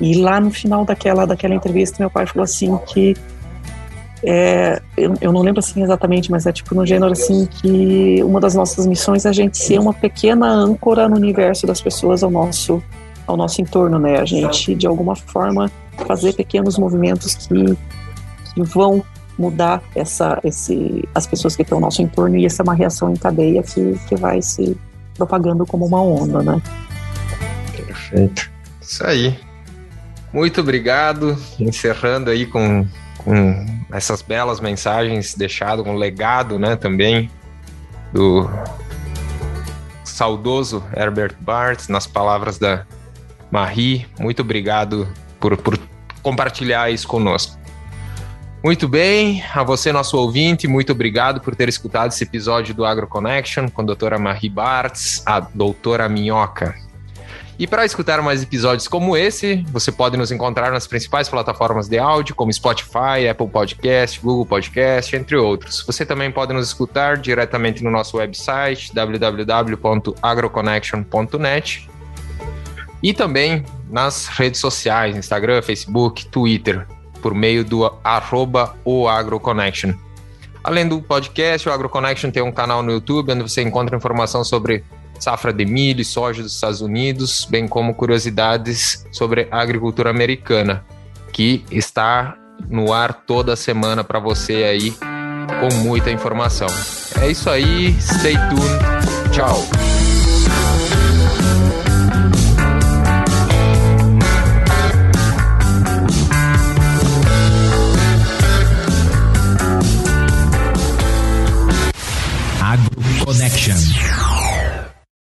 E 0.00 0.14
lá 0.16 0.40
no 0.40 0.50
final 0.50 0.86
daquela, 0.86 1.26
daquela 1.26 1.54
entrevista, 1.54 1.96
meu 1.98 2.10
pai 2.10 2.26
falou 2.26 2.44
assim 2.44 2.74
que 2.86 3.14
é, 4.22 4.82
eu, 4.96 5.14
eu, 5.20 5.32
não 5.32 5.42
lembro 5.42 5.60
assim 5.60 5.82
exatamente, 5.82 6.30
mas 6.30 6.44
é 6.46 6.52
tipo 6.52 6.74
no 6.74 6.84
gênero 6.84 7.12
assim 7.12 7.46
que 7.46 8.22
uma 8.22 8.40
das 8.40 8.54
nossas 8.54 8.86
missões 8.86 9.24
é 9.24 9.28
a 9.28 9.32
gente 9.32 9.56
ser 9.56 9.78
uma 9.78 9.94
pequena 9.94 10.46
âncora 10.46 11.08
no 11.08 11.16
universo 11.16 11.66
das 11.66 11.80
pessoas 11.80 12.22
ao 12.22 12.30
nosso 12.30 12.82
ao 13.26 13.36
nosso 13.36 13.60
entorno, 13.60 13.98
né? 13.98 14.18
A 14.18 14.24
gente 14.24 14.74
de 14.74 14.86
alguma 14.86 15.14
forma 15.14 15.70
fazer 16.06 16.32
pequenos 16.32 16.78
movimentos 16.78 17.34
que, 17.34 17.78
que 18.54 18.62
vão 18.62 19.04
mudar 19.38 19.82
essa 19.94 20.40
esse 20.42 21.08
as 21.14 21.26
pessoas 21.26 21.54
que 21.54 21.62
estão 21.62 21.76
ao 21.76 21.82
nosso 21.82 22.02
entorno 22.02 22.36
e 22.36 22.44
essa 22.44 22.62
é 22.62 22.64
uma 22.64 22.74
reação 22.74 23.12
em 23.12 23.16
cadeia 23.16 23.62
que, 23.62 23.98
que 24.08 24.16
vai 24.16 24.42
se 24.42 24.76
propagando 25.14 25.64
como 25.64 25.86
uma 25.86 26.02
onda, 26.02 26.42
né? 26.42 26.60
Perfeito. 27.76 28.50
Isso 28.80 29.04
aí. 29.06 29.38
Muito 30.32 30.60
obrigado. 30.60 31.36
Encerrando 31.58 32.30
aí 32.30 32.46
com, 32.46 32.86
com 33.18 33.66
essas 33.92 34.22
belas 34.22 34.60
mensagens 34.60 35.34
deixado 35.34 35.82
um 35.82 35.94
legado, 35.94 36.58
né, 36.58 36.76
também 36.76 37.30
do 38.12 38.48
saudoso 40.04 40.82
Herbert 40.96 41.36
Bartz, 41.40 41.88
nas 41.88 42.06
palavras 42.06 42.58
da 42.58 42.84
Marie. 43.50 44.06
Muito 44.18 44.42
obrigado 44.42 45.08
por, 45.38 45.56
por 45.56 45.78
compartilhar 46.22 46.90
isso 46.90 47.06
conosco. 47.06 47.58
Muito 48.62 48.88
bem, 48.88 49.42
a 49.54 49.62
você, 49.62 49.92
nosso 49.92 50.18
ouvinte, 50.18 50.66
muito 50.66 50.90
obrigado 50.90 51.40
por 51.40 51.54
ter 51.54 51.68
escutado 51.68 52.10
esse 52.10 52.24
episódio 52.24 52.74
do 52.74 52.84
AgroConnection 52.84 53.68
com 53.70 53.82
a 53.82 53.84
doutora 53.84 54.18
Marie 54.18 54.50
Bartz, 54.50 55.22
a 55.24 55.38
doutora 55.38 56.08
Minhoca. 56.08 56.74
E 57.58 57.66
para 57.66 57.84
escutar 57.84 58.22
mais 58.22 58.40
episódios 58.40 58.86
como 58.86 59.16
esse, 59.16 59.64
você 59.72 59.90
pode 59.90 60.16
nos 60.16 60.30
encontrar 60.30 60.70
nas 60.70 60.86
principais 60.86 61.28
plataformas 61.28 61.88
de 61.88 61.98
áudio, 61.98 62.36
como 62.36 62.52
Spotify, 62.52 63.26
Apple 63.28 63.48
Podcast, 63.48 64.20
Google 64.20 64.46
Podcast, 64.46 65.16
entre 65.16 65.36
outros. 65.36 65.82
Você 65.84 66.06
também 66.06 66.30
pode 66.30 66.52
nos 66.52 66.68
escutar 66.68 67.16
diretamente 67.16 67.82
no 67.82 67.90
nosso 67.90 68.18
website 68.18 68.94
www.agroconnection.net 68.94 71.90
e 73.02 73.12
também 73.12 73.64
nas 73.90 74.28
redes 74.28 74.60
sociais, 74.60 75.16
Instagram, 75.16 75.60
Facebook, 75.60 76.26
Twitter, 76.26 76.86
por 77.20 77.34
meio 77.34 77.64
do 77.64 77.92
arroba. 78.04 78.76
Além 80.62 80.86
do 80.86 81.02
podcast, 81.02 81.68
o 81.68 81.72
AgroConnection 81.72 82.30
tem 82.30 82.42
um 82.42 82.52
canal 82.52 82.84
no 82.84 82.92
YouTube 82.92 83.32
onde 83.32 83.42
você 83.42 83.62
encontra 83.62 83.96
informação 83.96 84.44
sobre 84.44 84.84
safra 85.18 85.52
de 85.52 85.64
milho 85.64 86.00
e 86.00 86.04
soja 86.04 86.42
dos 86.42 86.54
Estados 86.54 86.80
Unidos, 86.80 87.46
bem 87.48 87.66
como 87.66 87.94
curiosidades 87.94 89.06
sobre 89.12 89.48
a 89.50 89.60
agricultura 89.60 90.10
americana, 90.10 90.84
que 91.32 91.64
está 91.70 92.36
no 92.68 92.92
ar 92.92 93.12
toda 93.12 93.56
semana 93.56 94.02
para 94.02 94.18
você 94.18 94.64
aí 94.64 94.94
com 95.60 95.74
muita 95.82 96.10
informação. 96.10 96.68
É 97.20 97.30
isso 97.30 97.48
aí, 97.50 97.96
stay 98.00 98.34
tuned. 98.34 99.32
Tchau. 99.32 99.66
Agro 112.60 113.24
Connection. 113.24 113.97